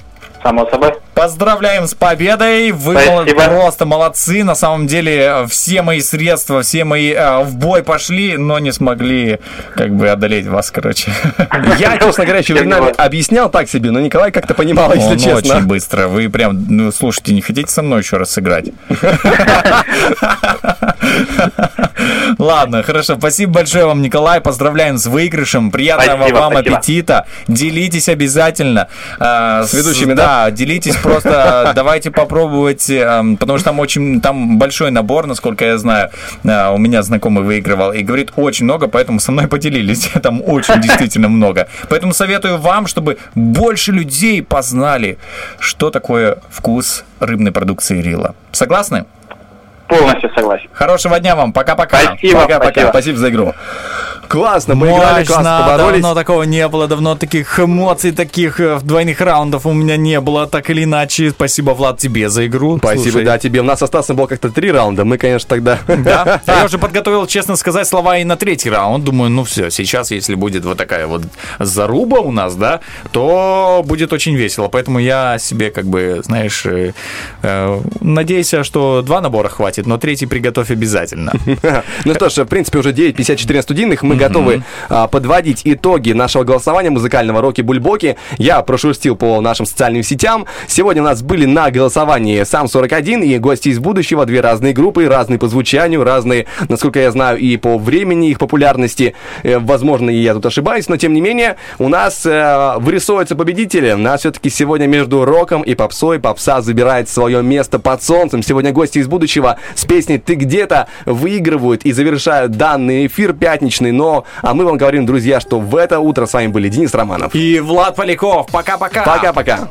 Само 0.44 0.70
собой. 0.70 0.94
Поздравляем 1.14 1.88
с 1.88 1.94
победой! 1.94 2.72
Вы 2.72 3.00
Спасибо. 3.00 3.44
просто 3.44 3.86
молодцы. 3.86 4.44
На 4.44 4.56
самом 4.56 4.88
деле 4.88 5.20
э, 5.20 5.48
все 5.48 5.82
мои 5.82 6.02
средства, 6.02 6.64
все 6.64 6.84
мои 6.84 7.14
э, 7.14 7.44
в 7.44 7.56
бой 7.56 7.82
пошли, 7.84 8.36
но 8.38 8.60
не 8.60 8.74
смогли 8.74 9.40
как 9.76 9.96
бы 9.96 10.10
одолеть 10.10 10.48
вас, 10.48 10.70
короче. 10.70 11.12
Я, 11.78 11.98
честно 11.98 12.26
говоря, 12.26 12.40
еще 12.40 12.56
временами 12.56 12.94
объяснял 12.98 13.50
так 13.50 13.70
себе, 13.70 13.92
но 13.92 14.00
Николай 14.02 14.32
как-то 14.32 14.54
понимал, 14.54 14.94
если 14.94 15.12
Он 15.12 15.18
честно. 15.18 15.38
очень 15.38 15.66
быстро. 15.66 16.08
Вы 16.08 16.30
прям, 16.30 16.66
ну, 16.68 16.92
слушайте, 16.92 17.34
не 17.34 17.42
хотите 17.42 17.72
со 17.72 17.82
мной 17.82 18.02
еще 18.02 18.18
раз 18.18 18.32
сыграть? 18.32 18.72
Ладно, 22.38 22.84
хорошо. 22.84 23.16
Спасибо 23.18 23.54
большое 23.54 23.86
вам, 23.86 24.02
Николай. 24.02 24.42
Поздравляем 24.42 24.98
с 24.98 25.06
выигрышем. 25.08 25.72
Приятного 25.72 26.18
Спасибо, 26.18 26.38
вам 26.38 26.52
спасибо. 26.54 26.78
аппетита. 26.78 27.26
Делитесь 27.48 28.10
обязательно. 28.10 28.88
э, 29.20 29.64
С 29.68 29.74
ведущими, 29.74 30.14
да? 30.14 30.46
Да, 30.46 30.52
делитесь 30.52 30.96
просто. 30.98 31.72
Давайте 31.76 32.12
попробовать, 32.12 32.90
э, 32.90 33.36
потому 33.40 33.58
что 33.60 33.66
там 33.66 33.80
очень, 33.80 34.22
там 34.22 34.58
большой 34.58 34.92
набор, 34.92 35.28
насколько 35.28 35.66
я 35.66 35.78
знаю. 35.78 36.10
Э, 36.44 36.70
У 36.74 36.78
меня 36.78 37.04
знакомый 37.04 37.44
выигрывал 37.44 37.92
и 37.94 38.02
говорит 38.04 38.32
очень 38.36 38.66
много, 38.66 38.88
поэтому 38.88 39.20
со 39.20 39.32
мной 39.32 39.48
поделились. 39.48 40.10
Там 40.24 40.42
очень 40.46 40.82
действительно 40.82 41.30
много. 41.30 41.68
Поэтому 41.90 42.14
советую 42.14 42.58
вам, 42.58 42.88
чтобы 42.88 43.18
больше 43.36 43.92
людей 43.92 44.42
познали, 44.44 45.18
что 45.60 45.90
такое 45.90 46.38
вкус 46.50 47.04
рыбной 47.20 47.52
продукции 47.52 48.02
Рила. 48.02 48.36
Согласны? 48.52 49.06
Полностью 49.98 50.32
согласен. 50.36 50.70
Хорошего 50.74 51.20
дня 51.20 51.36
вам. 51.36 51.54
Пока-пока. 51.54 51.98
Спасибо, 52.00 52.42
Пока-пока. 52.42 52.72
спасибо. 52.72 52.90
Спасибо 52.90 53.18
за 53.18 53.30
игру. 53.30 53.54
Классно, 54.28 54.76
мы 54.76 54.88
играли, 54.88 55.26
классно 55.26 55.44
Мощно, 55.44 55.66
поборолись. 55.66 56.02
давно 56.02 56.16
такого 56.16 56.44
не 56.44 56.68
было, 56.68 56.88
давно 56.88 57.16
таких 57.16 57.60
эмоций, 57.60 58.12
таких 58.12 58.60
э, 58.60 58.80
двойных 58.82 59.22
раундов 59.22 59.66
у 59.66 59.74
меня 59.74 59.98
не 59.98 60.20
было, 60.20 60.48
так 60.48 60.70
или 60.70 60.84
иначе. 60.84 61.32
Спасибо, 61.32 61.72
Влад, 61.72 61.98
тебе 62.00 62.30
за 62.30 62.48
игру. 62.48 62.78
Спасибо, 62.78 63.04
Слушай, 63.04 63.26
да, 63.26 63.38
тебе. 63.38 63.62
У 63.62 63.64
нас 63.64 63.82
осталось 63.82 64.08
было 64.08 64.28
как-то 64.28 64.50
три 64.50 64.72
раунда. 64.72 65.06
Мы, 65.06 65.18
конечно, 65.18 65.50
тогда... 65.50 65.80
Да? 65.88 66.42
Я 66.48 66.66
уже 66.66 66.78
подготовил, 66.78 67.28
честно 67.28 67.56
сказать, 67.56 67.88
слова 67.88 68.18
и 68.18 68.24
на 68.24 68.36
третий 68.36 68.70
раунд. 68.70 69.04
Думаю, 69.04 69.30
ну 69.30 69.44
все, 69.44 69.70
сейчас, 69.70 70.12
если 70.12 70.36
будет 70.36 70.66
вот 70.66 70.78
такая 70.78 71.08
вот 71.08 71.24
заруба 71.60 72.20
у 72.20 72.32
нас, 72.32 72.56
да, 72.56 72.82
то 73.12 73.84
будет 73.86 74.14
очень 74.14 74.36
весело. 74.36 74.68
Поэтому 74.68 75.00
я 75.00 75.38
себе, 75.40 75.70
как 75.72 75.86
бы, 75.86 76.22
знаешь, 76.24 76.66
э, 76.66 76.94
э, 77.42 77.82
надеюсь, 78.00 78.54
что 78.64 79.02
два 79.02 79.22
набора 79.22 79.50
хватит, 79.50 79.86
но 79.86 79.98
третий 79.98 80.26
приготовь 80.26 80.72
обязательно. 80.72 81.34
Ну 82.06 82.14
что 82.16 82.30
ж, 82.30 82.44
в 82.44 82.46
принципе, 82.46 82.80
уже 82.80 82.92
9.54 82.92 83.56
на 83.56 83.62
студийных. 83.62 84.04
Мы 84.04 84.13
готовы 84.18 84.64
а, 84.90 85.08
подводить 85.08 85.62
итоги 85.64 86.12
нашего 86.12 86.44
голосования 86.44 86.90
музыкального 86.90 87.42
роки-бульбоки. 87.42 88.18
Я 88.38 88.62
прошерстил 88.62 89.16
по 89.16 89.42
нашим 89.42 89.66
социальным 89.66 90.04
сетям. 90.04 90.46
Сегодня 90.68 91.02
у 91.02 91.06
нас 91.06 91.22
были 91.22 91.46
на 91.46 91.72
голосовании 91.72 92.44
сам 92.44 92.68
41 92.68 93.24
и 93.24 93.38
гости 93.38 93.70
из 93.70 93.80
будущего. 93.80 94.26
Две 94.26 94.42
разные 94.42 94.74
группы, 94.74 95.08
разные 95.08 95.40
по 95.40 95.48
звучанию, 95.48 96.04
разные, 96.04 96.48
насколько 96.70 97.00
я 97.00 97.12
знаю, 97.12 97.38
и 97.38 97.58
по 97.58 97.78
времени 97.78 98.30
их 98.30 98.40
популярности. 98.40 99.16
Э, 99.44 99.60
Возможно, 99.60 100.10
и 100.10 100.18
я 100.18 100.34
тут 100.34 100.46
ошибаюсь, 100.46 100.88
но 100.88 100.98
тем 100.98 101.14
не 101.14 101.22
менее, 101.22 101.56
у 101.80 101.88
нас 101.88 102.26
э, 102.26 102.74
вырисовываются 102.78 103.36
победители. 103.36 103.92
У 103.94 103.98
нас 103.98 104.20
все-таки 104.20 104.50
сегодня 104.50 104.88
между 104.88 105.26
роком 105.26 105.62
и 105.62 105.74
попсой 105.74 106.20
попса 106.20 106.62
забирает 106.62 107.10
свое 107.10 107.42
место 107.42 107.80
под 107.80 108.04
солнцем. 108.04 108.44
Сегодня 108.44 108.72
гости 108.72 109.00
из 109.00 109.08
будущего 109.08 109.58
с 109.76 109.86
песней 109.86 110.18
«Ты 110.20 110.36
где-то» 110.36 110.88
выигрывают 111.06 111.86
и 111.86 111.92
завершают 111.92 112.52
данный 112.52 113.08
эфир 113.08 113.34
пятничный. 113.34 113.92
Но, 113.92 114.03
а 114.42 114.54
мы 114.54 114.66
вам 114.66 114.78
говорим, 114.78 115.06
друзья, 115.06 115.40
что 115.40 115.60
в 115.60 115.76
это 115.76 116.00
утро 116.00 116.26
с 116.26 116.34
вами 116.34 116.48
были 116.48 116.70
Денис 116.70 116.94
Романов. 116.94 117.34
И 117.36 117.60
Влад 117.60 117.96
Поляков. 117.96 118.48
Пока-пока. 118.52 119.04
Пока-пока. 119.04 119.70